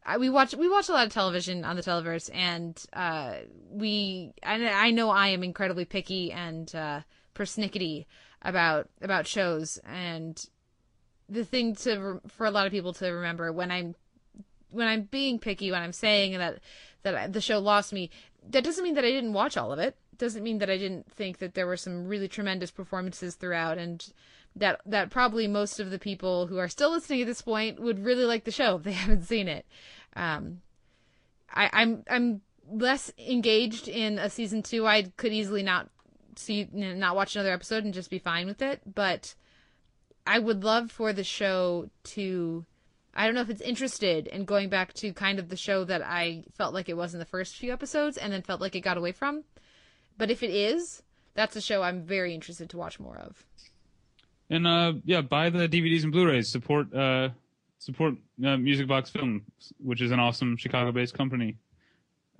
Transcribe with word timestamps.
I, 0.05 0.17
we 0.17 0.29
watch 0.29 0.53
we 0.53 0.69
watch 0.69 0.89
a 0.89 0.91
lot 0.91 1.07
of 1.07 1.13
television 1.13 1.65
on 1.65 1.75
the 1.75 1.81
Televerse, 1.81 2.29
and 2.33 2.81
uh, 2.93 3.35
we 3.71 4.33
I, 4.43 4.63
I 4.65 4.91
know 4.91 5.09
I 5.09 5.29
am 5.29 5.43
incredibly 5.43 5.85
picky 5.85 6.31
and 6.31 6.73
uh, 6.75 7.01
persnickety 7.33 8.05
about 8.41 8.89
about 9.01 9.25
shows, 9.25 9.79
and 9.85 10.43
the 11.27 11.43
thing 11.43 11.75
to 11.77 12.21
for 12.27 12.45
a 12.45 12.51
lot 12.51 12.67
of 12.67 12.71
people 12.71 12.93
to 12.93 13.07
remember 13.07 13.51
when 13.51 13.71
I'm 13.71 13.95
when 14.75 14.87
I'm 14.87 15.03
being 15.03 15.39
picky, 15.39 15.71
when 15.71 15.81
I'm 15.81 15.93
saying 15.93 16.37
that 16.37 16.59
that 17.03 17.33
the 17.33 17.41
show 17.41 17.59
lost 17.59 17.93
me, 17.93 18.09
that 18.49 18.63
doesn't 18.63 18.83
mean 18.83 18.95
that 18.95 19.05
I 19.05 19.11
didn't 19.11 19.33
watch 19.33 19.57
all 19.57 19.71
of 19.71 19.79
it. 19.79 19.95
Doesn't 20.17 20.43
mean 20.43 20.59
that 20.59 20.69
I 20.69 20.77
didn't 20.77 21.11
think 21.11 21.39
that 21.39 21.53
there 21.53 21.67
were 21.67 21.77
some 21.77 22.07
really 22.07 22.27
tremendous 22.27 22.71
performances 22.71 23.35
throughout, 23.35 23.77
and 23.77 24.05
that 24.55 24.81
that 24.85 25.09
probably 25.09 25.47
most 25.47 25.79
of 25.79 25.91
the 25.91 25.99
people 25.99 26.47
who 26.47 26.57
are 26.57 26.69
still 26.69 26.91
listening 26.91 27.21
at 27.21 27.27
this 27.27 27.41
point 27.41 27.79
would 27.79 28.03
really 28.03 28.25
like 28.25 28.43
the 28.43 28.51
show 28.51 28.75
if 28.75 28.83
they 28.83 28.91
haven't 29.03 29.23
seen 29.23 29.47
it. 29.47 29.65
Um, 30.15 30.61
I, 31.53 31.69
I'm 31.73 32.03
I'm 32.09 32.41
less 32.69 33.11
engaged 33.17 33.87
in 33.87 34.19
a 34.19 34.29
season 34.29 34.63
two. 34.63 34.87
I 34.87 35.03
could 35.17 35.33
easily 35.33 35.63
not 35.63 35.89
see 36.35 36.67
not 36.73 37.15
watch 37.15 37.35
another 37.35 37.53
episode 37.53 37.83
and 37.83 37.93
just 37.93 38.09
be 38.09 38.19
fine 38.19 38.47
with 38.47 38.61
it, 38.61 38.81
but 38.85 39.35
I 40.27 40.39
would 40.39 40.63
love 40.63 40.91
for 40.91 41.13
the 41.13 41.23
show 41.23 41.89
to 42.03 42.65
I 43.15 43.25
don't 43.25 43.35
know 43.35 43.41
if 43.41 43.49
it's 43.49 43.61
interested 43.61 44.27
in 44.27 44.45
going 44.45 44.69
back 44.69 44.93
to 44.95 45.13
kind 45.13 45.39
of 45.39 45.49
the 45.49 45.55
show 45.55 45.85
that 45.85 46.01
I 46.01 46.43
felt 46.57 46.73
like 46.73 46.89
it 46.89 46.97
was 46.97 47.13
in 47.13 47.19
the 47.19 47.25
first 47.25 47.55
few 47.55 47.71
episodes 47.71 48.17
and 48.17 48.33
then 48.33 48.41
felt 48.41 48.59
like 48.59 48.75
it 48.75 48.81
got 48.81 48.97
away 48.97 49.13
from. 49.13 49.43
But 50.17 50.31
if 50.31 50.43
it 50.43 50.49
is, 50.49 51.01
that's 51.33 51.55
a 51.55 51.61
show 51.61 51.81
I'm 51.81 52.03
very 52.03 52.33
interested 52.33 52.69
to 52.71 52.77
watch 52.77 52.99
more 52.99 53.17
of. 53.17 53.45
And 54.49 54.67
uh, 54.67 54.93
yeah, 55.05 55.21
buy 55.21 55.49
the 55.49 55.67
DVDs 55.67 56.03
and 56.03 56.11
Blu-rays. 56.11 56.49
Support 56.49 56.93
uh, 56.93 57.29
support 57.79 58.15
uh, 58.45 58.57
Music 58.57 58.87
Box 58.87 59.09
Film, 59.09 59.43
which 59.79 60.01
is 60.01 60.11
an 60.11 60.19
awesome 60.19 60.57
Chicago-based 60.57 61.13
company 61.13 61.57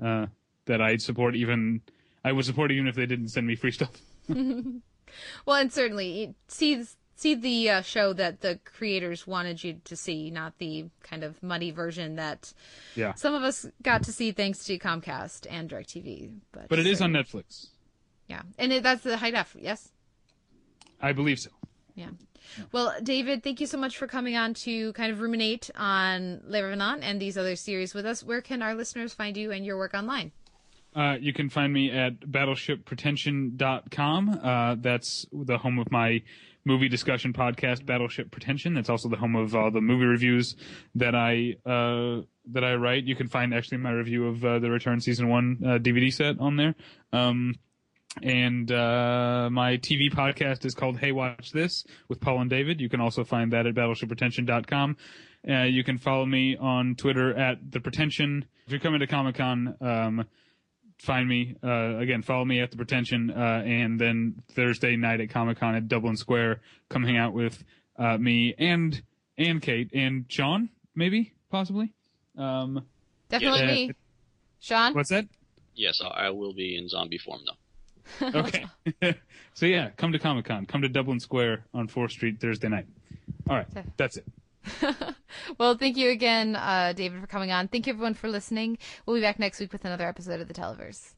uh, 0.03 0.27
that 0.65 0.81
I 0.81 0.97
support. 0.97 1.35
Even 1.35 1.81
I 2.23 2.31
would 2.31 2.45
support 2.45 2.71
even 2.71 2.87
if 2.87 2.95
they 2.95 3.05
didn't 3.05 3.29
send 3.29 3.47
me 3.47 3.55
free 3.55 3.71
stuff. 3.71 3.91
Well, 5.45 5.57
and 5.57 5.71
certainly 5.71 6.35
see 6.47 6.83
see 7.15 7.33
the 7.35 7.69
uh, 7.69 7.81
show 7.81 8.13
that 8.13 8.41
the 8.41 8.59
creators 8.65 9.25
wanted 9.25 9.63
you 9.63 9.79
to 9.85 9.95
see, 9.95 10.29
not 10.31 10.57
the 10.57 10.85
kind 11.03 11.23
of 11.23 11.41
muddy 11.41 11.71
version 11.71 12.15
that 12.15 12.53
Yeah, 12.95 13.13
some 13.15 13.33
of 13.33 13.43
us 13.43 13.65
got 13.81 14.03
to 14.03 14.11
see 14.11 14.31
thanks 14.31 14.63
to 14.65 14.77
Comcast 14.77 15.47
and 15.49 15.69
DirecTV. 15.69 16.33
But 16.51 16.69
but 16.69 16.79
it 16.79 16.85
is 16.87 17.01
on 17.01 17.11
Netflix. 17.11 17.67
yeah, 18.27 18.41
and 18.57 18.71
it, 18.73 18.83
that's 18.83 19.03
the 19.03 19.17
high 19.17 19.31
def. 19.31 19.55
Yes. 19.59 19.91
I 21.01 21.11
believe 21.13 21.39
so. 21.39 21.49
Yeah. 21.95 22.09
Well, 22.71 22.93
David, 23.01 23.43
thank 23.43 23.59
you 23.59 23.67
so 23.67 23.77
much 23.77 23.97
for 23.97 24.05
coming 24.07 24.35
on 24.35 24.53
to 24.65 24.93
kind 24.93 25.11
of 25.11 25.19
ruminate 25.19 25.69
on 25.75 26.41
Le 26.45 26.61
Revenant 26.61 27.03
and 27.03 27.19
these 27.19 27.37
other 27.37 27.55
series 27.55 27.93
with 27.93 28.05
us. 28.05 28.23
Where 28.23 28.41
can 28.41 28.61
our 28.61 28.75
listeners 28.75 29.13
find 29.13 29.35
you 29.35 29.51
and 29.51 29.65
your 29.65 29.77
work 29.77 29.93
online? 29.93 30.31
Uh, 30.95 31.17
you 31.19 31.33
can 31.33 31.49
find 31.49 31.73
me 31.73 31.91
at 31.91 32.21
battleshippretension.com. 32.21 34.39
Uh, 34.41 34.75
that's 34.79 35.25
the 35.33 35.57
home 35.57 35.79
of 35.79 35.91
my 35.91 36.21
movie 36.63 36.87
discussion 36.89 37.33
podcast, 37.33 37.85
Battleship 37.85 38.31
Pretension. 38.31 38.73
That's 38.73 38.89
also 38.89 39.09
the 39.09 39.17
home 39.17 39.35
of 39.35 39.53
all 39.55 39.69
the 39.71 39.81
movie 39.81 40.05
reviews 40.05 40.55
that 40.95 41.13
I 41.13 41.57
uh, 41.65 42.21
that 42.51 42.63
I 42.63 42.75
write. 42.75 43.03
You 43.03 43.15
can 43.15 43.27
find 43.27 43.53
actually 43.53 43.79
my 43.79 43.91
review 43.91 44.27
of 44.27 44.43
uh, 44.43 44.57
the 44.59 44.71
Return 44.71 45.01
season 45.01 45.29
one 45.29 45.59
uh, 45.63 45.77
DVD 45.77 46.11
set 46.13 46.39
on 46.39 46.55
there. 46.55 46.73
Um, 47.13 47.53
and 48.23 48.71
uh, 48.71 49.49
my 49.51 49.77
TV 49.77 50.09
podcast 50.09 50.65
is 50.65 50.73
called 50.73 50.97
Hey 50.97 51.11
Watch 51.11 51.51
This 51.51 51.83
with 52.07 52.21
Paul 52.21 52.39
and 52.41 52.49
David. 52.49 52.79
You 52.79 52.87
can 52.89 53.01
also 53.01 53.25
find 53.25 53.51
that 53.51 53.67
at 53.67 53.75
battleshippretension.com. 53.75 54.97
Uh, 55.47 55.63
you 55.63 55.83
can 55.83 55.97
follow 55.97 56.25
me 56.25 56.57
on 56.57 56.95
Twitter 56.95 57.37
at 57.37 57.71
the 57.71 57.79
Pretension. 57.79 58.45
If 58.65 58.71
you're 58.71 58.79
coming 58.79 59.01
to 59.01 59.07
Comic 59.07 59.35
Con, 59.35 59.75
um, 59.81 60.25
find 60.99 61.27
me 61.27 61.55
uh, 61.63 61.97
again. 61.97 62.21
Follow 62.21 62.45
me 62.45 62.59
at 62.61 62.71
the 62.71 62.77
Pretension, 62.77 63.31
uh, 63.31 63.63
and 63.65 63.99
then 63.99 64.41
Thursday 64.51 64.95
night 64.95 65.21
at 65.21 65.29
Comic 65.29 65.59
Con 65.59 65.75
at 65.75 65.87
Dublin 65.87 66.15
Square, 66.17 66.61
come 66.89 67.03
hang 67.03 67.17
out 67.17 67.33
with 67.33 67.63
uh, 67.97 68.17
me 68.17 68.53
and 68.57 69.01
and 69.37 69.61
Kate 69.61 69.89
and 69.93 70.25
Sean, 70.29 70.69
maybe 70.95 71.33
possibly. 71.49 71.93
Um, 72.37 72.85
Definitely 73.29 73.59
Yeah. 73.61 73.65
me. 73.67 73.91
Sean? 74.59 74.93
what's 74.93 75.09
that? 75.09 75.25
Yes, 75.73 76.01
I 76.03 76.07
I 76.27 76.29
will 76.29 76.53
be 76.53 76.77
in 76.77 76.87
zombie 76.87 77.17
form 77.17 77.41
though. 77.45 78.29
Okay. 78.39 78.65
so 79.53 79.65
yeah, 79.65 79.89
come 79.97 80.11
to 80.11 80.19
Comic 80.19 80.45
Con. 80.45 80.65
Come 80.65 80.81
to 80.83 80.89
Dublin 80.89 81.19
Square 81.19 81.65
on 81.73 81.87
Fourth 81.87 82.11
Street 82.11 82.39
Thursday 82.39 82.69
night. 82.69 82.85
All 83.49 83.55
right, 83.57 83.67
that's 83.97 84.17
it. 84.17 84.25
well, 85.57 85.77
thank 85.77 85.97
you 85.97 86.09
again, 86.09 86.55
uh, 86.55 86.93
David, 86.95 87.21
for 87.21 87.27
coming 87.27 87.51
on. 87.51 87.67
Thank 87.67 87.87
you, 87.87 87.93
everyone, 87.93 88.13
for 88.13 88.29
listening. 88.29 88.77
We'll 89.05 89.15
be 89.15 89.21
back 89.21 89.39
next 89.39 89.59
week 89.59 89.71
with 89.71 89.85
another 89.85 90.07
episode 90.07 90.41
of 90.41 90.47
the 90.47 90.53
Televerse. 90.53 91.13